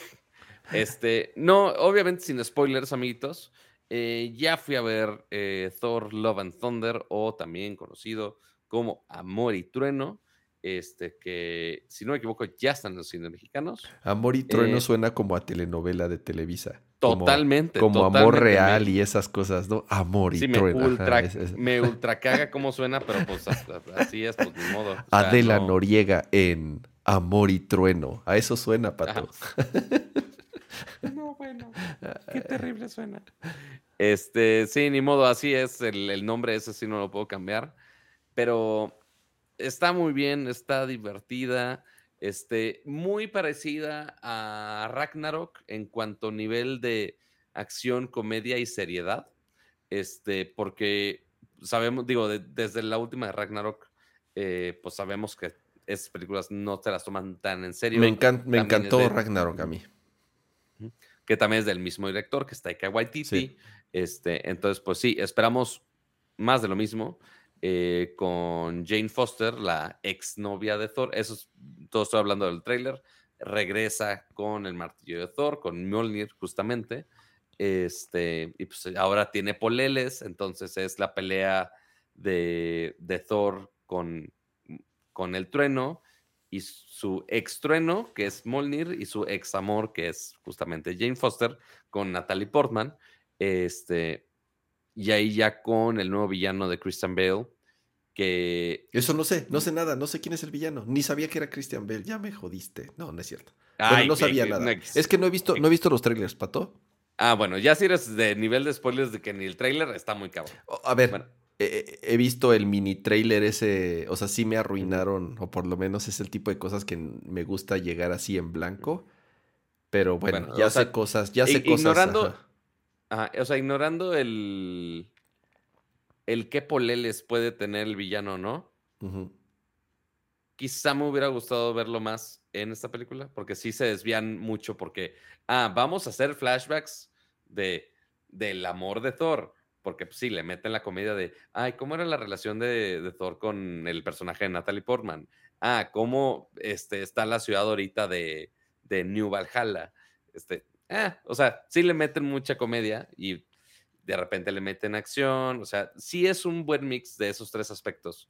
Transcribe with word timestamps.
Este, 0.72 1.34
no, 1.36 1.68
obviamente 1.68 2.24
sin 2.24 2.42
spoilers, 2.44 2.94
amiguitos. 2.94 3.52
eh, 3.90 4.34
ya 4.38 4.56
fui 4.56 4.76
a 4.78 4.82
ver 4.82 5.26
eh, 5.30 5.70
Thor 5.82 6.14
Love 6.14 6.40
and 6.40 6.58
Thunder, 6.58 7.06
o 7.10 7.36
también 7.36 7.76
conocido 7.76 8.40
como 8.70 9.06
Amor 9.10 9.54
y 9.56 9.64
Trueno. 9.64 10.22
Este, 10.64 11.18
que 11.20 11.86
si 11.90 12.06
no 12.06 12.12
me 12.12 12.20
equivoco, 12.20 12.46
ya 12.58 12.72
están 12.72 12.92
en 12.94 13.00
los 13.00 13.10
cines 13.10 13.32
mexicanos. 13.32 13.84
Amor 14.04 14.36
y 14.36 14.44
trueno 14.44 14.78
Eh, 14.78 14.82
suena 14.82 15.12
como 15.14 15.36
a 15.36 15.42
telenovela 15.44 16.08
de 16.08 16.20
Televisa. 16.20 16.82
Totalmente. 17.00 17.80
Como, 17.80 18.06
amor 18.06 18.36
totalmente, 18.36 18.40
real 18.42 18.86
me- 18.86 18.92
y 18.92 19.00
esas 19.02 19.28
cosas, 19.28 19.68
¿no? 19.68 19.86
Amor 19.90 20.36
y 20.36 20.40
Sí, 20.40 20.48
me 20.48 20.60
trueno. 20.60 20.80
ajá, 20.82 20.88
ultra, 20.88 21.20
es- 21.22 21.36
es- 21.36 21.58
me 21.58 21.82
ultra 21.82 22.20
caga 22.20 22.50
cómo 22.52 22.72
suena, 22.72 23.00
pero 23.02 23.26
pues 23.26 23.46
as- 23.48 23.66
así 23.98 24.24
es, 24.24 24.36
pues 24.36 24.56
ni 24.56 24.72
modo. 24.72 24.92
O 24.92 24.96
sea, 24.96 25.04
Adela 25.30 25.58
no- 25.60 25.68
Noriega 25.70 26.30
en 26.32 26.88
Amor 27.04 27.52
y 27.52 27.60
Trueno. 27.60 28.22
A 28.26 28.38
eso 28.38 28.56
suena, 28.58 28.96
Pato. 28.98 29.30
No, 31.14 31.36
bueno, 31.36 31.72
qué 32.32 32.42
terrible 32.42 32.88
suena. 32.88 33.22
Este, 33.98 34.68
sí, 34.68 34.90
ni 34.90 35.02
modo, 35.02 35.26
así 35.26 35.54
es. 35.54 35.82
El, 35.82 36.10
el 36.10 36.26
nombre 36.26 36.56
ese 36.56 36.74
sí 36.74 36.88
no 36.88 37.00
lo 37.00 37.12
puedo 37.12 37.28
cambiar. 37.28 37.76
Pero 38.36 39.00
está 39.58 39.94
muy 39.94 40.14
bien, 40.14 40.48
está 40.48 40.86
divertida. 40.88 41.84
Este, 42.20 42.82
muy 42.86 43.28
parecida 43.28 44.16
a 44.22 44.90
Ragnarok 44.94 45.64
en 45.68 45.88
cuanto 45.88 46.28
a 46.30 46.32
nivel 46.32 46.82
de 46.82 47.18
acción, 47.54 48.08
comedia 48.08 48.58
y 48.58 48.66
seriedad. 48.66 49.28
Este, 49.90 50.46
porque 50.46 51.26
sabemos, 51.62 52.06
digo, 52.06 52.28
de- 52.28 52.40
desde 52.40 52.84
la 52.84 52.98
última 53.00 53.26
de 53.26 53.32
Ragnarok, 53.34 53.90
eh, 54.36 54.80
pues 54.82 54.96
sabemos 54.96 55.36
que 55.36 55.54
esas 55.94 56.10
películas 56.10 56.52
no 56.52 56.80
te 56.80 56.92
las 56.92 57.04
toman 57.04 57.40
tan 57.40 57.64
en 57.64 57.74
serio. 57.74 58.00
Me, 58.00 58.08
encantó 58.08 58.98
de- 58.98 59.10
Ragnarok 59.10 59.60
a 59.60 59.66
mí. 59.66 59.82
que 61.26 61.38
también 61.38 61.60
es 61.60 61.66
del 61.66 61.80
mismo 61.80 62.08
director, 62.08 62.46
que 62.46 62.54
es 62.54 62.62
Taika 62.62 62.90
Waititi. 62.90 63.24
Sí. 63.24 63.58
Este, 63.94 64.50
entonces, 64.50 64.82
pues 64.82 64.98
sí, 64.98 65.16
esperamos 65.20 65.82
más 66.38 66.62
de 66.62 66.68
lo 66.68 66.76
mismo 66.76 67.20
eh, 67.62 68.14
con 68.18 68.86
Jane 68.86 69.10
Foster, 69.10 69.54
la 69.54 70.00
exnovia 70.02 70.78
de 70.78 70.88
Thor. 70.88 71.12
Eso 71.14 71.34
es, 71.34 71.50
todo 71.90 72.04
estoy 72.04 72.20
hablando 72.20 72.46
del 72.48 72.64
tráiler. 72.64 73.02
Regresa 73.38 74.28
con 74.34 74.66
el 74.66 74.74
martillo 74.74 75.20
de 75.20 75.28
Thor, 75.28 75.60
con 75.60 75.88
Mjolnir, 75.88 76.32
justamente. 76.40 77.06
Este, 77.58 78.54
y 78.58 78.66
pues 78.66 78.88
ahora 78.98 79.30
tiene 79.30 79.54
poleles, 79.54 80.24
entonces 80.24 80.76
es 80.78 80.98
la 80.98 81.14
pelea 81.14 81.72
de, 82.16 82.96
de 82.98 83.20
Thor 83.20 83.72
con, 83.86 84.34
con 85.14 85.36
el 85.36 85.50
trueno 85.50 86.02
y 86.50 86.60
su 86.60 87.24
ex 87.30 87.62
trueno, 87.62 88.14
que 88.14 88.26
es 88.26 88.46
Molnir, 88.46 88.98
y 89.00 89.06
su 89.06 89.24
ex 89.24 89.56
amor, 89.56 89.94
que 89.94 90.10
es 90.10 90.36
justamente 90.44 90.98
Jane 90.98 91.16
Foster, 91.16 91.58
con 91.90 92.12
Natalie 92.12 92.48
Portman. 92.48 92.96
Este, 93.40 94.28
y 94.94 95.12
ahí 95.12 95.34
ya 95.34 95.62
con 95.62 96.00
el 96.00 96.10
nuevo 96.10 96.28
villano 96.28 96.68
de 96.68 96.78
Christian 96.78 97.16
Bale, 97.16 97.48
que... 98.14 98.90
Eso 98.92 99.14
no 99.14 99.24
sé, 99.24 99.48
no 99.50 99.62
sé 99.62 99.72
nada, 99.72 99.96
no 99.96 100.08
sé 100.08 100.20
quién 100.20 100.34
es 100.34 100.44
el 100.44 100.52
villano, 100.52 100.84
ni 100.86 101.02
sabía 101.04 101.30
que 101.30 101.38
era 101.38 101.50
Christian 101.50 101.88
Bale, 101.88 102.04
ya 102.04 102.20
me 102.20 102.32
jodiste. 102.32 102.92
No, 102.98 103.12
no 103.12 103.22
es 103.22 103.28
cierto. 103.28 103.54
Bueno, 103.80 104.06
no 104.06 104.16
sabía 104.16 104.46
nada. 104.46 104.72
es 104.72 105.08
que 105.08 105.18
no 105.18 105.28
he 105.28 105.30
visto, 105.30 105.56
no 105.56 105.68
he 105.68 105.72
visto 105.72 105.90
los 105.90 106.02
trailers, 106.02 106.36
Pato. 106.36 106.74
Ah, 107.18 107.36
bueno, 107.36 107.58
ya 107.58 107.76
si 107.76 107.86
eres 107.86 108.16
de 108.16 108.36
nivel 108.36 108.64
de 108.64 108.74
spoilers 108.74 109.12
de 109.12 109.22
que 109.22 109.34
ni 109.34 109.46
el 109.46 109.56
trailer 109.56 109.90
está 109.90 110.16
muy 110.16 110.30
cabrón. 110.30 110.56
A 110.84 110.94
ver, 110.96 111.30
he 111.64 112.18
visto 112.18 112.54
el 112.54 112.66
mini 112.66 112.96
trailer 112.96 113.44
ese, 113.44 114.06
o 114.10 114.16
sea, 114.16 114.28
sí 114.28 114.46
me 114.46 114.58
arruinaron, 114.58 115.36
o 115.40 115.52
por 115.52 115.68
lo 115.68 115.78
menos 115.78 116.08
es 116.08 116.20
el 116.20 116.30
tipo 116.30 116.50
de 116.50 116.58
cosas 116.58 116.86
que 116.86 116.98
me 116.98 117.44
gusta 117.44 117.78
llegar 117.78 118.12
así 118.12 118.38
en 118.38 118.52
blanco. 118.52 119.06
Pero 119.90 120.18
bueno, 120.18 120.56
ya 120.58 120.70
sé 120.70 120.92
cosas, 120.92 121.34
ya 121.34 121.46
sé 121.46 121.64
cosas. 121.64 121.82
Ignorando, 121.82 122.36
o 123.10 123.46
sea, 123.46 123.58
ignorando 123.58 124.14
el, 124.16 125.10
el 126.26 126.50
qué 126.50 126.62
poleles 126.62 127.24
puede 127.24 127.52
tener 127.52 127.88
el 127.88 127.96
villano, 127.96 128.38
¿no? 128.38 128.72
Quizá 130.56 130.94
me 130.94 131.10
hubiera 131.10 131.28
gustado 131.28 131.74
verlo 131.74 132.00
más 132.00 132.42
en 132.54 132.72
esta 132.72 132.90
película, 132.90 133.30
porque 133.34 133.56
sí 133.56 133.72
se 133.72 133.86
desvían 133.86 134.38
mucho, 134.38 134.78
porque, 134.78 135.16
ah, 135.48 135.72
vamos 135.76 136.08
a 136.08 136.12
hacer 136.12 136.36
flashbacks 136.36 137.12
de, 137.46 137.92
del 138.30 138.66
amor 138.66 139.02
de 139.02 139.12
Thor 139.12 139.54
porque 139.82 140.06
pues, 140.06 140.18
sí, 140.18 140.30
le 140.30 140.44
meten 140.44 140.72
la 140.72 140.84
comedia 140.84 141.14
de, 141.14 141.34
ay, 141.54 141.74
¿cómo 141.74 141.96
era 141.96 142.06
la 142.06 142.18
relación 142.18 142.60
de, 142.60 143.14
Thor 143.18 143.40
con 143.40 143.88
el 143.88 144.04
personaje 144.04 144.46
de 144.46 144.50
Natalie 144.50 144.82
Portman? 144.82 145.28
Ah, 145.60 145.90
¿cómo 145.92 146.50
este, 146.58 147.02
está 147.02 147.26
la 147.26 147.40
ciudad 147.40 147.64
ahorita 147.64 148.08
de, 148.08 148.52
de 148.84 149.04
New 149.04 149.30
Valhalla? 149.30 149.94
Este, 150.34 150.66
ah, 150.90 151.20
o 151.26 151.36
sea, 151.36 151.66
sí 151.70 151.84
le 151.84 151.94
meten 151.94 152.24
mucha 152.24 152.58
comedia 152.58 153.10
y 153.18 153.46
de 154.04 154.18
repente 154.18 154.52
le 154.52 154.62
meten 154.62 154.96
acción, 154.96 155.62
o 155.62 155.66
sea, 155.66 155.92
sí 155.96 156.28
es 156.28 156.46
un 156.46 156.66
buen 156.66 156.88
mix 156.88 157.18
de 157.18 157.30
esos 157.30 157.52
tres 157.52 157.72
aspectos. 157.72 158.30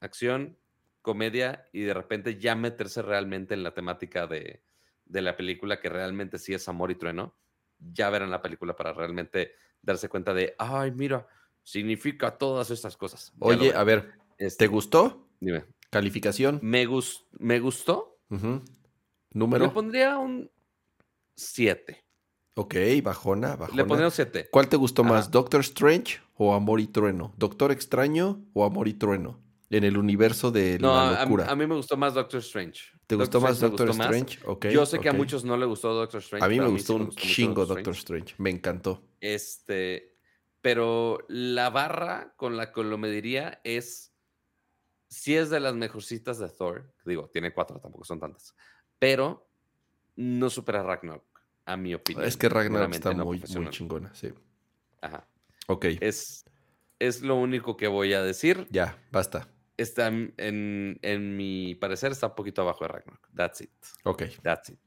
Acción, 0.00 0.58
comedia 1.02 1.68
y 1.72 1.82
de 1.82 1.94
repente 1.94 2.38
ya 2.38 2.54
meterse 2.54 3.02
realmente 3.02 3.54
en 3.54 3.62
la 3.62 3.74
temática 3.74 4.26
de, 4.26 4.62
de 5.04 5.22
la 5.22 5.36
película 5.36 5.80
que 5.80 5.88
realmente 5.88 6.38
sí 6.38 6.54
es 6.54 6.68
amor 6.68 6.90
y 6.90 6.94
trueno. 6.94 7.36
Ya 7.78 8.08
verán 8.10 8.30
la 8.30 8.40
película 8.40 8.76
para 8.76 8.92
realmente 8.92 9.52
darse 9.84 10.08
cuenta 10.08 10.34
de, 10.34 10.54
ay, 10.58 10.90
mira, 10.92 11.26
significa 11.62 12.36
todas 12.36 12.70
estas 12.70 12.96
cosas. 12.96 13.32
Oye, 13.38 13.74
a 13.74 13.84
ver, 13.84 14.12
¿te 14.36 14.46
este, 14.46 14.66
gustó? 14.66 15.28
Dime. 15.40 15.64
¿Calificación? 15.90 16.58
Me, 16.62 16.86
me 17.38 17.60
gustó. 17.60 18.18
¿Número? 19.30 19.66
Le 19.66 19.70
pondría 19.70 20.18
un 20.18 20.50
7. 21.36 22.04
Ok, 22.56 22.74
bajona, 23.02 23.56
bajona. 23.56 23.76
Le 23.76 23.84
pondría 23.84 24.08
un 24.08 24.12
7. 24.12 24.48
¿Cuál 24.50 24.68
te 24.68 24.76
gustó 24.76 25.04
más, 25.04 25.30
Doctor 25.30 25.60
Strange 25.60 26.20
o 26.36 26.54
Amor 26.54 26.80
y 26.80 26.86
Trueno? 26.86 27.32
¿Doctor 27.36 27.70
Extraño 27.72 28.44
o 28.54 28.64
Amor 28.64 28.88
y 28.88 28.94
Trueno? 28.94 29.43
En 29.76 29.82
el 29.82 29.96
universo 29.96 30.52
de 30.52 30.78
la 30.78 31.22
locura. 31.22 31.46
A, 31.46 31.50
a, 31.50 31.56
mí 31.56 31.66
me 31.66 31.74
gustó 31.74 31.96
más 31.96 32.14
Doctor 32.14 32.38
Strange. 32.38 32.94
¿Te 33.08 33.16
gustó 33.16 33.40
más 33.40 33.58
Doctor 33.58 33.90
Strange? 33.90 34.38
Yo 34.72 34.86
sé 34.86 35.00
que 35.00 35.08
a 35.08 35.12
muchos 35.12 35.44
no 35.44 35.56
le 35.56 35.66
gustó 35.66 35.92
Doctor 35.92 36.20
Strange. 36.20 36.44
A 36.44 36.48
mí 36.48 36.60
me 36.60 36.68
gustó 36.68 36.94
un 36.94 37.10
chingo 37.10 37.66
Doctor 37.66 37.92
Strange. 37.94 38.34
Me 38.38 38.50
encantó. 38.50 39.02
Este, 39.20 40.16
pero 40.60 41.18
la 41.28 41.70
barra 41.70 42.34
con 42.36 42.56
la 42.56 42.72
que 42.72 42.84
lo 42.84 42.98
mediría 42.98 43.60
es 43.64 44.14
si 45.08 45.34
es 45.34 45.50
de 45.50 45.58
las 45.58 45.74
mejorcitas 45.74 46.38
de 46.38 46.48
Thor. 46.48 46.94
Digo, 47.04 47.28
tiene 47.32 47.52
cuatro, 47.52 47.80
tampoco 47.80 48.04
son 48.04 48.20
tantas. 48.20 48.54
Pero 48.98 49.50
no 50.16 50.50
supera 50.50 50.82
Ragnarok, 50.82 51.42
a 51.64 51.76
mi 51.76 51.94
opinión. 51.94 52.24
Es 52.24 52.36
que 52.36 52.48
Ragnarok 52.48 52.94
está 52.94 53.12
muy, 53.12 53.42
muy 53.56 53.70
chingona, 53.70 54.14
sí. 54.14 54.32
Ajá. 55.00 55.28
Ok. 55.66 55.86
Es, 56.00 56.44
es 56.98 57.22
lo 57.22 57.34
único 57.34 57.76
que 57.76 57.88
voy 57.88 58.12
a 58.14 58.22
decir. 58.22 58.68
Ya, 58.70 58.96
basta 59.10 59.48
está 59.76 60.08
en, 60.08 60.34
en, 60.36 61.36
mi 61.36 61.74
parecer 61.74 62.12
está 62.12 62.28
un 62.28 62.34
poquito 62.34 62.62
abajo 62.62 62.84
de 62.84 62.88
Ragnarok. 62.88 63.28
That's 63.34 63.60
it. 63.62 63.70
Ok. 64.04 64.24
That's 64.42 64.70
it. 64.70 64.78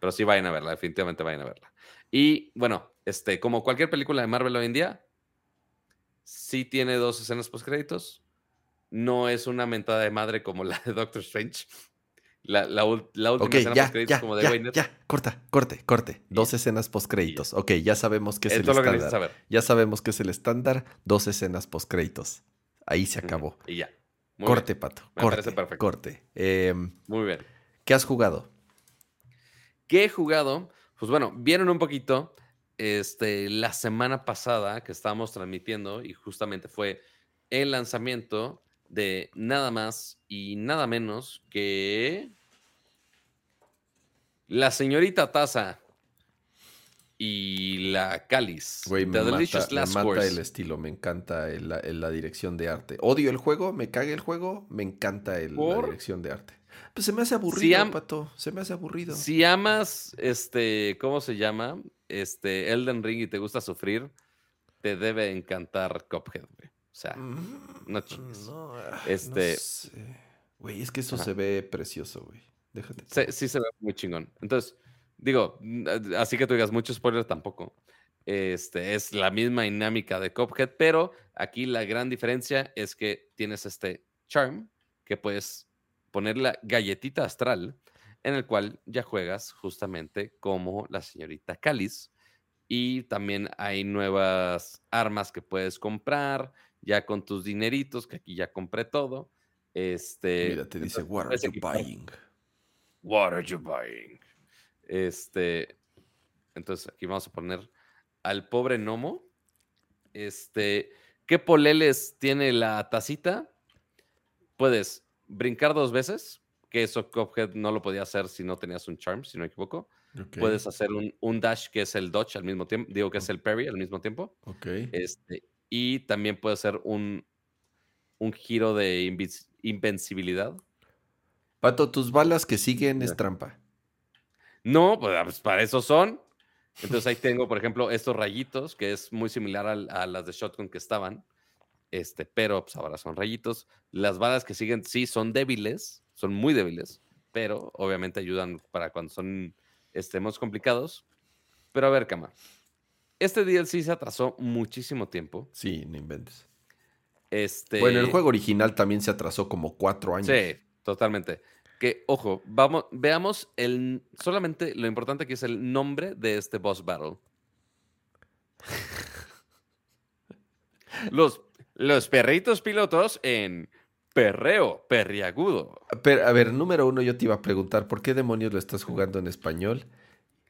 Pero 0.00 0.12
sí 0.12 0.24
vayan 0.24 0.46
a 0.46 0.50
verla, 0.50 0.70
definitivamente 0.70 1.22
vayan 1.22 1.40
a 1.40 1.44
verla. 1.44 1.72
Y 2.10 2.52
bueno, 2.54 2.92
este, 3.04 3.40
como 3.40 3.64
cualquier 3.64 3.90
película 3.90 4.22
de 4.22 4.28
Marvel 4.28 4.54
hoy 4.56 4.66
en 4.66 4.72
día, 4.72 5.04
sí 6.22 6.64
tiene 6.64 6.94
dos 6.96 7.20
escenas 7.20 7.48
post 7.48 7.64
créditos. 7.64 8.22
No 8.90 9.28
es 9.28 9.46
una 9.46 9.66
mentada 9.66 10.00
de 10.00 10.10
madre 10.10 10.42
como 10.42 10.64
la 10.64 10.80
de 10.84 10.92
Doctor 10.92 11.22
Strange. 11.22 11.66
La, 12.42 12.64
la, 12.66 12.84
última 12.84 13.58
escena 13.58 13.74
post 13.74 13.90
créditos 13.90 14.20
como 14.20 14.36
de 14.36 14.42
ya, 14.44 14.72
Ya, 14.72 15.00
corta, 15.08 15.42
corte, 15.50 15.82
corte. 15.84 16.22
Dos 16.30 16.54
escenas 16.54 16.88
post 16.88 17.10
créditos. 17.10 17.52
Ok, 17.54 17.72
ya 17.72 17.96
sabemos 17.96 18.38
que 18.38 18.48
es, 18.48 18.54
el 18.54 18.68
estándar. 18.68 19.32
Ya 19.48 19.62
sabemos 19.62 20.02
que 20.02 20.10
es 20.10 20.20
el 20.20 20.28
estándar. 20.28 20.84
Dos 21.04 21.26
escenas 21.26 21.66
post 21.66 21.90
créditos. 21.90 22.44
Ahí 22.86 23.06
se 23.06 23.18
acabó. 23.18 23.58
Y 23.66 23.78
ya 23.78 23.90
corte, 24.44 24.74
Pato. 24.74 25.02
Me 25.14 25.22
corte, 25.22 25.36
parece 25.36 25.52
perfecto. 25.52 25.78
Corte. 25.78 26.22
Em, 26.34 26.92
Muy 27.06 27.24
bien. 27.24 27.46
¿Qué 27.84 27.94
has 27.94 28.04
jugado? 28.04 28.50
¿Qué 29.86 30.04
he 30.04 30.08
jugado? 30.08 30.70
Pues 30.98 31.10
bueno, 31.10 31.32
vieron 31.36 31.68
un 31.68 31.78
poquito 31.78 32.34
este, 32.78 33.48
la 33.48 33.72
semana 33.72 34.24
pasada 34.24 34.82
que 34.82 34.92
estábamos 34.92 35.32
transmitiendo 35.32 36.02
y 36.02 36.12
justamente 36.12 36.68
fue 36.68 37.00
el 37.50 37.70
lanzamiento 37.70 38.62
de 38.88 39.30
nada 39.34 39.70
más 39.70 40.20
y 40.28 40.56
nada 40.56 40.86
menos 40.86 41.42
que 41.50 42.32
la 44.48 44.70
señorita 44.70 45.32
Taza 45.32 45.80
y 47.18 47.90
la 47.90 48.26
Cáliz. 48.26 48.82
Güey, 48.86 49.06
me, 49.06 49.20
mata, 49.20 50.26
el 50.26 50.38
estilo, 50.38 50.76
me 50.76 50.88
encanta 50.88 51.48
la 51.48 52.10
dirección 52.10 52.56
de 52.56 52.68
arte. 52.68 52.98
Odio 53.00 53.30
el 53.30 53.36
juego, 53.36 53.72
me 53.72 53.90
caga 53.90 54.12
el 54.12 54.20
juego, 54.20 54.66
me 54.70 54.82
encanta 54.82 55.32
la 55.32 55.76
dirección 55.82 56.22
de 56.22 56.32
arte. 56.32 56.54
Pues 56.92 57.04
se 57.06 57.12
me 57.12 57.22
hace 57.22 57.34
aburrido, 57.34 57.90
Pato, 57.90 58.30
se 58.36 58.52
me 58.52 58.60
hace 58.60 58.72
aburrido. 58.72 59.14
Si 59.14 59.44
amas, 59.44 60.14
este, 60.18 60.96
¿cómo 61.00 61.20
se 61.20 61.36
llama? 61.36 61.82
Este, 62.08 62.72
Elden 62.72 63.02
Ring 63.02 63.20
y 63.20 63.26
te 63.26 63.38
gusta 63.38 63.60
sufrir, 63.60 64.10
te 64.80 64.96
debe 64.96 65.30
encantar 65.30 66.06
Cuphead, 66.08 66.46
güey. 66.56 66.68
O 66.68 66.98
sea, 66.98 67.14
mm, 67.14 67.84
no 67.86 68.00
chingues. 68.00 68.48
Ah, 68.50 69.02
este... 69.06 69.56
Güey, 70.58 70.80
es 70.80 70.90
que 70.90 71.00
eso 71.00 71.18
se 71.18 71.34
ve 71.34 71.62
precioso, 71.62 72.22
güey. 72.22 72.42
Déjate. 72.72 73.30
sí 73.32 73.48
se 73.48 73.58
ve 73.58 73.66
muy 73.80 73.92
chingón. 73.92 74.32
Entonces, 74.40 74.74
Digo, 75.18 75.58
así 76.16 76.36
que 76.36 76.46
tú 76.46 76.54
digas 76.54 76.72
mucho 76.72 76.92
spoiler 76.92 77.24
tampoco. 77.24 77.74
Este, 78.24 78.94
es 78.94 79.12
la 79.12 79.30
misma 79.30 79.62
dinámica 79.62 80.18
de 80.18 80.32
Cuphead, 80.32 80.70
pero 80.76 81.12
aquí 81.34 81.64
la 81.64 81.84
gran 81.84 82.10
diferencia 82.10 82.72
es 82.74 82.96
que 82.96 83.30
tienes 83.36 83.66
este 83.66 84.04
charm 84.28 84.68
que 85.04 85.16
puedes 85.16 85.68
poner 86.10 86.36
la 86.36 86.58
galletita 86.62 87.24
astral 87.24 87.78
en 88.24 88.34
el 88.34 88.44
cual 88.46 88.80
ya 88.84 89.02
juegas 89.02 89.52
justamente 89.52 90.34
como 90.40 90.86
la 90.90 91.00
señorita 91.00 91.54
Cáliz 91.54 92.10
y 92.68 93.04
también 93.04 93.48
hay 93.58 93.84
nuevas 93.84 94.82
armas 94.90 95.30
que 95.30 95.42
puedes 95.42 95.78
comprar 95.78 96.52
ya 96.80 97.06
con 97.06 97.24
tus 97.24 97.44
dineritos, 97.44 98.06
que 98.06 98.16
aquí 98.16 98.34
ya 98.34 98.52
compré 98.52 98.84
todo. 98.84 99.30
Este, 99.72 100.48
Mira, 100.50 100.68
te 100.68 100.80
dice, 100.80 101.02
what 101.02 101.26
are 101.26 101.36
you 101.36 101.52
buying? 101.60 102.06
What 103.02 103.32
are 103.32 103.44
you 103.44 103.58
buying? 103.58 104.18
Este, 104.86 105.78
entonces 106.54 106.88
aquí 106.88 107.06
vamos 107.06 107.26
a 107.26 107.32
poner 107.32 107.70
al 108.22 108.48
pobre 108.48 108.78
gnomo. 108.78 109.24
Este, 110.12 110.90
¿qué 111.26 111.38
poleles 111.38 112.16
tiene 112.18 112.52
la 112.52 112.88
tacita? 112.90 113.50
Puedes 114.56 115.06
brincar 115.26 115.74
dos 115.74 115.92
veces, 115.92 116.42
que 116.70 116.82
eso 116.82 117.10
Cuphead 117.10 117.54
no 117.54 117.70
lo 117.72 117.82
podía 117.82 118.02
hacer 118.02 118.28
si 118.28 118.42
no 118.42 118.56
tenías 118.56 118.88
un 118.88 118.96
charm, 118.96 119.24
si 119.24 119.36
no 119.36 119.42
me 119.42 119.48
equivoco. 119.48 119.88
Puedes 120.38 120.66
hacer 120.66 120.88
un, 121.20 121.40
dash 121.40 121.68
que 121.68 121.82
es 121.82 121.94
el 121.94 122.10
dodge 122.10 122.36
al 122.36 122.44
mismo 122.44 122.66
tiempo, 122.66 122.90
digo 122.90 123.10
que 123.10 123.18
es 123.18 123.28
el 123.28 123.40
parry 123.40 123.66
al 123.66 123.76
mismo 123.76 124.00
tiempo. 124.00 124.38
Este, 124.92 125.42
y 125.68 126.00
también 126.00 126.40
puede 126.40 126.56
ser 126.56 126.80
un, 126.84 127.26
un 128.18 128.32
giro 128.32 128.74
de 128.74 129.14
invencibilidad. 129.62 130.56
Pato, 131.60 131.90
tus 131.90 132.12
balas 132.12 132.46
que 132.46 132.56
siguen 132.56 133.02
es 133.02 133.14
trampa. 133.14 133.58
No, 134.66 134.98
pues, 134.98 135.16
ah, 135.16 135.22
pues 135.22 135.38
para 135.38 135.62
eso 135.62 135.80
son. 135.80 136.20
Entonces 136.82 137.06
ahí 137.06 137.14
tengo, 137.14 137.46
por 137.46 137.56
ejemplo, 137.56 137.88
estos 137.92 138.16
rayitos, 138.16 138.74
que 138.74 138.90
es 138.92 139.12
muy 139.12 139.28
similar 139.28 139.64
a, 139.64 140.06
las 140.06 140.26
de 140.26 140.32
Shotgun 140.32 140.68
que 140.68 140.76
estaban, 140.76 141.24
este, 141.92 142.26
pero 142.26 142.64
pues 142.64 142.74
ahora 142.74 142.98
son 142.98 143.14
rayitos. 143.14 143.68
Las 143.92 144.18
balas 144.18 144.44
que 144.44 144.54
siguen 144.54 144.84
sí 144.84 145.06
son 145.06 145.32
débiles, 145.32 146.02
son 146.14 146.34
muy 146.34 146.52
débiles, 146.52 147.00
pero 147.30 147.70
obviamente 147.74 148.18
ayudan 148.18 148.60
para 148.72 148.90
cuando 148.90 149.10
son 149.10 149.54
este, 149.92 150.20
complicados. 150.40 151.06
Pero 151.70 151.86
a 151.86 151.90
ver, 151.90 152.08
Cama, 152.08 152.32
Este 153.20 153.44
DLC 153.44 153.84
se 153.84 153.92
atrasó 153.92 154.34
muchísimo 154.40 155.08
tiempo. 155.08 155.48
Sí, 155.52 155.84
no 155.86 155.96
inventes. 155.96 156.44
Este... 157.30 157.78
Bueno, 157.78 158.00
el 158.00 158.10
juego 158.10 158.30
original 158.30 158.74
también 158.74 159.00
se 159.00 159.12
atrasó 159.12 159.48
como 159.48 159.76
cuatro 159.76 160.16
años. 160.16 160.26
Sí, 160.26 160.58
totalmente. 160.82 161.40
Que, 161.78 162.04
ojo, 162.06 162.42
vamos, 162.46 162.86
veamos 162.90 163.48
el, 163.56 164.02
solamente 164.18 164.74
lo 164.74 164.86
importante 164.86 165.26
que 165.26 165.34
es 165.34 165.42
el 165.42 165.72
nombre 165.72 166.14
de 166.14 166.38
este 166.38 166.58
boss 166.58 166.84
battle. 166.84 167.18
los, 171.10 171.40
los 171.74 172.08
perritos 172.08 172.62
pilotos 172.62 173.20
en 173.22 173.68
perreo, 174.14 174.86
perriagudo. 174.88 175.78
Pero, 176.02 176.26
a 176.26 176.32
ver, 176.32 176.52
número 176.52 176.86
uno, 176.86 177.02
yo 177.02 177.18
te 177.18 177.26
iba 177.26 177.34
a 177.34 177.42
preguntar, 177.42 177.86
¿por 177.86 178.00
qué 178.00 178.14
demonios 178.14 178.52
lo 178.52 178.58
estás 178.58 178.82
jugando 178.82 179.18
en 179.18 179.26
español? 179.26 179.84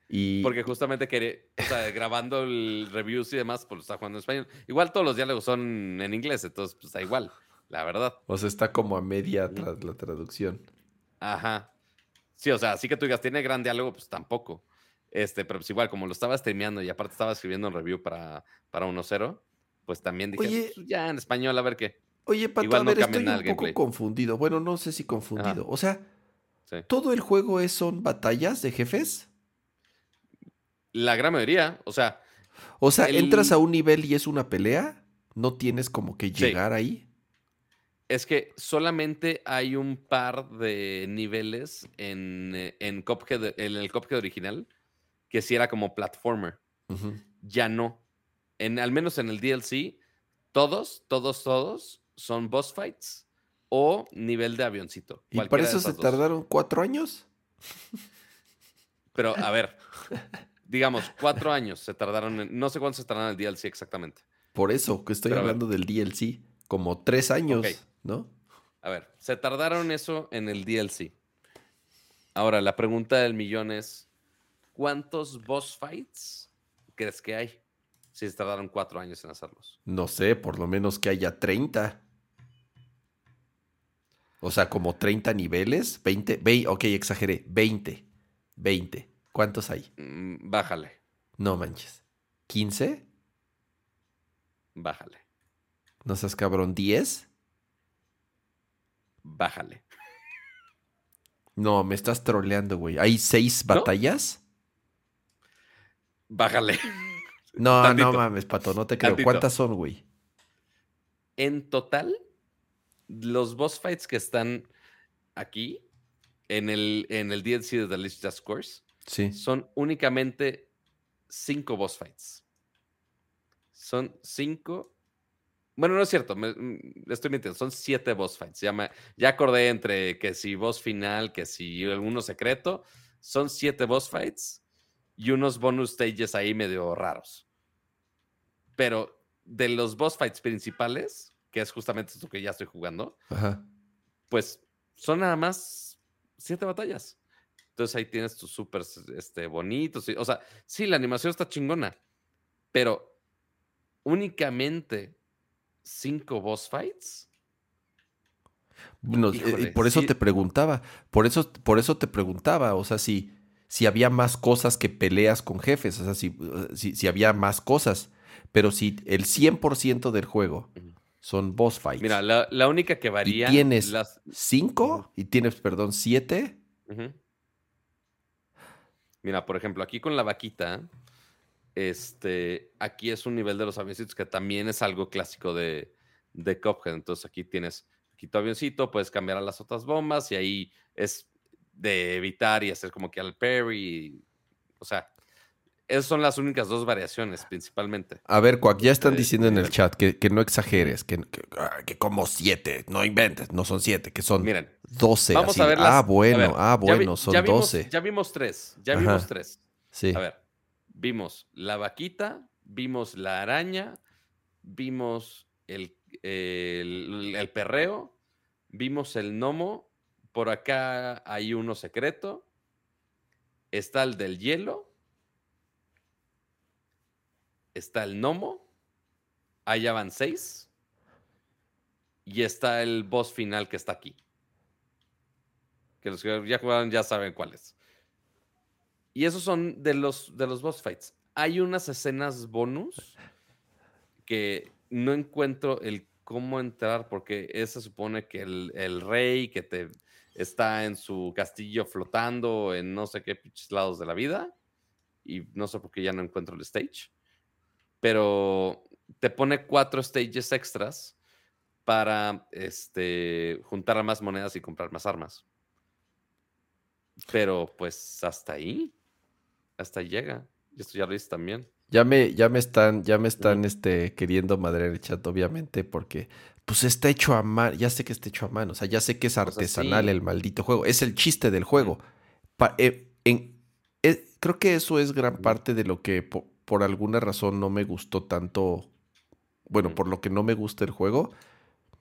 Y... 0.09 0.40
Porque 0.43 0.62
justamente 0.62 1.09
quería, 1.09 1.35
o 1.59 1.62
sea, 1.62 1.90
grabando 1.90 2.44
el 2.44 2.89
reviews 2.93 3.32
y 3.32 3.36
demás, 3.36 3.66
pues 3.66 3.78
lo 3.78 3.82
está 3.82 3.97
jugando 3.97 4.19
en 4.19 4.20
español. 4.20 4.47
Igual 4.69 4.93
todos 4.93 5.05
los 5.05 5.16
diálogos 5.16 5.43
son 5.43 6.01
en 6.01 6.15
inglés, 6.15 6.44
entonces 6.44 6.77
pues 6.81 6.93
da 6.93 7.03
igual, 7.03 7.32
la 7.69 7.82
verdad. 7.82 8.15
O 8.27 8.39
sea, 8.39 8.47
está 8.47 8.70
como 8.70 8.97
a 8.97 9.03
media 9.03 9.51
la 9.53 9.94
traducción. 9.94 10.61
Ajá. 11.20 11.72
Sí, 12.36 12.51
o 12.51 12.59
sea, 12.59 12.72
así 12.72 12.88
que 12.88 12.97
tú 12.97 13.06
digas, 13.06 13.20
tiene 13.20 13.43
gran 13.43 13.62
diálogo, 13.62 13.93
pues 13.93 14.09
tampoco. 14.09 14.64
Este, 15.10 15.44
pero 15.44 15.59
pues 15.60 15.70
igual, 15.70 15.88
como 15.88 16.06
lo 16.06 16.12
estaba 16.12 16.36
streameando 16.36 16.82
y 16.82 16.90
aparte 16.90 17.12
estaba 17.12 17.32
escribiendo 17.32 17.68
un 17.68 17.74
review 17.74 18.02
para, 18.02 18.44
para 18.70 18.86
1.0, 18.86 19.40
pues 19.86 20.02
también 20.02 20.30
dije, 20.30 20.72
pues, 20.74 20.86
ya 20.86 21.09
en 21.09 21.16
español, 21.16 21.56
a 21.56 21.62
ver 21.62 21.76
qué. 21.76 22.01
Oye, 22.24 22.48
Pato, 22.48 22.66
igual 22.66 22.82
a 22.82 22.84
ver, 22.84 22.98
estoy 22.98 23.26
un 23.26 23.56
poco 23.56 23.72
confundido. 23.72 24.36
Bueno, 24.36 24.60
no 24.60 24.76
sé 24.76 24.93
si 24.93 25.05
confundido. 25.05 25.66
O 25.68 25.76
sea, 25.76 26.01
¿todo 26.88 27.12
el 27.12 27.20
juego 27.20 27.60
es, 27.60 27.72
son 27.72 28.02
batallas 28.02 28.62
de 28.62 28.72
jefes? 28.72 29.30
La 30.93 31.16
gran 31.16 31.32
mayoría, 31.32 31.80
o 31.84 31.93
sea... 31.93 32.22
O 32.80 32.90
sea, 32.90 33.09
entras 33.09 33.52
a 33.52 33.59
un 33.59 33.70
nivel 33.70 34.05
y 34.06 34.14
es 34.14 34.26
una 34.26 34.48
pelea, 34.48 35.05
no 35.34 35.55
tienes 35.55 35.90
como 35.90 36.16
que 36.16 36.32
llegar 36.32 36.72
ahí 36.72 37.06
es 38.09 38.27
que 38.27 38.53
solamente 38.57 39.43
hay 39.45 39.77
un 39.77 39.97
par 39.97 40.49
de 40.51 41.07
niveles 41.09 41.89
en, 41.97 42.53
eh, 42.55 42.77
en, 42.81 43.05
en 43.09 43.77
el 43.77 43.93
Cuphead 43.93 44.19
original 44.19 44.69
que 45.28 45.43
sí 45.43 45.55
era 45.55 45.69
como 45.69 45.95
platformer. 45.95 46.59
Ya 47.43 47.69
no. 47.69 48.01
En, 48.59 48.78
al 48.78 48.93
menos 48.93 49.19
en 49.19 49.28
el 49.28 49.41
DLC, 49.41 49.99
todos, 50.53 51.05
todos, 51.09 51.43
todos 51.43 52.03
son 52.16 52.49
boss 52.49 52.73
fights 52.73 53.27
o 53.69 54.07
nivel 54.12 54.57
de 54.57 54.65
avioncito. 54.65 55.24
¿Y 55.31 55.41
para 55.43 55.65
eso 55.65 55.81
se 55.81 55.93
tardaron 55.95 56.45
cuatro 56.45 56.83
años? 56.83 57.27
Pero, 59.12 59.37
a 59.37 59.51
ver, 59.51 59.77
digamos, 60.65 61.11
cuatro 61.20 61.53
años 61.53 61.81
se 61.81 61.95
tardaron, 61.95 62.49
no 62.59 62.70
sé 62.70 62.78
cuánto 62.78 62.99
se 62.99 63.05
tardaron 63.05 63.35
en 63.35 63.41
el 63.41 63.55
DLC 63.55 63.65
exactamente. 63.65 64.23
Por 64.53 64.73
eso 64.73 65.05
que 65.05 65.12
estoy 65.12 65.33
hablando 65.33 65.66
del 65.66 65.85
DLC, 65.85 66.41
como 66.69 67.03
tres 67.03 67.31
años. 67.31 67.66
¿No? 68.07 68.31
A 68.81 68.91
ver, 68.91 69.09
se 69.19 69.37
tardaron 69.37 69.91
eso 69.91 70.28
en 70.31 70.49
el 70.49 70.65
DLC. 70.65 71.12
Ahora, 72.35 72.61
la 72.61 72.77
pregunta 72.77 73.16
del 73.16 73.35
millón 73.35 73.73
es, 73.73 74.09
¿cuántos 74.73 75.45
boss 75.45 75.77
fights 75.77 76.51
crees 76.95 77.20
que 77.20 77.35
hay? 77.35 77.61
Si 78.12 78.28
se 78.31 78.37
tardaron 78.37 78.69
cuatro 78.69 79.01
años 79.01 79.23
en 79.24 79.31
hacerlos. 79.31 79.81
No 79.85 80.09
sé, 80.09 80.37
por 80.37 80.59
lo 80.59 80.66
menos 80.66 80.99
que 80.99 81.09
haya 81.09 81.39
30. 81.39 82.03
O 84.41 84.51
sea, 84.51 84.70
como 84.70 84.95
30 84.95 85.35
niveles, 85.35 86.01
20, 86.03 86.39
20 86.39 86.69
ok, 86.69 86.85
exageré, 86.85 87.45
20, 87.49 88.07
20. 88.57 89.11
¿Cuántos 89.33 89.70
hay? 89.70 89.93
Mm, 89.97 90.49
bájale. 90.49 91.01
No 91.37 91.57
manches. 91.57 92.03
¿15? 92.49 93.05
Bájale. 94.74 95.19
¿No 96.05 96.16
seas 96.16 96.37
cabrón? 96.37 96.74
¿10? 96.74 97.27
Bájale. 99.27 99.82
No, 101.55 101.82
me 101.85 101.94
estás 101.94 102.23
troleando, 102.23 102.77
güey. 102.77 102.98
¿Hay 102.98 103.19
seis 103.19 103.65
batallas? 103.65 104.43
Bájale. 106.28 106.78
No, 107.59 107.94
no 107.94 108.12
mames, 108.12 108.44
pato, 108.44 108.74
no 108.74 108.86
te 108.86 108.98
creo. 108.98 109.16
¿Cuántas 109.24 109.55
son, 109.55 109.77
güey? 109.77 110.05
En 111.39 111.70
total, 111.70 112.15
los 113.09 113.57
boss 113.57 113.81
fights 113.81 114.07
que 114.07 114.16
están 114.16 114.69
aquí, 115.35 115.81
en 116.48 116.69
el, 116.69 117.07
en 117.09 117.32
el 117.32 117.43
DLC 117.43 117.78
de 117.78 117.89
The 117.89 117.97
List 117.97 118.23
Just 118.23 118.40
Course, 118.40 118.82
sí. 119.07 119.32
son 119.32 119.70
únicamente 119.74 120.70
cinco 121.31 121.78
boss 121.78 121.97
fights. 121.97 122.44
Son 123.73 124.15
cinco 124.23 124.95
bueno, 125.77 125.94
no 125.94 126.03
es 126.03 126.09
cierto, 126.09 126.35
me, 126.35 126.53
mm, 126.53 127.11
estoy 127.11 127.31
mintiendo. 127.31 127.57
Son 127.57 127.70
siete 127.70 128.15
boss 128.15 128.39
fights. 128.39 128.61
Ya, 128.61 128.90
ya 129.16 129.28
acordé 129.28 129.69
entre 129.69 130.19
que 130.19 130.32
si 130.32 130.55
boss 130.55 130.81
final, 130.81 131.32
que 131.32 131.44
si 131.44 131.85
alguno 131.85 132.23
secreto. 132.23 132.82
Son 133.20 133.51
siete 133.51 133.85
boss 133.85 134.09
fights 134.09 134.65
y 135.16 135.31
unos 135.31 135.59
bonus 135.59 135.93
stages 135.93 136.35
ahí 136.35 136.55
medio 136.55 136.94
raros. 136.94 137.47
Pero 138.74 139.23
de 139.44 139.69
los 139.69 139.97
boss 139.97 140.16
fights 140.16 140.40
principales, 140.40 141.36
que 141.51 141.61
es 141.61 141.70
justamente 141.73 142.12
esto 142.15 142.28
que 142.28 142.40
ya 142.40 142.51
estoy 142.51 142.66
jugando, 142.66 143.19
pues 144.28 144.61
son 144.94 145.20
nada 145.20 145.36
más 145.36 145.98
siete 146.39 146.65
batallas. 146.65 147.19
Entonces 147.70 147.97
ahí 147.97 148.07
tienes 148.07 148.36
tus 148.36 148.51
súper 148.51 148.82
este, 149.15 149.47
bonitos. 149.47 150.09
O 150.16 150.24
sea, 150.24 150.40
sí, 150.65 150.86
la 150.86 150.97
animación 150.97 151.31
está 151.31 151.48
chingona, 151.48 151.98
pero 152.73 153.20
únicamente 154.05 155.19
cinco 155.86 156.40
boss 156.40 156.68
fights. 156.68 157.30
Eh, 159.02 159.72
por 159.74 159.86
eso 159.86 160.02
te 160.02 160.14
preguntaba, 160.14 160.82
por 161.10 161.26
eso, 161.26 161.50
por 161.50 161.78
eso 161.78 161.96
te 161.96 162.06
preguntaba, 162.06 162.74
o 162.74 162.84
sea, 162.84 162.98
si, 162.98 163.32
si 163.68 163.86
había 163.86 164.10
más 164.10 164.36
cosas 164.36 164.76
que 164.76 164.88
peleas 164.88 165.42
con 165.42 165.60
jefes, 165.60 166.00
o 166.00 166.04
sea, 166.04 166.14
si, 166.14 166.36
si, 166.74 167.06
había 167.06 167.32
más 167.32 167.60
cosas, 167.60 168.10
pero 168.52 168.72
si 168.72 168.96
el 169.06 169.24
100% 169.24 170.10
del 170.10 170.24
juego 170.24 170.70
son 171.20 171.56
boss 171.56 171.78
fights. 171.78 172.02
Mira, 172.02 172.20
la, 172.20 172.68
única 172.68 172.98
que 172.98 173.10
varía. 173.10 173.48
Y 173.48 173.52
tienes 173.52 173.90
las... 173.90 174.20
cinco 174.30 175.12
y 175.16 175.24
tienes, 175.24 175.54
perdón, 175.56 175.92
siete. 175.92 176.58
Mira, 179.22 179.46
por 179.46 179.56
ejemplo, 179.56 179.82
aquí 179.82 180.00
con 180.00 180.16
la 180.16 180.22
vaquita, 180.22 180.88
este, 181.77 182.73
aquí 182.78 183.11
es 183.11 183.27
un 183.27 183.36
nivel 183.36 183.59
de 183.59 183.66
los 183.66 183.78
avioncitos 183.78 184.15
que 184.15 184.24
también 184.24 184.66
es 184.66 184.81
algo 184.82 185.11
clásico 185.11 185.55
de, 185.55 185.94
de 186.32 186.59
Cuphead. 186.59 186.94
Entonces 186.94 187.27
aquí 187.27 187.44
tienes 187.44 187.86
aquí 188.15 188.27
tu 188.27 188.39
avioncito, 188.39 188.90
puedes 188.90 189.11
cambiar 189.11 189.39
a 189.39 189.43
las 189.43 189.61
otras 189.61 189.85
bombas 189.85 190.32
y 190.32 190.36
ahí 190.36 190.73
es 190.94 191.31
de 191.74 192.16
evitar 192.16 192.65
y 192.65 192.70
hacer 192.70 192.90
como 192.90 193.11
que 193.11 193.20
al 193.20 193.36
parry. 193.36 194.24
O 194.78 194.86
sea, 194.86 195.07
esas 195.86 196.07
son 196.07 196.23
las 196.23 196.39
únicas 196.39 196.69
dos 196.69 196.86
variaciones 196.86 197.44
principalmente. 197.44 198.23
A 198.24 198.40
ver, 198.40 198.59
Cuac, 198.59 198.81
ya 198.81 198.90
están 198.90 199.15
diciendo 199.15 199.47
en 199.47 199.59
el 199.59 199.69
chat 199.69 199.94
que, 199.94 200.31
no 200.31 200.40
exageres, 200.40 201.05
que, 201.05 201.20
ah, 201.59 201.82
que, 201.85 201.98
como 201.98 202.27
siete, 202.27 202.86
no 202.89 203.05
inventes, 203.05 203.53
no 203.53 203.66
son 203.66 203.82
siete, 203.82 204.15
que 204.15 204.23
son 204.23 204.43
Miren, 204.43 204.70
doce. 204.82 205.35
Vamos 205.35 205.61
a 205.61 205.66
ver 205.66 205.77
Ah, 205.78 206.03
bueno, 206.03 206.55
ah, 206.57 206.78
bueno, 206.81 207.19
son 207.19 207.44
doce. 207.44 207.86
Ya 207.93 208.01
vimos 208.01 208.32
tres, 208.32 208.78
ya 208.82 208.97
vimos 208.97 209.27
tres. 209.27 209.61
Sí. 209.90 210.15
A 210.16 210.20
ver, 210.20 210.45
Vimos 210.98 211.47
la 211.52 211.77
vaquita, 211.77 212.48
vimos 212.64 213.18
la 213.18 213.43
araña, 213.43 214.01
vimos 214.62 215.47
el, 215.66 215.94
el, 216.23 217.51
perreo, 217.51 218.16
vimos 218.68 219.14
el 219.16 219.35
gnomo, 219.35 219.90
por 220.32 220.48
acá 220.48 221.23
hay 221.27 221.52
uno 221.52 221.74
secreto, 221.74 222.48
está 223.70 224.05
el 224.05 224.16
del 224.16 224.39
hielo, 224.39 224.90
está 227.74 228.02
el 228.02 228.18
gnomo, 228.18 228.66
allá 229.66 229.93
van 229.93 230.10
seis, 230.10 230.70
y 232.24 232.43
está 232.43 232.82
el 232.82 233.05
boss 233.05 233.35
final 233.35 233.68
que 233.68 233.77
está 233.77 233.93
aquí. 233.93 234.16
Que 236.01 236.09
los 236.10 236.23
que 236.23 236.48
ya 236.48 236.59
jugaron 236.59 236.90
ya 236.90 237.02
saben 237.02 237.35
cuál 237.35 237.52
es. 237.52 237.76
Y 239.16 239.24
esos 239.24 239.43
son 239.43 239.82
de 239.82 239.94
los, 239.94 240.36
de 240.36 240.47
los 240.47 240.60
boss 240.60 240.82
fights. 240.82 241.14
Hay 241.34 241.59
unas 241.59 241.88
escenas 241.88 242.51
bonus 242.51 243.16
que 244.26 244.70
no 244.90 245.14
encuentro 245.14 245.80
el 245.80 246.06
cómo 246.22 246.60
entrar 246.60 247.09
porque 247.09 247.51
se 247.66 247.80
supone 247.80 248.28
que 248.28 248.43
el, 248.43 249.01
rey 249.01 249.48
que 249.48 249.62
te 249.62 249.88
está 250.34 250.84
en 250.84 250.97
su 250.97 251.32
castillo 251.34 251.86
flotando 251.86 252.74
en 252.74 252.93
no 252.93 253.06
sé 253.06 253.22
qué 253.22 253.40
lados 253.70 253.98
de 253.98 254.05
la 254.05 254.12
vida 254.12 254.55
y 255.24 255.44
no 255.55 255.66
sé 255.66 255.80
por 255.80 255.90
qué 255.90 256.02
ya 256.02 256.12
no 256.12 256.20
encuentro 256.20 256.55
el 256.55 256.60
stage. 256.60 257.10
Pero 258.01 258.84
te 259.18 259.30
pone 259.30 259.64
cuatro 259.64 260.02
stages 260.02 260.52
extras 260.52 261.16
para 261.86 262.47
este, 262.52 263.62
juntar 263.64 264.05
más 264.05 264.20
monedas 264.20 264.56
y 264.56 264.60
comprar 264.60 264.93
más 264.93 265.06
armas. 265.06 265.47
Pero 267.32 267.74
pues 267.78 268.22
hasta 268.22 268.52
ahí 268.52 268.93
hasta 269.78 270.03
llega. 270.03 270.47
Y 270.77 270.81
esto 270.81 270.98
ya 270.98 271.07
lo 271.07 271.15
hice 271.15 271.28
también. 271.28 271.69
Ya 271.89 272.05
me, 272.05 272.35
ya 272.35 272.48
me 272.48 272.59
están, 272.59 273.05
ya 273.05 273.19
me 273.19 273.28
están 273.28 273.65
este, 273.65 274.15
queriendo 274.15 274.59
madre 274.59 274.86
en 274.86 274.93
el 274.93 275.01
chat, 275.01 275.24
obviamente, 275.27 275.85
porque 275.85 276.28
pues 276.65 276.82
está 276.85 277.09
hecho 277.09 277.35
a 277.35 277.43
mano. 277.43 277.77
Ya 277.77 277.90
sé 277.90 278.05
que 278.05 278.12
está 278.12 278.28
hecho 278.28 278.47
a 278.47 278.48
mano. 278.48 278.73
O 278.73 278.74
sea, 278.74 278.89
ya 278.89 279.01
sé 279.01 279.19
que 279.19 279.28
es 279.28 279.39
artesanal 279.39 280.09
el 280.09 280.20
maldito 280.20 280.65
juego. 280.65 280.85
Es 280.85 281.01
el 281.03 281.15
chiste 281.15 281.51
del 281.51 281.65
juego. 281.65 281.98
Eh, 282.78 283.12
eh, 283.24 284.28
creo 284.40 284.59
que 284.59 284.74
eso 284.74 284.98
es 284.98 285.12
gran 285.12 285.39
parte 285.39 285.74
de 285.74 285.85
lo 285.85 286.03
que 286.03 286.23
por, 286.23 286.82
alguna 286.82 287.20
razón 287.20 287.61
no 287.61 287.70
me 287.70 287.85
gustó 287.85 288.24
tanto. 288.24 288.90
Bueno, 289.69 289.94
por 289.94 290.09
lo 290.09 290.20
que 290.20 290.31
no 290.31 290.43
me 290.43 290.55
gusta 290.55 290.85
el 290.85 290.90
juego. 290.90 291.31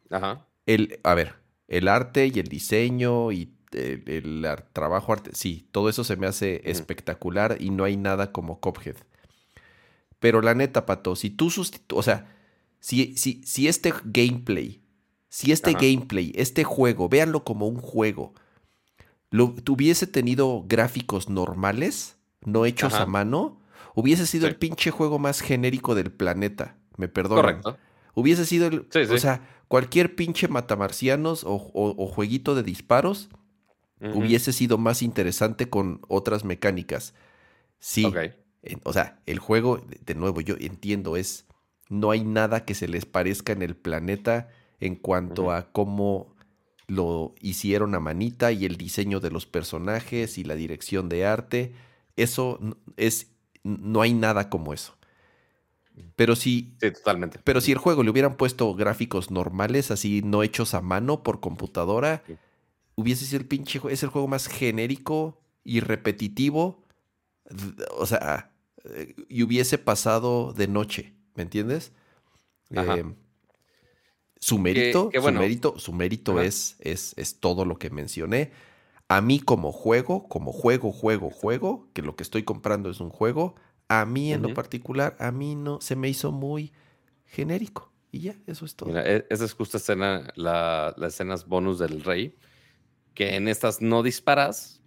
Ajá. 0.09 0.47
El, 0.65 0.99
a 1.03 1.13
ver, 1.13 1.35
el 1.67 1.87
arte 1.87 2.27
y 2.33 2.39
el 2.39 2.47
diseño 2.47 3.31
y 3.31 3.54
el, 3.75 4.47
trabajo 4.73 5.13
arte, 5.13 5.31
sí, 5.33 5.67
todo 5.71 5.89
eso 5.89 6.03
se 6.03 6.15
me 6.15 6.27
hace 6.27 6.61
espectacular 6.65 7.57
y 7.59 7.69
no 7.69 7.83
hay 7.83 7.97
nada 7.97 8.31
como 8.31 8.59
Cophead. 8.59 8.95
Pero 10.19 10.41
la 10.41 10.55
neta, 10.55 10.85
Pato, 10.85 11.15
si 11.15 11.29
tú 11.29 11.49
sustituyes, 11.49 11.99
o 11.99 12.03
sea, 12.03 12.35
si, 12.79 13.15
si, 13.17 13.41
si 13.43 13.67
este 13.67 13.93
gameplay, 14.03 14.81
si 15.29 15.51
este 15.51 15.73
gameplay, 15.73 16.31
este 16.35 16.63
juego, 16.63 17.09
véanlo 17.09 17.43
como 17.43 17.67
un 17.67 17.77
juego, 17.77 18.33
lo, 19.29 19.53
tuviese 19.53 20.07
tenido 20.07 20.63
gráficos 20.67 21.29
normales, 21.29 22.17
no 22.45 22.65
hechos 22.65 22.93
a 22.93 23.05
mano, 23.05 23.59
hubiese 23.95 24.25
sido 24.25 24.47
el 24.47 24.55
pinche 24.55 24.91
juego 24.91 25.19
más 25.19 25.41
genérico 25.41 25.95
del 25.95 26.11
planeta. 26.11 26.77
Me 26.97 27.07
perdonan. 27.07 27.61
Correcto. 27.61 27.77
Hubiese 28.13 28.45
sido 28.45 28.67
el. 28.67 28.87
O 29.11 29.17
sea, 29.17 29.41
cualquier 29.67 30.15
pinche 30.15 30.47
matamarcianos 30.47 31.43
o, 31.45 32.07
jueguito 32.07 32.55
de 32.55 32.63
disparos 32.63 33.29
hubiese 34.01 34.53
sido 34.53 34.77
más 34.77 35.01
interesante 35.01 35.69
con 35.69 36.01
otras 36.07 36.43
mecánicas. 36.43 37.13
Sí. 37.79 38.11
O 38.83 38.93
sea, 38.93 39.19
el 39.25 39.39
juego, 39.39 39.81
de 40.05 40.15
nuevo, 40.15 40.41
yo 40.41 40.55
entiendo, 40.59 41.17
es. 41.17 41.45
No 41.87 42.09
hay 42.09 42.23
nada 42.23 42.65
que 42.65 42.73
se 42.73 42.87
les 42.87 43.05
parezca 43.05 43.53
en 43.53 43.61
el 43.61 43.75
planeta 43.75 44.49
en 44.79 44.95
cuanto 44.95 45.51
a 45.51 45.71
cómo 45.71 46.35
lo 46.87 47.35
hicieron 47.41 47.93
a 47.93 47.99
manita 47.99 48.51
y 48.51 48.65
el 48.65 48.77
diseño 48.77 49.19
de 49.19 49.29
los 49.29 49.45
personajes 49.45 50.39
y 50.39 50.43
la 50.43 50.55
dirección 50.55 51.09
de 51.09 51.25
arte. 51.25 51.73
Eso 52.15 52.59
es. 52.97 53.31
No 53.63 54.01
hay 54.01 54.13
nada 54.13 54.49
como 54.49 54.73
eso. 54.73 54.97
Pero 56.15 56.35
si. 56.35 56.75
Sí, 56.81 56.91
totalmente. 56.91 57.39
Pero 57.43 57.61
si 57.61 57.71
el 57.71 57.77
juego 57.77 58.03
le 58.03 58.09
hubieran 58.09 58.35
puesto 58.35 58.73
gráficos 58.73 59.31
normales, 59.31 59.91
así 59.91 60.21
no 60.23 60.43
hechos 60.43 60.73
a 60.73 60.81
mano 60.81 61.23
por 61.23 61.39
computadora, 61.39 62.23
hubiese 62.95 63.25
sido 63.25 63.41
el 63.41 63.47
pinche 63.47 63.79
es 63.89 64.03
el 64.03 64.09
juego 64.09 64.27
más 64.27 64.47
genérico 64.47 65.41
y 65.63 65.79
repetitivo. 65.79 66.83
O 67.97 68.05
sea, 68.05 68.51
y 69.29 69.43
hubiese 69.43 69.77
pasado 69.77 70.53
de 70.53 70.67
noche, 70.67 71.13
¿me 71.35 71.43
entiendes? 71.43 71.91
Eh, 72.71 73.03
su 74.39 74.57
mérito, 74.57 75.11
su 75.13 75.31
mérito, 75.31 75.79
su 75.79 75.93
mérito 75.93 76.41
es, 76.41 76.75
es, 76.79 77.13
es 77.17 77.39
todo 77.39 77.65
lo 77.65 77.77
que 77.77 77.89
mencioné. 77.89 78.51
A 79.07 79.21
mí 79.21 79.39
como 79.39 79.71
juego, 79.71 80.27
como 80.27 80.51
juego, 80.51 80.91
juego, 80.91 81.29
juego, 81.29 81.89
que 81.93 82.01
lo 82.01 82.15
que 82.15 82.23
estoy 82.23 82.43
comprando 82.43 82.89
es 82.89 82.99
un 82.99 83.09
juego, 83.09 83.55
a 83.87 84.05
mí 84.05 84.33
en 84.33 84.41
lo 84.41 84.53
particular, 84.53 85.15
a 85.19 85.31
mí 85.31 85.55
no, 85.55 85.79
se 85.79 85.95
me 85.95 86.09
hizo 86.09 86.31
muy 86.31 86.73
genérico. 87.25 87.91
Y 88.11 88.21
ya, 88.21 88.35
eso 88.47 88.65
es 88.65 88.75
todo. 88.75 88.89
Mira, 88.89 89.03
e, 89.05 89.25
esa 89.29 89.45
es 89.45 89.53
justo 89.53 89.77
escena, 89.77 90.31
la, 90.35 90.93
las 90.97 91.13
escenas 91.13 91.45
bonus 91.45 91.79
del 91.79 92.03
rey, 92.03 92.35
que 93.15 93.35
en 93.35 93.47
estas 93.47 93.81
no 93.81 94.03
disparas 94.03 94.81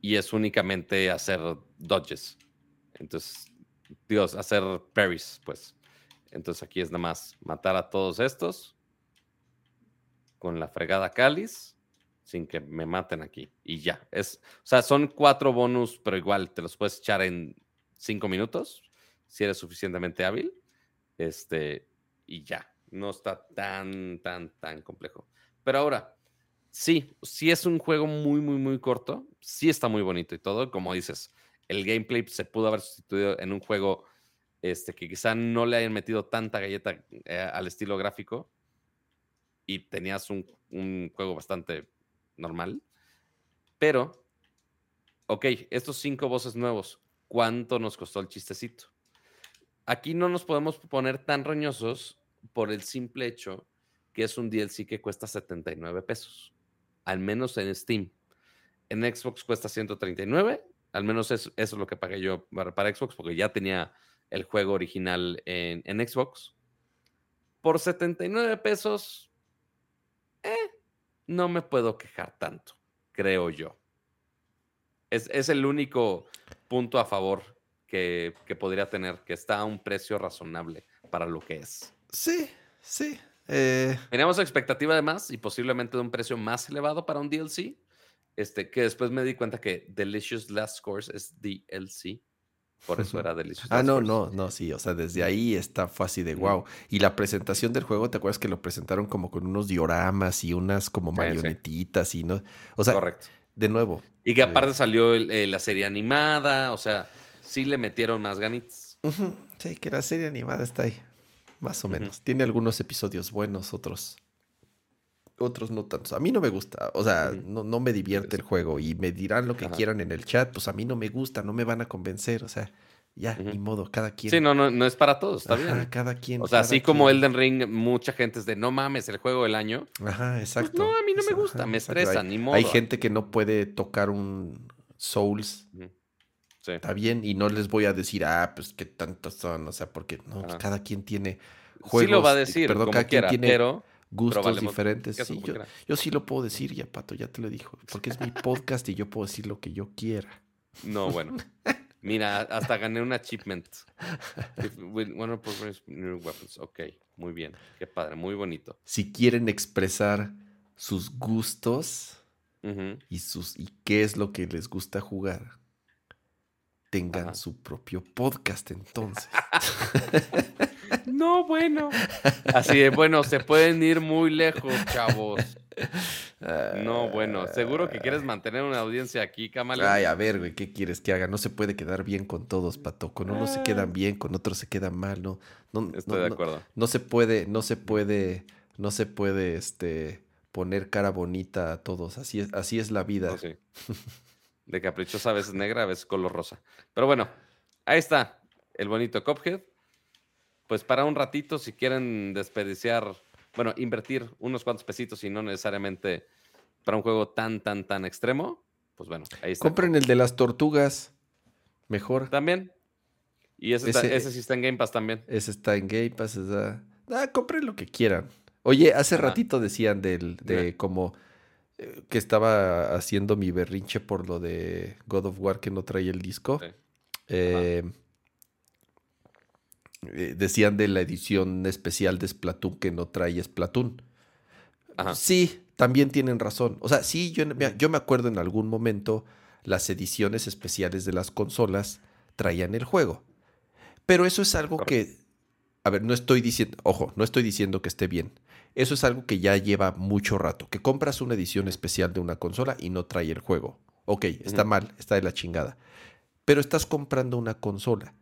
y 0.00 0.16
es 0.16 0.32
únicamente 0.32 1.10
hacer 1.10 1.40
dodges. 1.78 2.38
Entonces, 2.94 3.52
Dios, 4.08 4.34
hacer 4.34 4.62
parries, 4.94 5.40
pues. 5.44 5.76
Entonces 6.32 6.62
aquí 6.62 6.80
es 6.80 6.90
nada 6.90 6.98
más 7.02 7.36
matar 7.40 7.76
a 7.76 7.88
todos 7.88 8.18
estos 8.18 8.76
con 10.38 10.58
la 10.58 10.68
fregada 10.68 11.10
cáliz 11.10 11.76
sin 12.22 12.46
que 12.46 12.60
me 12.60 12.86
maten 12.86 13.22
aquí. 13.22 13.52
Y 13.62 13.78
ya. 13.78 14.06
Es, 14.10 14.40
o 14.58 14.66
sea, 14.66 14.82
son 14.82 15.06
cuatro 15.08 15.52
bonus, 15.52 15.98
pero 15.98 16.16
igual 16.16 16.50
te 16.52 16.62
los 16.62 16.76
puedes 16.76 16.98
echar 16.98 17.22
en 17.22 17.54
cinco 17.96 18.28
minutos, 18.28 18.82
si 19.28 19.44
eres 19.44 19.58
suficientemente 19.58 20.24
hábil. 20.24 20.52
Este, 21.18 21.88
y 22.26 22.42
ya. 22.42 22.72
No 22.90 23.10
está 23.10 23.46
tan, 23.48 24.20
tan, 24.22 24.50
tan 24.58 24.82
complejo. 24.82 25.28
Pero 25.62 25.78
ahora, 25.78 26.15
sí, 26.76 27.16
sí 27.22 27.50
es 27.50 27.64
un 27.64 27.78
juego 27.78 28.06
muy, 28.06 28.42
muy, 28.42 28.58
muy 28.58 28.78
corto. 28.78 29.26
Sí 29.40 29.70
está 29.70 29.88
muy 29.88 30.02
bonito 30.02 30.34
y 30.34 30.38
todo. 30.38 30.70
Como 30.70 30.92
dices, 30.92 31.32
el 31.68 31.86
gameplay 31.86 32.26
se 32.28 32.44
pudo 32.44 32.68
haber 32.68 32.82
sustituido 32.82 33.40
en 33.40 33.54
un 33.54 33.60
juego 33.60 34.04
este, 34.60 34.92
que 34.92 35.08
quizá 35.08 35.34
no 35.34 35.64
le 35.64 35.78
hayan 35.78 35.94
metido 35.94 36.26
tanta 36.26 36.60
galleta 36.60 37.02
eh, 37.24 37.50
al 37.50 37.66
estilo 37.66 37.96
gráfico 37.96 38.50
y 39.64 39.88
tenías 39.88 40.28
un, 40.28 40.44
un 40.70 41.10
juego 41.14 41.34
bastante 41.34 41.88
normal. 42.36 42.82
Pero, 43.78 44.26
ok, 45.28 45.46
estos 45.70 45.96
cinco 45.96 46.28
voces 46.28 46.56
nuevos, 46.56 47.00
¿cuánto 47.26 47.78
nos 47.78 47.96
costó 47.96 48.20
el 48.20 48.28
chistecito? 48.28 48.92
Aquí 49.86 50.12
no 50.12 50.28
nos 50.28 50.44
podemos 50.44 50.78
poner 50.78 51.24
tan 51.24 51.42
roñosos 51.42 52.18
por 52.52 52.70
el 52.70 52.82
simple 52.82 53.26
hecho 53.26 53.66
que 54.12 54.24
es 54.24 54.36
un 54.38 54.50
DLC 54.50 54.86
que 54.86 55.00
cuesta 55.00 55.26
79 55.26 56.00
pesos, 56.00 56.54
al 57.06 57.20
menos 57.20 57.56
en 57.56 57.74
Steam. 57.74 58.10
En 58.90 59.02
Xbox 59.02 59.42
cuesta 59.42 59.68
139, 59.68 60.62
al 60.92 61.04
menos 61.04 61.30
eso, 61.30 61.50
es 61.56 61.72
lo 61.72 61.86
que 61.86 61.96
pagué 61.96 62.20
yo 62.20 62.46
para, 62.74 62.94
Xbox, 62.94 63.14
porque 63.14 63.34
ya 63.34 63.52
tenía 63.52 63.92
el 64.28 64.44
juego 64.44 64.74
original 64.74 65.42
en, 65.46 66.06
Xbox. 66.06 66.54
Por 67.62 67.78
79 67.78 68.58
pesos, 68.58 69.30
eh, 70.42 70.70
no 71.26 71.48
me 71.48 71.62
puedo 71.62 71.96
quejar 71.96 72.36
tanto, 72.38 72.76
creo 73.12 73.50
yo. 73.50 73.78
Es, 75.10 75.48
el 75.48 75.64
único 75.64 76.26
punto 76.68 76.98
a 76.98 77.04
favor 77.04 77.42
que, 77.86 78.34
podría 78.58 78.90
tener, 78.90 79.20
que 79.20 79.32
está 79.32 79.58
a 79.58 79.64
un 79.64 79.82
precio 79.82 80.18
razonable 80.18 80.84
para 81.10 81.26
lo 81.26 81.40
que 81.40 81.56
es. 81.56 81.94
Sí, 82.10 82.50
sí. 82.80 83.18
Eh... 83.48 83.98
Teníamos 84.10 84.38
expectativa 84.38 84.94
de 84.94 85.02
más 85.02 85.30
y 85.30 85.36
posiblemente 85.36 85.96
de 85.96 86.02
un 86.02 86.10
precio 86.10 86.36
más 86.36 86.68
elevado 86.68 87.06
para 87.06 87.20
un 87.20 87.30
DLC. 87.30 87.76
Este, 88.36 88.70
que 88.70 88.82
después 88.82 89.10
me 89.10 89.24
di 89.24 89.34
cuenta 89.34 89.58
que 89.58 89.86
Delicious 89.88 90.50
Last 90.50 90.80
Course 90.80 91.10
es 91.16 91.40
DLC. 91.40 92.20
Por 92.86 93.00
eso 93.00 93.18
era 93.18 93.34
delicioso. 93.34 93.68
ah, 93.70 93.82
no, 93.82 94.00
no, 94.00 94.30
no, 94.30 94.50
sí. 94.50 94.72
O 94.72 94.78
sea, 94.78 94.94
desde 94.94 95.24
ahí 95.24 95.54
está, 95.54 95.88
fue 95.88 96.06
así 96.06 96.22
de 96.22 96.34
wow. 96.34 96.64
Y 96.88 96.98
la 96.98 97.16
presentación 97.16 97.72
del 97.72 97.84
juego, 97.84 98.10
¿te 98.10 98.18
acuerdas 98.18 98.38
que 98.38 98.48
lo 98.48 98.60
presentaron 98.60 99.06
como 99.06 99.30
con 99.30 99.46
unos 99.46 99.66
dioramas 99.66 100.44
y 100.44 100.52
unas 100.52 100.90
como 100.90 101.10
marionetitas 101.10 102.14
y 102.14 102.24
no? 102.24 102.42
O 102.76 102.84
sea, 102.84 102.94
Correcto. 102.94 103.26
de 103.54 103.68
nuevo. 103.68 104.02
Y 104.22 104.34
que 104.34 104.42
aparte 104.42 104.72
eh, 104.72 104.74
salió 104.74 105.14
eh, 105.14 105.46
la 105.46 105.58
serie 105.58 105.86
animada, 105.86 106.72
o 106.72 106.76
sea, 106.76 107.08
sí 107.40 107.64
le 107.64 107.78
metieron 107.78 108.20
más 108.22 108.38
ganitas. 108.38 108.98
Sí, 109.58 109.76
que 109.76 109.90
la 109.90 110.02
serie 110.02 110.26
animada 110.26 110.62
está 110.62 110.82
ahí, 110.82 111.00
más 111.60 111.84
o 111.84 111.88
menos. 111.88 112.20
Tiene 112.22 112.44
algunos 112.44 112.80
episodios 112.80 113.30
buenos, 113.30 113.74
otros 113.74 114.16
otros 115.38 115.70
no 115.70 115.84
tanto. 115.84 116.16
A 116.16 116.20
mí 116.20 116.32
no 116.32 116.40
me 116.40 116.48
gusta, 116.48 116.90
o 116.94 117.04
sea, 117.04 117.32
no, 117.44 117.62
no 117.62 117.80
me 117.80 117.92
divierte 117.92 118.36
el 118.36 118.42
juego 118.42 118.78
y 118.78 118.94
me 118.94 119.12
dirán 119.12 119.46
lo 119.46 119.56
que 119.56 119.68
quieran 119.68 120.00
en 120.00 120.12
el 120.12 120.24
chat, 120.24 120.52
pues 120.52 120.68
a 120.68 120.72
mí 120.72 120.84
no 120.84 120.96
me 120.96 121.08
gusta, 121.08 121.42
no 121.42 121.52
me 121.52 121.64
van 121.64 121.80
a 121.82 121.86
convencer, 121.86 122.42
o 122.42 122.48
sea, 122.48 122.72
ya, 123.14 123.34
ni 123.38 123.58
modo, 123.58 123.90
cada 123.90 124.10
quien. 124.10 124.30
Sí, 124.30 124.40
no, 124.40 124.54
no, 124.54 124.70
no 124.70 124.84
es 124.84 124.94
para 124.94 125.18
todos, 125.18 125.42
está 125.42 125.56
bien. 125.56 125.86
Cada 125.90 126.14
quien. 126.16 126.42
O 126.42 126.46
sea, 126.46 126.60
así 126.60 126.82
como 126.82 127.08
Elden 127.08 127.32
Ring, 127.32 127.66
mucha 127.66 128.12
gente 128.12 128.38
es 128.38 128.46
de 128.46 128.56
no 128.56 128.70
mames, 128.70 129.08
el 129.08 129.16
juego 129.16 129.44
del 129.44 129.54
año. 129.54 129.86
Ajá, 130.04 130.34
pues, 130.34 130.42
exacto. 130.42 130.84
no, 130.84 130.90
a 130.90 131.02
mí 131.02 131.12
no 131.14 131.22
me 131.22 131.34
gusta, 131.34 131.66
me 131.66 131.78
estresa, 131.78 132.22
ni 132.22 132.38
modo. 132.38 132.56
Hay 132.56 132.64
gente 132.64 132.98
que 132.98 133.08
no 133.08 133.30
puede 133.30 133.64
tocar 133.66 134.10
un 134.10 134.68
Souls. 134.98 135.66
Sí. 136.66 136.72
Está 136.72 136.92
bien, 136.92 137.24
y 137.24 137.34
no 137.34 137.48
les 137.48 137.68
voy 137.68 137.84
a 137.84 137.92
decir, 137.92 138.24
ah, 138.24 138.52
pues 138.56 138.74
qué 138.74 138.86
tantos 138.86 139.34
son, 139.34 139.68
o 139.68 139.72
sea, 139.72 139.92
porque 139.92 140.18
no, 140.26 140.42
pues, 140.42 140.56
cada 140.56 140.82
quien 140.82 141.04
tiene 141.04 141.38
juegos. 141.80 142.08
Sí 142.08 142.10
lo 142.10 142.22
va 142.22 142.30
a 142.30 142.34
decir, 142.34 142.66
perdón, 142.66 142.90
cada 142.90 143.04
quien 143.04 143.28
tiene 143.28 143.46
pero 143.46 143.84
gustos 144.10 144.60
diferentes. 144.60 145.16
yo, 145.86 145.94
sí 145.94 146.10
lo 146.10 146.26
puedo 146.26 146.42
decir 146.42 146.74
ya, 146.74 146.84
Pato, 146.86 147.14
ya 147.14 147.28
te 147.28 147.40
lo 147.40 147.48
dijo. 147.48 147.78
Porque 147.92 148.10
es 148.10 148.18
mi 148.20 148.32
podcast 148.32 148.88
y 148.88 148.96
yo 148.96 149.08
puedo 149.08 149.28
decir 149.28 149.46
lo 149.46 149.60
que 149.60 149.72
yo 149.72 149.90
quiera. 149.94 150.42
No, 150.82 151.08
bueno. 151.08 151.36
Mira, 152.02 152.40
hasta 152.40 152.78
gané 152.78 153.00
un 153.00 153.12
achievement. 153.12 153.68
Ok, 156.58 156.80
muy 157.16 157.32
bien. 157.32 157.52
Qué 157.78 157.86
padre, 157.86 158.16
muy 158.16 158.34
bonito. 158.34 158.76
Si 158.82 159.12
quieren 159.12 159.48
expresar 159.48 160.32
sus 160.74 161.16
gustos 161.16 162.24
y, 163.08 163.20
sus, 163.20 163.56
y 163.56 163.68
qué 163.84 164.02
es 164.02 164.16
lo 164.16 164.32
que 164.32 164.48
les 164.48 164.68
gusta 164.68 165.00
jugar, 165.00 165.60
tengan 166.90 167.34
su 167.34 167.56
propio 167.56 168.02
podcast 168.02 168.70
entonces. 168.70 169.28
No, 171.06 171.46
bueno. 171.46 171.90
Así 172.54 172.78
de, 172.78 172.90
bueno, 172.90 173.24
se 173.24 173.40
pueden 173.40 173.82
ir 173.82 174.00
muy 174.00 174.30
lejos, 174.30 174.72
chavos. 174.92 175.40
No, 176.84 177.08
bueno, 177.08 177.46
seguro 177.48 177.88
que 177.88 177.98
quieres 177.98 178.22
mantener 178.22 178.62
una 178.62 178.80
audiencia 178.80 179.22
aquí, 179.22 179.50
Camaleón. 179.50 179.88
Ay, 179.90 180.04
a 180.04 180.14
ver, 180.14 180.38
güey, 180.38 180.54
¿qué 180.54 180.72
quieres 180.72 181.00
que 181.00 181.12
haga? 181.12 181.26
No 181.26 181.38
se 181.38 181.50
puede 181.50 181.76
quedar 181.76 182.04
bien 182.04 182.24
con 182.24 182.46
todos, 182.46 182.78
Pato. 182.78 183.12
Con 183.12 183.30
unos 183.30 183.50
se 183.50 183.62
quedan 183.62 183.88
ah. 183.88 183.92
bien, 183.92 184.16
con 184.16 184.34
otros 184.34 184.58
se 184.58 184.68
quedan 184.68 184.96
mal, 184.96 185.22
¿no? 185.22 185.38
no 185.72 185.90
Estoy 185.94 186.20
de 186.20 186.26
acuerdo. 186.26 186.62
No, 186.74 186.86
se 186.86 187.00
puede, 187.00 187.46
no 187.46 187.62
se 187.62 187.76
puede, 187.76 188.44
no 188.76 188.90
se 188.90 189.06
puede, 189.06 189.56
este, 189.56 190.22
poner 190.52 190.90
cara 190.90 191.10
bonita 191.10 191.72
a 191.72 191.78
todos. 191.78 192.18
Así 192.18 192.40
es, 192.40 192.52
así 192.54 192.78
es 192.78 192.90
la 192.90 193.04
vida. 193.04 193.32
Oh, 193.32 193.38
sí. 193.38 193.56
De 194.66 194.80
caprichosa, 194.80 195.30
a 195.30 195.32
veces 195.32 195.54
negra, 195.54 195.84
a 195.84 195.86
veces 195.86 196.04
color 196.04 196.32
rosa. 196.32 196.60
Pero 196.92 197.06
bueno, 197.06 197.28
ahí 197.84 197.98
está 197.98 198.42
el 198.74 198.88
bonito 198.88 199.22
Cophead. 199.24 199.60
Pues 200.66 200.82
para 200.82 201.04
un 201.04 201.14
ratito, 201.14 201.58
si 201.58 201.72
quieren 201.72 202.34
desperdiciar 202.34 203.14
bueno, 203.56 203.72
invertir 203.76 204.30
unos 204.38 204.62
cuantos 204.62 204.84
pesitos 204.84 205.24
y 205.24 205.30
no 205.30 205.42
necesariamente 205.42 206.26
para 206.84 206.96
un 206.96 207.02
juego 207.02 207.28
tan, 207.28 207.60
tan, 207.60 207.84
tan 207.84 208.04
extremo, 208.04 208.64
pues 208.94 209.08
bueno, 209.08 209.24
ahí 209.42 209.52
está. 209.52 209.64
Compren 209.64 209.94
el 209.96 210.04
de 210.04 210.14
las 210.14 210.36
tortugas, 210.36 211.12
mejor. 211.88 212.28
También. 212.28 212.72
Y 213.58 213.72
ese, 213.72 213.90
ese, 213.90 214.30
sí 214.30 214.38
está 214.38 214.54
en 214.54 214.62
Game 214.62 214.78
Pass 214.78 214.92
también. 214.92 215.24
Ese 215.26 215.50
está 215.50 215.76
en 215.76 215.88
Game 215.88 216.10
Pass. 216.10 216.38
Ah, 217.10 217.28
compren 217.32 217.64
lo 217.64 217.74
que 217.74 217.86
quieran. 217.86 218.28
Oye, 218.62 218.92
hace 218.92 219.16
ratito 219.16 219.60
decían 219.60 220.02
del, 220.02 220.36
de 220.36 220.76
como 220.76 221.14
eh, 221.14 221.20
que 222.08 222.18
estaba 222.18 222.94
haciendo 222.94 223.36
mi 223.36 223.50
berrinche 223.50 224.00
por 224.00 224.28
lo 224.28 224.40
de 224.40 224.96
God 225.06 225.26
of 225.26 225.36
War 225.38 225.60
que 225.60 225.70
no 225.70 225.84
trae 225.84 226.08
el 226.08 226.22
disco. 226.22 226.60
Eh, 227.28 227.82
eh, 230.12 230.34
decían 230.36 230.76
de 230.76 230.88
la 230.88 231.00
edición 231.00 231.66
especial 231.66 232.18
de 232.18 232.28
Splatoon 232.28 232.76
que 232.78 232.90
no 232.90 233.08
trae 233.08 233.42
Splatoon. 233.42 234.02
Sí, 235.14 235.60
también 235.76 236.10
tienen 236.10 236.38
razón. 236.38 236.78
O 236.80 236.88
sea, 236.88 237.02
sí, 237.02 237.32
yo, 237.32 237.44
yo 237.76 237.88
me 237.88 237.98
acuerdo 237.98 238.28
en 238.28 238.38
algún 238.38 238.68
momento 238.68 239.24
las 239.62 239.90
ediciones 239.90 240.46
especiales 240.46 241.04
de 241.04 241.12
las 241.12 241.30
consolas 241.30 242.00
traían 242.36 242.74
el 242.74 242.84
juego. 242.84 243.24
Pero 244.06 244.24
eso 244.24 244.40
es 244.40 244.54
algo 244.54 244.78
que, 244.78 245.18
a 245.86 245.90
ver, 245.90 246.02
no 246.02 246.12
estoy 246.14 246.40
diciendo, 246.40 246.76
ojo, 246.82 247.12
no 247.16 247.24
estoy 247.24 247.42
diciendo 247.42 247.80
que 247.80 247.88
esté 247.88 248.08
bien. 248.08 248.32
Eso 248.74 248.94
es 248.94 249.04
algo 249.04 249.24
que 249.24 249.38
ya 249.38 249.56
lleva 249.56 249.92
mucho 249.92 250.36
rato, 250.36 250.68
que 250.68 250.82
compras 250.82 251.20
una 251.20 251.34
edición 251.34 251.68
especial 251.68 252.12
de 252.12 252.20
una 252.20 252.36
consola 252.36 252.76
y 252.78 252.90
no 252.90 253.04
trae 253.04 253.30
el 253.30 253.38
juego. 253.38 253.78
Ok, 254.04 254.24
está 254.24 254.64
mal, 254.64 254.94
está 254.98 255.14
de 255.14 255.22
la 255.22 255.32
chingada. 255.32 255.76
Pero 256.44 256.60
estás 256.60 256.86
comprando 256.86 257.36
una 257.36 257.54
consola 257.54 258.14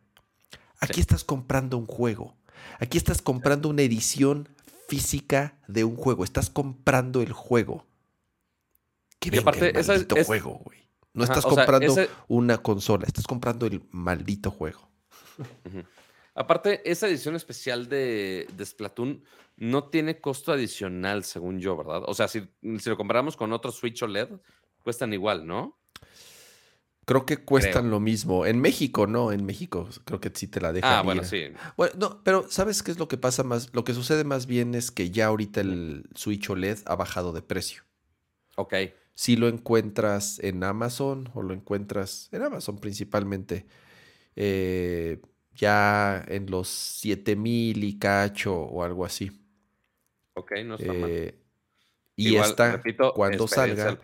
Aquí 0.79 0.99
estás 0.99 1.23
comprando 1.23 1.77
un 1.77 1.85
juego. 1.85 2.35
Aquí 2.79 2.97
estás 2.97 3.21
comprando 3.21 3.69
una 3.69 3.81
edición 3.81 4.49
física 4.87 5.57
de 5.67 5.83
un 5.83 5.95
juego. 5.95 6.23
Estás 6.23 6.49
comprando 6.49 7.21
el 7.21 7.31
juego. 7.31 7.85
Que 9.19 9.37
aparte, 9.39 9.77
el 9.77 9.85
maldito 9.85 10.23
juego, 10.23 10.61
güey. 10.63 10.79
No 11.13 11.23
estás 11.23 11.45
comprando 11.45 11.95
una 12.27 12.57
consola, 12.57 13.05
estás 13.07 13.25
comprando 13.25 13.65
el 13.65 13.81
maldito 13.91 14.51
juego. 14.51 14.89
Aparte, 16.35 16.81
esa 16.89 17.07
edición 17.07 17.35
especial 17.35 17.87
de, 17.87 18.45
de, 18.55 18.65
Splatoon 18.65 19.23
no 19.55 19.85
tiene 19.85 20.19
costo 20.19 20.51
adicional, 20.51 21.23
según 21.23 21.59
yo, 21.59 21.77
¿verdad? 21.77 22.03
O 22.05 22.13
sea, 22.13 22.27
si, 22.27 22.47
si 22.79 22.89
lo 22.89 22.97
comparamos 22.97 23.37
con 23.37 23.53
otro 23.53 23.71
Switch 23.71 24.03
OLED, 24.03 24.29
cuestan 24.83 25.13
igual, 25.13 25.47
¿no? 25.47 25.79
Creo 27.05 27.25
que 27.25 27.37
cuestan 27.37 27.91
lo 27.91 27.99
mismo. 27.99 28.47
En 28.47 28.59
México, 28.59 29.05
no, 29.05 29.31
en 29.31 29.45
México 29.45 29.87
creo 30.05 30.19
que 30.19 30.31
sí 30.33 30.47
te 30.47 30.59
la 30.59 30.73
dejan. 30.73 30.91
Ah, 30.91 31.01
bueno, 31.03 31.23
sí. 31.23 31.45
Bueno, 31.77 31.93
no, 31.99 32.23
pero 32.23 32.49
¿sabes 32.49 32.81
qué 32.81 32.91
es 32.91 32.97
lo 32.97 33.07
que 33.07 33.17
pasa 33.17 33.43
más? 33.43 33.69
Lo 33.73 33.83
que 33.83 33.93
sucede 33.93 34.23
más 34.23 34.47
bien 34.47 34.73
es 34.73 34.89
que 34.89 35.11
ya 35.11 35.27
ahorita 35.27 35.61
el 35.61 36.09
Switch 36.15 36.49
OLED 36.49 36.79
ha 36.85 36.95
bajado 36.95 37.31
de 37.31 37.43
precio. 37.43 37.83
Ok. 38.55 38.73
Si 39.13 39.35
lo 39.35 39.47
encuentras 39.47 40.39
en 40.39 40.63
Amazon 40.63 41.29
o 41.35 41.43
lo 41.43 41.53
encuentras 41.53 42.27
en 42.31 42.41
Amazon 42.41 42.79
principalmente, 42.79 43.67
eh, 44.35 45.21
ya 45.55 46.23
en 46.27 46.49
los 46.51 46.67
7000 46.67 47.83
y 47.83 47.97
cacho 47.97 48.55
o 48.55 48.83
algo 48.83 49.05
así. 49.05 49.31
Ok, 50.33 50.51
no 50.65 50.75
está 50.75 50.93
mal. 50.93 51.09
Eh, 51.09 51.41
y 52.17 52.37
esta, 52.37 52.81
cuando 53.13 53.45
salga, 53.45 53.97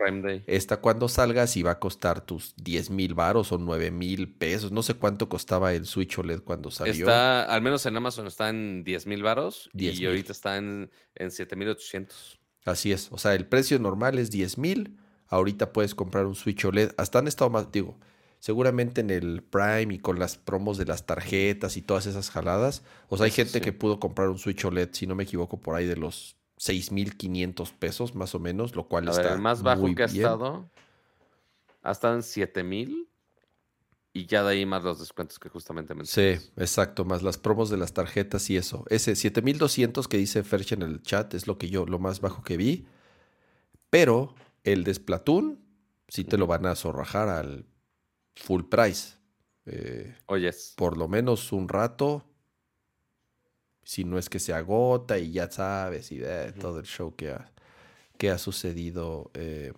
esta 0.46 0.76
cuando 0.82 1.08
salga, 1.08 1.46
si 1.46 1.62
va 1.62 1.72
a 1.72 1.78
costar 1.78 2.20
tus 2.26 2.54
10 2.56 2.90
mil 2.90 3.14
baros 3.14 3.52
o 3.52 3.58
9 3.58 3.90
mil 3.90 4.34
pesos. 4.34 4.70
No 4.70 4.82
sé 4.82 4.94
cuánto 4.94 5.30
costaba 5.30 5.72
el 5.72 5.86
Switch 5.86 6.18
OLED 6.18 6.40
cuando 6.40 6.70
salió. 6.70 6.92
Está, 6.92 7.44
al 7.44 7.62
menos 7.62 7.86
en 7.86 7.96
Amazon 7.96 8.26
está 8.26 8.50
en 8.50 8.84
10 8.84 9.06
mil 9.06 9.22
baros 9.22 9.70
y 9.72 10.04
ahorita 10.04 10.32
está 10.32 10.58
en, 10.58 10.90
en 11.14 11.30
7 11.30 11.56
mil 11.56 11.70
800. 11.70 12.38
Así 12.66 12.92
es. 12.92 13.10
O 13.12 13.18
sea, 13.18 13.34
el 13.34 13.46
precio 13.46 13.78
normal 13.78 14.18
es 14.18 14.30
10 14.30 14.58
mil. 14.58 14.98
Ahorita 15.28 15.72
puedes 15.72 15.94
comprar 15.94 16.26
un 16.26 16.34
Switch 16.34 16.62
OLED. 16.66 16.92
Hasta 16.98 17.18
han 17.18 17.28
estado 17.28 17.48
más, 17.48 17.72
digo, 17.72 17.98
seguramente 18.42 19.00
en 19.00 19.10
el 19.10 19.40
Prime 19.40 19.94
y 19.94 19.98
con 20.00 20.18
las 20.18 20.36
promos 20.36 20.76
de 20.76 20.84
las 20.84 21.06
tarjetas 21.06 21.76
y 21.76 21.82
todas 21.82 22.06
esas 22.06 22.28
jaladas. 22.28 22.82
O 23.08 23.16
sea, 23.16 23.26
hay 23.26 23.30
gente 23.30 23.60
que 23.60 23.72
pudo 23.72 24.00
comprar 24.00 24.30
un 24.30 24.38
Switch 24.38 24.64
OLED, 24.64 24.88
si 24.90 25.06
no 25.06 25.14
me 25.14 25.22
equivoco, 25.22 25.60
por 25.60 25.76
ahí 25.76 25.86
de 25.86 25.94
los 25.94 26.34
6.500 26.58 27.72
pesos 27.78 28.16
más 28.16 28.34
o 28.34 28.40
menos, 28.40 28.74
lo 28.74 28.88
cual 28.88 29.06
está. 29.06 29.34
el 29.34 29.38
más 29.38 29.62
bajo 29.62 29.94
que 29.94 30.02
ha 30.02 30.06
estado 30.06 30.68
ha 31.84 31.92
estado 31.92 32.16
en 32.16 32.22
7.000 32.22 33.06
y 34.12 34.26
ya 34.26 34.42
de 34.42 34.50
ahí 34.54 34.66
más 34.66 34.82
los 34.82 34.98
descuentos 34.98 35.38
que 35.38 35.48
justamente 35.48 35.94
mencioné. 35.94 36.38
Sí, 36.40 36.50
exacto, 36.56 37.04
más 37.04 37.22
las 37.22 37.38
promos 37.38 37.70
de 37.70 37.76
las 37.76 37.92
tarjetas 37.92 38.50
y 38.50 38.56
eso. 38.56 38.84
Ese 38.88 39.12
7.200 39.12 40.08
que 40.08 40.16
dice 40.16 40.42
Ferch 40.42 40.72
en 40.72 40.82
el 40.82 41.00
chat 41.02 41.32
es 41.34 41.46
lo 41.46 41.58
que 41.58 41.70
yo, 41.70 41.86
lo 41.86 42.00
más 42.00 42.20
bajo 42.20 42.42
que 42.42 42.56
vi. 42.56 42.88
Pero 43.88 44.34
el 44.64 44.82
de 44.82 44.94
Splatoon 44.94 45.60
sí 46.08 46.24
te 46.24 46.38
lo 46.38 46.48
van 46.48 46.66
a 46.66 46.74
zorrajar 46.74 47.28
al 47.28 47.66
full 48.36 48.62
price. 48.64 49.14
Eh, 49.66 50.14
Oyes. 50.26 50.74
Por 50.76 50.96
lo 50.96 51.08
menos 51.08 51.52
un 51.52 51.68
rato 51.68 52.24
si 53.84 54.04
no 54.04 54.18
es 54.18 54.28
que 54.28 54.38
se 54.38 54.52
agota 54.52 55.18
y 55.18 55.32
ya 55.32 55.50
sabes, 55.50 56.12
y 56.12 56.18
de 56.18 56.52
todo 56.52 56.78
el 56.78 56.86
show 56.86 57.14
que 57.16 57.30
ha, 57.30 57.52
que 58.16 58.30
ha 58.30 58.38
sucedido 58.38 59.30
eh, 59.34 59.72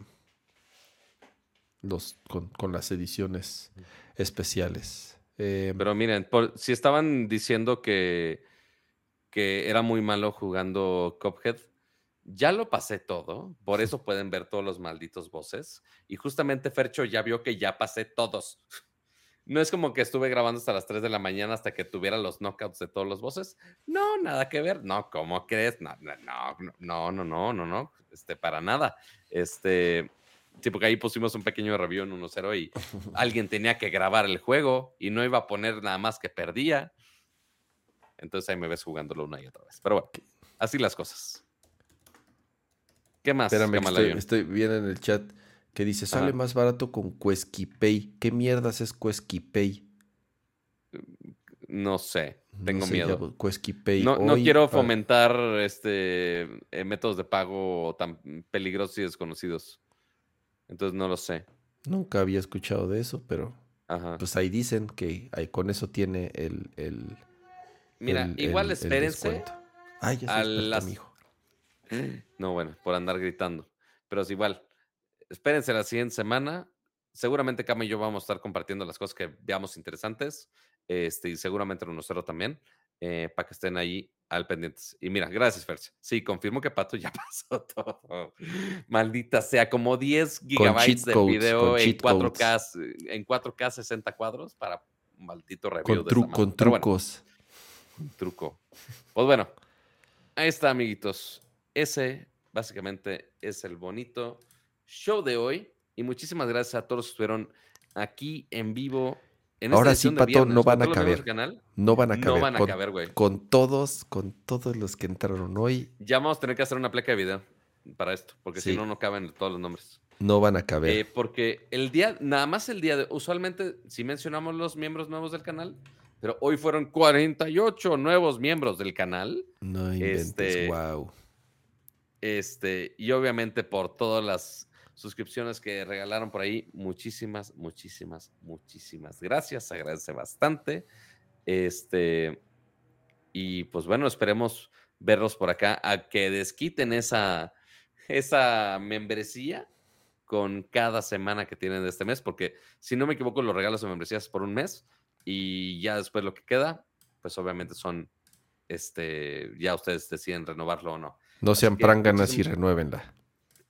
los, 1.83 2.19
con, 2.29 2.73
las 2.73 2.91
ediciones 2.91 3.73
especiales. 4.17 5.17
Eh, 5.39 5.75
Pero 5.77 5.95
miren, 5.95 6.29
si 6.55 6.73
estaban 6.73 7.29
diciendo 7.29 7.83
que, 7.83 8.45
que 9.31 9.69
era 9.69 9.83
muy 9.83 10.03
malo 10.03 10.33
jugando 10.33 11.19
Cuphead, 11.21 11.57
ya 12.25 12.53
lo 12.53 12.71
pasé 12.71 12.99
todo, 12.99 13.55
por 13.65 13.81
eso 13.81 14.05
pueden 14.05 14.31
ver 14.31 14.47
todos 14.47 14.65
los 14.65 14.79
malditos 14.79 15.31
voces. 15.31 15.83
Y 16.09 16.17
justamente 16.17 16.71
Fercho 16.71 17.05
ya 17.05 17.23
vio 17.23 17.43
que 17.43 17.57
ya 17.57 17.79
pasé 17.79 18.05
todos. 18.05 18.61
No 19.47 19.61
es 19.61 19.71
como 19.71 19.93
que 19.93 20.01
estuve 20.01 20.31
grabando 20.31 20.59
hasta 20.59 20.73
las 20.73 20.87
3 20.87 21.03
de 21.03 21.11
la 21.11 21.19
mañana 21.19 21.53
hasta 21.53 21.75
que 21.75 21.85
tuviera 21.85 22.17
los 22.17 22.41
knockouts 22.41 22.79
de 22.79 22.89
todos 22.89 23.07
los 23.07 23.21
voces. 23.21 23.59
No, 23.85 24.17
nada 24.17 24.49
que 24.49 24.63
ver. 24.63 24.83
No, 24.83 25.11
¿cómo 25.11 25.47
crees? 25.47 25.81
No, 25.83 25.95
no, 26.01 26.17
no, 26.17 26.57
no, 26.79 27.13
no, 27.13 27.53
no, 27.53 27.67
no, 27.67 27.93
Este, 28.11 28.37
para 28.37 28.63
nada. 28.63 28.97
Este, 29.29 30.11
sí, 30.63 30.71
porque 30.71 30.87
ahí 30.87 30.97
pusimos 30.97 31.35
un 31.35 31.43
pequeño 31.43 31.77
review 31.77 32.05
en 32.05 32.13
1-0 32.13 32.59
y 32.59 32.71
alguien 33.15 33.49
tenía 33.49 33.77
que 33.77 33.91
grabar 33.91 34.25
el 34.25 34.39
juego 34.39 34.97
y 34.99 35.11
no 35.11 35.23
iba 35.23 35.39
a 35.39 35.47
poner 35.47 35.83
nada 35.83 35.99
más 35.99 36.19
que 36.19 36.31
perdía. 36.31 36.95
Entonces 38.17 38.49
ahí 38.49 38.57
me 38.57 38.69
ves 38.69 38.83
jugándolo 38.83 39.25
una 39.25 39.43
y 39.43 39.47
otra 39.47 39.65
vez. 39.65 39.79
Pero 39.83 39.97
bueno, 39.97 40.11
así 40.59 40.79
las 40.79 40.97
cosas. 40.97 41.44
¿Qué 43.25 43.33
más? 43.33 43.51
Espérame, 43.51 43.83
estoy, 43.83 44.11
estoy 44.11 44.43
viendo 44.43 44.77
en 44.77 44.85
el 44.85 45.01
chat 45.01 45.23
que 45.73 45.85
dice, 45.87 46.07
sale 46.07 46.35
más 46.35 46.53
barato 46.53 46.93
con 46.93 47.19
Quesquipay. 47.19 48.17
¿Qué 48.21 48.31
mierdas 48.31 48.83
es 48.83 48.93
Quesquipay? 48.93 49.83
No 51.67 51.99
sé, 51.99 52.43
tengo 52.63 52.87
miedo. 52.87 53.35
No, 54.05 54.19
no, 54.19 54.35
quiero 54.35 54.69
fomentar 54.69 55.35
este 55.61 56.43
eh, 56.71 56.85
métodos 56.85 57.17
de 57.17 57.25
pago 57.25 57.97
tan 57.99 58.19
peligrosos 58.51 58.99
y 58.99 59.03
desconocidos. 59.03 59.81
Entonces 60.69 60.95
no 60.95 61.09
lo 61.09 61.17
sé. 61.17 61.47
Nunca 61.87 62.21
había 62.21 62.39
escuchado 62.39 62.89
de 62.89 63.01
eso, 63.01 63.25
pero 63.27 63.57
pues 64.19 64.37
ahí 64.37 64.51
dicen 64.51 64.87
que 64.87 65.31
ahí, 65.33 65.49
con 65.49 65.71
eso 65.71 65.89
tiene 65.89 66.31
el... 66.35 66.71
el 66.77 67.17
Mira, 68.01 68.31
igual 68.37 68.71
espérense. 68.71 69.43
Ay, 70.03 70.19
ya 70.19 70.43
se 70.43 70.45
las... 70.45 70.87
No, 72.39 72.53
bueno, 72.53 72.77
por 72.83 72.95
andar 72.95 73.19
gritando. 73.19 73.69
Pero 74.09 74.23
es 74.23 74.31
igual, 74.31 74.63
espérense 75.29 75.73
la 75.73 75.85
siguiente 75.85 76.15
semana. 76.15 76.69
Seguramente 77.13 77.65
Cam 77.65 77.83
y 77.83 77.89
yo 77.89 77.99
vamos 77.99 78.23
a 78.23 78.25
estar 78.25 78.41
compartiendo 78.41 78.85
las 78.85 78.99
cosas 78.99 79.15
que 79.15 79.35
veamos 79.41 79.77
interesantes. 79.77 80.51
Este, 80.89 81.31
y 81.31 81.37
seguramente 81.37 81.87
nosotros 81.87 82.25
también, 82.25 82.61
eh, 83.01 83.31
para 83.35 83.49
que 83.49 83.55
estén 83.55 83.77
ahí 83.77 84.11
al 84.29 84.47
pendientes. 84.47 84.97
Y 85.01 85.11
mira, 85.11 85.29
gracias, 85.29 85.65
Ferch. 85.65 85.93
Sí, 86.01 86.23
confirmo 86.23 86.61
que 86.61 86.71
Pato 86.71 86.97
ya 86.97 87.13
pasó 87.13 87.63
todo. 87.63 88.35
Maldita 88.89 89.41
sea, 89.43 89.69
como 89.69 89.97
10 89.97 90.41
gigabytes 90.47 91.05
de 91.05 91.15
video 91.25 91.79
en 91.79 91.97
4K, 91.97 93.09
en 93.09 93.25
4K 93.25 93.71
60 93.71 94.13
cuadros 94.13 94.55
para 94.55 94.83
un 95.19 95.27
maldito 95.27 95.71
review. 95.71 96.05
Con, 96.05 96.31
con 96.31 96.57
trucos. 96.57 97.25
truco. 98.17 98.61
Pues 99.13 99.27
bueno, 99.27 99.49
ahí 100.35 100.49
está, 100.49 100.71
amiguitos. 100.71 101.44
Ese 101.75 102.29
básicamente 102.53 103.33
es 103.41 103.65
el 103.65 103.77
bonito 103.77 104.39
show 104.87 105.23
de 105.23 105.37
hoy. 105.37 105.71
Y 105.97 106.03
muchísimas 106.03 106.49
gracias 106.49 106.75
a 106.75 106.87
todos 106.87 106.99
los 106.99 107.07
que 107.07 107.11
estuvieron 107.11 107.49
aquí 107.95 108.47
en 108.51 108.75
vivo. 108.75 109.19
En 109.61 109.73
Ahora 109.73 109.95
sí, 109.95 110.11
Pato, 110.11 110.45
no 110.47 110.63
van 110.63 110.83
a 110.83 110.91
caber. 110.91 111.25
No 111.77 111.97
van 111.97 112.13
a 112.13 112.21
caber. 112.21 112.35
No 112.35 112.41
van 112.41 112.57
a 112.57 112.67
caber, 112.67 112.91
güey. 112.91 113.09
Con 113.15 113.49
todos, 113.49 114.05
con 114.05 114.33
todos 114.45 114.77
los 114.77 114.97
que 114.97 115.07
entraron 115.07 115.57
hoy. 115.57 115.91
Ya 115.99 116.19
vamos 116.19 116.39
a 116.39 116.41
tener 116.41 116.57
que 116.57 116.63
hacer 116.63 116.77
una 116.77 116.91
placa 116.91 117.13
de 117.13 117.17
video 117.17 117.43
para 117.97 118.13
esto, 118.13 118.35
porque 118.43 118.61
si 118.61 118.77
no, 118.77 118.87
no 118.87 118.99
caben 118.99 119.33
todos 119.37 119.53
los 119.53 119.61
nombres. 119.61 120.01
No 120.19 120.41
van 120.41 120.57
a 120.57 120.65
caber. 120.65 120.97
Eh, 120.97 121.05
porque 121.05 121.67
el 121.71 121.91
día, 121.91 122.17
nada 122.21 122.47
más 122.47 122.69
el 122.69 122.81
día 122.81 122.97
de, 122.97 123.07
usualmente 123.11 123.77
si 123.89 124.05
mencionamos 124.05 124.55
los 124.55 124.77
miembros 124.77 125.09
nuevos 125.09 125.33
del 125.33 125.43
canal, 125.43 125.77
pero 126.21 126.39
hoy 126.41 126.57
fueron 126.57 126.87
48 126.87 127.97
nuevos 127.97 128.39
miembros 128.41 128.79
del 128.79 128.95
canal. 128.95 129.45
No 129.61 129.93
inventes, 129.93 130.69
wow. 130.69 131.11
Este, 132.25 132.95
y 132.97 133.11
obviamente 133.11 133.65
por 133.65 133.99
todas 133.99 134.25
las 134.25 134.71
suscripciones 134.95 135.61
que 135.61 135.85
regalaron 135.85 136.31
por 136.31 136.41
ahí, 136.41 136.71
muchísimas, 136.73 137.55
muchísimas, 137.55 138.33
muchísimas 138.41 139.21
gracias. 139.21 139.71
Agradece 139.71 140.13
bastante. 140.13 140.87
Este, 141.45 142.43
y 143.31 143.65
pues 143.65 143.85
bueno, 143.85 144.07
esperemos 144.07 144.71
verlos 144.99 145.37
por 145.37 145.51
acá 145.51 145.79
a 145.85 146.09
que 146.09 146.31
desquiten 146.31 146.95
esa, 146.95 147.53
esa 148.09 148.79
membresía 148.81 149.69
con 150.25 150.63
cada 150.63 151.03
semana 151.03 151.45
que 151.45 151.57
tienen 151.57 151.83
de 151.83 151.91
este 151.91 152.07
mes, 152.07 152.23
porque 152.23 152.55
si 152.81 152.97
no 152.97 153.07
me 153.07 153.13
equivoco, 153.13 153.43
los 153.43 153.55
regalos 153.55 153.83
de 153.83 153.89
membresías 153.89 154.31
por 154.31 154.41
un 154.41 154.55
mes 154.55 154.89
y 155.27 155.79
ya 155.83 155.97
después 155.97 156.25
lo 156.25 156.33
que 156.33 156.47
queda, 156.47 156.87
pues 157.21 157.37
obviamente 157.37 157.75
son, 157.75 158.09
este, 158.67 159.53
ya 159.59 159.75
ustedes 159.75 160.09
deciden 160.09 160.47
renovarlo 160.47 160.95
o 160.95 160.99
no. 160.99 161.19
No 161.41 161.55
sean 161.55 161.77
pránganas 161.77 162.37
y 162.39 162.43
renuévenla. 162.43 163.15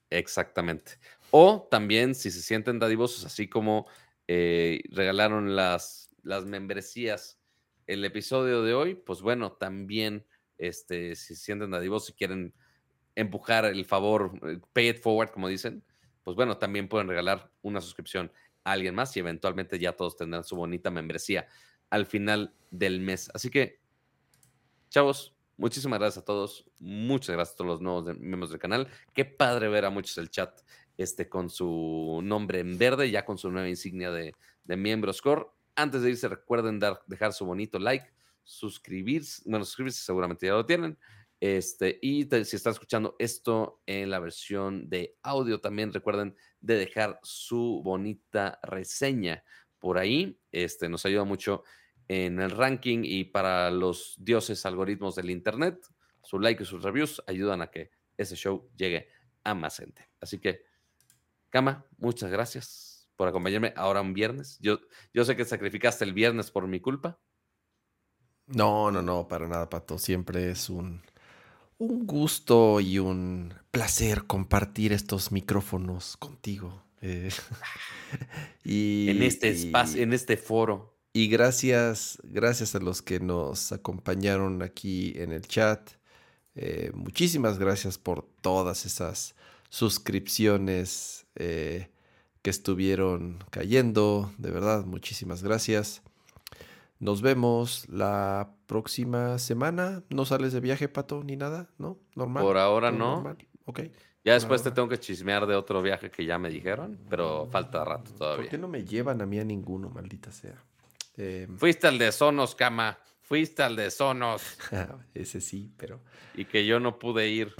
Exactamente. 0.09 0.93
O 1.31 1.67
también, 1.69 2.15
si 2.15 2.31
se 2.31 2.41
sienten 2.41 2.79
dadivosos, 2.79 3.25
así 3.25 3.47
como 3.49 3.87
eh, 4.27 4.81
regalaron 4.89 5.55
las, 5.55 6.09
las 6.23 6.45
membresías 6.45 7.39
el 7.87 8.03
episodio 8.03 8.63
de 8.63 8.73
hoy, 8.73 8.95
pues 8.95 9.21
bueno, 9.21 9.53
también, 9.53 10.25
este, 10.57 11.15
si 11.15 11.35
se 11.35 11.43
sienten 11.43 11.71
dadivosos 11.71 12.09
y 12.09 12.13
quieren 12.13 12.53
empujar 13.15 13.65
el 13.65 13.85
favor, 13.85 14.31
eh, 14.43 14.59
pay 14.73 14.89
it 14.89 15.01
forward, 15.01 15.31
como 15.31 15.47
dicen, 15.47 15.83
pues 16.23 16.35
bueno, 16.35 16.57
también 16.57 16.87
pueden 16.87 17.07
regalar 17.07 17.51
una 17.61 17.81
suscripción 17.81 18.31
a 18.63 18.71
alguien 18.71 18.95
más 18.95 19.15
y 19.15 19.19
eventualmente 19.19 19.77
ya 19.77 19.93
todos 19.93 20.17
tendrán 20.17 20.43
su 20.43 20.55
bonita 20.55 20.89
membresía 20.89 21.47
al 21.89 22.07
final 22.07 22.55
del 22.71 22.99
mes. 22.99 23.29
Así 23.33 23.49
que, 23.49 23.79
chavos, 24.89 25.34
muchísimas 25.57 25.99
gracias 25.99 26.21
a 26.23 26.25
todos. 26.25 26.65
Muchas 26.79 27.35
gracias 27.35 27.55
a 27.55 27.57
todos 27.57 27.69
los 27.69 27.81
nuevos 27.81 28.05
miembros 28.17 28.51
del 28.51 28.59
canal. 28.59 28.87
Qué 29.13 29.25
padre 29.25 29.67
ver 29.67 29.85
a 29.85 29.89
muchos 29.89 30.17
el 30.17 30.29
chat 30.29 30.61
este, 30.97 31.29
con 31.29 31.49
su 31.49 32.21
nombre 32.23 32.59
en 32.59 32.77
verde, 32.77 33.09
ya 33.11 33.25
con 33.25 33.37
su 33.37 33.51
nueva 33.51 33.69
insignia 33.69 34.11
de, 34.11 34.33
de 34.63 34.77
miembros 34.77 35.21
core. 35.21 35.47
Antes 35.75 36.01
de 36.01 36.11
irse, 36.11 36.27
recuerden 36.27 36.79
dar, 36.79 37.01
dejar 37.07 37.33
su 37.33 37.45
bonito 37.45 37.79
like, 37.79 38.05
suscribirse, 38.43 39.41
bueno, 39.45 39.65
suscribirse 39.65 40.03
seguramente 40.03 40.45
ya 40.45 40.53
lo 40.53 40.65
tienen, 40.65 40.97
este, 41.39 41.99
y 42.01 42.23
si 42.23 42.55
están 42.55 42.73
escuchando 42.73 43.15
esto 43.19 43.81
en 43.85 44.09
la 44.09 44.19
versión 44.19 44.89
de 44.89 45.17
audio, 45.21 45.59
también 45.59 45.93
recuerden 45.93 46.35
de 46.61 46.75
dejar 46.75 47.19
su 47.23 47.81
bonita 47.83 48.59
reseña 48.63 49.43
por 49.79 49.97
ahí. 49.97 50.39
Este, 50.51 50.89
nos 50.89 51.05
ayuda 51.05 51.23
mucho 51.23 51.63
en 52.07 52.39
el 52.39 52.51
ranking 52.51 53.01
y 53.03 53.25
para 53.25 53.71
los 53.71 54.15
dioses 54.17 54.65
algoritmos 54.65 55.15
del 55.15 55.29
Internet, 55.29 55.79
su 56.21 56.39
like 56.39 56.63
y 56.63 56.65
sus 56.65 56.83
reviews 56.83 57.21
ayudan 57.27 57.61
a 57.61 57.67
que 57.67 57.91
ese 58.17 58.35
show 58.35 58.69
llegue 58.75 59.09
a 59.43 59.53
más 59.53 59.77
gente. 59.77 60.09
Así 60.19 60.39
que, 60.39 60.63
Cama, 61.49 61.85
muchas 61.97 62.31
gracias 62.31 63.09
por 63.15 63.27
acompañarme 63.27 63.73
ahora 63.75 64.01
un 64.01 64.13
viernes. 64.13 64.57
Yo, 64.59 64.79
yo 65.13 65.23
sé 65.23 65.35
que 65.35 65.45
sacrificaste 65.45 66.03
el 66.03 66.13
viernes 66.13 66.51
por 66.51 66.67
mi 66.67 66.79
culpa. 66.79 67.19
No, 68.47 68.91
no, 68.91 69.01
no, 69.01 69.27
para 69.27 69.47
nada, 69.47 69.69
Pato. 69.69 69.97
Siempre 69.97 70.51
es 70.51 70.69
un, 70.69 71.01
un 71.77 72.05
gusto 72.05 72.79
y 72.79 72.99
un 72.99 73.53
placer 73.71 74.25
compartir 74.25 74.93
estos 74.93 75.31
micrófonos 75.31 76.17
contigo. 76.17 76.83
Eh, 77.01 77.29
y, 78.63 79.09
en 79.09 79.23
este 79.23 79.49
espacio, 79.49 80.01
en 80.01 80.13
este 80.13 80.37
foro. 80.37 80.94
Y 81.15 81.29
gracias, 81.29 82.19
gracias 82.23 82.75
a 82.75 82.79
los 82.79 83.01
que 83.01 83.21
nos 83.21 83.71
acompañaron 83.71 84.61
aquí 84.61 85.13
en 85.15 85.31
el 85.31 85.43
chat. 85.47 85.91
Eh, 86.55 86.91
muchísimas 86.93 87.57
gracias 87.57 87.97
por 87.97 88.27
todas 88.41 88.85
esas 88.85 89.33
suscripciones 89.69 91.25
eh, 91.35 91.87
que 92.41 92.49
estuvieron 92.49 93.41
cayendo. 93.49 94.29
De 94.37 94.51
verdad, 94.51 94.83
muchísimas 94.83 95.41
gracias. 95.41 96.01
Nos 96.99 97.21
vemos 97.21 97.87
la 97.87 98.51
próxima 98.65 99.39
semana. 99.39 100.03
¿No 100.09 100.25
sales 100.25 100.51
de 100.51 100.59
viaje, 100.59 100.89
Pato, 100.89 101.23
ni 101.23 101.37
nada? 101.37 101.69
¿No? 101.77 101.97
¿Normal? 102.15 102.43
Por 102.43 102.57
ahora 102.57 102.91
no. 102.91 103.37
Ok. 103.63 103.83
Ya 104.25 104.33
después 104.33 104.63
te 104.63 104.71
tengo 104.71 104.89
que 104.89 104.99
chismear 104.99 105.47
de 105.47 105.55
otro 105.55 105.81
viaje 105.81 106.11
que 106.11 106.25
ya 106.25 106.37
me 106.37 106.49
dijeron, 106.49 106.99
pero 107.09 107.47
falta 107.49 107.85
rato 107.85 108.11
todavía. 108.11 108.43
¿Por 108.43 108.49
qué 108.49 108.57
no 108.57 108.67
me 108.67 108.83
llevan 108.83 109.21
a 109.21 109.25
mí 109.25 109.39
a 109.39 109.45
ninguno, 109.45 109.89
maldita 109.89 110.33
sea? 110.33 110.61
Em, 111.17 111.57
Fuiste 111.57 111.87
al 111.87 111.97
de 111.97 112.11
Sonos, 112.11 112.55
cama. 112.55 112.97
Fuiste 113.21 113.63
al 113.63 113.75
de 113.75 113.89
Sonos. 113.91 114.41
Ese 115.13 115.41
sí, 115.41 115.71
pero. 115.77 116.01
Y 116.33 116.45
que 116.45 116.65
yo 116.65 116.79
no 116.79 116.99
pude 116.99 117.29
ir 117.29 117.53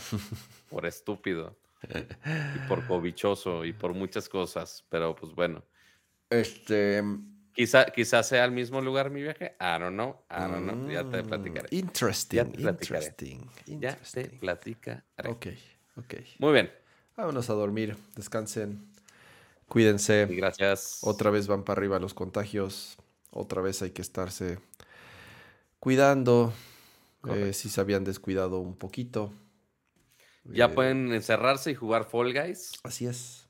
por 0.69 0.85
estúpido. 0.85 1.57
y 1.83 2.67
por 2.67 2.85
cobichoso 2.87 3.63
y 3.63 3.73
por 3.73 3.93
muchas 3.93 4.29
cosas. 4.29 4.85
Pero 4.89 5.15
pues 5.15 5.33
bueno. 5.33 5.63
Este. 6.29 7.03
Quizá, 7.53 7.85
quizás 7.85 8.27
sea 8.27 8.43
el 8.43 8.51
mismo 8.51 8.81
lugar 8.81 9.09
mi 9.09 9.21
viaje. 9.21 9.55
I 9.61 9.79
don't 9.79 9.93
know. 9.93 10.25
I 10.29 10.51
don't 10.51 10.63
know. 10.63 10.89
Ya 10.89 11.09
te 11.09 11.23
mm, 11.23 11.27
platicaré. 11.27 11.67
Interesting. 11.71 12.37
Ya 12.37 12.45
te 12.45 12.61
interesting. 12.61 13.49
Ya 13.65 13.95
te 13.95 14.25
platicaré. 14.25 15.03
Ok, 15.29 15.47
ok. 15.95 16.13
Muy 16.39 16.51
bien. 16.51 16.69
Vámonos 17.15 17.49
a 17.49 17.53
dormir. 17.53 17.95
Descansen. 18.15 18.85
Cuídense. 19.69 20.25
gracias. 20.25 20.99
Otra 21.01 21.31
vez 21.31 21.47
van 21.47 21.63
para 21.63 21.79
arriba 21.79 21.97
los 21.97 22.13
contagios. 22.13 22.97
Otra 23.35 23.61
vez 23.61 23.81
hay 23.81 23.91
que 23.91 24.01
estarse 24.01 24.59
cuidando. 25.79 26.53
Eh, 27.27 27.53
si 27.53 27.69
se 27.69 27.81
habían 27.81 28.03
descuidado 28.03 28.59
un 28.59 28.75
poquito. 28.75 29.33
Ya 30.45 30.65
eh, 30.65 30.69
pueden 30.69 31.11
encerrarse 31.11 31.71
y 31.71 31.75
jugar 31.75 32.05
Fall 32.05 32.33
Guys. 32.33 32.71
Así 32.83 33.07
es. 33.07 33.47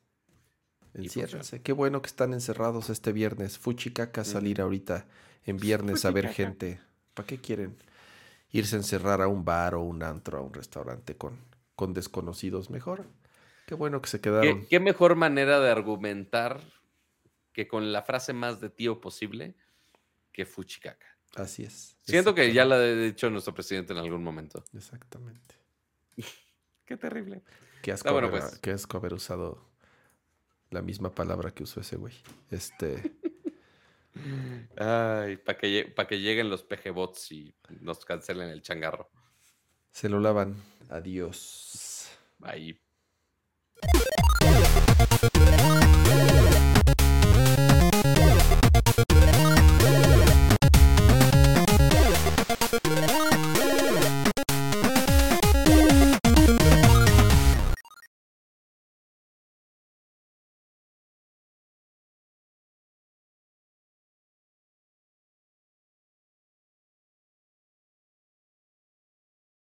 Enciérrense. 0.96 1.62
Qué 1.62 1.72
bueno 1.72 2.02
que 2.02 2.08
están 2.08 2.34
encerrados 2.34 2.90
este 2.90 3.12
viernes. 3.12 3.60
Fuchicaca 3.60 4.24
salir 4.24 4.60
ahorita 4.62 5.06
en 5.44 5.58
viernes 5.58 6.04
a 6.06 6.12
ver 6.12 6.30
gente. 6.30 6.80
¿Para 7.14 7.28
qué 7.28 7.40
quieren 7.40 7.78
irse 8.52 8.76
a 8.76 8.80
encerrar 8.80 9.22
a 9.22 9.28
un 9.28 9.46
bar 9.46 9.76
o 9.76 9.82
un 9.82 10.02
antro, 10.02 10.40
a 10.40 10.42
un 10.42 10.54
restaurante 10.54 11.16
con, 11.16 11.38
con 11.76 11.94
desconocidos? 11.94 12.70
Mejor. 12.70 13.06
Qué 13.68 13.76
bueno 13.76 14.02
que 14.02 14.10
se 14.10 14.22
quedaron. 14.22 14.66
¿Qué, 14.68 14.80
mejor 14.80 15.16
manera 15.16 15.60
de 15.60 15.70
argumentar 15.70 16.62
que 17.52 17.68
con 17.68 17.92
la 17.92 18.02
frase 18.02 18.34
más 18.34 18.62
de 18.62 18.70
tío 18.70 19.02
posible 19.02 19.56
que 20.36 20.46
fuchicaca. 20.46 21.08
Así 21.36 21.64
es. 21.64 21.96
Siento 22.02 22.36
que 22.36 22.52
ya 22.52 22.66
la 22.66 22.76
ha 22.76 22.94
dicho 22.94 23.30
nuestro 23.30 23.54
presidente 23.54 23.94
en 23.94 24.00
algún 24.00 24.22
momento. 24.22 24.66
Exactamente. 24.74 25.56
Qué 26.86 26.98
terrible. 26.98 27.42
Qué 27.82 27.94
asco, 27.94 28.12
bueno, 28.12 28.30
pues. 28.30 28.60
qué 28.60 28.72
asco 28.72 28.98
haber 28.98 29.14
usado 29.14 29.70
la 30.72 30.82
misma 30.82 31.14
palabra 31.14 31.52
que 31.52 31.64
usó 31.64 31.80
ese 31.80 31.96
güey. 31.96 32.14
Este. 32.52 33.18
Ay, 34.78 35.38
para 35.38 35.58
que, 35.58 35.94
que 36.08 36.20
lleguen 36.20 36.50
los 36.50 36.64
PGBots 36.64 37.32
y 37.32 37.56
nos 37.80 38.04
cancelen 38.06 38.50
el 38.50 38.62
changarro. 38.62 39.10
Se 39.92 40.10
lo 40.10 40.20
lavan. 40.20 40.56
Adiós. 40.90 42.10
Bye. 42.40 42.82